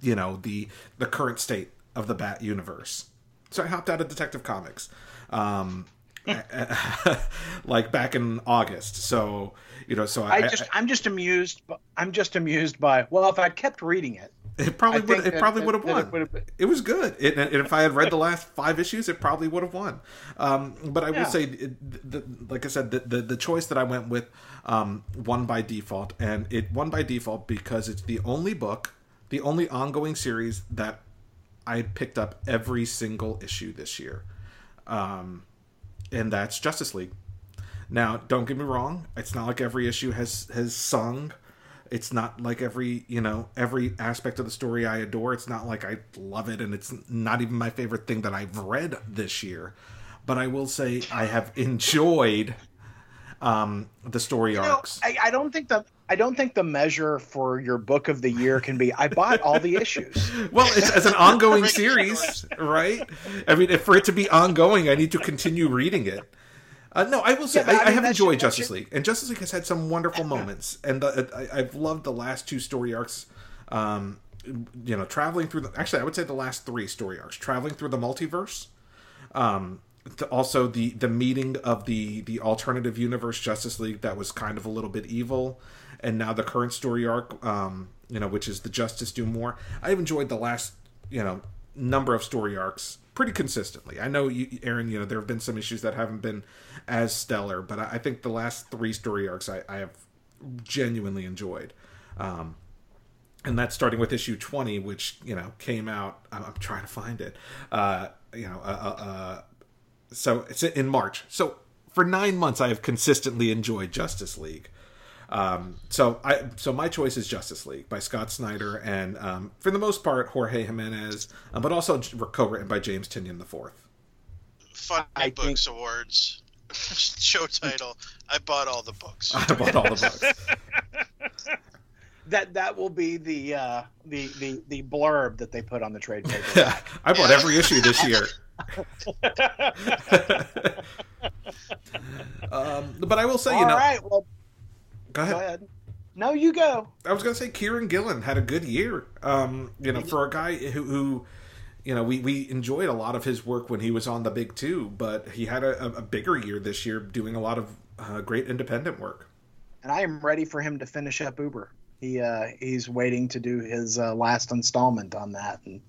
you 0.00 0.14
know, 0.14 0.38
the 0.42 0.68
the 0.98 1.06
current 1.06 1.38
state 1.38 1.70
of 1.94 2.06
the 2.06 2.14
Bat 2.14 2.42
universe. 2.42 3.06
So 3.50 3.62
I 3.62 3.66
hopped 3.66 3.88
out 3.88 4.00
of 4.00 4.08
Detective 4.08 4.42
Comics. 4.42 4.88
Um, 5.30 5.86
like 7.64 7.92
back 7.92 8.14
in 8.14 8.40
August. 8.46 8.96
So 8.96 9.54
you 9.86 9.96
know, 9.96 10.06
so 10.06 10.24
I, 10.24 10.36
I 10.36 10.40
just 10.48 10.64
I, 10.72 10.78
am 10.78 10.86
just 10.86 11.06
amused. 11.06 11.62
I'm 11.96 12.12
just 12.12 12.36
amused 12.36 12.78
by 12.78 13.06
well, 13.10 13.28
if 13.30 13.38
I 13.38 13.48
kept 13.48 13.82
reading 13.82 14.14
it, 14.16 14.32
It 14.58 14.78
probably 14.78 15.02
would. 15.02 15.26
It 15.26 15.38
probably 15.38 15.62
would 15.62 15.74
have 15.74 15.84
won. 15.84 16.10
It, 16.14 16.50
it, 16.56 16.64
was 16.64 16.80
good. 16.80 17.14
It, 17.18 17.36
and 17.36 17.54
if 17.54 17.74
I 17.74 17.82
had 17.82 17.92
read 17.92 18.10
the 18.10 18.16
last 18.16 18.46
five 18.48 18.80
issues, 18.80 19.06
it 19.06 19.20
probably 19.20 19.48
would 19.48 19.62
have 19.62 19.74
won. 19.74 20.00
Um, 20.38 20.74
but 20.82 21.04
I 21.04 21.10
yeah. 21.10 21.18
will 21.18 21.30
say, 21.30 21.44
it, 21.44 22.10
the, 22.10 22.24
like 22.48 22.64
I 22.64 22.68
said, 22.68 22.90
the, 22.90 23.00
the, 23.00 23.20
the 23.20 23.36
choice 23.36 23.66
that 23.66 23.76
I 23.76 23.84
went 23.84 24.08
with 24.08 24.30
um, 24.64 25.04
won 25.14 25.44
by 25.44 25.60
default, 25.60 26.14
and 26.18 26.46
it 26.50 26.72
won 26.72 26.88
by 26.88 27.02
default 27.02 27.46
because 27.46 27.90
it's 27.90 28.00
the 28.00 28.18
only 28.24 28.54
book, 28.54 28.94
the 29.28 29.42
only 29.42 29.68
ongoing 29.68 30.14
series 30.14 30.62
that 30.70 31.00
I 31.66 31.82
picked 31.82 32.16
up 32.16 32.40
every 32.46 32.86
single 32.86 33.38
issue 33.42 33.74
this 33.74 33.98
year, 33.98 34.24
um, 34.86 35.42
and 36.10 36.32
that's 36.32 36.58
Justice 36.58 36.94
League. 36.94 37.12
Now, 37.88 38.18
don't 38.28 38.46
get 38.46 38.56
me 38.56 38.64
wrong; 38.64 39.06
it's 39.16 39.34
not 39.34 39.46
like 39.46 39.60
every 39.60 39.88
issue 39.88 40.10
has 40.12 40.48
has 40.52 40.74
sung 40.74 41.32
it's 41.90 42.12
not 42.12 42.40
like 42.40 42.62
every, 42.62 43.04
you 43.08 43.20
know, 43.20 43.48
every 43.56 43.94
aspect 43.98 44.38
of 44.38 44.44
the 44.44 44.50
story 44.50 44.86
I 44.86 44.98
adore. 44.98 45.32
It's 45.32 45.48
not 45.48 45.66
like 45.66 45.84
I 45.84 45.98
love 46.16 46.48
it 46.48 46.60
and 46.60 46.74
it's 46.74 46.92
not 47.08 47.40
even 47.40 47.54
my 47.54 47.70
favorite 47.70 48.06
thing 48.06 48.22
that 48.22 48.34
I've 48.34 48.58
read 48.58 48.96
this 49.08 49.42
year. 49.42 49.74
But 50.24 50.38
I 50.38 50.46
will 50.48 50.66
say 50.66 51.02
I 51.12 51.26
have 51.26 51.52
enjoyed 51.56 52.54
um 53.42 53.90
the 54.02 54.18
story 54.18 54.54
you 54.54 54.60
arcs. 54.60 55.00
Know, 55.02 55.08
I, 55.08 55.16
I 55.24 55.30
don't 55.30 55.52
think 55.52 55.68
the 55.68 55.84
I 56.08 56.16
don't 56.16 56.34
think 56.34 56.54
the 56.54 56.64
measure 56.64 57.18
for 57.18 57.60
your 57.60 57.76
book 57.78 58.08
of 58.08 58.22
the 58.22 58.30
year 58.30 58.60
can 58.60 58.78
be 58.78 58.92
I 58.94 59.08
bought 59.08 59.40
all 59.40 59.60
the 59.60 59.76
issues. 59.76 60.30
well, 60.52 60.68
it's 60.74 60.90
as 60.90 61.06
an 61.06 61.14
ongoing 61.18 61.66
series, 61.66 62.46
right? 62.58 63.08
I 63.46 63.54
mean, 63.54 63.70
if 63.70 63.82
for 63.82 63.96
it 63.96 64.04
to 64.04 64.12
be 64.12 64.28
ongoing, 64.30 64.88
I 64.88 64.94
need 64.94 65.12
to 65.12 65.18
continue 65.18 65.68
reading 65.68 66.06
it. 66.06 66.28
Uh, 66.96 67.04
no, 67.04 67.20
I 67.20 67.34
will 67.34 67.46
say 67.46 67.60
yeah, 67.60 67.66
I, 67.66 67.70
I, 67.70 67.78
mean, 67.78 67.88
I, 67.88 67.90
have 67.90 68.04
enjoyed 68.06 68.40
Justice 68.40 68.70
League, 68.70 68.88
and 68.90 69.04
Justice 69.04 69.28
League 69.28 69.40
has 69.40 69.50
had 69.50 69.66
some 69.66 69.90
wonderful 69.90 70.24
moments, 70.24 70.78
and 70.82 71.02
the, 71.02 71.48
I, 71.52 71.56
have 71.58 71.74
loved 71.74 72.04
the 72.04 72.12
last 72.12 72.48
two 72.48 72.58
story 72.58 72.94
arcs. 72.94 73.26
Um, 73.68 74.20
you 74.82 74.96
know, 74.96 75.04
traveling 75.04 75.48
through 75.48 75.60
the 75.60 75.72
actually, 75.76 76.00
I 76.00 76.04
would 76.04 76.14
say 76.14 76.24
the 76.24 76.32
last 76.32 76.64
three 76.64 76.86
story 76.86 77.20
arcs, 77.20 77.36
traveling 77.36 77.74
through 77.74 77.90
the 77.90 77.98
multiverse. 77.98 78.68
Um, 79.34 79.82
also 80.30 80.68
the 80.68 80.90
the 80.90 81.08
meeting 81.08 81.58
of 81.58 81.84
the 81.84 82.22
the 82.22 82.40
alternative 82.40 82.96
universe 82.96 83.40
Justice 83.40 83.78
League 83.78 84.00
that 84.00 84.16
was 84.16 84.32
kind 84.32 84.56
of 84.56 84.64
a 84.64 84.70
little 84.70 84.88
bit 84.88 85.04
evil, 85.04 85.60
and 86.00 86.16
now 86.16 86.32
the 86.32 86.44
current 86.44 86.72
story 86.72 87.06
arc, 87.06 87.44
um, 87.44 87.88
you 88.08 88.18
know, 88.18 88.28
which 88.28 88.48
is 88.48 88.60
the 88.60 88.70
Justice 88.70 89.12
Doom 89.12 89.34
War. 89.34 89.56
I've 89.82 89.98
enjoyed 89.98 90.30
the 90.30 90.36
last 90.36 90.72
you 91.10 91.22
know 91.22 91.42
number 91.74 92.14
of 92.14 92.22
story 92.24 92.56
arcs 92.56 92.96
pretty 93.16 93.32
consistently. 93.32 93.98
I 93.98 94.08
know, 94.08 94.28
you, 94.28 94.60
Aaron, 94.62 94.88
you 94.88 95.00
know, 95.00 95.06
there 95.06 95.18
have 95.18 95.26
been 95.26 95.40
some 95.40 95.56
issues 95.58 95.80
that 95.82 95.94
haven't 95.94 96.20
been 96.20 96.44
as 96.86 97.16
stellar, 97.16 97.62
but 97.62 97.78
I, 97.78 97.98
think 97.98 98.20
the 98.20 98.28
last 98.28 98.70
three 98.70 98.92
story 98.92 99.26
arcs 99.26 99.48
I, 99.48 99.62
I 99.68 99.78
have 99.78 99.90
genuinely 100.62 101.24
enjoyed. 101.24 101.72
Um, 102.18 102.56
and 103.44 103.58
that's 103.58 103.74
starting 103.74 103.98
with 103.98 104.12
issue 104.12 104.36
20, 104.36 104.78
which, 104.80 105.18
you 105.24 105.34
know, 105.34 105.54
came 105.58 105.88
out, 105.88 106.26
I'm, 106.30 106.44
I'm 106.44 106.52
trying 106.60 106.82
to 106.82 106.88
find 106.88 107.20
it, 107.22 107.36
uh, 107.72 108.08
you 108.34 108.46
know, 108.46 108.60
uh, 108.62 108.94
uh, 108.98 109.02
uh 109.02 109.42
so 110.12 110.44
it's 110.50 110.62
in 110.62 110.86
March. 110.86 111.24
So 111.28 111.56
for 111.92 112.04
nine 112.04 112.36
months, 112.36 112.60
I 112.60 112.68
have 112.68 112.82
consistently 112.82 113.50
enjoyed 113.50 113.92
Justice 113.92 114.36
League. 114.36 114.68
Um, 115.28 115.76
so 115.90 116.20
I 116.24 116.42
so 116.56 116.72
my 116.72 116.88
choice 116.88 117.16
is 117.16 117.26
Justice 117.26 117.66
League 117.66 117.88
by 117.88 117.98
Scott 117.98 118.30
Snyder 118.30 118.76
and 118.76 119.18
um, 119.18 119.50
for 119.58 119.70
the 119.70 119.78
most 119.78 120.04
part 120.04 120.28
Jorge 120.28 120.64
Jimenez, 120.64 121.28
uh, 121.52 121.60
but 121.60 121.72
also 121.72 122.00
co-written 122.00 122.68
by 122.68 122.78
James 122.78 123.08
Tynion 123.08 123.40
IV. 123.40 123.72
Funny 124.72 125.04
I 125.16 125.30
Books 125.30 125.64
think... 125.64 125.76
Awards 125.76 126.42
show 126.72 127.46
title. 127.46 127.96
I 128.28 128.38
bought 128.38 128.68
all 128.68 128.82
the 128.82 128.92
books. 128.92 129.34
I 129.34 129.54
bought 129.54 129.74
all 129.74 129.82
the 129.84 129.90
books. 129.90 130.22
that 132.28 132.54
that 132.54 132.76
will 132.76 132.90
be 132.90 133.16
the 133.16 133.54
uh, 133.54 133.82
the 134.04 134.26
the 134.38 134.62
the 134.68 134.82
blurb 134.82 135.38
that 135.38 135.52
they 135.52 135.62
put 135.62 135.82
on 135.82 135.92
the 135.92 136.00
trade 136.00 136.24
paper. 136.24 136.44
Yeah, 136.54 136.78
I 137.04 137.12
bought 137.12 137.30
yeah. 137.30 137.36
every 137.36 137.56
issue 137.56 137.80
this 137.80 138.06
year. 138.06 138.26
um, 142.50 142.94
but 143.00 143.18
I 143.18 143.26
will 143.26 143.38
say, 143.38 143.52
all 143.52 143.60
you 143.60 143.66
know, 143.66 143.76
right, 143.76 144.02
well, 144.02 144.26
Go 145.16 145.22
ahead. 145.22 145.34
Go 145.34 145.40
ahead. 145.40 145.68
No, 146.14 146.32
you 146.32 146.52
go. 146.52 146.88
I 147.04 147.12
was 147.12 147.22
going 147.22 147.34
to 147.34 147.38
say 147.38 147.50
Kieron 147.50 147.88
Gillen 147.88 148.22
had 148.22 148.38
a 148.38 148.40
good 148.40 148.64
year. 148.64 149.06
Um, 149.22 149.72
you 149.80 149.92
know, 149.92 150.00
for 150.00 150.26
a 150.26 150.30
guy 150.30 150.54
who, 150.56 150.82
who, 150.82 151.26
you 151.84 151.94
know, 151.94 152.02
we, 152.02 152.20
we 152.20 152.50
enjoyed 152.50 152.88
a 152.88 152.92
lot 152.92 153.14
of 153.14 153.24
his 153.24 153.44
work 153.44 153.68
when 153.68 153.80
he 153.80 153.90
was 153.90 154.06
on 154.06 154.22
the 154.22 154.30
big 154.30 154.54
two, 154.54 154.90
but 154.96 155.28
he 155.28 155.46
had 155.46 155.62
a, 155.62 155.84
a 155.96 156.02
bigger 156.02 156.36
year 156.36 156.58
this 156.58 156.86
year 156.86 157.00
doing 157.00 157.34
a 157.34 157.40
lot 157.40 157.58
of 157.58 157.76
uh, 157.98 158.20
great 158.20 158.46
independent 158.46 158.98
work. 158.98 159.28
And 159.82 159.92
I 159.92 160.00
am 160.00 160.20
ready 160.20 160.44
for 160.44 160.60
him 160.60 160.78
to 160.78 160.86
finish 160.86 161.20
up 161.20 161.38
Uber. 161.38 161.70
He 162.00 162.20
uh, 162.20 162.48
he's 162.60 162.88
waiting 162.88 163.28
to 163.28 163.40
do 163.40 163.60
his 163.60 163.98
uh, 163.98 164.14
last 164.14 164.52
installment 164.52 165.14
on 165.14 165.32
that, 165.32 165.60
and 165.64 165.80